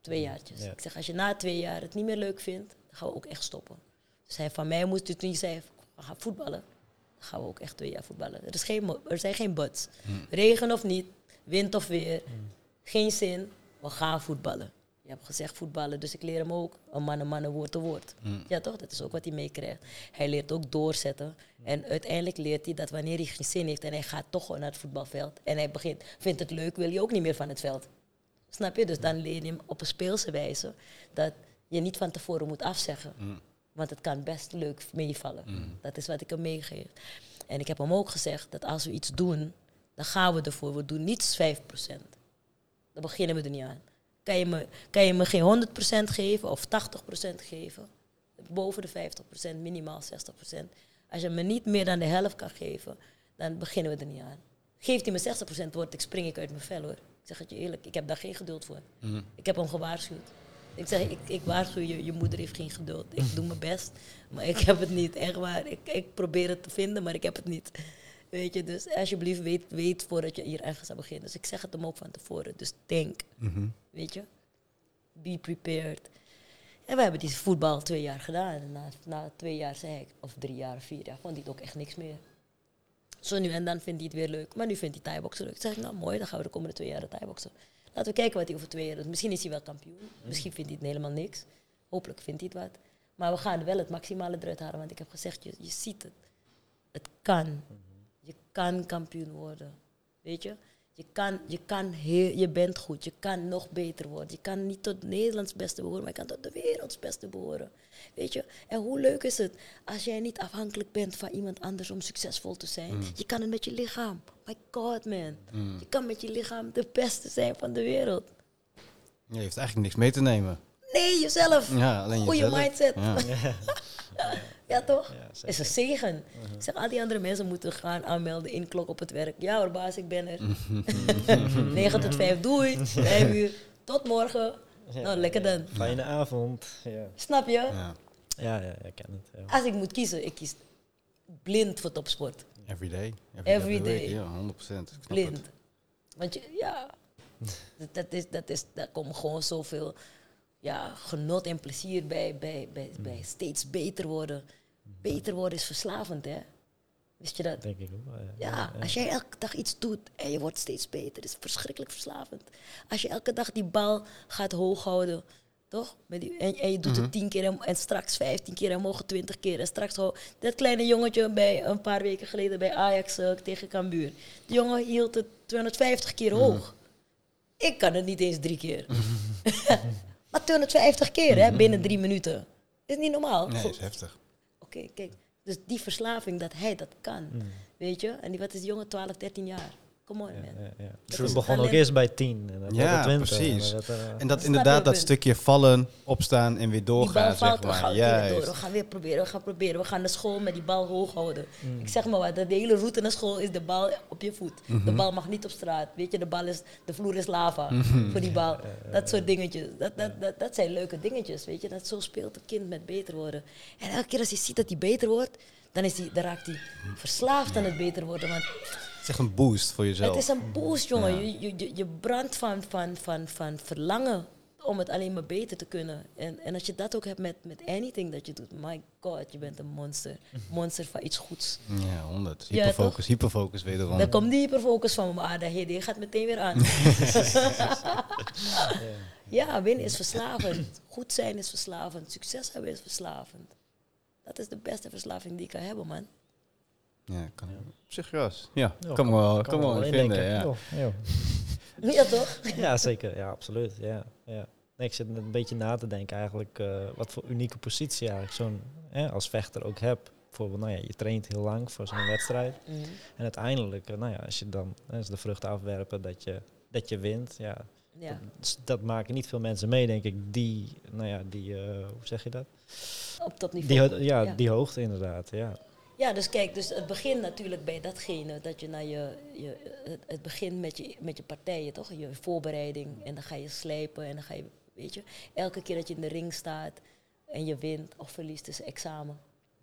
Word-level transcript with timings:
Twee 0.00 0.20
jaartjes. 0.20 0.62
Ja. 0.62 0.72
Ik 0.72 0.80
zeg, 0.80 0.96
als 0.96 1.06
je 1.06 1.14
na 1.14 1.34
twee 1.34 1.58
jaar 1.58 1.80
het 1.80 1.94
niet 1.94 2.04
meer 2.04 2.16
leuk 2.16 2.40
vindt, 2.40 2.74
gaan 2.98 3.08
we 3.08 3.14
ook 3.14 3.26
echt 3.26 3.42
stoppen. 3.42 3.76
Dus 4.26 4.36
hij 4.36 4.50
van 4.50 4.68
mij 4.68 4.84
moest 4.84 5.08
het 5.08 5.20
niet 5.20 5.38
zeggen, 5.38 5.62
we 5.94 6.02
gaan 6.02 6.16
voetballen. 6.18 6.62
Dan 7.18 7.28
gaan 7.28 7.40
we 7.40 7.46
ook 7.46 7.60
echt 7.60 7.76
twee 7.76 7.90
jaar 7.90 8.04
voetballen. 8.04 8.46
Er, 8.46 8.54
is 8.54 8.62
geen, 8.62 8.96
er 9.08 9.18
zijn 9.18 9.34
geen 9.34 9.54
buts. 9.54 9.88
Regen 10.30 10.72
of 10.72 10.84
niet, 10.84 11.06
wind 11.44 11.74
of 11.74 11.86
weer, 11.86 12.22
geen 12.82 13.10
zin, 13.10 13.50
we 13.80 13.90
gaan 13.90 14.20
voetballen. 14.20 14.72
Je 15.02 15.14
hebt 15.14 15.26
gezegd 15.26 15.56
voetballen, 15.56 16.00
dus 16.00 16.14
ik 16.14 16.22
leer 16.22 16.38
hem 16.38 16.52
ook 16.52 16.78
een 16.92 17.02
man 17.02 17.20
een 17.20 17.28
man 17.28 17.46
woord 17.46 17.72
te 17.72 17.78
woord. 17.78 18.14
Ja 18.48 18.60
toch, 18.60 18.76
dat 18.76 18.92
is 18.92 19.02
ook 19.02 19.12
wat 19.12 19.24
hij 19.24 19.34
meekrijgt. 19.34 19.84
Hij 20.12 20.28
leert 20.28 20.52
ook 20.52 20.72
doorzetten. 20.72 21.36
En 21.64 21.84
uiteindelijk 21.84 22.36
leert 22.36 22.64
hij 22.64 22.74
dat 22.74 22.90
wanneer 22.90 23.16
hij 23.16 23.24
geen 23.24 23.44
zin 23.44 23.66
heeft 23.66 23.84
en 23.84 23.92
hij 23.92 24.02
gaat 24.02 24.24
toch 24.30 24.46
gewoon 24.46 24.60
naar 24.60 24.70
het 24.70 24.80
voetbalveld 24.80 25.40
en 25.44 25.56
hij 25.56 25.70
begint, 25.70 26.02
vindt 26.18 26.40
het 26.40 26.50
leuk, 26.50 26.76
wil 26.76 26.90
je 26.90 27.02
ook 27.02 27.12
niet 27.12 27.22
meer 27.22 27.34
van 27.34 27.48
het 27.48 27.60
veld. 27.60 27.88
Snap 28.50 28.76
je? 28.76 28.86
Dus 28.86 29.00
dan 29.00 29.16
leer 29.16 29.34
je 29.34 29.48
hem 29.48 29.60
op 29.66 29.80
een 29.80 29.86
speelse 29.86 30.30
wijze 30.30 30.74
dat 31.12 31.32
je 31.68 31.80
niet 31.80 31.96
van 31.96 32.10
tevoren 32.10 32.46
moet 32.48 32.62
afzeggen. 32.62 33.12
Want 33.72 33.90
het 33.90 34.00
kan 34.00 34.22
best 34.22 34.52
leuk 34.52 34.86
meevallen. 34.92 35.44
Dat 35.80 35.96
is 35.96 36.06
wat 36.06 36.20
ik 36.20 36.30
hem 36.30 36.40
meegeef. 36.40 36.86
En 37.46 37.60
ik 37.60 37.66
heb 37.66 37.78
hem 37.78 37.92
ook 37.92 38.08
gezegd 38.08 38.46
dat 38.50 38.64
als 38.64 38.84
we 38.84 38.90
iets 38.90 39.10
doen, 39.14 39.52
dan 39.94 40.04
gaan 40.04 40.34
we 40.34 40.40
ervoor. 40.42 40.74
We 40.74 40.84
doen 40.84 41.04
niets 41.04 41.38
5%. 41.42 41.42
Dan 42.92 43.02
beginnen 43.02 43.36
we 43.36 43.42
er 43.42 43.50
niet 43.50 43.62
aan. 43.62 43.80
Kan 44.22 44.38
je 44.38 44.46
me, 44.46 44.66
kan 44.90 45.04
je 45.04 45.14
me 45.14 45.24
geen 45.24 45.66
100% 46.06 46.10
geven 46.10 46.50
of 46.50 46.64
80% 46.66 46.68
geven? 47.36 47.88
Boven 48.48 48.82
de 48.82 49.10
50%, 49.52 49.56
minimaal 49.56 50.00
60%. 50.02 50.56
Als 51.10 51.22
je 51.22 51.28
me 51.28 51.42
niet 51.42 51.64
meer 51.64 51.84
dan 51.84 51.98
de 51.98 52.04
helft 52.04 52.36
kan 52.36 52.50
geven, 52.50 52.96
dan 53.36 53.58
beginnen 53.58 53.92
we 53.92 54.04
er 54.04 54.10
niet 54.10 54.22
aan. 54.22 54.38
Geeft 54.78 55.06
hij 55.06 55.12
me 55.12 55.66
60% 55.68 55.70
wordt, 55.72 55.94
ik 55.94 56.00
spring 56.00 56.26
ik 56.26 56.38
uit 56.38 56.50
mijn 56.50 56.62
vel 56.62 56.82
hoor. 56.82 56.90
Ik 56.90 56.98
zeg 57.22 57.38
het 57.38 57.50
je 57.50 57.56
eerlijk, 57.56 57.86
ik 57.86 57.94
heb 57.94 58.06
daar 58.06 58.16
geen 58.16 58.34
geduld 58.34 58.64
voor. 58.64 58.80
Ik 59.34 59.46
heb 59.46 59.56
hem 59.56 59.68
gewaarschuwd. 59.68 60.28
Ik 60.78 60.86
zeg, 60.86 61.00
ik, 61.08 61.18
ik 61.26 61.40
waarschuw 61.44 61.82
je, 61.82 62.04
je 62.04 62.12
moeder 62.12 62.38
heeft 62.38 62.56
geen 62.56 62.70
geduld. 62.70 63.06
Ik 63.14 63.34
doe 63.34 63.46
mijn 63.46 63.58
best, 63.58 63.90
maar 64.28 64.46
ik 64.46 64.58
heb 64.58 64.80
het 64.80 64.90
niet. 64.90 65.16
Echt 65.16 65.34
waar. 65.34 65.66
Ik, 65.66 65.78
ik 65.84 66.14
probeer 66.14 66.48
het 66.48 66.62
te 66.62 66.70
vinden, 66.70 67.02
maar 67.02 67.14
ik 67.14 67.22
heb 67.22 67.36
het 67.36 67.44
niet. 67.44 67.70
Weet 68.28 68.54
je, 68.54 68.64
dus 68.64 68.94
alsjeblieft 68.94 69.42
weet, 69.42 69.64
weet 69.68 70.04
voordat 70.08 70.36
je 70.36 70.42
hier 70.42 70.60
ergens 70.60 70.90
aan 70.90 70.96
begint. 70.96 71.22
Dus 71.22 71.34
ik 71.34 71.46
zeg 71.46 71.62
het 71.62 71.72
hem 71.72 71.86
ook 71.86 71.96
van 71.96 72.10
tevoren. 72.10 72.52
Dus 72.56 72.72
denk, 72.86 73.20
weet 73.90 74.14
je. 74.14 74.22
Be 75.12 75.38
prepared. 75.38 76.10
En 76.84 76.96
we 76.96 77.02
hebben 77.02 77.20
die 77.20 77.36
voetbal 77.36 77.82
twee 77.82 78.02
jaar 78.02 78.20
gedaan. 78.20 78.54
En 78.54 78.72
na, 78.72 78.88
na 79.04 79.30
twee 79.36 79.56
jaar 79.56 79.74
zei 79.74 80.00
ik, 80.00 80.08
of 80.20 80.34
drie 80.38 80.56
jaar, 80.56 80.80
vier 80.80 81.06
jaar, 81.06 81.18
vond 81.20 81.32
hij 81.36 81.42
het 81.42 81.48
ook 81.48 81.60
echt 81.60 81.74
niks 81.74 81.94
meer. 81.94 82.16
Zo 83.20 83.38
nu 83.38 83.48
en 83.48 83.64
dan 83.64 83.80
vindt 83.80 84.00
hij 84.00 84.10
het 84.12 84.18
weer 84.18 84.28
leuk. 84.28 84.54
Maar 84.54 84.66
nu 84.66 84.76
vindt 84.76 84.94
hij 84.94 85.04
thaiboxen 85.04 85.44
leuk. 85.44 85.52
Dan 85.52 85.62
zeg 85.62 85.76
ik, 85.76 85.82
nou 85.82 85.94
mooi, 85.94 86.18
dan 86.18 86.26
gaan 86.26 86.38
we 86.38 86.44
de 86.44 86.50
komende 86.50 86.74
twee 86.74 86.88
jaar 86.88 87.08
thaiboxen. 87.08 87.50
Laten 87.94 88.12
we 88.12 88.18
kijken 88.18 88.38
wat 88.38 88.48
hij 88.48 88.56
over 88.56 88.68
twee 88.68 88.86
jaar 88.86 88.96
doet. 88.96 89.06
Misschien 89.06 89.32
is 89.32 89.42
hij 89.42 89.50
wel 89.50 89.60
kampioen. 89.60 90.10
Misschien 90.24 90.52
vindt 90.52 90.70
hij 90.70 90.78
het 90.80 90.88
helemaal 90.88 91.10
niks. 91.10 91.44
Hopelijk 91.88 92.20
vindt 92.20 92.40
hij 92.40 92.50
het 92.52 92.62
wat. 92.62 92.78
Maar 93.14 93.32
we 93.32 93.38
gaan 93.38 93.64
wel 93.64 93.78
het 93.78 93.90
maximale 93.90 94.36
eruit 94.40 94.60
halen. 94.60 94.78
Want 94.78 94.90
ik 94.90 94.98
heb 94.98 95.10
gezegd, 95.10 95.44
je, 95.44 95.52
je 95.58 95.70
ziet 95.70 96.02
het. 96.02 96.12
Het 96.90 97.08
kan. 97.22 97.62
Je 98.20 98.34
kan 98.52 98.86
kampioen 98.86 99.32
worden. 99.32 99.74
Weet 100.20 100.42
je? 100.42 100.56
Je, 100.98 101.04
kan, 101.12 101.40
je, 101.46 101.58
kan 101.66 101.90
heel, 101.90 102.36
je 102.36 102.48
bent 102.48 102.78
goed. 102.78 103.04
Je 103.04 103.12
kan 103.18 103.48
nog 103.48 103.70
beter 103.70 104.08
worden. 104.08 104.30
Je 104.30 104.38
kan 104.42 104.66
niet 104.66 104.82
tot 104.82 105.02
Nederlands 105.02 105.54
beste 105.54 105.80
behoren, 105.80 106.02
maar 106.02 106.12
je 106.12 106.18
kan 106.18 106.26
tot 106.26 106.42
de 106.42 106.50
werelds 106.62 106.98
beste 106.98 107.26
behoren. 107.26 107.70
Weet 108.14 108.32
je? 108.32 108.44
En 108.68 108.78
hoe 108.80 109.00
leuk 109.00 109.22
is 109.22 109.38
het 109.38 109.54
als 109.84 110.04
jij 110.04 110.20
niet 110.20 110.38
afhankelijk 110.38 110.92
bent 110.92 111.16
van 111.16 111.28
iemand 111.28 111.60
anders 111.60 111.90
om 111.90 112.00
succesvol 112.00 112.56
te 112.56 112.66
zijn? 112.66 113.02
Je 113.14 113.24
kan 113.24 113.40
het 113.40 113.50
met 113.50 113.64
je 113.64 113.72
lichaam. 113.72 114.22
My 114.46 114.54
god, 114.70 115.04
man. 115.04 115.36
Je 115.78 115.86
kan 115.88 116.06
met 116.06 116.20
je 116.20 116.30
lichaam 116.30 116.70
de 116.72 116.86
beste 116.92 117.28
zijn 117.28 117.54
van 117.58 117.72
de 117.72 117.82
wereld. 117.82 118.30
Je 119.30 119.38
heeft 119.38 119.56
eigenlijk 119.56 119.86
niks 119.86 119.94
mee 120.00 120.10
te 120.12 120.20
nemen. 120.22 120.60
Nee, 120.92 121.20
jezelf. 121.20 121.76
Ja, 121.76 122.02
alleen 122.02 122.24
Goeie 122.24 122.40
jezelf. 122.40 122.60
mindset. 122.62 122.94
Ja. 122.94 123.54
Ja, 124.68 124.82
toch? 124.82 125.12
Ja, 125.12 125.48
is 125.48 125.58
een 125.58 125.64
zegen. 125.64 126.16
Ik 126.56 126.62
zeg, 126.62 126.74
al 126.74 126.88
die 126.88 127.00
andere 127.00 127.20
mensen 127.20 127.46
moeten 127.46 127.72
gaan 127.72 128.04
aanmelden, 128.04 128.50
inklok 128.50 128.88
op 128.88 128.98
het 128.98 129.10
werk. 129.10 129.34
Ja 129.38 129.58
hoor, 129.58 129.70
baas, 129.70 129.96
ik 129.96 130.08
ben 130.08 130.26
er. 130.26 130.40
9 131.72 132.00
tot 132.00 132.14
5, 132.14 132.40
doei. 132.40 132.86
5 132.86 133.34
uur. 133.34 133.50
Tot 133.84 134.04
morgen. 134.04 134.54
Nou, 134.94 135.16
lekker 135.16 135.42
dan. 135.42 135.66
Fijne 135.72 136.02
avond. 136.02 136.66
Ja, 136.84 137.06
Snap 137.14 137.46
je? 137.46 137.52
Ja. 137.52 137.94
ja, 138.36 138.60
ja 138.60 138.74
ik 138.84 138.94
ken 138.94 139.12
het. 139.12 139.30
Ja. 139.46 139.56
Als 139.56 139.64
ik 139.64 139.74
moet 139.74 139.92
kiezen, 139.92 140.24
ik 140.24 140.34
kies 140.34 140.54
blind 141.42 141.80
voor 141.80 141.92
topsport. 141.92 142.44
Every 142.66 142.88
day. 142.88 143.14
Every 143.42 143.82
week. 143.82 143.84
day. 143.84 144.08
Ja, 144.08 144.24
100%. 144.24 144.48
Ik 144.48 144.56
snap 144.58 144.86
Blind. 145.08 145.36
het. 145.36 145.50
Want 146.16 146.34
je, 146.34 146.56
ja, 146.60 146.90
dat, 147.76 147.94
dat 147.98 148.12
is, 148.12 148.30
dat 148.30 148.50
is, 148.50 148.64
daar 148.74 148.88
komt 148.88 149.16
gewoon 149.16 149.42
zoveel 149.42 149.94
ja, 150.60 150.94
genot 150.94 151.46
en 151.46 151.60
plezier 151.60 152.06
bij, 152.06 152.36
bij, 152.38 152.68
bij, 152.72 152.90
bij 153.00 153.22
steeds 153.22 153.70
beter 153.70 154.06
worden. 154.06 154.44
Beter 155.14 155.34
worden 155.34 155.58
is 155.58 155.64
verslavend, 155.64 156.24
hè? 156.24 156.38
Wist 157.16 157.36
je 157.36 157.42
dat? 157.42 157.62
Denk 157.62 157.78
ik 157.78 157.88
ook. 157.92 158.04
wel, 158.14 158.14
Ja, 158.38 158.48
Ja, 158.48 158.72
als 158.80 158.94
jij 158.94 159.08
elke 159.08 159.36
dag 159.38 159.54
iets 159.54 159.78
doet 159.78 159.98
en 160.16 160.30
je 160.30 160.38
wordt 160.38 160.58
steeds 160.58 160.88
beter, 160.88 161.24
is 161.24 161.30
het 161.32 161.40
verschrikkelijk 161.40 161.90
verslavend. 161.92 162.42
Als 162.88 163.02
je 163.02 163.08
elke 163.08 163.32
dag 163.32 163.52
die 163.52 163.64
bal 163.64 164.02
gaat 164.26 164.52
hoog 164.52 164.84
houden, 164.84 165.22
toch? 165.68 165.96
Met 166.06 166.20
die, 166.20 166.36
en, 166.38 166.54
en 166.54 166.72
je 166.72 166.80
doet 166.80 166.96
het 166.96 167.12
tien 167.12 167.28
keer 167.28 167.44
en, 167.44 167.58
en 167.60 167.76
straks 167.76 168.16
vijftien 168.16 168.54
keer 168.54 168.70
en 168.70 168.80
morgen 168.80 169.06
twintig 169.06 169.40
keer 169.40 169.60
en 169.60 169.66
straks 169.66 169.96
ho- 169.96 170.14
Dat 170.38 170.54
kleine 170.54 170.86
jongetje 170.86 171.30
bij 171.30 171.64
een 171.64 171.80
paar 171.80 172.02
weken 172.02 172.26
geleden 172.26 172.58
bij 172.58 172.74
Ajax 172.74 173.18
eh, 173.18 173.30
tegen 173.30 173.68
Cambuur. 173.68 174.12
Die 174.46 174.56
jongen 174.56 174.84
hield 174.84 175.14
het 175.14 175.26
250 175.46 176.14
keer 176.14 176.32
hoog. 176.32 176.74
Ik 177.56 177.78
kan 177.78 177.94
het 177.94 178.04
niet 178.04 178.20
eens 178.20 178.38
drie 178.40 178.56
keer. 178.58 178.86
maar 180.30 180.44
250 180.44 181.10
keer 181.10 181.36
hè, 181.44 181.52
binnen 181.52 181.80
drie 181.80 181.98
minuten. 181.98 182.46
Is 182.86 182.96
niet 182.96 183.10
normaal. 183.12 183.48
Nee, 183.48 183.62
Goed. 183.62 183.70
is 183.70 183.78
heftig. 183.78 184.18
Oké, 184.68 184.88
kijk. 184.94 185.12
Dus 185.42 185.56
die 185.66 185.80
verslaving, 185.80 186.40
dat 186.40 186.52
hij 186.52 186.74
dat 186.74 186.94
kan. 187.00 187.28
Mm. 187.32 187.42
Weet 187.76 188.00
je? 188.00 188.08
En 188.08 188.30
die, 188.30 188.40
wat 188.40 188.54
is 188.54 188.60
die 188.60 188.68
jongen? 188.68 188.88
12, 188.88 189.16
13 189.16 189.46
jaar. 189.46 189.74
Come 190.08 190.22
on, 190.22 190.26
man. 190.32 190.42
ja, 190.44 190.70
ja. 190.78 190.90
Dat 191.06 191.16
Het 191.18 191.26
is 191.26 191.32
begon 191.32 191.58
ook 191.60 191.70
eerst 191.70 191.92
bij 191.92 192.08
10. 192.08 192.50
En 192.52 192.60
dan 192.60 192.74
Ja, 192.74 192.84
werd 192.84 192.94
het 192.94 193.02
20. 193.04 193.28
precies. 193.28 193.72
En 193.72 193.80
eh, 193.94 193.94
En 194.18 194.26
dat 194.26 194.44
inderdaad, 194.44 194.78
je, 194.78 194.84
dat 194.84 194.96
stukje 194.96 195.34
vallen, 195.34 195.88
opstaan 196.04 196.52
en 196.58 196.70
weer 196.70 196.70
Die 196.70 196.82
bal 196.82 196.96
doorgaan, 196.96 197.36
valt, 197.36 197.50
zeg 197.52 197.60
we 197.60 197.66
maar. 197.66 197.74
gaan 197.74 197.92
weer 197.92 198.02
door. 198.28 198.30
Juist. 198.30 198.46
We 198.48 198.54
gaan 198.54 198.72
weer 198.72 198.84
proberen, 198.84 199.22
we 199.24 199.28
gaan 199.30 199.42
proberen. 199.42 199.80
We 199.80 199.86
gaan 199.86 200.00
naar 200.00 200.08
school 200.08 200.40
met 200.40 200.54
die 200.54 200.62
bal 200.62 200.86
hoog 200.86 201.12
houden. 201.14 201.46
Mm. 201.60 201.80
Ik 201.80 201.88
zeg 201.88 202.04
maar 202.04 202.18
wat, 202.20 202.34
de 202.34 202.44
hele 202.48 202.76
route 202.76 203.00
naar 203.00 203.10
school 203.10 203.38
is 203.38 203.50
de 203.50 203.60
bal 203.60 203.90
op 204.08 204.22
je 204.22 204.32
voet. 204.32 204.52
Mhm. 204.66 204.84
De 204.84 204.92
bal 204.92 205.12
mag 205.12 205.28
niet 205.28 205.44
op 205.44 205.50
straat. 205.50 205.88
Weet 205.96 206.12
je, 206.12 206.18
de, 206.18 206.26
bal 206.26 206.46
is, 206.46 206.62
de 206.84 206.94
vloer 206.94 207.16
is 207.16 207.26
lava 207.26 207.70
Mhm. 207.70 208.10
voor 208.10 208.20
die 208.20 208.30
bal. 208.32 208.56
Dat 208.92 209.08
soort 209.08 209.26
dingetjes. 209.26 209.66
Dat, 209.78 209.92
dat, 209.96 210.20
dat, 210.20 210.38
dat 210.38 210.54
zijn 210.54 210.72
leuke 210.72 211.00
dingetjes, 211.00 211.44
weet 211.44 211.62
je. 211.62 211.68
Dat 211.68 211.86
zo 211.86 212.00
speelt 212.00 212.34
het 212.34 212.44
kind 212.46 212.68
met 212.68 212.86
beter 212.86 213.14
worden. 213.14 213.42
En 213.78 213.90
elke 213.90 214.06
keer 214.08 214.18
als 214.18 214.28
hij 214.30 214.38
ziet 214.38 214.56
dat 214.56 214.68
hij 214.68 214.78
beter 214.78 215.08
wordt, 215.08 215.36
dan, 215.72 215.84
is 215.84 215.98
hij, 215.98 216.10
dan 216.12 216.22
raakt 216.24 216.46
hij 216.46 216.58
verslaafd 216.96 217.56
aan 217.56 217.64
het 217.64 217.76
beter 217.76 218.04
worden. 218.04 218.28
Want 218.28 218.44
is 219.08 219.14
echt 219.14 219.18
een 219.18 219.34
boost 219.34 219.72
voor 219.72 219.86
jezelf. 219.86 220.14
Het 220.14 220.22
is 220.22 220.28
een 220.28 220.52
boost, 220.52 220.88
jongen. 220.88 221.26
Je, 221.26 221.40
je, 221.40 221.52
je, 221.56 221.70
je 221.74 221.86
brandt 221.86 222.36
van, 222.36 222.62
van, 222.68 222.96
van, 222.96 223.28
van 223.28 223.58
verlangen 223.62 224.26
om 224.62 224.78
het 224.78 224.88
alleen 224.88 225.12
maar 225.12 225.24
beter 225.24 225.56
te 225.56 225.64
kunnen. 225.64 226.06
En, 226.16 226.38
en 226.38 226.54
als 226.54 226.66
je 226.66 226.74
dat 226.74 226.96
ook 226.96 227.04
hebt 227.04 227.18
met, 227.18 227.36
met 227.42 227.62
anything 227.66 228.12
dat 228.12 228.26
je 228.26 228.32
doet, 228.32 228.52
my 228.52 228.82
god, 229.00 229.32
je 229.32 229.38
bent 229.38 229.58
een 229.58 229.66
monster. 229.66 230.16
Monster 230.50 230.84
van 230.84 231.04
iets 231.04 231.16
goeds. 231.16 231.58
Ja, 231.66 232.02
100. 232.02 232.46
Ja, 232.48 232.64
Hyperfocus, 232.64 233.06
hyperfocus 233.06 233.62
wederom. 233.62 233.98
Dan 233.98 234.08
komt 234.08 234.30
die 234.30 234.40
hyperfocus 234.40 234.94
van 234.94 235.14
maar 235.14 235.38
die 235.38 235.82
gaat 235.82 235.98
meteen 235.98 236.26
weer 236.26 236.38
aan. 236.38 236.58
ja, 239.38 239.62
winnen 239.62 239.84
is 239.84 239.96
verslavend. 239.96 240.80
Goed 240.86 241.12
zijn 241.12 241.38
is 241.38 241.48
verslavend. 241.48 242.12
Succes 242.12 242.52
hebben 242.52 242.70
is 242.70 242.80
verslavend. 242.80 243.54
Dat 244.24 244.38
is 244.38 244.48
de 244.48 244.56
beste 244.56 244.90
verslaving 244.90 245.34
die 245.34 245.44
ik 245.44 245.50
kan 245.50 245.60
hebben, 245.60 245.86
man. 245.86 246.06
Ja, 247.12 247.30
kan 247.34 247.48
op 247.48 247.74
zich 247.86 248.08
gas. 248.08 248.50
Ja, 248.54 248.76
ja, 248.80 248.92
kan 248.94 249.06
me 249.06 249.12
wel, 249.12 249.34
kan 249.34 249.42
kan 249.44 249.58
wel 249.60 249.82
in, 249.82 249.92
vinden. 249.92 250.22
Ja. 250.24 250.42
Ja, 250.42 250.54
ja. 250.76 250.92
Ja, 251.92 252.04
toch? 252.04 252.40
Ja, 252.56 252.76
zeker. 252.76 253.16
Ja, 253.16 253.30
absoluut. 253.30 253.72
Ja, 253.80 254.04
ja. 254.24 254.46
Nee, 254.76 254.88
ik 254.88 254.94
zit 254.94 255.08
een 255.08 255.30
beetje 255.30 255.56
na 255.56 255.76
te 255.76 255.86
denken 255.86 256.16
eigenlijk 256.16 256.58
eh, 256.58 256.76
wat 256.96 257.10
voor 257.12 257.22
unieke 257.28 257.58
positie 257.58 258.08
eigenlijk 258.08 258.36
zo'n 258.36 258.60
hè, 258.88 259.10
als 259.10 259.28
vechter 259.28 259.64
ook 259.64 259.78
hebt. 259.78 260.10
Bijvoorbeeld, 260.28 260.60
nou 260.60 260.72
ja, 260.72 260.78
je 260.86 260.94
traint 260.94 261.26
heel 261.28 261.42
lang 261.42 261.72
voor 261.72 261.86
zo'n 261.86 262.06
wedstrijd. 262.06 262.54
Mhm. 262.66 262.76
En 263.16 263.22
uiteindelijk, 263.22 263.88
eh, 263.90 263.96
nou 263.96 264.12
ja, 264.12 264.18
als 264.18 264.38
je 264.38 264.48
dan 264.48 264.74
hè, 264.86 264.96
als 264.96 265.08
de 265.08 265.16
vruchten 265.16 265.48
afwerpen 265.48 266.02
dat 266.02 266.24
je, 266.24 266.40
dat 266.70 266.88
je 266.88 266.98
wint, 266.98 267.34
ja, 267.38 267.56
Ja. 267.92 268.18
Dat, 268.38 268.58
dat 268.64 268.80
maken 268.82 269.14
niet 269.14 269.26
veel 269.26 269.40
mensen 269.40 269.68
mee, 269.68 269.86
denk 269.86 270.04
ik. 270.04 270.32
Die, 270.32 270.80
nou 270.90 271.08
ja, 271.08 271.22
die, 271.26 271.54
eh, 271.54 271.60
hoe 271.86 272.06
zeg 272.06 272.22
je 272.24 272.30
dat? 272.30 272.46
Op 273.24 273.40
dat 273.40 273.52
Die, 273.52 273.64
niveau. 273.64 273.88
ho- 273.90 273.96
ja, 273.96 274.22
Ja. 274.22 274.34
die 274.34 274.50
hoogte 274.50 274.80
inderdaad, 274.80 275.30
ja. 275.30 275.58
Ja, 275.98 276.12
dus 276.12 276.28
kijk, 276.28 276.54
dus 276.54 276.68
het 276.68 276.86
begint 276.86 277.20
natuurlijk 277.20 277.64
bij 277.64 277.80
datgene 277.80 278.40
dat 278.40 278.60
je 278.60 278.68
naar 278.68 278.84
je, 278.84 279.16
je 279.32 279.56
het, 280.06 280.22
begint 280.22 280.60
met 280.60 280.76
je, 280.76 280.96
met 280.98 281.16
je 281.16 281.22
partijen, 281.22 281.72
toch? 281.72 281.92
Je 281.92 282.08
voorbereiding 282.14 283.04
en 283.04 283.14
dan 283.14 283.22
ga 283.22 283.34
je 283.34 283.48
slijpen 283.48 284.04
en 284.04 284.14
dan 284.14 284.22
ga 284.22 284.34
je, 284.34 284.44
weet 284.72 284.94
je, 284.94 285.02
elke 285.34 285.62
keer 285.62 285.76
dat 285.76 285.88
je 285.88 285.94
in 285.94 286.00
de 286.00 286.08
ring 286.08 286.32
staat 286.34 286.80
en 287.26 287.46
je 287.46 287.56
wint 287.56 287.94
of 287.96 288.10
verliest 288.10 288.48
is 288.48 288.60
een 288.60 288.66
examen, 288.66 289.20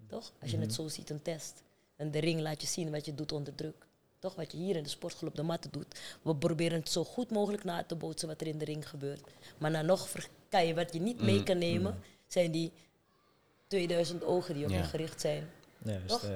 toch? 0.07 0.32
Als 0.41 0.52
je 0.52 0.57
het 0.57 0.74
zo 0.74 0.88
ziet, 0.88 1.10
een 1.10 1.22
test. 1.22 1.64
En 1.95 2.12
de 2.12 2.20
ring 2.20 2.41
laat 2.41 2.62
je 2.62 2.68
zien 2.68 2.91
wat 2.91 3.06
je 3.06 3.16
doet 3.16 3.32
onder 3.32 3.56
druk. 3.56 3.86
Toch 4.20 4.36
wat 4.36 4.52
je 4.52 4.57
hier 4.57 4.76
in 4.76 4.84
de 4.84 4.90
sportschool 4.90 5.30
op 5.30 5.36
de 5.36 5.44
matten 5.44 5.72
doet. 5.72 5.99
We 6.22 6.36
proberen 6.36 6.80
het 6.80 6.90
zo 6.90 7.03
goed 7.03 7.32
mogelijk 7.32 7.64
na 7.64 7.84
te 7.84 7.95
bootsen 7.95 8.28
wat 8.28 8.41
er 8.41 8.48
in 8.48 8.57
de 8.57 8.66
ring 8.66 8.90
gebeurt. 8.90 9.22
Maar 9.57 9.72
dan 9.72 9.86
nog 9.86 10.10
kan 10.49 10.68
je, 10.68 10.74
wat 10.74 10.94
je 10.94 10.99
niet 10.99 11.22
mee 11.22 11.44
kan 11.44 11.57
nemen, 11.57 11.99
zijn 12.28 12.52
die 12.52 12.72
2000 13.68 14.24
ogen 14.24 14.53
die 14.53 14.64
op 14.64 14.70
je 14.70 14.76
Ja. 14.76 14.84
gericht 14.84 15.22
zijn. 15.22 15.49
Eh, 15.85 15.95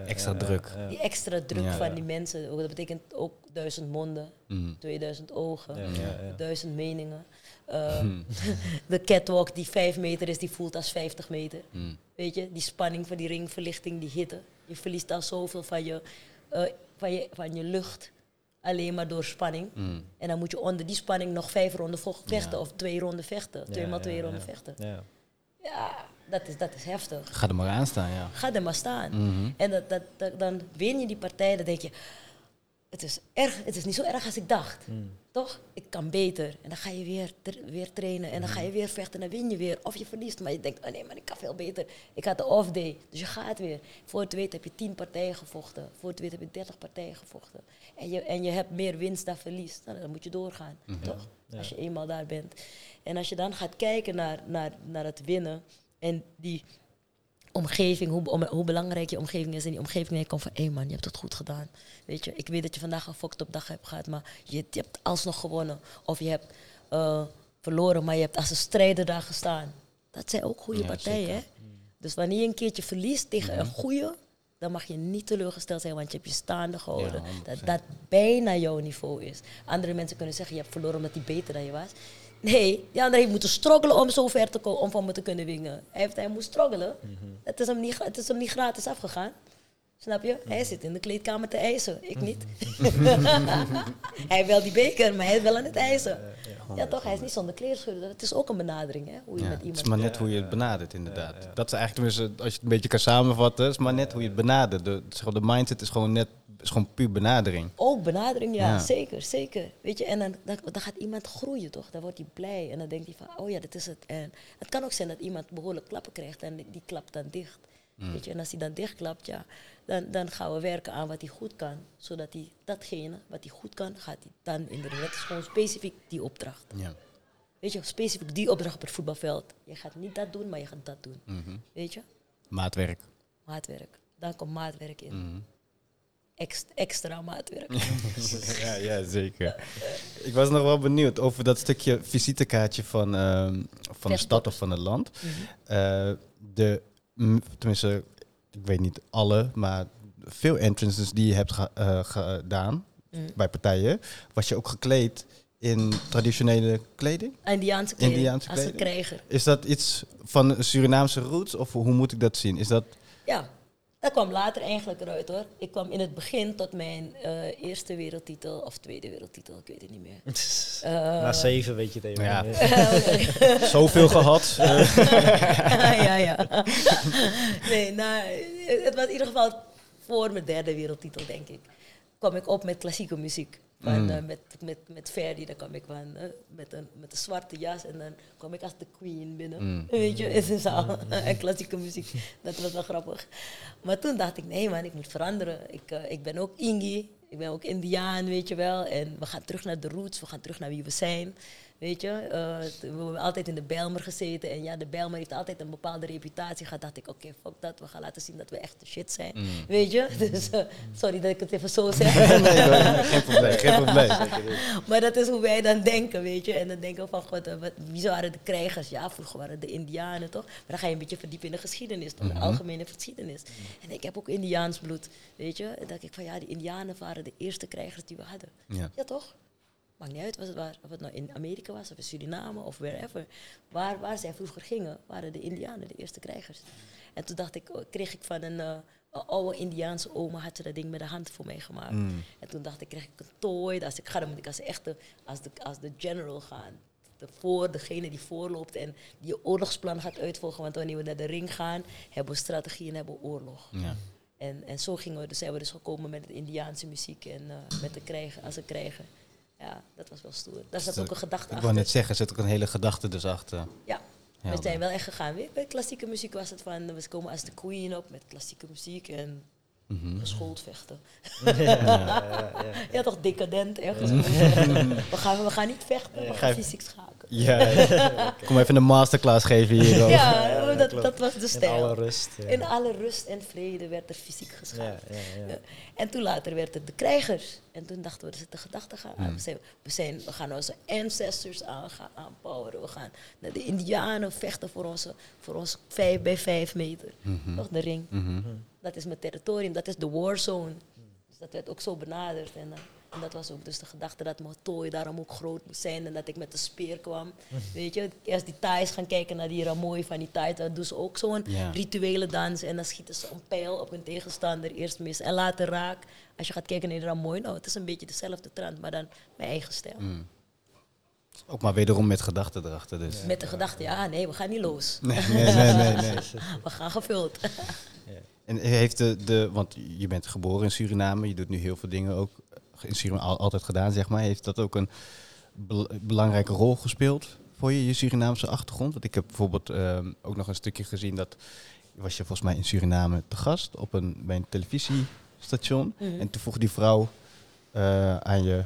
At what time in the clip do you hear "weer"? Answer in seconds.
37.04-37.32, 37.66-37.94, 38.72-38.88, 39.58-39.80, 43.60-43.80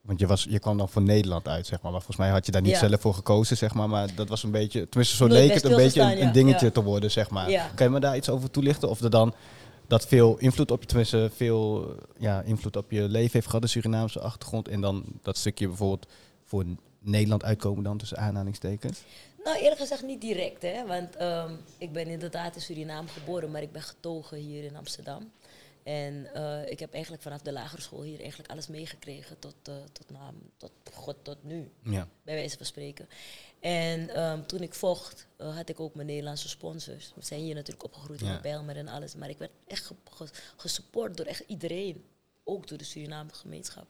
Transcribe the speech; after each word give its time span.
want 0.00 0.20
je, 0.20 0.26
was, 0.26 0.46
je 0.48 0.58
kwam 0.58 0.78
dan 0.78 0.88
voor 0.88 1.02
Nederland 1.02 1.48
uit, 1.48 1.66
zeg 1.66 1.80
maar. 1.82 1.92
Maar 1.92 2.00
volgens 2.02 2.18
mij 2.26 2.30
had 2.30 2.46
je 2.46 2.52
daar 2.52 2.62
niet 2.62 2.70
Ja. 2.80 2.88
zelf 2.88 3.00
voor 3.00 3.14
gekozen, 3.14 3.56
zeg 3.56 3.74
maar. 3.74 3.88
Maar 3.88 4.14
dat 4.14 4.28
was 4.28 4.42
een 4.42 4.50
beetje, 4.50 4.88
tenminste 4.88 5.16
zo 5.16 5.26
leek 5.26 5.52
het 5.54 5.64
een 5.64 5.76
beetje 5.76 6.00
een, 6.02 6.16
ja. 6.18 6.32
dingetje 6.32 6.66
Ja. 6.66 6.72
te 6.72 6.82
worden, 6.82 7.10
zeg 7.10 7.30
maar. 7.30 7.46
Kan 7.74 7.86
je 7.86 7.92
me 7.92 8.00
daar 8.00 8.16
iets 8.16 8.28
over 8.28 8.50
toelichten? 8.50 8.88
Of 8.88 9.00
er 9.00 9.10
dan 9.10 9.34
dat 9.88 10.06
veel 10.06 10.38
invloed 10.38 10.70
op 10.70 10.80
je, 10.80 10.86
tenminste 10.86 11.30
veel 11.34 11.94
ja, 12.18 12.42
invloed 12.42 12.76
op 12.76 12.90
je 12.90 13.02
leven 13.02 13.32
heeft 13.32 13.46
gehad, 13.46 13.62
de 13.62 13.68
Surinaamse 13.68 14.20
achtergrond. 14.20 14.68
En 14.68 14.80
dan 14.80 15.04
dat 15.22 15.36
stukje 15.36 15.66
bijvoorbeeld 15.66 16.06
voor 16.44 16.64
Nederland 17.00 17.44
uitkomen 17.44 17.84
dan, 17.84 17.98
tussen 17.98 18.18
aanhalingstekens. 18.18 19.02
Nou, 19.44 19.58
eerlijk 19.60 19.80
gezegd 19.80 20.02
niet 20.02 20.20
direct, 20.20 20.62
hè. 20.62 20.86
Want 20.86 21.16
ehm, 21.16 21.52
ik 21.78 21.92
ben 21.92 22.06
inderdaad 22.06 22.54
in 22.54 22.60
Suriname 22.60 23.08
geboren, 23.08 23.50
maar 23.50 23.62
ik 23.62 23.72
ben 23.72 23.82
getogen 23.82 24.36
hier 24.36 24.64
in 24.64 24.76
Amsterdam. 24.76 25.30
En 25.82 26.34
eh, 26.34 26.70
ik 26.70 26.78
heb 26.80 26.92
eigenlijk 26.92 27.22
vanaf 27.22 27.40
de 27.40 27.52
lagere 27.52 27.82
school 27.82 28.02
hier 28.02 28.20
eigenlijk 28.20 28.50
alles 28.50 28.68
meegekregen 28.68 29.38
tot, 29.38 29.54
eh, 29.62 29.74
tot, 29.92 30.10
na, 30.10 30.32
tot, 30.56 30.70
god, 30.92 31.16
tot 31.22 31.36
nu, 31.42 31.70
Ja. 31.82 32.08
bij 32.22 32.34
wijze 32.34 32.56
van 32.56 32.66
spreken. 32.66 33.08
En 33.60 34.08
ehm, 34.14 34.42
toen 34.46 34.60
ik 34.60 34.74
vocht, 34.74 35.26
eh, 35.36 35.56
had 35.56 35.68
ik 35.68 35.80
ook 35.80 35.94
mijn 35.94 36.06
Nederlandse 36.06 36.48
sponsors. 36.48 37.12
We 37.14 37.24
zijn 37.24 37.40
hier 37.40 37.54
natuurlijk 37.54 37.84
opgegroeid 37.84 38.20
Ja. 38.20 38.34
in 38.36 38.42
Bijlmer 38.42 38.76
en 38.76 38.88
alles. 38.88 39.14
Maar 39.14 39.28
ik 39.28 39.38
werd 39.38 39.50
echt 39.66 39.84
ge- 39.86 39.94
ge- 40.10 40.28
gesupport 40.56 41.16
door 41.16 41.26
echt 41.26 41.42
iedereen. 41.46 42.04
Ook 42.44 42.68
door 42.68 42.78
de 42.78 42.84
Surinaamse 42.84 43.34
gemeenschap. 43.34 43.86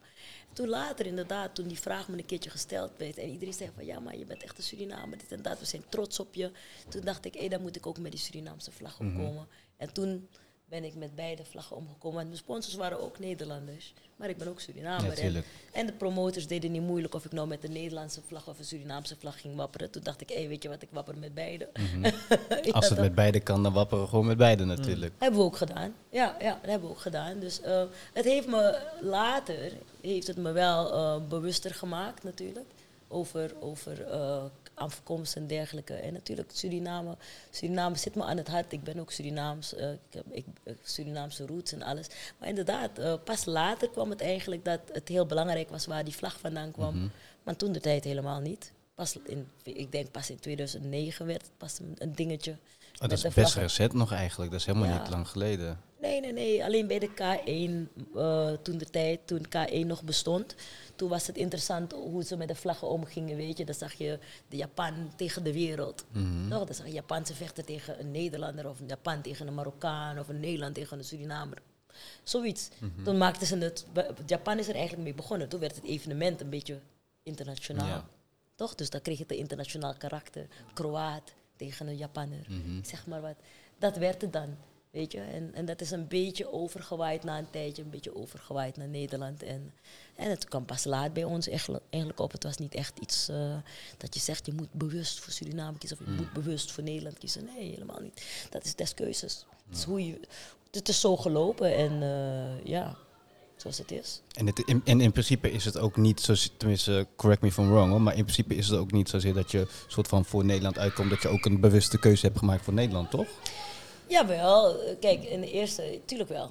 Toen 0.53 0.69
later 0.69 1.07
inderdaad, 1.07 1.55
toen 1.55 1.69
die 1.69 1.79
vraag 1.79 2.09
me 2.09 2.19
een 2.19 2.27
keertje 2.27 2.51
gesteld 2.51 2.91
werd. 2.97 3.19
En 3.19 3.29
iedereen 3.29 3.55
zei 3.55 3.71
van, 3.75 3.85
ja 3.85 4.01
maar 4.01 4.17
je 4.17 4.25
bent 4.25 4.43
echt 4.43 4.59
een 4.59 4.65
Surinamer. 4.65 5.19
Dit 5.19 5.33
en 5.33 5.43
dat, 5.43 5.59
we 5.59 5.65
zijn 5.65 5.83
trots 5.89 6.21
op 6.21 6.35
je. 6.35 6.51
Toen 6.89 7.01
dacht 7.01 7.25
ik, 7.25 7.35
hé, 7.35 7.49
dan 7.49 7.61
moet 7.63 7.77
ik 7.77 7.87
ook 7.87 7.99
met 7.99 8.11
die 8.11 8.21
Surinaamse 8.21 8.71
vlag 8.71 9.01
Mhm. 9.01 9.09
opkomen. 9.21 9.49
En 9.77 9.93
toen 9.93 10.29
ben 10.69 10.85
ik 10.85 10.95
met 10.95 11.15
beide 11.15 11.45
vlaggen 11.45 11.77
omgekomen. 11.77 12.17
Want 12.17 12.27
mijn 12.27 12.39
sponsors 12.39 12.75
waren 12.75 13.01
ook 13.01 13.19
Nederlanders. 13.19 13.93
Maar 14.17 14.29
ik 14.29 14.37
ben 14.37 14.49
ook 14.49 14.61
Surinamer. 14.61 15.33
Ja, 15.33 15.41
en, 15.73 15.87
de 15.87 15.93
promotors 15.93 16.47
deden 16.47 16.73
niet 16.73 16.83
moeilijk 16.83 17.15
of 17.15 17.25
ik 17.25 17.33
nou 17.33 17.49
met 17.49 17.63
de 17.63 17.69
Nederlandse 17.69 18.21
vlag 18.27 18.49
of 18.49 18.59
een 18.59 18.65
Surinaamse 18.65 19.17
vlag 19.17 19.41
ging 19.41 19.57
wapperen. 19.57 19.91
Toen 19.91 20.03
dacht 20.03 20.21
ik, 20.21 20.29
hé, 20.29 20.49
weet 20.49 20.63
je 20.63 20.69
wat, 20.69 20.83
ik 20.83 20.89
wapper 20.93 21.19
met 21.19 21.35
beide. 21.35 21.69
Ja, 22.63 22.73
Als 22.73 22.89
het 22.89 22.99
met 22.99 23.15
beide 23.15 23.41
kan, 23.41 23.63
dan 23.63 23.73
wapperen 23.73 24.05
we 24.05 24.11
gewoon 24.11 24.27
met 24.27 24.37
beide 24.37 24.65
natuurlijk. 24.65 25.13
hebben 25.19 25.39
we 25.39 25.47
ook 25.47 25.57
gedaan. 25.57 25.95
Ja, 26.11 26.37
ja, 26.41 26.59
dat 26.61 26.71
hebben 26.71 26.89
we 26.89 26.95
ook 26.95 27.01
gedaan. 27.01 27.39
Dus 27.39 27.61
eh, 27.61 27.83
het 28.13 28.25
heeft 28.25 28.47
me 28.47 28.79
later, 29.01 29.73
heeft 30.01 30.27
het 30.27 30.37
me 30.37 30.53
wel 30.53 30.93
eh, 30.93 31.29
bewuster 31.29 31.75
gemaakt 31.75 32.23
natuurlijk. 32.25 32.67
Over, 33.09 33.53
over 33.61 34.03
eh, 34.03 34.45
afkomst 34.79 35.37
en 35.37 35.47
dergelijke. 35.47 35.95
En 35.95 36.13
natuurlijk 36.13 36.51
Suriname. 36.53 37.17
Suriname 37.51 37.97
zit 37.97 38.15
me 38.15 38.25
aan 38.25 38.37
het 38.37 38.49
hart. 38.49 38.73
Ik 38.73 38.83
ben 38.83 38.99
ook 38.99 39.11
Surinaams. 39.13 39.75
eh, 39.75 39.91
ik 39.93 39.99
heb 40.11 40.25
ik, 40.31 40.45
eh, 40.63 40.75
Surinaamse 40.83 41.47
roots 41.47 41.73
en 41.73 41.83
alles. 41.83 42.07
Maar 42.39 42.49
inderdaad, 42.49 42.99
eh, 42.99 43.15
pas 43.25 43.45
later 43.45 43.91
kwam 43.91 44.11
het 44.11 44.21
eigenlijk 44.21 44.65
dat 44.65 44.81
het 44.93 45.09
heel 45.09 45.27
belangrijk 45.27 45.69
was 45.71 45.87
waar 45.87 46.05
die 46.05 46.15
vlag 46.17 46.39
vandaan 46.41 46.71
kwam. 46.71 47.11
Maar 47.43 47.57
toen 47.57 47.73
de 47.73 47.81
tijd 47.81 48.05
helemaal 48.05 48.41
niet. 48.41 48.73
Pas 48.95 49.17
in, 49.27 49.49
ik 49.63 49.93
denk 49.93 50.11
pas 50.11 50.31
in 50.31 50.39
2009 50.39 51.27
werd 51.27 51.43
het 51.43 51.51
pas 51.57 51.79
een, 51.79 51.95
een 51.99 52.15
dingetje. 52.15 52.57
Oh, 53.03 53.09
dat 53.09 53.25
is 53.25 53.35
best 53.35 53.55
recent 53.55 53.93
nog 53.93 54.13
eigenlijk, 54.13 54.51
dat 54.51 54.61
is 54.61 54.67
helemaal 54.67 54.89
Ja. 54.89 54.99
niet 55.01 55.11
lang 55.11 55.29
geleden. 55.29 55.81
Nee, 56.01 56.21
nee, 56.21 56.33
nee. 56.33 56.65
Alleen 56.65 56.87
bij 56.87 56.99
de 56.99 57.09
K1, 57.15 57.89
eh, 58.17 58.51
toen 58.63 58.79
de 58.79 58.85
tijd, 58.91 59.27
toen 59.27 59.47
K1 59.49 59.87
nog 59.87 60.03
bestond. 60.03 60.55
Toen 60.97 61.09
was 61.09 61.27
het 61.27 61.37
interessant 61.37 61.93
hoe 61.93 62.23
ze 62.25 62.37
met 62.37 62.49
de 62.49 62.55
vlaggen 62.55 62.89
omgingen, 62.89 63.37
weet 63.37 63.59
je. 63.59 63.65
Dan 63.65 63.75
zag 63.75 63.93
je 63.93 64.19
de 64.49 64.57
Japan 64.57 65.13
tegen 65.17 65.45
de 65.45 65.53
wereld. 65.53 66.05
Mhm. 66.13 66.49
Toch? 66.49 66.65
Dan 66.65 66.75
zag 66.75 66.87
je 66.87 66.93
Japanse 66.93 67.35
vechten 67.35 67.65
tegen 67.65 68.01
een 68.01 68.11
Nederlander, 68.11 68.69
of 68.69 68.81
een 68.81 68.87
Japan 68.87 69.23
tegen 69.23 69.47
een 69.47 69.55
Marokkaan, 69.55 70.19
of 70.19 70.29
een 70.29 70.41
Nederland 70.41 70.75
tegen 70.75 70.99
een 70.99 71.05
Surinamer. 71.05 71.59
Zoiets. 72.23 72.69
Mhm. 72.79 73.03
Toen 73.05 73.19
maakten 73.19 73.47
ze 73.47 73.57
het, 73.59 73.87
Japan 74.27 74.59
is 74.59 74.69
er 74.69 74.75
eigenlijk 74.75 75.05
mee 75.05 75.15
begonnen. 75.15 75.49
Toen 75.49 75.61
werd 75.61 75.75
het 75.75 75.85
evenement 75.85 76.41
een 76.41 76.51
beetje 76.51 76.79
internationaal. 77.23 77.87
Ja. 77.87 78.09
Toch? 78.55 78.75
Dus 78.75 78.91
dan 78.91 79.01
kreeg 79.01 79.19
het 79.19 79.31
een 79.31 79.37
internationaal 79.39 79.95
karakter. 79.99 80.47
Kroaat 80.75 81.33
tegen 81.59 81.87
een 81.87 81.97
Japanner. 81.97 82.47
Mhm. 82.49 82.85
Zeg 82.85 83.07
maar 83.07 83.21
wat. 83.21 83.37
Dat 83.79 83.97
werd 83.97 84.21
het 84.21 84.33
dan. 84.33 84.57
Weet 84.91 85.13
je? 85.13 85.21
En, 85.21 85.55
en 85.55 85.65
dat 85.65 85.81
is 85.81 85.91
een 85.91 86.09
beetje 86.09 86.53
overgewaaid 86.53 87.25
na 87.25 87.39
een 87.39 87.51
tijdje, 87.51 87.83
een 87.83 87.91
beetje 87.91 88.17
overgewaaid 88.17 88.77
naar 88.77 88.89
Nederland. 88.89 89.43
En, 89.43 89.73
en 90.17 90.31
het 90.31 90.45
kwam 90.45 90.65
pas 90.65 90.85
laat 90.85 91.13
bij 91.13 91.25
ons 91.25 91.49
eigenlijk, 91.49 92.21
op. 92.21 92.33
Het 92.33 92.43
was 92.43 92.57
niet 92.57 92.75
echt 92.75 92.99
iets 92.99 93.29
eh, 93.29 93.57
dat 93.97 94.15
je 94.15 94.21
zegt, 94.21 94.47
je 94.47 94.53
moet 94.53 94.73
bewust 94.73 95.19
voor 95.19 95.33
Suriname 95.33 95.79
kiezen 95.79 95.99
of 96.01 96.05
je 96.05 96.11
moet 96.11 96.33
bewust 96.33 96.73
voor 96.73 96.83
Nederland 96.83 97.19
kiezen. 97.19 97.45
Nee, 97.45 97.71
helemaal 97.71 98.01
niet. 98.01 98.47
Dat 98.51 98.65
is 98.65 98.75
des 98.75 98.95
keuzes. 98.95 99.47
Het 99.69 99.77
is, 99.77 99.85
hoe 99.85 100.07
je, 100.07 100.21
het 100.71 100.89
is 100.89 101.01
zo 101.01 101.17
gelopen 101.17 101.75
en 101.75 102.03
eh, 102.03 102.65
ja, 102.65 102.97
zoals 103.61 103.79
het 103.79 103.91
is. 103.91 104.21
En, 104.35 104.47
het, 104.47 104.59
in, 104.59 104.83
en 104.85 105.01
in 105.01 105.13
principe 105.13 105.51
is 105.51 105.65
het 105.65 105.79
ook 105.79 105.97
niet, 105.97 106.21
zo, 106.21 106.35
tenminste, 106.57 107.07
correct 107.17 107.41
me 107.41 107.49
if 107.49 107.57
I'm 107.57 107.71
wrong, 107.71 107.91
hoor, 107.91 108.03
maar 108.03 108.17
in 108.17 108.23
principe 108.23 108.55
is 108.55 108.69
het 108.69 108.79
ook 108.79 108.93
niet 108.93 109.09
zozeer 109.09 109.35
dat 109.35 109.51
je 109.51 109.69
soort 109.87 110.09
van 110.09 110.25
voor 110.25 110.45
Nederland 110.45 110.79
uitkomt, 110.79 111.11
dat 111.11 111.23
je 111.23 111.29
ook 111.29 111.45
een 111.45 111.61
bewuste 111.61 111.99
keuze 111.99 112.27
hebt 112.27 112.39
gemaakt 112.39 112.65
voor 112.65 112.75
Nederland, 112.75 113.11
toch? 113.11 113.29
Jawel, 114.09 114.83
eh, 114.83 114.99
kijk, 115.01 115.25
in 115.25 115.41
de 115.41 115.51
eerste, 115.51 116.01
tuurlijk 116.05 116.31
wel. 116.31 116.51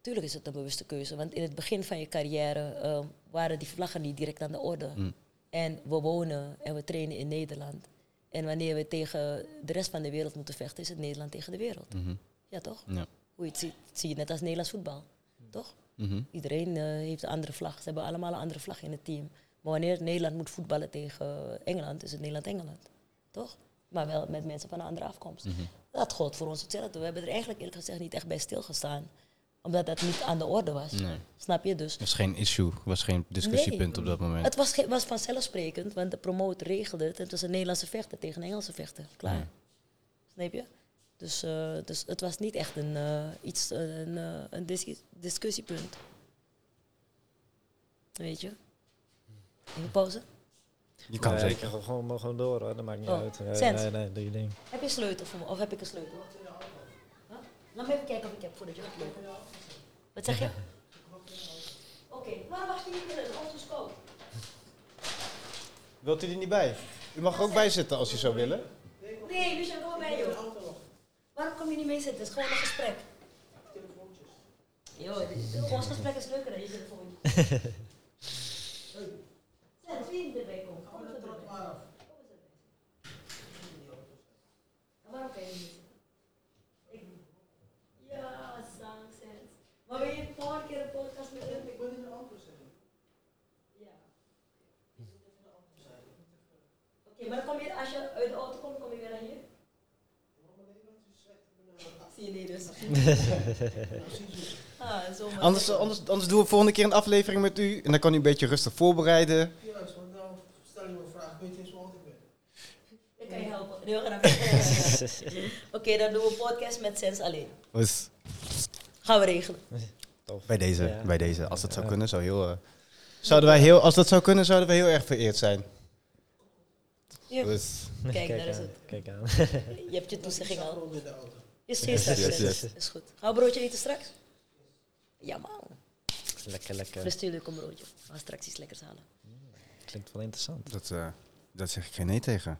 Tuurlijk 0.00 0.26
is 0.26 0.34
het 0.34 0.46
een 0.46 0.52
bewuste 0.52 0.84
keuze, 0.84 1.16
want 1.16 1.34
in 1.34 1.42
het 1.42 1.54
begin 1.54 1.84
van 1.84 1.98
je 1.98 2.08
carrière 2.08 2.72
eh, 2.72 3.00
waren 3.30 3.58
die 3.58 3.68
vlaggen 3.68 4.00
niet 4.00 4.16
direct 4.16 4.42
aan 4.42 4.52
de 4.52 4.58
orde. 4.58 4.90
Mm. 4.96 5.12
En 5.50 5.78
we 5.84 6.00
wonen 6.00 6.56
en 6.62 6.74
we 6.74 6.84
trainen 6.84 7.16
in 7.16 7.28
Nederland. 7.28 7.88
En 8.30 8.44
wanneer 8.44 8.74
we 8.74 8.88
tegen 8.88 9.46
de 9.64 9.72
rest 9.72 9.90
van 9.90 10.02
de 10.02 10.10
wereld 10.10 10.34
moeten 10.34 10.54
vechten, 10.54 10.82
is 10.82 10.88
het 10.88 10.98
Nederland 10.98 11.30
tegen 11.30 11.52
de 11.52 11.58
wereld. 11.58 11.94
Mhm. 11.94 12.14
Ja, 12.48 12.60
toch? 12.60 12.84
Ja. 12.86 13.06
Hoe 13.34 13.44
je 13.44 13.50
het 13.50 13.60
ziet, 13.60 13.74
zie 13.92 14.08
je 14.08 14.14
net 14.14 14.30
als 14.30 14.40
Nederlands 14.40 14.70
voetbal. 14.70 15.04
Toch? 15.50 15.74
Mhm. 16.00 16.20
Iedereen 16.30 16.76
eh, 16.76 16.82
heeft 16.82 17.22
een 17.22 17.28
andere 17.28 17.52
vlag. 17.52 17.76
Ze 17.76 17.82
hebben 17.84 18.02
allemaal 18.04 18.32
een 18.32 18.38
andere 18.38 18.60
vlag 18.60 18.82
in 18.82 18.90
het 18.90 19.04
team. 19.04 19.28
Maar 19.60 19.72
wanneer 19.72 20.02
Nederland 20.02 20.36
moet 20.36 20.50
voetballen 20.50 20.90
tegen 20.90 21.58
Engeland, 21.66 22.02
is 22.02 22.10
het 22.10 22.20
Nederland-Engeland. 22.20 22.78
Toch? 23.30 23.56
Maar 23.88 24.06
wel 24.06 24.26
met 24.28 24.44
mensen 24.44 24.68
van 24.68 24.80
een 24.80 24.86
andere 24.86 25.06
afkomst. 25.06 25.44
Mhm. 25.44 25.54
Dat 25.90 26.12
gold 26.12 26.36
voor 26.36 26.46
ons 26.48 26.62
hetzelfde. 26.62 26.98
We 26.98 27.04
hebben 27.04 27.22
er 27.22 27.28
eigenlijk 27.28 27.58
eerlijk 27.58 27.76
gezegd 27.76 28.00
niet 28.00 28.14
echt 28.14 28.26
bij 28.26 28.38
stilgestaan. 28.38 29.08
Omdat 29.62 29.86
dat 29.86 30.02
niet 30.02 30.22
aan 30.26 30.38
de 30.38 30.44
orde 30.46 30.72
was. 30.72 30.92
Nee. 30.92 31.16
Snap 31.36 31.64
je? 31.64 31.74
Dus 31.74 31.96
was 31.96 32.14
geen 32.14 32.34
issue, 32.36 32.70
was 32.84 33.02
geen 33.02 33.24
discussiepunt 33.28 33.98
op 33.98 34.04
dat 34.06 34.18
moment. 34.20 34.44
het 34.44 34.54
was, 34.56 34.72
ge- 34.72 34.88
was 34.88 35.04
vanzelfsprekend, 35.04 35.92
want 35.92 36.10
de 36.10 36.16
promotor 36.16 36.66
regelde 36.66 37.04
het. 37.04 37.18
Het 37.18 37.30
was 37.30 37.42
een 37.42 37.50
Nederlandse 37.50 37.86
vechter 37.86 38.18
tegen 38.18 38.42
een 38.42 38.48
Engelse 38.48 38.72
vechter. 38.72 39.04
Klaar. 39.16 39.34
Ja. 39.36 39.46
Snap 40.34 40.52
je? 40.52 40.64
Dus, 41.20 41.42
eh, 41.42 41.72
dus 41.84 42.04
het 42.06 42.20
was 42.20 42.38
niet 42.38 42.54
echt 42.54 42.76
een, 42.76 42.96
eh, 42.96 43.24
iets, 43.40 43.70
eh, 43.70 43.98
een, 43.98 44.18
eh, 44.18 44.42
een 44.50 44.66
dis- 44.66 44.86
discussiepunt. 45.10 45.96
Weet 48.12 48.40
je? 48.40 48.52
Even 49.78 49.90
pauze. 49.90 50.22
Je 51.08 51.18
kan 51.18 51.34
Nee, 51.34 51.40
zeker. 51.50 51.68
gewoon, 51.82 52.06
maar 52.06 52.18
gewoon 52.18 52.36
door 52.36 52.60
hoor, 52.60 52.74
dat 52.76 52.84
maakt 52.84 53.00
niet 53.00 53.08
Oh, 53.08 53.20
uit. 53.20 53.38
Nee, 53.40 53.54
Sens. 53.56 53.80
nee, 53.82 53.90
nee, 53.90 54.12
doe 54.12 54.24
je 54.24 54.30
ding. 54.30 54.50
Heb 54.70 54.80
je 54.80 54.86
een 54.86 54.92
sleutel 54.92 55.26
voor 55.26 55.38
me? 55.38 55.44
Of 55.46 55.58
heb 55.58 55.72
ik 55.72 55.80
een 55.80 55.86
sleutel? 55.86 56.12
Huh? 57.28 57.36
Laat 57.74 57.86
me 57.86 57.92
even 57.94 58.06
kijken 58.06 58.28
of 58.30 58.36
ik 58.36 58.42
heb 58.42 58.56
voordat 58.56 58.76
je 58.76 58.82
gaat 58.82 58.98
lopen. 58.98 59.22
Wat 60.12 60.24
zeg 60.24 60.38
je? 60.38 60.48
Oké, 62.16 62.30
maar 62.48 62.66
wacht 62.66 62.84
je 62.84 62.90
niet 62.90 63.00
in 63.00 63.08
de 63.24 63.30
auto. 63.68 63.90
Wilt 66.00 66.22
u 66.22 66.30
er 66.30 66.36
niet 66.36 66.48
bij? 66.48 66.76
U 67.14 67.20
mag 67.20 67.36
er 67.36 67.42
ook 67.42 67.52
bij 67.52 67.70
zitten 67.70 67.96
als 67.96 68.12
u 68.12 68.16
zou 68.16 68.34
willen. 68.34 68.62
Nee, 69.28 69.56
Lucia, 69.56 69.74
kom 69.80 69.88
maar 69.90 69.98
bij 69.98 70.18
joh. 70.18 70.38
Waarom 71.40 71.58
kom 71.58 71.70
je 71.70 71.76
niet 71.76 71.86
mee 71.86 72.00
zitten? 72.00 72.18
Het 72.18 72.28
is 72.28 72.34
gewoon 72.34 72.50
een 72.50 72.56
gesprek. 72.56 72.96
Dit- 75.28 75.52
dit- 75.52 75.70
ons 75.70 75.86
gesprek 75.86 76.14
is 76.16 76.26
leuker 76.26 76.50
dan 76.50 76.60
je 76.60 76.70
telefoontje. 76.70 77.16
Sens, 79.86 80.08
wie 80.10 80.24
niet 80.26 80.36
erbij 80.36 80.64
komt? 80.68 80.88
Kom 80.90 81.00
eens 81.06 81.14
erbij. 81.14 81.30
Kom 81.30 81.38
eens 81.38 81.50
erbij. 83.80 83.98
En 85.04 85.10
waarom 85.12 85.32
kan 85.32 85.42
je 85.42 85.52
niet 85.52 85.70
zitten? 86.90 87.26
Ja, 88.08 88.64
zang, 88.78 89.02
Sens. 89.20 89.50
Maar 89.86 89.98
wil 89.98 90.08
je 90.08 90.20
een 90.20 90.34
paar 90.34 90.62
keer 90.66 90.80
een 90.80 90.90
podcast 90.90 91.32
met 91.32 91.42
hem? 91.42 91.68
Ik 91.68 91.78
wil 91.78 91.88
in 91.88 92.02
de 92.02 92.10
auto 92.10 92.36
zeggen. 92.36 92.68
Ja. 93.84 93.94
Oké, 97.10 97.28
maar 97.28 97.36
dan 97.36 97.46
kom 97.46 97.60
je, 97.66 97.74
als 97.74 97.90
je 97.90 98.10
uit 98.10 98.28
de 98.28 98.34
auto 98.34 98.58
komt, 98.58 98.78
kom 98.80 98.90
je 98.92 98.96
weer 98.98 99.10
naar 99.10 99.18
hier? 99.28 99.39
Dus. 102.20 102.64
ah. 104.78 105.00
Anders, 105.40 105.70
anders, 105.70 106.08
anders 106.08 106.28
doen 106.28 106.40
we 106.40 106.46
volgende 106.46 106.72
keer 106.72 106.84
een 106.84 106.92
aflevering 106.92 107.42
met 107.42 107.58
u. 107.58 107.80
En 107.84 107.90
dan 107.90 108.00
kan 108.00 108.12
u 108.12 108.16
een 108.16 108.22
beetje 108.22 108.46
rustig 108.46 108.72
voorbereiden. 108.74 109.52
Juist, 109.62 109.94
want 109.94 110.12
nou 110.12 110.24
stel 110.70 110.82
je 110.82 110.88
een 110.90 110.98
vraag, 111.14 111.32
weet 111.40 111.50
je 111.56 111.60
eens 111.62 111.74
oud 111.74 111.92
ik 111.94 112.04
ben? 112.04 112.14
Ik 113.18 113.28
kan 113.28 113.38
je 113.40 113.48
helpen. 113.48 113.76
Heel 113.84 114.00
graag. 114.06 115.20
Oké, 115.72 115.96
dan 115.98 116.12
doen 116.12 116.22
we 116.22 116.28
een 116.28 116.36
podcast 116.56 116.80
met 116.80 116.98
Sens 116.98 117.20
alleen. 117.20 117.46
Dus 117.72 118.08
Gaan 119.00 119.20
we 119.20 119.26
regelen. 119.26 119.60
Tof. 120.24 120.44
bij 120.46 120.56
deze, 120.58 120.82
Ja. 120.84 121.02
bij 121.04 121.18
deze, 121.18 121.48
als 121.48 121.60
dat 121.60 121.72
zou 121.72 121.84
Ja. 121.84 121.90
kunnen, 121.90 122.08
zou 122.08 122.22
heel, 122.22 122.48
eh, 122.48 122.56
zouden 123.20 123.48
wij 123.48 123.58
heel, 123.58 123.80
als 123.80 123.94
dat 123.94 124.08
zou 124.08 124.22
kunnen, 124.22 124.44
zouden 124.44 124.68
we 124.68 124.74
heel 124.74 124.86
erg 124.86 125.04
vereerd 125.04 125.36
zijn. 125.36 125.64
Ja. 127.26 127.44
Dus, 127.44 127.64
Kijk, 128.12 128.28
daar 128.28 128.46
is 128.46 128.56
het. 128.56 128.70
Kijk 128.86 129.08
aan. 129.08 129.20
Je 129.90 129.96
hebt 129.98 130.10
je 130.10 130.20
toezegging 130.20 130.60
al. 130.60 130.90
Straks. 131.76 132.04
Yes, 132.04 132.38
yes. 132.38 132.64
Is 132.76 132.88
goed. 132.88 133.02
Gaan 133.02 133.20
we 133.20 133.26
een 133.26 133.34
broodje 133.34 133.60
eten 133.60 133.78
straks? 133.78 134.12
Ja, 135.18 135.38
man. 135.38 135.50
lekker, 136.44 136.74
lekker. 136.74 137.04
Natuurlijk 137.04 137.46
een 137.46 137.54
broodje. 137.54 137.84
We 137.84 138.08
gaan 138.08 138.18
straks 138.18 138.46
iets 138.46 138.56
lekkers 138.56 138.80
halen. 138.80 139.02
Klinkt 139.84 140.12
wel 140.12 140.22
interessant. 140.22 140.72
dat, 140.72 140.90
eh, 140.90 141.06
dat 141.52 141.70
zeg 141.70 141.86
ik 141.86 141.92
geen 141.92 142.06
nee 142.06 142.20
tegen. 142.20 142.58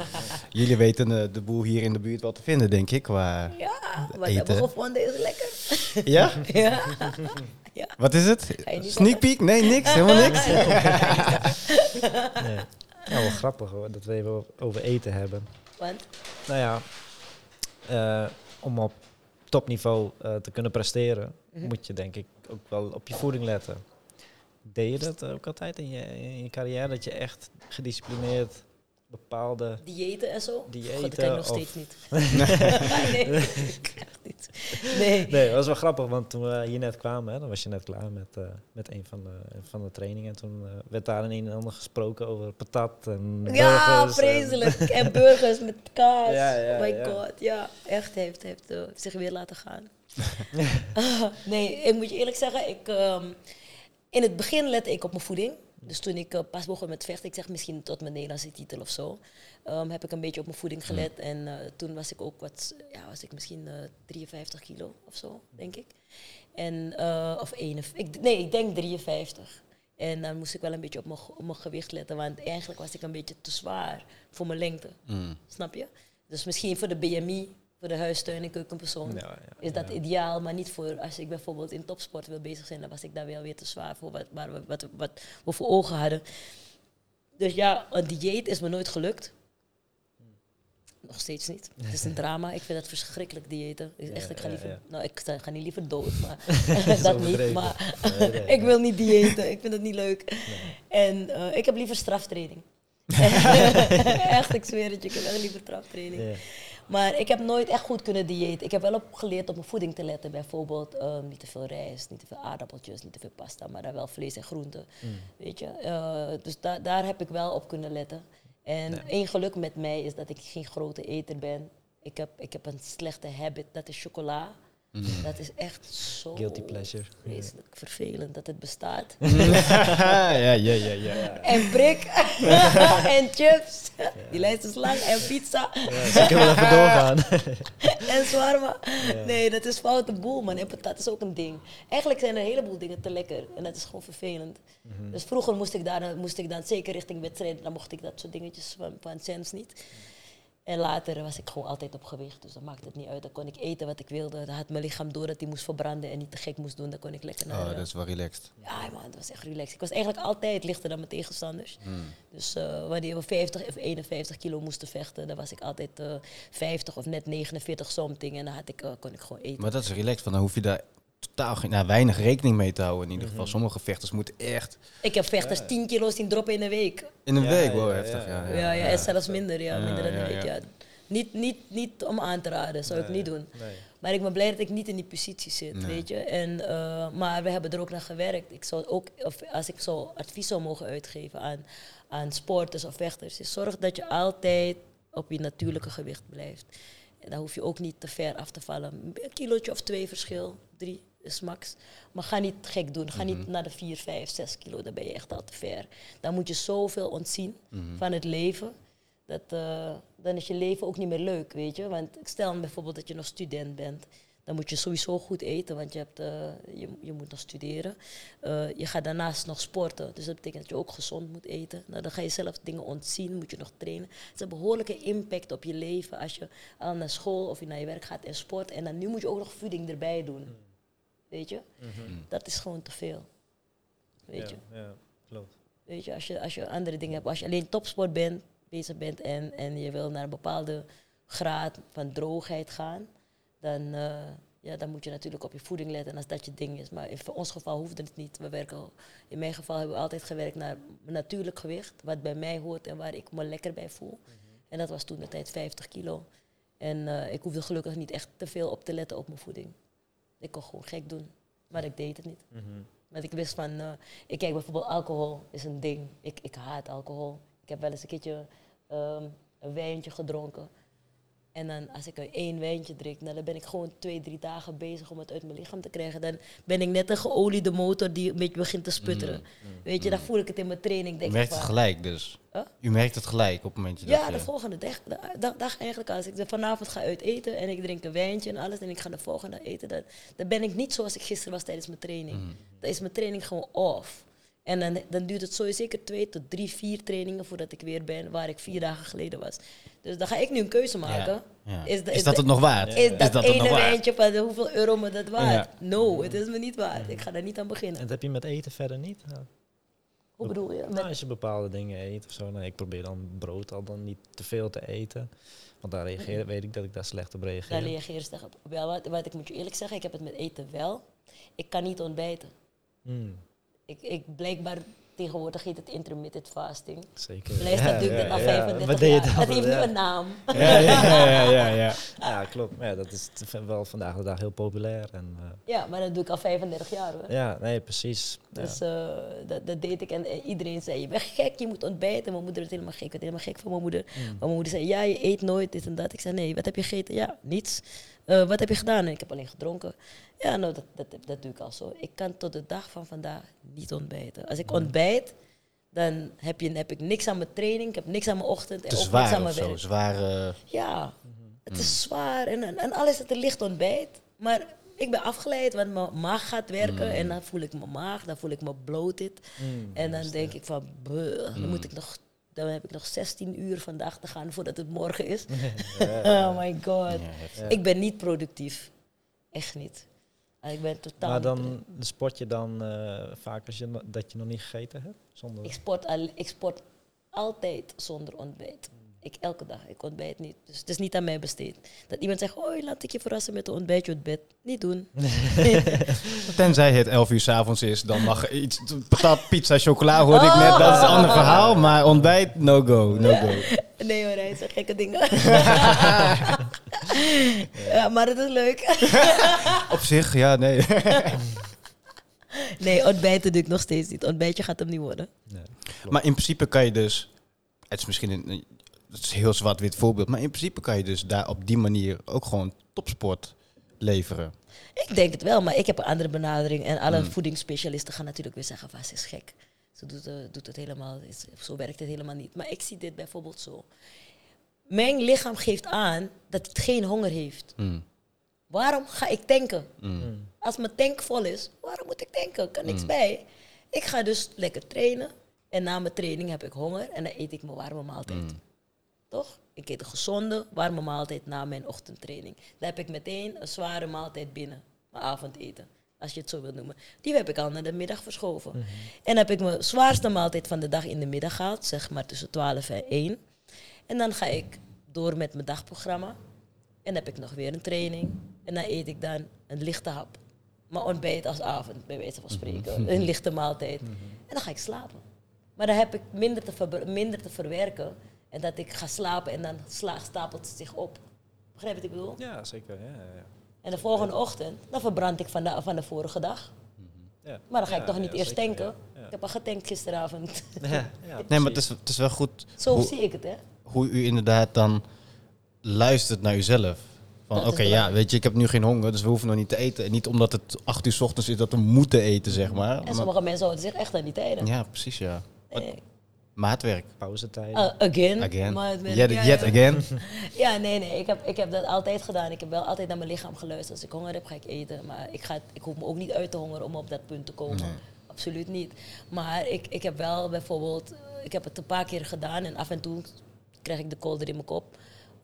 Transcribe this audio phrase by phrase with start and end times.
[0.50, 3.02] Jullie weten eh, de boel hier in de buurt wel te vinden, denk ik.
[3.02, 3.52] Qua...
[3.58, 5.48] Ja, wat hebben we gevonden is lekker.
[6.12, 6.32] Ja?
[7.72, 7.88] Ja.
[7.96, 8.46] Wat is het?
[8.80, 9.40] Sneak peek?
[9.40, 9.92] Nee, niks.
[9.92, 10.46] Helemaal niks.
[12.42, 12.58] Nee.
[13.04, 15.46] Ja, wel grappig hoor, dat we even over eten hebben.
[15.78, 16.06] Want?
[16.46, 16.82] Nou ja,
[17.86, 18.30] eh,
[18.60, 18.92] om op
[19.44, 21.66] topniveau eh, te kunnen presteren, Mhm.
[21.66, 23.76] moet je denk ik ook wel op je voeding letten.
[24.62, 26.88] Deed je dat ook altijd in je, in je carrière?
[26.88, 28.64] Dat je echt gedisciplineerd
[29.06, 29.78] bepaalde...
[29.84, 30.66] Diëten en zo?
[30.70, 31.96] Diëten God, dat kan ik nog of- steeds niet.
[33.12, 33.94] nee, echt niet.
[34.98, 35.26] Nee.
[35.26, 37.68] Nee, dat was wel grappig, want toen we hier net kwamen, hè, dan was je
[37.68, 38.42] net klaar met, eh,
[38.72, 40.28] met een van de, van de trainingen.
[40.30, 44.24] En toen eh, werd daar een en ander gesproken over patat en Ja, burgers en-
[44.24, 44.90] vreselijk.
[44.90, 46.32] En burgers met kaas.
[46.32, 47.04] Ja, ja, My ja.
[47.04, 47.68] god, ja.
[47.86, 49.88] Echt, heeft, heeft eh, zich weer laten gaan.
[51.44, 53.24] nee, ik moet je eerlijk zeggen, ik, ehm,
[54.10, 55.52] in het begin lette ik op mijn voeding.
[55.82, 58.80] Dus toen ik eh, pas begon met vechten, ik zeg misschien tot mijn Nederlandse titel
[58.80, 59.18] of zo,
[59.64, 61.18] ehm, heb ik een beetje op mijn voeding gelet.
[61.18, 63.74] En eh, toen was ik ook wat, ja, was ik misschien eh
[64.06, 65.86] 53 kilo of zo, denk ik.
[66.54, 69.62] En, eh, of 51, ik, nee, ik denk 53.
[69.96, 72.44] En dan moest ik wel een beetje op mijn, ge- op mijn gewicht letten, want
[72.44, 74.90] eigenlijk was ik een beetje te zwaar voor mijn lengte.
[75.06, 75.36] Mm.
[75.46, 75.86] Snap je?
[76.26, 79.94] Dus misschien voor de BMI, voor de huistuin- en keukenpersoon, Ja, ja, is dat ja.
[79.94, 80.40] ideaal.
[80.40, 83.26] Maar niet voor als ik bijvoorbeeld in topsport wil bezig zijn, dan was ik daar
[83.26, 85.10] wel weer te zwaar voor wat, waar we, wat, wat
[85.44, 86.22] we voor ogen hadden.
[87.36, 89.32] Dus ja, een dieet is me nooit gelukt.
[91.00, 91.70] Nog steeds niet.
[91.82, 92.52] Het is een drama.
[92.52, 93.92] Ik vind het verschrikkelijk diëten.
[93.96, 96.38] Ik, echt, ik ga liever, nou, ik ga- niet liever dood, maar
[97.02, 97.52] dat niet.
[97.52, 97.94] Maar
[98.46, 99.50] ik wil niet diëten.
[99.50, 100.36] Ik vind het niet leuk.
[100.88, 102.62] En eh, ik heb liever straftraining.
[104.28, 105.08] echt, ik zweer het je.
[105.08, 106.36] Ik heb echt liever straftraining.
[106.90, 108.64] Maar ik heb nooit echt goed kunnen diëten.
[108.66, 110.30] Ik heb wel op geleerd op mijn voeding te letten.
[110.30, 113.82] Bijvoorbeeld ehm, niet te veel rijst, niet te veel aardappeltjes, niet te veel pasta, maar
[113.82, 114.86] dan wel vlees en groenten.
[115.00, 115.10] Mm.
[115.36, 115.66] Weet je?
[115.66, 118.22] Eh, dus da daar heb ik wel op kunnen letten.
[118.62, 121.70] En één geluk met mij is dat ik geen grote eter ben.
[122.02, 124.52] Ik heb, ik heb een slechte habit, dat is chocola.
[125.22, 127.04] Dat is echt zo Guilty pleasure.
[127.22, 129.16] vreselijk vervelend dat het bestaat.
[129.18, 131.40] ja, ja, ja, ja.
[131.42, 132.04] en prik
[133.18, 133.90] en chips.
[134.30, 134.98] Die lijst is lang.
[134.98, 135.70] En pizza.
[136.14, 137.18] Ja, ik wil even doorgaan.
[138.08, 138.76] en zwarma.
[139.26, 140.56] Nee, dat is foute boel, man.
[140.56, 141.58] En patat is ook een ding.
[141.88, 143.44] Eigenlijk zijn er een heleboel dingen te lekker.
[143.56, 144.58] En dat is gewoon vervelend.
[144.82, 145.10] Mhm.
[145.10, 148.20] Dus vroeger moest ik, daar, moest ik dan, zeker richting wedstrijden, dan mocht ik dat
[148.20, 149.84] soort dingetjes van, van Sens niet.
[150.70, 153.22] En later was ik gewoon altijd op gewicht, dus dan maakte het niet uit.
[153.22, 154.44] Dan kon ik eten wat ik wilde.
[154.44, 156.90] Dan had mijn lichaam door dat hij moest verbranden en niet te gek moest doen.
[156.90, 157.64] Dan kon ik lekker naar...
[157.64, 158.50] Oh, eh, dat is wel relaxed.
[158.64, 159.74] Ja, man, dat was echt relaxed.
[159.74, 161.78] Ik was eigenlijk altijd lichter dan mijn tegenstanders.
[161.82, 162.04] Hmm.
[162.30, 166.14] Dus eh, wanneer we 50 of 51 kilo moesten vechten, dan was ik altijd eh
[166.50, 168.38] 50 of net 49 something.
[168.38, 169.60] En dan had ik, eh, kon ik gewoon eten.
[169.60, 170.80] Maar dat is relaxed, want dan hoef je daar
[171.20, 173.46] totaal geen, nou, weinig rekening mee te houden in ieder geval.
[173.46, 177.04] Sommige vechters moeten echt Ik heb vechters 10 kilo zien droppen in een week.
[177.24, 178.26] in een Ja, week, wow, ja, heftig.
[178.26, 180.42] Ja, Ja, ja, ja, en zelfs minder, ja, minder dan ja, een week.
[180.42, 180.54] ja.
[180.54, 180.60] Ja.
[181.06, 183.46] Niet, niet, niet om aan te raden, zou ik niet doen.
[183.58, 183.74] Nee.
[183.98, 185.86] Maar ik ben blij dat ik niet in die positie zit, Nee.
[185.86, 186.16] weet je.
[186.16, 188.52] En, eh, maar we hebben er ook naar gewerkt.
[188.52, 191.64] Ik zou ook, of als ik zo advies zou mogen uitgeven aan,
[192.08, 194.76] aan sporters of vechters, is zorg dat je altijd
[195.12, 196.64] op je natuurlijke gewicht blijft.
[197.20, 199.12] En dan hoef je ook niet te ver af te vallen.
[199.14, 201.02] Een kilootje of twee verschil, drie.
[201.22, 201.76] Is max.
[202.12, 203.10] Maar ga niet gek doen.
[203.10, 204.82] Ga niet naar de 4, 5, 6 kilo.
[204.82, 205.86] Dan ben je echt al te ver.
[206.20, 207.56] Dan moet je zoveel ontzien
[207.96, 208.72] van het leven.
[209.26, 211.88] Dat, eh, dan is je leven ook niet meer leuk, weet je.
[211.88, 214.06] Want stel bijvoorbeeld dat je nog student bent.
[214.44, 217.96] Dan moet je sowieso goed eten, want je, hebt, eh, je, je moet nog studeren.
[218.40, 221.82] Eh, je gaat daarnaast nog sporten, dus dat betekent dat je ook gezond moet eten.
[221.86, 224.08] Nou, dan ga je zelf dingen ontzien, moet je nog trainen.
[224.08, 226.48] Het is een behoorlijke impact op je leven als je
[226.78, 228.70] al naar school of je naar je werk gaat en sport.
[228.70, 230.56] En dan nu moet je ook nog voeding erbij doen.
[231.30, 231.60] Weet je?
[232.28, 233.24] Dat is gewoon te veel.
[234.24, 234.56] Weet je?
[234.72, 234.94] Ja, ja,
[235.28, 235.56] klopt.
[235.84, 238.96] Weet je, als je, als je andere dingen hebt, als je alleen topsport bent, bezig
[238.96, 240.84] bent en, en je wil naar een bepaalde
[241.26, 243.08] graad van droogheid gaan,
[243.60, 244.28] dan, eh,
[244.60, 246.90] ja, dan moet je natuurlijk op je voeding letten en als dat je ding is.
[246.90, 248.38] Maar in voor ons geval hoefde het niet.
[248.38, 248.90] We werken,
[249.28, 252.86] in mijn geval hebben we altijd gewerkt naar mijn natuurlijk gewicht, wat bij mij hoort
[252.86, 254.18] en waar ik me lekker bij voel.
[254.68, 256.26] En dat was toen de tijd 50 kilo.
[256.76, 259.72] En eh, ik hoefde gelukkig niet echt te veel op te letten op mijn voeding.
[260.40, 261.30] Ik kon gewoon gek doen,
[261.66, 262.46] maar ik deed het niet.
[262.48, 262.82] Mhm.
[263.08, 263.92] Want ik wist van, eh,
[264.26, 266.08] ik kijk bijvoorbeeld alcohol is een ding.
[266.20, 267.40] Ik, ik haat alcohol.
[267.62, 268.46] Ik heb wel eens een keertje
[268.86, 270.68] ehm, een wijntje gedronken.
[271.60, 274.38] En dan als ik een één wijntje drink, nou, dan ben ik gewoon twee, drie
[274.38, 276.20] dagen bezig om het uit mijn lichaam te krijgen.
[276.20, 279.42] Dan ben ik net een geoliede motor die een beetje begint te sputteren.
[279.82, 281.16] Weet je, dan voel ik het in mijn training.
[281.16, 282.38] U Denk merkt ik het gelijk dus.
[282.52, 282.62] Huh?
[282.80, 284.32] U merkt het gelijk op het momentje ja, dat je...
[284.32, 285.00] de volgende dag,
[285.38, 288.56] dag, dag eigenlijk als ik vanavond ga uit eten en ik drink een wijntje en
[288.56, 290.02] alles en ik ga de volgende dag eten, dan,
[290.36, 292.38] dan ben ik niet zoals ik gisteren was tijdens mijn training.
[292.80, 294.24] Dan is mijn training gewoon off.
[294.70, 298.04] En dan, dan duurt het sowieso zeker twee tot drie, vier trainingen voordat ik weer
[298.04, 299.56] ben waar ik vier dagen geleden was.
[300.00, 301.42] Dus dan ga ik nu een keuze maken.
[301.64, 301.84] Ja.
[301.84, 302.94] Is, Is is dat het nog waard?
[302.94, 303.82] Is dat, het ene nog waard?
[303.82, 305.68] wijntje van hoeveel euro me dat waard?
[305.80, 305.86] Ja.
[305.86, 307.10] No, het is me niet waard.
[307.10, 308.00] Ik ga daar niet aan En beginnen.
[308.00, 309.22] dat heb je met eten verder niet?
[309.28, 309.44] Ja.
[310.36, 310.86] Hoe bedoel je?
[310.88, 312.50] Nou, als je bepaalde dingen eet of zo.
[312.50, 315.30] Nou, ik probeer dan brood al dan niet te veel te eten.
[315.80, 317.70] Want daar reageer, weet ik dat ik daar slecht op reageer.
[317.70, 318.56] daar reageer je slecht op.
[318.62, 321.02] Wel, wat, wat ik moet je eerlijk zeggen, ik heb het met eten wel.
[321.54, 322.48] Ik kan niet ontbijten.
[323.02, 323.36] Mm,
[323.90, 324.78] Ik, ik blijkbaar
[325.14, 327.04] tegenwoordig heet het intermittent fasting.
[327.14, 327.58] zeker.
[327.58, 328.44] Doe ik dat al ja.
[328.44, 329.46] 35 Wat deed je jaar.
[329.46, 330.26] Dat heeft nu een naam.
[330.46, 331.92] Ja, ja, ja, ja, ja.
[332.18, 332.74] Ja, klopt.
[332.80, 333.30] Ja, dat is
[333.66, 335.08] wel vandaag de dag heel populair.
[335.12, 337.32] En, eh, Ja, maar dat doe ik al 35 jaar hoor.
[337.32, 338.38] ja, nee, precies.
[338.50, 339.08] Dus eh,
[339.46, 342.32] dat, dat deed ik en eh, iedereen zei, je bent gek, je moet ontbijten.
[342.32, 344.04] Mijn moeder werd helemaal gek, ik werd helemaal gek van mijn moeder.
[344.16, 344.24] Mm.
[344.24, 346.12] Maar mijn moeder zei, ja, je eet nooit dit en dat.
[346.12, 347.14] Ik zei, nee, wat heb je gegeten?
[347.14, 347.80] Ja, niets.
[348.30, 349.08] "Eh, wat heb je gedaan?
[349.08, 349.94] Ik heb alleen gedronken.
[350.38, 351.92] Ja, nou, dat, dat, dat doe ik al zo.
[351.96, 353.42] Ik kan tot de dag van vandaag
[353.74, 354.42] niet ontbijten.
[354.46, 354.64] Als Mm.
[354.64, 355.34] ik ontbijt,
[355.90, 358.82] dan heb, je, heb ik niks aan mijn training, ik heb niks aan mijn ochtend
[358.84, 359.66] en Te ook niks aan zwaar mijn of zo.
[359.66, 359.78] werk.
[359.78, 360.54] Zware...
[360.64, 361.12] Ja,
[361.64, 364.20] het is zwaar en, en, en alles het er licht ontbijt.
[364.36, 368.24] Maar ik ben afgeleid, want mijn maag gaat werken en dan voel ik mijn maag,
[368.24, 369.40] dan voel ik me bloated.
[369.60, 372.16] Mm, En dan denk ik van, buh, dan moet ik nog,
[372.52, 375.44] dan heb ik nog 16 uur vandaag te gaan voordat het morgen is.
[376.24, 377.20] oh my god.
[377.68, 378.90] Ik ben niet productief.
[379.50, 380.06] Echt niet.
[380.62, 384.46] Ik ben totaal maar dan sport je dan eh, vaak als je dat je nog
[384.46, 385.18] niet gegeten hebt?
[385.32, 385.64] Zonder...
[385.64, 386.82] Ik sport, al, ik sport
[387.30, 388.90] altijd zonder ontbijt.
[389.22, 390.56] Ik elke dag, ik ontbijt niet.
[390.66, 391.76] Dus het is niet aan mij besteed.
[392.08, 394.40] Dat iemand zegt, oh, laat ik je verrassen met een ontbijtje uit bed.
[394.62, 395.08] Niet doen.
[396.56, 398.80] Tenzij het 11 uur s'avonds is, dan mag iets.
[399.08, 400.78] Patat, pizza, chocola hoorde ik net.
[400.78, 401.74] Dat is een ander verhaal.
[401.74, 403.16] Maar ontbijt, no go.
[403.20, 403.48] No go.
[404.06, 405.20] Nee hoor, hij zegt gekke dingen.
[407.96, 408.96] ja, maar het is leuk.
[409.92, 410.86] Op zich, ja, nee.
[412.78, 414.24] nee, ontbijten doe ik nog steeds niet.
[414.24, 415.28] Ontbijtje gaat hem niet worden.
[415.52, 415.62] Nee.
[416.10, 417.32] Maar in principe kan je dus.
[417.88, 418.64] Het is misschien een.
[419.10, 420.28] Het is een heel zwart-wit voorbeeld.
[420.28, 423.54] Maar in principe kan je dus daar op die manier ook gewoon topsport
[423.98, 424.52] leveren.
[424.94, 426.84] Ik denk het wel, maar ik heb een andere benadering.
[426.84, 427.30] En alle Hmm.
[427.30, 429.54] voedingsspecialisten gaan natuurlijk weer zeggen, van, ze is gek.
[429.92, 432.54] Ze doet, eh, doet het helemaal, is- zo werkt het helemaal niet.
[432.54, 433.84] Maar ik zie dit bijvoorbeeld zo.
[434.82, 437.74] Mijn lichaam geeft aan dat het geen honger heeft.
[437.76, 438.04] Mm,
[438.66, 439.86] Waarom ga ik tanken?
[440.00, 440.10] mm.
[440.10, 440.48] Mm.
[440.58, 442.62] Als mijn tank vol is, waarom moet ik tanken?
[442.64, 443.06] Er kan niks Mm.
[443.06, 443.44] bij.
[443.90, 445.30] Ik ga dus lekker trainen.
[445.68, 448.54] En na mijn training heb ik honger en dan eet ik mijn warme maaltijd.
[449.30, 449.58] Toch?
[449.72, 452.56] Ik eet een gezonde, warme maaltijd na mijn ochtendtraining.
[452.56, 454.82] Dan heb ik meteen een zware maaltijd binnen.
[455.10, 455.88] Mijn avondeten,
[456.18, 456.96] als je het zo wilt noemen.
[457.20, 458.72] Die heb ik al naar de middag verschoven.
[458.72, 458.84] En
[459.24, 462.26] dan heb ik mijn zwaarste maaltijd van de dag in de middag gehaald, zeg maar
[462.26, 463.38] tussen 12 en 1.
[464.06, 464.78] En dan ga ik
[465.12, 466.28] door met mijn dagprogramma.
[466.28, 466.36] En
[467.02, 468.30] dan heb ik nog weer een training.
[468.64, 470.38] En dan eet ik dan een lichte hap.
[470.88, 473.12] Maar ontbijt als avond, bij wijze van spreken.
[473.12, 474.00] Een lichte maaltijd.
[474.00, 475.20] En dan ga ik slapen.
[475.74, 478.16] Maar dan heb ik minder te, minder te verwerken.
[478.50, 481.18] En dat ik ga slapen en dan sla, stapelt het zich op.
[481.72, 482.34] Begrijp je wat ik bedoel?
[482.38, 482.94] Ja, zeker.
[483.00, 483.42] Ja, ja, ja.
[483.82, 486.72] En de volgende ochtend, dan verbrand ik van de, van de vorige dag.
[487.44, 487.58] Ja.
[487.68, 488.84] Maar dan ga ik Ja, toch niet ja, eerst zeker, tanken.
[489.14, 489.24] ja, ja.
[489.24, 490.62] Ik heb al getankt gisteravond.
[490.82, 490.88] Ja,
[491.28, 493.54] ja, Nee, maar het is, het is wel goed Zo hoe, zie ik het, hè?
[493.82, 495.02] hoe u inderdaad dan
[495.80, 496.98] luistert naar uzelf.
[497.46, 499.68] Van oké, ja, weet je, ik heb nu geen honger, dus we hoeven nog niet
[499.68, 500.04] te eten.
[500.04, 502.98] En niet omdat het acht uur 's ochtends is dat we moeten eten, zeg maar.
[502.98, 504.66] En Maar- sommige mensen houden zich echt aan die tijden.
[504.66, 505.42] ja, precies, ja.
[506.60, 507.04] Maatwerk.
[507.18, 507.72] Pauzetijden.
[507.74, 508.42] uh, again.
[508.42, 508.74] Again.
[509.02, 509.66] Yet, ja, yet ja.
[509.66, 510.02] again.
[510.62, 511.18] Ja, nee, nee.
[511.18, 512.50] Ik heb, ik heb dat altijd gedaan.
[512.50, 513.90] Ik heb wel altijd naar mijn lichaam geluisterd.
[513.90, 515.06] Als ik honger heb, ga ik eten.
[515.06, 517.46] Maar ik, ga, ik hoef me ook niet uit te hongeren om op dat punt
[517.46, 517.76] te komen.
[517.76, 517.90] Nee.
[518.26, 518.92] Absoluut niet.
[519.28, 521.12] Maar ik, ik heb wel bijvoorbeeld...
[521.12, 522.64] eh, Ik heb het een paar keer gedaan.
[522.64, 523.22] En af en toe
[523.82, 524.84] krijg ik de kolder in mijn kop.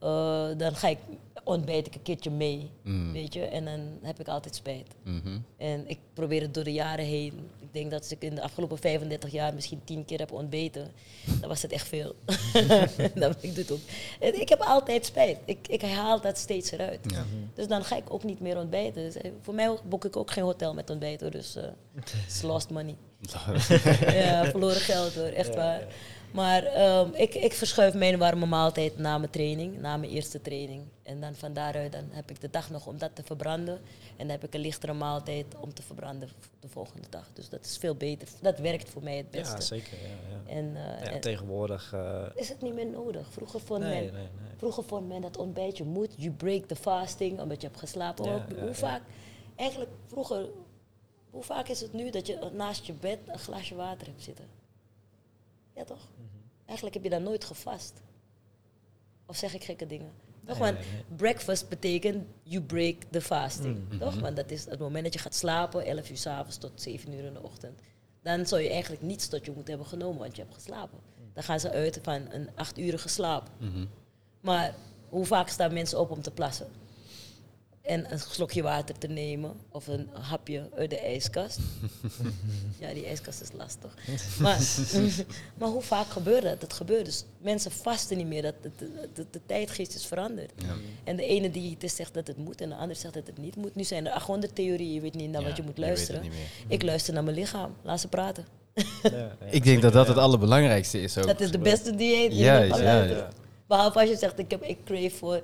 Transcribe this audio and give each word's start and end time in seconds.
Eh, 0.01 0.47
dan 0.57 0.77
ga 0.77 0.89
ik 0.89 0.99
ontbijt 1.47 1.87
ik 1.87 1.95
een 1.95 2.03
keertje 2.03 2.31
mee. 2.31 2.71
Mm. 2.83 3.13
Weet 3.13 3.35
je? 3.35 3.45
En 3.45 3.65
dan 3.65 3.99
heb 4.03 4.21
ik 4.21 4.29
altijd 4.29 4.55
spijt. 4.55 4.95
Mhm. 5.05 5.39
En 5.57 5.89
ik 5.89 5.99
probeer 6.15 6.41
het 6.41 6.55
door 6.55 6.65
de 6.65 6.73
jaren 6.73 7.05
heen. 7.05 7.33
Ik 7.61 7.69
denk 7.73 7.91
dat 7.91 8.01
als 8.01 8.11
ik 8.11 8.23
in 8.23 8.35
de 8.35 8.43
afgelopen 8.43 8.79
35 8.79 9.33
jaar 9.33 9.55
misschien 9.55 9.81
10 9.85 10.05
keer 10.05 10.19
heb 10.19 10.33
ontbeten, 10.33 10.93
dan 11.41 11.49
was 11.49 11.63
het 11.63 11.73
echt 11.73 11.89
veel. 11.89 12.15
dan, 13.15 13.35
ik 13.41 13.55
doe 13.55 13.65
het 13.65 13.73
ook. 13.73 13.79
En 14.21 14.41
ik 14.41 14.49
heb 14.49 14.61
altijd 14.61 15.07
spijt. 15.07 15.39
Ik, 15.45 15.69
ik 15.69 15.83
haal 15.83 16.21
dat 16.21 16.39
steeds 16.39 16.71
eruit. 16.71 17.01
Ja. 17.07 17.25
Dus 17.55 17.67
dan 17.67 17.85
ga 17.85 17.97
ik 17.97 18.13
ook 18.13 18.25
niet 18.25 18.41
meer 18.41 18.59
ontbijten. 18.59 19.03
Dus, 19.03 19.17
eh, 19.17 19.31
voor 19.41 19.55
mij 19.55 19.77
boek 19.89 20.05
ik 20.05 20.17
ook 20.17 20.31
geen 20.31 20.45
hotel 20.45 20.75
met 20.75 20.91
ontbijt 20.91 21.21
hoor. 21.21 21.31
Dus 21.31 21.57
eh 21.57 21.65
it's 22.27 22.43
lost 22.43 22.71
money. 22.71 22.97
ja, 24.23 24.45
verloren 24.45 24.81
geld 24.81 25.15
hoor, 25.15 25.25
echt 25.25 25.55
waar. 25.55 25.83
Maar 26.33 26.65
ehm, 26.65 27.09
ik, 27.15 27.35
ik 27.35 27.53
verschuif 27.53 27.95
mijn 27.95 28.19
warme 28.19 28.47
maaltijd 28.47 28.99
na 28.99 29.19
mijn 29.19 29.31
training, 29.31 29.79
na 29.81 29.97
mijn 29.97 30.13
eerste 30.13 30.41
training. 30.43 30.83
En 31.03 31.21
dan 31.21 31.35
van 31.35 31.53
daaruit 31.53 31.93
dan 31.93 32.05
heb 32.11 32.31
ik 32.31 32.41
de 32.41 32.51
dag 32.51 32.71
nog 32.71 32.87
om 32.87 32.99
dat 32.99 33.11
te 33.15 33.23
verbranden. 33.23 33.75
En 34.11 34.17
dan 34.19 34.29
heb 34.29 34.45
ik 34.45 34.55
een 34.55 34.61
lichtere 34.61 34.93
maaltijd 34.93 35.47
om 35.61 35.75
te 35.75 35.83
verbranden 35.83 36.29
de 36.61 36.69
volgende 36.69 37.09
dag. 37.11 37.31
Dus 37.33 37.49
dat 37.49 37.65
is 37.65 37.77
veel 37.77 37.95
beter. 37.95 38.29
Dat 38.41 38.59
werkt 38.59 38.89
voor 38.91 39.03
mij 39.03 39.17
het 39.17 39.31
beste. 39.31 39.55
ja, 39.57 39.61
zeker. 39.61 39.99
Ja, 40.03 40.09
ja. 40.09 40.51
En, 40.55 40.77
eh, 40.77 41.05
Ja, 41.05 41.11
en 41.11 41.21
tegenwoordig... 41.21 41.93
eh, 41.93 42.23
is 42.35 42.49
het 42.49 42.61
niet 42.63 42.75
meer 42.75 42.87
nodig. 42.91 43.27
Vroeger 43.33 43.61
vond, 43.61 43.81
nee, 43.81 44.05
men, 44.05 44.13
nee, 44.13 44.23
nee. 44.23 44.29
vroeger 44.57 44.85
vond 44.85 45.09
men 45.09 45.21
dat 45.21 45.37
ontbijtje 45.37 45.85
moet. 45.85 46.15
You 46.17 46.31
break 46.33 46.65
the 46.65 46.77
fasting, 46.77 47.41
omdat 47.41 47.61
je 47.61 47.67
hebt 47.67 47.79
geslapen. 47.79 48.25
Ja, 48.25 48.31
Hoe- 48.33 48.55
ja, 48.55 48.61
hoe 48.61 48.69
ja. 48.69 48.75
vaak, 48.75 49.03
eigenlijk 49.57 49.91
vroeger, 50.07 50.47
hoe 51.31 51.43
vaak 51.43 51.69
is 51.69 51.81
het 51.81 51.93
nu 51.93 52.11
dat 52.11 52.27
je 52.27 52.51
naast 52.53 52.85
je 52.85 52.93
bed 52.93 53.19
een 53.27 53.39
glaasje 53.39 53.75
water 53.75 54.07
hebt 54.07 54.23
zitten? 54.23 54.45
Ja 55.75 55.85
toch? 55.85 56.09
Eigenlijk 56.67 56.95
heb 56.95 57.05
je 57.05 57.11
dan 57.11 57.23
nooit 57.23 57.45
gevast. 57.45 57.93
Of 59.27 59.37
zeg 59.37 59.55
ik 59.55 59.65
gekke 59.65 59.87
dingen? 59.87 60.13
Toch? 60.47 60.59
Want 60.59 60.79
breakfast 61.17 61.69
betekent 61.69 62.27
you 62.43 62.63
break 62.63 62.97
the 63.11 63.21
fasting. 63.21 63.89
Mhm. 63.89 63.99
Toch? 63.99 64.21
Want 64.21 64.37
dat 64.37 64.51
is 64.51 64.65
het 64.65 64.79
moment 64.79 65.05
dat 65.05 65.13
je 65.13 65.19
gaat 65.19 65.35
slapen, 65.35 65.85
11 65.85 66.11
uur 66.11 66.17
s'avonds 66.17 66.59
tot 66.59 66.83
7 66.83 67.13
uur 67.13 67.25
in 67.25 67.33
de 67.33 67.43
ochtend. 67.43 67.81
Dan 68.23 68.47
zou 68.47 68.63
je 68.63 68.71
eigenlijk 68.71 69.03
niets 69.03 69.29
tot 69.29 69.45
je 69.45 69.51
moeten 69.51 69.75
hebben 69.75 69.89
genomen, 69.91 70.19
want 70.19 70.37
je 70.37 70.43
hebt 70.43 70.55
geslapen. 70.55 70.99
Dan 71.33 71.43
gaan 71.43 71.61
ze 71.61 71.71
uit 71.71 71.99
van 72.03 72.27
een 72.31 72.49
8 72.55 72.79
urige 72.79 73.09
slaap. 73.09 73.51
Mhm. 73.59 73.87
Maar 74.41 74.75
hoe 75.09 75.27
vaak 75.27 75.49
staan 75.49 75.73
mensen 75.73 76.01
op 76.01 76.11
om 76.11 76.23
te 76.23 76.31
plassen? 76.31 76.67
En 77.87 78.13
een 78.13 78.19
slokje 78.19 78.63
water 78.63 78.99
te 78.99 79.07
nemen 79.07 79.53
of 79.71 79.87
een 79.87 80.09
hapje 80.13 80.69
uit 80.77 80.91
de 80.91 80.99
ijskast. 81.01 81.59
ja, 82.81 82.93
die 82.95 83.07
ijskast 83.07 83.41
is 83.41 83.49
lastig. 83.57 83.95
Maar, 84.41 84.61
maar 85.59 85.69
hoe 85.69 85.83
vaak 85.83 86.07
gebeurt 86.07 86.43
dat? 86.43 86.63
Het 86.63 86.73
gebeurt 86.73 87.05
dus. 87.05 87.25
Mensen 87.39 87.71
vasten 87.71 88.17
niet 88.17 88.27
meer. 88.27 88.43
Dat, 88.43 88.55
de, 88.63 88.71
de, 88.79 89.09
de, 89.15 89.27
de 89.31 89.41
tijdgeest 89.47 89.95
is 89.95 90.07
veranderd. 90.07 90.53
Ja. 90.57 90.75
En 91.05 91.17
de 91.17 91.27
ene 91.27 91.51
diëtist 91.51 91.97
zegt 91.97 92.15
dat 92.15 92.27
het 92.27 92.37
moet 92.37 92.61
en 92.61 92.69
de 92.69 92.75
ander 92.75 92.97
zegt 92.97 93.15
dat 93.15 93.27
het 93.27 93.39
niet 93.39 93.57
moet. 93.57 93.75
Nu 93.75 93.85
zijn 93.85 94.07
er 94.07 94.13
800 94.13 94.55
theorieën. 94.55 94.93
Je 94.95 95.01
weet 95.01 95.15
niet 95.15 95.31
naar 95.31 95.43
Ja, 95.43 95.49
wat 95.49 95.57
je 95.57 95.63
moet 95.63 95.77
je 95.77 95.81
weet 95.83 95.91
het 95.91 95.97
luisteren. 95.99 96.23
niet 96.23 96.31
meer. 96.31 96.49
Ik 96.77 96.83
luister 96.83 97.15
naar 97.15 97.25
mijn 97.25 97.37
lichaam. 97.37 97.75
Laat 97.83 98.01
ze 98.01 98.09
praten. 98.09 98.47
Ja, 98.75 98.85
ja, 99.03 99.37
Ik 99.51 99.65
denk 99.65 99.83
dat 99.83 99.93
dat 99.93 100.07
het 100.07 100.17
ja. 100.17 100.23
allerbelangrijkste 100.23 101.01
is 101.01 101.19
ook. 101.19 101.27
Dat 101.27 101.41
is 101.41 101.51
de 101.51 101.59
beste 101.59 101.95
dieet. 101.95 102.31
die 102.31 102.41
Ja, 102.41 103.31
Behalve 103.67 104.01
als 104.01 104.09
je 104.09 104.17
zegt, 104.17 104.39
ik, 104.39 104.51
heb, 104.51 104.63
ik 104.63 104.79
crave 104.85 105.11
voor 105.11 105.41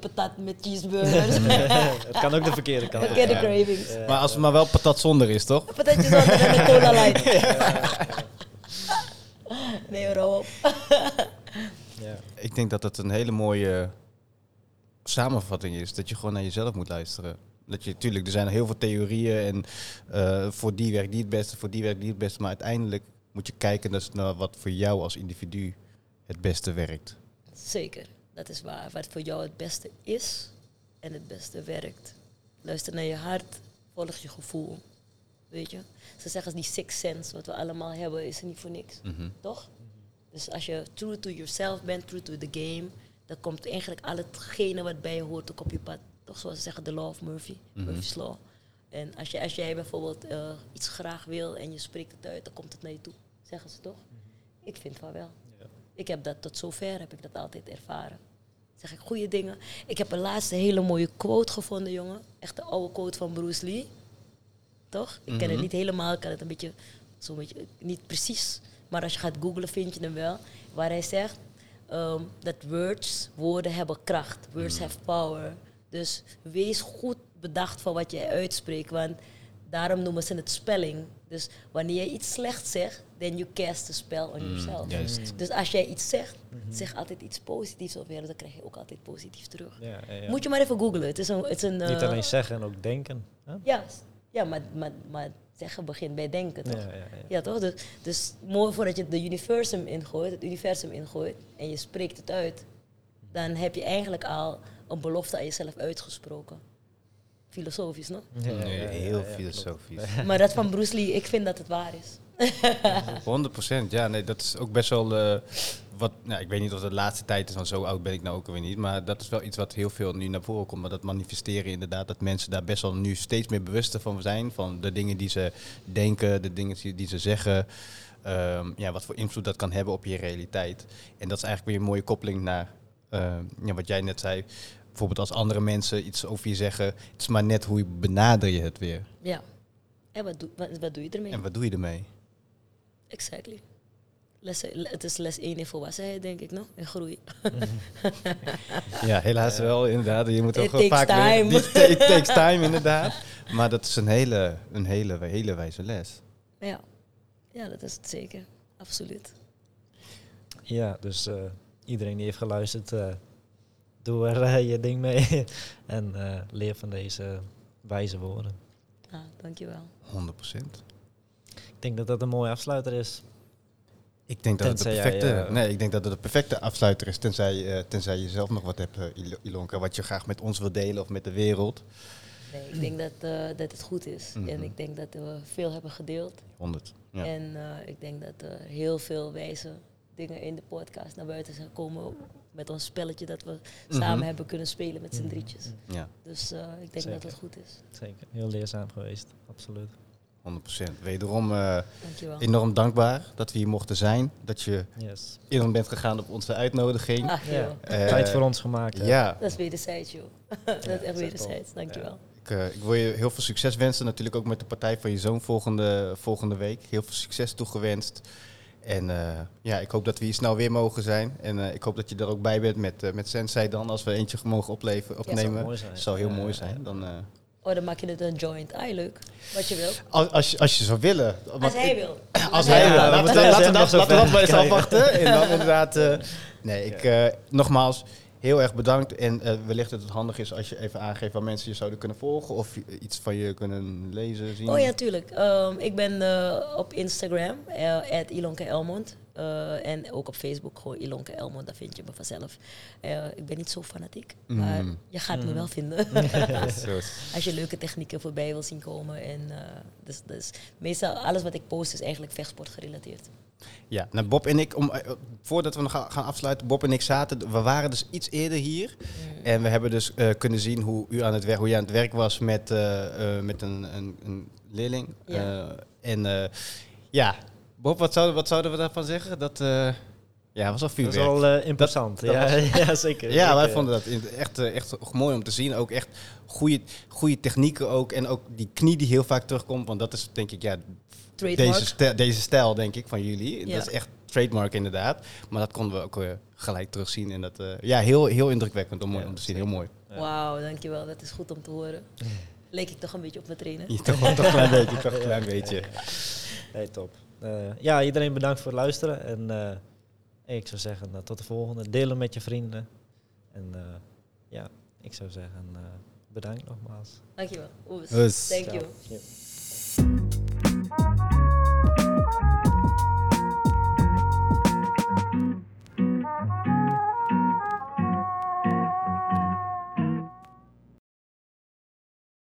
patat 0.00 0.36
met 0.36 0.54
cheeseburgers. 0.60 1.36
het 2.06 2.18
kan 2.20 2.34
ook 2.34 2.44
de 2.44 2.52
verkeerde 2.52 2.88
kant. 2.88 3.04
Verkeerde 3.04 3.32
Ja. 3.32 3.38
cravings. 3.40 3.88
Maar 4.06 4.18
als 4.18 4.30
het 4.30 4.40
maar 4.40 4.52
wel 4.52 4.66
patat 4.66 4.98
zonder 4.98 5.30
is, 5.30 5.44
toch? 5.44 5.64
Patatjes 5.74 6.04
zonder 6.08 6.30
en 6.40 6.58
een 6.60 6.66
cola 6.66 6.90
light. 7.02 7.24
Nee, 9.88 10.26
op. 10.28 10.46
Ik 12.34 12.54
denk 12.54 12.70
dat 12.70 12.82
het 12.82 12.98
een 12.98 13.10
hele 13.10 13.30
mooie 13.30 13.90
samenvatting 15.04 15.76
is. 15.76 15.94
Dat 15.94 16.08
je 16.08 16.14
gewoon 16.14 16.32
naar 16.32 16.42
jezelf 16.42 16.74
moet 16.74 16.88
luisteren. 16.88 17.36
Dat 17.66 17.84
je, 17.84 17.96
tuurlijk, 17.96 18.26
er 18.26 18.32
zijn 18.32 18.46
heel 18.48 18.66
veel 18.66 18.78
theorieën 18.78 19.36
en 19.36 19.64
eh, 20.10 20.50
voor 20.50 20.74
die 20.74 20.92
werkt 20.92 21.10
die 21.10 21.20
het 21.20 21.28
beste, 21.28 21.56
voor 21.56 21.70
die 21.70 21.82
werkt 21.82 22.00
die 22.00 22.08
het 22.08 22.18
beste. 22.18 22.38
Maar 22.40 22.48
uiteindelijk 22.48 23.02
moet 23.32 23.46
je 23.46 23.52
kijken 23.58 24.00
naar 24.12 24.34
wat 24.34 24.56
voor 24.60 24.70
jou 24.70 25.00
als 25.00 25.16
individu 25.16 25.74
het 26.26 26.40
beste 26.40 26.72
werkt. 26.72 27.16
Zeker, 27.64 28.06
dat 28.34 28.48
is 28.48 28.60
waar. 28.60 28.90
Wat 28.90 29.06
voor 29.06 29.20
jou 29.20 29.42
het 29.42 29.56
beste 29.56 29.90
is 30.02 30.48
en 31.00 31.12
het 31.12 31.26
beste 31.28 31.62
werkt. 31.62 32.14
Luister 32.60 32.94
naar 32.94 33.04
je 33.04 33.16
hart, 33.16 33.56
volg 33.94 34.16
je 34.16 34.28
gevoel. 34.28 34.78
Weet 35.48 35.70
je? 35.70 35.80
Ze 36.20 36.28
zeggen 36.28 36.54
die 36.54 36.64
six 36.64 36.98
sense, 36.98 37.32
wat 37.32 37.46
we 37.46 37.54
allemaal 37.54 37.92
hebben, 37.92 38.26
is 38.26 38.40
er 38.40 38.46
niet 38.46 38.58
voor 38.58 38.70
niks. 38.70 39.00
Mhm. 39.02 39.28
Toch? 39.40 39.68
Dus 40.30 40.50
als 40.50 40.66
je 40.66 40.82
true 40.94 41.18
to 41.18 41.30
yourself 41.30 41.82
bent, 41.82 42.06
true 42.06 42.22
to 42.22 42.38
the 42.38 42.48
game, 42.50 42.88
dan 43.26 43.40
komt 43.40 43.66
eigenlijk 43.70 44.06
al 44.06 44.16
hetgene 44.16 44.82
wat 44.82 45.00
bij 45.00 45.14
je 45.14 45.22
hoort 45.22 45.50
ook 45.50 45.60
op 45.60 45.70
je 45.70 45.78
pad. 45.78 45.98
Toch 46.24 46.38
zoals 46.38 46.56
ze 46.56 46.62
zeggen, 46.62 46.84
de 46.84 46.92
law 46.92 47.08
of 47.08 47.22
Murphy, 47.22 47.56
Mhm. 47.72 47.84
Murphy's 47.84 48.14
law. 48.14 48.36
En 48.88 49.14
als, 49.16 49.30
je, 49.30 49.40
als 49.40 49.54
jij 49.54 49.74
bijvoorbeeld 49.74 50.24
eh, 50.24 50.50
iets 50.72 50.88
graag 50.88 51.24
wil 51.24 51.56
en 51.56 51.72
je 51.72 51.78
spreekt 51.78 52.12
het 52.16 52.26
uit, 52.26 52.44
dan 52.44 52.52
komt 52.54 52.72
het 52.72 52.82
naar 52.82 52.92
je 52.92 53.00
toe. 53.00 53.12
Zeggen 53.42 53.70
ze 53.70 53.80
toch? 53.80 53.96
Ik 54.62 54.76
vind 54.76 54.98
van 54.98 55.12
wel. 55.12 55.30
Ik 55.94 56.08
heb 56.08 56.24
dat 56.24 56.42
tot 56.42 56.56
zover 56.58 56.98
heb 56.98 57.12
ik 57.12 57.22
dat 57.22 57.42
altijd 57.42 57.68
ervaren. 57.68 58.18
Zeg 58.80 58.92
ik 58.92 58.98
goede 58.98 59.28
dingen. 59.28 59.56
Ik 59.86 59.98
heb 59.98 60.12
een 60.12 60.18
laatste 60.18 60.54
hele 60.54 60.80
mooie 60.80 61.08
quote 61.16 61.52
gevonden, 61.52 61.92
jongen. 61.92 62.20
Echt 62.38 62.56
de 62.56 62.62
oude 62.62 62.92
quote 62.92 63.18
van 63.18 63.32
Bruce 63.32 63.64
Lee. 63.64 63.86
Toch? 64.88 65.20
Ik 65.24 65.32
ken 65.32 65.40
het 65.40 65.50
Mhm. 65.52 65.60
niet 65.60 65.72
helemaal, 65.72 66.12
ik 66.12 66.20
kan 66.20 66.30
het 66.30 66.40
een 66.40 66.46
beetje, 66.46 66.72
zo'n 67.18 67.36
beetje, 67.36 67.64
niet 67.78 68.06
precies. 68.06 68.60
Maar 68.88 69.02
als 69.02 69.12
je 69.12 69.18
gaat 69.18 69.36
googlen 69.40 69.68
vind 69.68 69.94
je 69.94 70.00
hem 70.00 70.14
wel. 70.14 70.38
Waar 70.74 70.88
hij 70.88 71.02
zegt 71.02 71.36
ehm, 71.88 72.22
dat 72.38 72.54
words, 72.68 73.28
woorden 73.34 73.74
hebben 73.74 73.98
kracht. 74.04 74.46
Words 74.52 74.78
have 74.78 74.98
power. 75.04 75.54
Dus 75.88 76.22
wees 76.42 76.80
goed 76.80 77.16
bedacht 77.40 77.80
van 77.80 77.94
wat 77.94 78.10
je 78.10 78.28
uitspreekt. 78.28 78.90
Want 78.90 79.18
daarom 79.70 80.02
noemen 80.02 80.22
ze 80.22 80.34
het 80.34 80.50
spelling. 80.50 81.04
Dus 81.28 81.48
wanneer 81.70 82.04
je 82.04 82.10
iets 82.10 82.32
slechts 82.32 82.70
zegt, 82.70 83.02
then 83.24 83.36
you 83.36 83.48
cast 83.54 83.90
a 83.90 83.92
spell 83.92 84.28
on 84.32 84.40
yourself. 84.40 84.90
Juist. 84.90 85.32
Dus 85.38 85.50
als 85.50 85.70
jij 85.70 85.84
iets 85.86 86.08
zegt, 86.08 86.36
zeg 86.70 86.94
altijd 86.94 87.22
iets 87.22 87.38
positiefs 87.40 87.96
over 87.96 88.08
jezelf, 88.08 88.26
dan 88.26 88.36
krijg 88.36 88.54
je 88.54 88.64
ook 88.64 88.76
altijd 88.76 89.02
positief 89.02 89.46
terug. 89.46 89.78
Ja, 89.80 90.00
ja, 90.08 90.14
ja. 90.14 90.28
Moet 90.30 90.42
je 90.42 90.48
maar 90.48 90.60
even 90.60 90.78
googlen. 90.78 91.06
Het 91.06 91.18
is 91.18 91.28
een. 91.28 91.42
Het 91.42 91.56
is 91.56 91.62
een 91.62 91.76
Niet 91.76 92.02
eh, 92.02 92.08
alleen 92.08 92.24
zeggen 92.24 92.56
en 92.56 92.62
ook 92.62 92.82
denken. 92.82 93.24
hè? 93.44 93.54
Ja, 93.62 93.84
ja 94.30 94.44
maar, 94.44 94.62
maar, 94.74 94.92
maar 95.10 95.30
zeggen 95.56 95.84
begint 95.84 96.14
bij 96.14 96.28
denken, 96.28 96.64
toch? 96.64 96.74
Ja, 96.82 96.88
ja, 96.88 96.94
ja. 96.94 97.04
Ja, 97.28 97.40
toch? 97.40 97.58
Dus, 97.58 97.84
dus 98.02 98.32
mooi 98.46 98.72
voordat 98.72 98.96
je 98.96 99.02
het 99.02 99.10
de 99.10 99.24
universum 99.24 99.86
ingooit, 99.86 100.32
het 100.32 100.44
universum 100.44 100.90
ingooit 100.90 101.36
en 101.56 101.70
je 101.70 101.76
spreekt 101.76 102.16
het 102.16 102.30
uit, 102.30 102.64
dan 103.32 103.54
heb 103.54 103.74
je 103.74 103.84
eigenlijk 103.84 104.24
al 104.24 104.58
een 104.88 105.00
belofte 105.00 105.36
aan 105.36 105.44
jezelf 105.44 105.76
uitgesproken. 105.76 106.58
Filosofisch, 107.48 108.08
no? 108.08 108.22
Ja, 108.32 108.52
Nee, 108.52 108.86
heel 108.88 109.22
filosofisch. 109.22 110.02
Maar 110.26 110.38
dat 110.38 110.52
van 110.52 110.70
Bruce 110.70 110.94
Lee, 110.94 111.12
ik 111.12 111.26
vind 111.26 111.44
dat 111.44 111.58
het 111.58 111.68
waar 111.68 111.94
is. 111.94 112.18
100% 112.36 113.88
ja, 113.88 114.08
nee, 114.08 114.24
dat 114.24 114.40
is 114.40 114.56
ook 114.56 114.72
best 114.72 114.90
wel 114.90 115.16
eh, 115.16 115.40
wat. 115.96 116.12
Nou, 116.22 116.40
ik 116.40 116.48
weet 116.48 116.60
niet 116.60 116.72
of 116.72 116.80
het 116.80 116.88
de 116.88 116.94
laatste 116.94 117.24
tijd 117.24 117.48
is, 117.48 117.54
want 117.54 117.68
zo 117.68 117.82
oud 117.82 118.02
ben 118.02 118.12
ik 118.12 118.22
nou 118.22 118.36
ook 118.36 118.46
alweer 118.46 118.62
niet. 118.62 118.76
Maar 118.76 119.04
dat 119.04 119.20
is 119.20 119.28
wel 119.28 119.42
iets 119.42 119.56
wat 119.56 119.74
heel 119.74 119.90
veel 119.90 120.12
nu 120.12 120.28
naar 120.28 120.42
voren 120.42 120.66
komt. 120.66 120.80
Maar 120.80 120.90
dat 120.90 121.02
manifesteren 121.02 121.72
inderdaad, 121.72 122.08
dat 122.08 122.20
mensen 122.20 122.50
daar 122.50 122.64
best 122.64 122.82
wel 122.82 122.94
nu 122.94 123.14
steeds 123.14 123.48
meer 123.48 123.62
bewuster 123.62 124.00
van 124.00 124.22
zijn. 124.22 124.52
Van 124.52 124.80
de 124.80 124.92
dingen 124.92 125.16
die 125.16 125.28
ze 125.28 125.52
denken, 125.84 126.42
de 126.42 126.52
dingen 126.52 126.96
die, 126.96 127.08
ze 127.08 127.18
zeggen. 127.18 127.66
Ehm, 128.22 128.70
ja, 128.76 128.92
wat 128.92 129.04
voor 129.04 129.16
invloed 129.16 129.44
dat 129.44 129.56
kan 129.56 129.72
hebben 129.72 129.94
op 129.94 130.04
je 130.04 130.16
realiteit. 130.16 130.86
En 131.18 131.28
dat 131.28 131.36
is 131.36 131.44
eigenlijk 131.44 131.64
weer 131.64 131.76
een 131.76 131.90
mooie 131.90 132.02
koppeling 132.02 132.42
naar 132.42 132.70
eh, 133.08 133.36
ja, 133.64 133.74
wat 133.74 133.86
jij 133.86 134.00
net 134.00 134.20
zei. 134.20 134.44
Bijvoorbeeld 134.88 135.18
als 135.18 135.32
andere 135.32 135.60
mensen 135.60 136.06
iets 136.06 136.26
over 136.26 136.48
je 136.48 136.54
zeggen, 136.54 136.84
het 136.86 137.20
is 137.20 137.28
maar 137.28 137.44
net 137.44 137.64
hoe 137.64 137.78
je 137.78 137.84
benader 137.84 138.48
je 138.48 138.60
het 138.60 138.78
weer. 138.78 139.02
Ja. 139.20 139.42
En 140.12 140.24
wat, 140.24 140.40
doe, 140.40 140.48
wat, 140.56 140.68
wat 140.80 140.94
doe 140.94 141.02
je 141.02 141.10
ermee? 141.10 141.32
En 141.32 141.42
wat 141.42 141.54
doe 141.54 141.64
je 141.64 141.70
ermee? 141.70 142.04
Exactly. 143.14 143.60
Les, 144.40 144.62
het 144.82 145.04
is 145.04 145.16
les 145.16 145.38
1 145.38 145.56
in 145.58 145.66
volwassenheid, 145.66 146.22
denk 146.22 146.40
ik, 146.40 146.50
no? 146.50 146.66
En 146.74 146.86
groei. 146.86 147.18
Ja, 149.06 149.20
helaas 149.20 149.58
wel, 149.58 149.86
inderdaad. 149.86 150.26
Je 150.28 150.42
moet 150.42 150.58
ook 150.58 150.70
vaak 150.88 151.06
time. 151.08 151.54
It 151.56 151.72
ta- 151.72 151.80
It 151.82 151.98
takes 151.98 152.34
time, 152.34 152.64
inderdaad. 152.64 153.14
Maar 153.52 153.68
dat 153.70 153.84
is 153.84 153.96
een 153.96 154.08
hele, 154.08 154.56
een 154.72 154.84
hele, 154.86 155.18
hele 155.24 155.54
wijze 155.54 155.82
les. 155.82 156.20
Ja. 156.60 156.80
ja, 157.52 157.68
dat 157.68 157.82
is 157.82 157.96
het 157.96 158.08
zeker. 158.08 158.44
Absoluut. 158.76 159.32
Ja, 160.62 160.96
dus 161.00 161.26
eh, 161.26 161.34
iedereen 161.84 162.16
die 162.16 162.24
heeft 162.24 162.38
geluisterd, 162.38 162.92
eh, 162.92 163.14
doe 164.02 164.28
er 164.28 164.42
eh, 164.42 164.68
je 164.70 164.80
ding 164.80 165.00
mee. 165.00 165.44
en 165.86 166.14
eh, 166.14 166.40
leer 166.50 166.74
van 166.74 166.90
deze 166.90 167.40
wijze 167.80 168.18
woorden. 168.18 168.52
Ah, 169.10 169.20
dankjewel. 169.40 169.82
100%. 170.12 170.56
Ik 170.56 170.93
denk 171.84 171.96
dat 171.96 172.06
dat 172.06 172.22
een 172.22 172.28
mooie 172.28 172.50
afsluiter 172.50 172.92
is. 172.92 173.22
Ik 174.26 174.42
denk 174.42 174.58
dat 174.58 174.68
het 174.68 174.78
de 174.82 174.92
jij, 174.92 175.02
perfecte, 175.02 175.30
eh, 175.30 175.50
nee, 175.50 175.68
ik 175.70 175.78
denk 175.78 175.92
dat 175.92 176.04
het 176.04 176.12
de 176.12 176.18
perfecte 176.18 176.60
afsluiter 176.60 177.06
is, 177.06 177.18
tenzij, 177.18 177.76
eh, 177.76 177.84
tenzij 177.88 178.16
je 178.18 178.28
zelf 178.28 178.50
nog 178.50 178.62
wat 178.62 178.78
hebt, 178.78 178.96
Il- 179.14 179.36
Ilonka, 179.42 179.78
wat 179.78 179.96
je 179.96 180.02
graag 180.02 180.26
met 180.26 180.40
ons 180.40 180.58
wil 180.58 180.72
delen 180.72 181.02
of 181.02 181.08
met 181.08 181.24
de 181.24 181.30
wereld. 181.32 181.82
Nee, 182.52 182.68
ik 182.70 182.80
denk 182.80 182.98
dat, 182.98 183.30
eh, 183.30 183.46
dat 183.56 183.72
het 183.72 183.82
goed 183.82 184.06
is. 184.06 184.32
Mhm. 184.34 184.48
En 184.48 184.62
ik 184.62 184.76
denk 184.76 184.96
dat 184.96 185.06
we 185.10 185.36
veel 185.42 185.72
hebben 185.72 185.90
gedeeld. 185.90 186.42
100. 186.56 186.92
Ja. 187.10 187.24
En 187.24 187.56
eh, 187.56 187.88
ik 187.88 188.00
denk 188.00 188.20
dat 188.20 188.50
er 188.50 188.58
heel 188.60 188.98
veel 188.98 189.32
wijze 189.32 189.72
dingen 190.14 190.40
in 190.40 190.54
de 190.54 190.62
podcast 190.68 191.16
naar 191.16 191.26
buiten 191.26 191.54
zijn 191.54 191.72
komen. 191.72 192.16
Met 192.52 192.70
ons 192.70 192.84
spelletje 192.84 193.26
dat 193.26 193.42
we 193.42 193.58
Mhm. 193.88 194.00
samen 194.02 194.26
hebben 194.26 194.46
kunnen 194.46 194.66
spelen 194.66 195.02
met 195.02 195.14
z'n 195.14 195.20
Mhm. 195.20 195.30
drietjes. 195.30 195.64
ja, 195.88 196.08
Dus 196.22 196.52
eh, 196.52 196.58
ik 196.60 196.92
denk 196.92 196.92
Zeker. 197.04 197.10
dat 197.10 197.22
het 197.22 197.34
goed 197.34 197.56
is. 197.56 197.80
Zeker. 197.90 198.26
Heel 198.30 198.48
leerzaam 198.48 198.90
geweest. 198.92 199.26
Absoluut. 199.48 199.90
100%. 200.48 200.90
Wederom 201.02 201.52
eh, 201.52 201.78
enorm 202.38 202.74
dankbaar 202.74 203.22
dat 203.34 203.52
we 203.52 203.58
hier 203.58 203.68
mochten 203.68 203.96
zijn. 203.96 204.32
Dat 204.44 204.62
je 204.62 204.84
Yes. 204.98 205.38
in 205.48 205.72
bent 205.72 205.88
gegaan 205.88 206.18
op 206.18 206.28
onze 206.28 206.54
uitnodiging. 206.54 207.30
Ach 207.30 207.50
Ja. 207.50 207.76
Eh, 207.80 208.06
Tijd 208.08 208.28
voor 208.28 208.40
ons 208.40 208.60
gemaakt. 208.60 208.96
Ja, 209.06 209.36
dat 209.40 209.50
is 209.50 209.56
wederzijds 209.56 210.12
joh. 210.12 210.22
dat 210.64 210.86
is 210.86 211.02
echt 211.02 211.18
wederzijds, 211.18 211.72
dankjewel. 211.72 212.18
ik, 212.42 212.50
eh, 212.50 212.66
ik 212.66 212.82
wil 212.82 212.94
je 212.94 213.12
heel 213.12 213.30
veel 213.30 213.42
succes 213.42 213.76
wensen. 213.76 214.04
Natuurlijk 214.04 214.36
ook 214.36 214.44
met 214.46 214.58
de 214.58 214.64
partij 214.64 214.98
van 215.00 215.10
je 215.10 215.18
zoon 215.18 215.40
volgende, 215.40 216.12
volgende 216.20 216.56
week. 216.56 216.80
Heel 216.88 217.02
veel 217.02 217.12
succes 217.14 217.52
toegewenst. 217.52 218.20
En 218.80 219.10
eh, 219.10 219.40
ja, 219.62 219.78
ik 219.78 219.90
hoop 219.90 220.04
dat 220.04 220.18
we 220.18 220.24
hier 220.24 220.34
snel 220.34 220.56
weer 220.56 220.72
mogen 220.72 221.02
zijn. 221.02 221.36
En 221.40 221.58
eh, 221.58 221.74
ik 221.74 221.82
hoop 221.82 221.96
dat 221.96 222.08
je 222.08 222.16
er 222.16 222.26
ook 222.28 222.42
bij 222.42 222.60
bent 222.60 222.76
met, 222.76 223.02
eh, 223.02 223.12
met 223.12 223.28
Sensei 223.28 223.68
dan, 223.68 223.90
als 223.90 224.04
we 224.04 224.12
eentje 224.12 224.38
mogen 224.44 224.72
opleven, 224.72 225.14
zou 225.14 225.28
opnemen. 225.28 225.62
mooi 225.64 225.76
zijn. 225.76 225.96
zou 225.98 226.18
heel 226.18 226.28
Ja, 226.28 226.34
mooi 226.34 226.46
ja, 226.48 226.52
zijn. 226.54 226.74
ja. 226.76 226.82
Dan, 226.82 227.04
eh, 227.04 227.10
Oh, 227.66 227.74
dan 227.74 227.84
maak 227.84 228.00
je 228.00 228.06
het 228.06 228.20
een 228.20 228.34
joint. 228.34 228.72
Ah, 228.72 228.92
leuk. 228.92 229.18
Wat 229.54 229.68
je 229.68 229.74
wilt. 229.76 230.02
als, 230.08 230.30
als, 230.30 230.50
je, 230.50 230.58
als 230.58 230.78
je 230.78 230.84
zou 230.84 231.00
willen. 231.00 231.36
Als 231.60 231.72
hij 231.74 231.90
ik- 231.90 231.96
wil. 231.96 232.18
Als 232.50 232.66
hij 232.66 232.82
we 232.84 232.88
wil. 232.90 232.96
Laten, 232.98 233.24
we- 233.24 233.60
dat, 233.60 233.72
nog 233.72 233.88
zo 233.88 233.96
laten 233.96 234.00
we 234.00 234.14
dat 234.14 234.22
ver 234.24 234.30
maar 234.32 234.40
eens 234.40 234.52
afwachten. 234.52 235.12
En 235.12 235.32
dan 235.32 235.48
inderdaad... 235.58 235.96
eh, 235.96 236.16
nee, 236.62 236.84
ik, 236.86 237.04
eh, 237.04 237.26
nogmaals, 237.48 238.04
heel 238.40 238.62
erg 238.62 238.74
bedankt. 238.74 239.14
En 239.14 239.40
eh, 239.40 239.54
wellicht 239.66 239.90
dat 239.90 240.00
het 240.02 240.10
handig 240.10 240.38
is 240.38 240.52
als 240.52 240.68
je 240.68 240.80
even 240.80 241.00
aangeeft 241.00 241.32
waar 241.32 241.42
mensen 241.42 241.70
je 241.70 241.76
zouden 241.76 241.98
kunnen 241.98 242.16
volgen. 242.18 242.54
Of 242.54 242.68
iets 243.00 243.18
van 243.22 243.34
je 243.34 243.54
kunnen 243.54 244.08
lezen, 244.12 244.56
zien. 244.56 244.68
Oh 244.68 244.78
ja, 244.78 244.92
tuurlijk. 244.92 245.30
Ehm, 245.30 245.78
ik 245.78 245.94
ben 245.94 246.22
eh, 246.22 246.56
op 246.76 246.92
Instagram, 246.92 247.56
uh, 247.78 247.96
Ilonke 248.28 248.64
Elmond. 248.64 249.16
Eh, 249.34 249.86
en 249.86 250.12
ook 250.12 250.28
op 250.28 250.34
Facebook, 250.34 250.78
gewoon 250.78 250.96
Ilonke 250.96 251.32
Elmond, 251.32 251.66
daar 251.66 251.74
vind 251.74 251.96
je 251.96 252.02
me 252.06 252.12
vanzelf. 252.12 252.56
Eh, 253.00 253.26
ik 253.34 253.46
ben 253.46 253.56
niet 253.56 253.70
zo 253.70 253.82
fanatiek, 253.82 254.34
maar 254.46 254.84
Mm. 254.84 254.98
je 255.08 255.18
gaat 255.18 255.38
me 255.38 255.44
Mm. 255.48 255.54
wel 255.54 255.66
vinden. 255.66 256.06
Als 257.34 257.44
je 257.44 257.52
leuke 257.54 257.78
technieken 257.78 258.20
voorbij 258.20 258.52
wil 258.52 258.62
zien 258.62 258.78
komen. 258.80 259.22
En, 259.22 259.50
eh, 259.50 259.80
dus, 260.04 260.22
dus 260.26 260.50
meestal 260.78 261.14
alles 261.14 261.42
wat 261.42 261.54
ik 261.54 261.66
post 261.66 261.92
is 261.92 262.00
eigenlijk 262.00 262.32
vechtsport 262.32 262.68
gerelateerd. 262.68 263.28
Ja, 263.88 264.08
nou 264.10 264.26
Bob 264.26 264.46
en 264.46 264.58
ik, 264.58 264.76
om, 264.76 264.92
voordat 265.42 265.74
we 265.74 265.82
nog 265.82 265.90
gaan 265.90 266.10
gaan 266.10 266.24
afsluiten, 266.24 266.66
Bob 266.66 266.82
en 266.84 266.92
ik 266.92 267.02
zaten, 267.02 267.38
we 267.50 267.60
waren 267.60 267.90
dus 267.90 268.06
iets 268.10 268.30
eerder 268.30 268.58
hier. 268.58 268.96
Mm. 268.98 269.44
En 269.44 269.62
we 269.62 269.68
hebben 269.68 269.90
dus 269.90 270.14
eh, 270.14 270.28
kunnen 270.38 270.58
zien 270.58 270.80
hoe, 270.82 271.06
u 271.08 271.22
aan 271.22 271.34
het 271.34 271.44
werk, 271.44 271.58
hoe 271.58 271.68
je 271.68 271.76
aan 271.76 271.82
het 271.82 271.92
werk 271.92 272.12
was 272.12 272.38
met, 272.38 272.70
eh, 272.70 273.36
eh, 273.36 273.42
met 273.44 273.62
een, 273.62 273.82
een, 273.96 274.18
een 274.24 274.48
leerling. 274.70 275.08
Ja. 275.26 275.68
Eh, 276.00 276.10
en 276.12 276.26
eh, 276.42 276.48
ja, 277.10 277.34
Bob, 277.84 277.98
wat 277.98 278.12
zouden, 278.12 278.34
wat 278.34 278.48
zouden 278.48 278.70
we 278.70 278.76
daarvan 278.76 279.04
zeggen? 279.04 279.38
Dat 279.38 279.60
eh, 279.60 279.88
ja, 280.52 280.70
was 280.70 280.82
al 280.82 280.88
Dat 280.88 280.88
is 280.88 280.94
vuurwerk. 280.94 281.26
wel 281.26 281.44
eh, 281.46 281.66
imposant. 281.66 282.20
dat 282.20 282.30
ja, 282.34 282.42
was- 282.42 282.68
ja, 282.86 282.94
zeker. 282.94 283.32
Ja, 283.32 283.54
wij 283.54 283.70
vonden 283.70 283.94
dat 283.94 284.22
echt, 284.36 284.58
eh, 284.58 284.74
echt 284.76 285.12
mooi 285.12 285.34
om 285.34 285.42
te 285.42 285.50
zien. 285.50 285.74
Ook 285.74 285.90
echt 285.90 286.08
goede, 286.46 286.80
goede 287.08 287.40
technieken 287.40 287.88
ook. 287.88 288.12
En 288.12 288.26
ook 288.26 288.40
die 288.56 288.68
knie 288.72 288.96
die 288.96 289.06
heel 289.06 289.24
vaak 289.24 289.46
terugkomt. 289.46 289.86
Want 289.86 289.98
dat 289.98 290.12
is 290.12 290.28
denk 290.32 290.50
ik, 290.50 290.62
ja, 290.62 290.76
Trademark. 291.34 291.72
deze 291.72 291.86
stijl, 291.86 292.16
deze 292.16 292.40
stijl 292.40 292.74
denk 292.74 292.96
ik 292.96 293.08
van 293.08 293.22
jullie. 293.22 293.66
Ja. 293.66 293.74
Dat 293.76 293.86
is 293.86 293.92
echt 293.92 294.08
trademark 294.24 294.74
inderdaad. 294.74 295.26
Maar 295.50 295.60
dat 295.60 295.72
konden 295.72 295.98
we 295.98 296.04
ook 296.04 296.22
eh, 296.22 296.28
gelijk 296.54 296.90
terugzien. 296.90 297.30
En 297.30 297.40
dat, 297.40 297.58
eh, 297.60 297.66
ja, 297.80 297.98
heel, 298.00 298.26
heel 298.26 298.50
indrukwekkend 298.50 299.02
om, 299.02 299.12
Ja, 299.12 299.26
om 299.26 299.34
te 299.34 299.42
zien. 299.42 299.56
Heel 299.56 299.66
mooi. 299.66 299.88
Ja. 300.10 300.18
Wauw, 300.18 300.60
dankjewel. 300.60 301.06
Dat 301.06 301.22
is 301.22 301.30
goed 301.30 301.50
om 301.50 301.62
te 301.62 301.70
horen. 301.70 302.02
Leek 302.70 302.90
ik 302.90 302.98
toch 303.00 303.12
een 303.12 303.20
beetje 303.20 303.38
op 303.40 303.46
mijn 303.46 303.58
trainer? 303.58 303.92
Ja, 303.92 304.02
toch, 304.02 304.18
wel- 304.18 304.34
toch 304.34 304.44
een 304.46 304.52
klein 304.52 304.70
beetje, 304.70 304.96
toch 304.98 305.12
een 305.12 305.20
klein 305.20 305.44
beetje. 305.54 305.82
Hey, 306.72 306.88
top. 306.88 307.14
Eh, 307.44 307.78
ja, 307.78 308.02
iedereen 308.02 308.32
bedankt 308.32 308.60
voor 308.60 308.72
het 308.72 308.80
luisteren. 308.80 309.24
En 309.24 309.50
eh, 309.50 310.56
ik 310.56 310.66
zou 310.68 310.80
zeggen, 310.80 311.08
eh, 311.14 311.18
tot 311.20 311.38
de 311.38 311.44
volgende. 311.44 311.90
Deel 311.90 312.08
hem 312.08 312.18
met 312.18 312.34
je 312.34 312.40
vrienden. 312.40 312.88
En 313.52 313.68
eh, 313.72 313.80
ja, 314.48 314.68
ik 315.00 315.14
zou 315.14 315.30
zeggen, 315.30 315.68
eh, 315.72 315.80
bedankt 316.28 316.68
nogmaals. 316.68 317.20
Dankjewel. 317.34 317.68
Oes. 317.88 318.12
Oes. 318.12 318.46
Thank 318.48 318.70
you. 318.70 320.42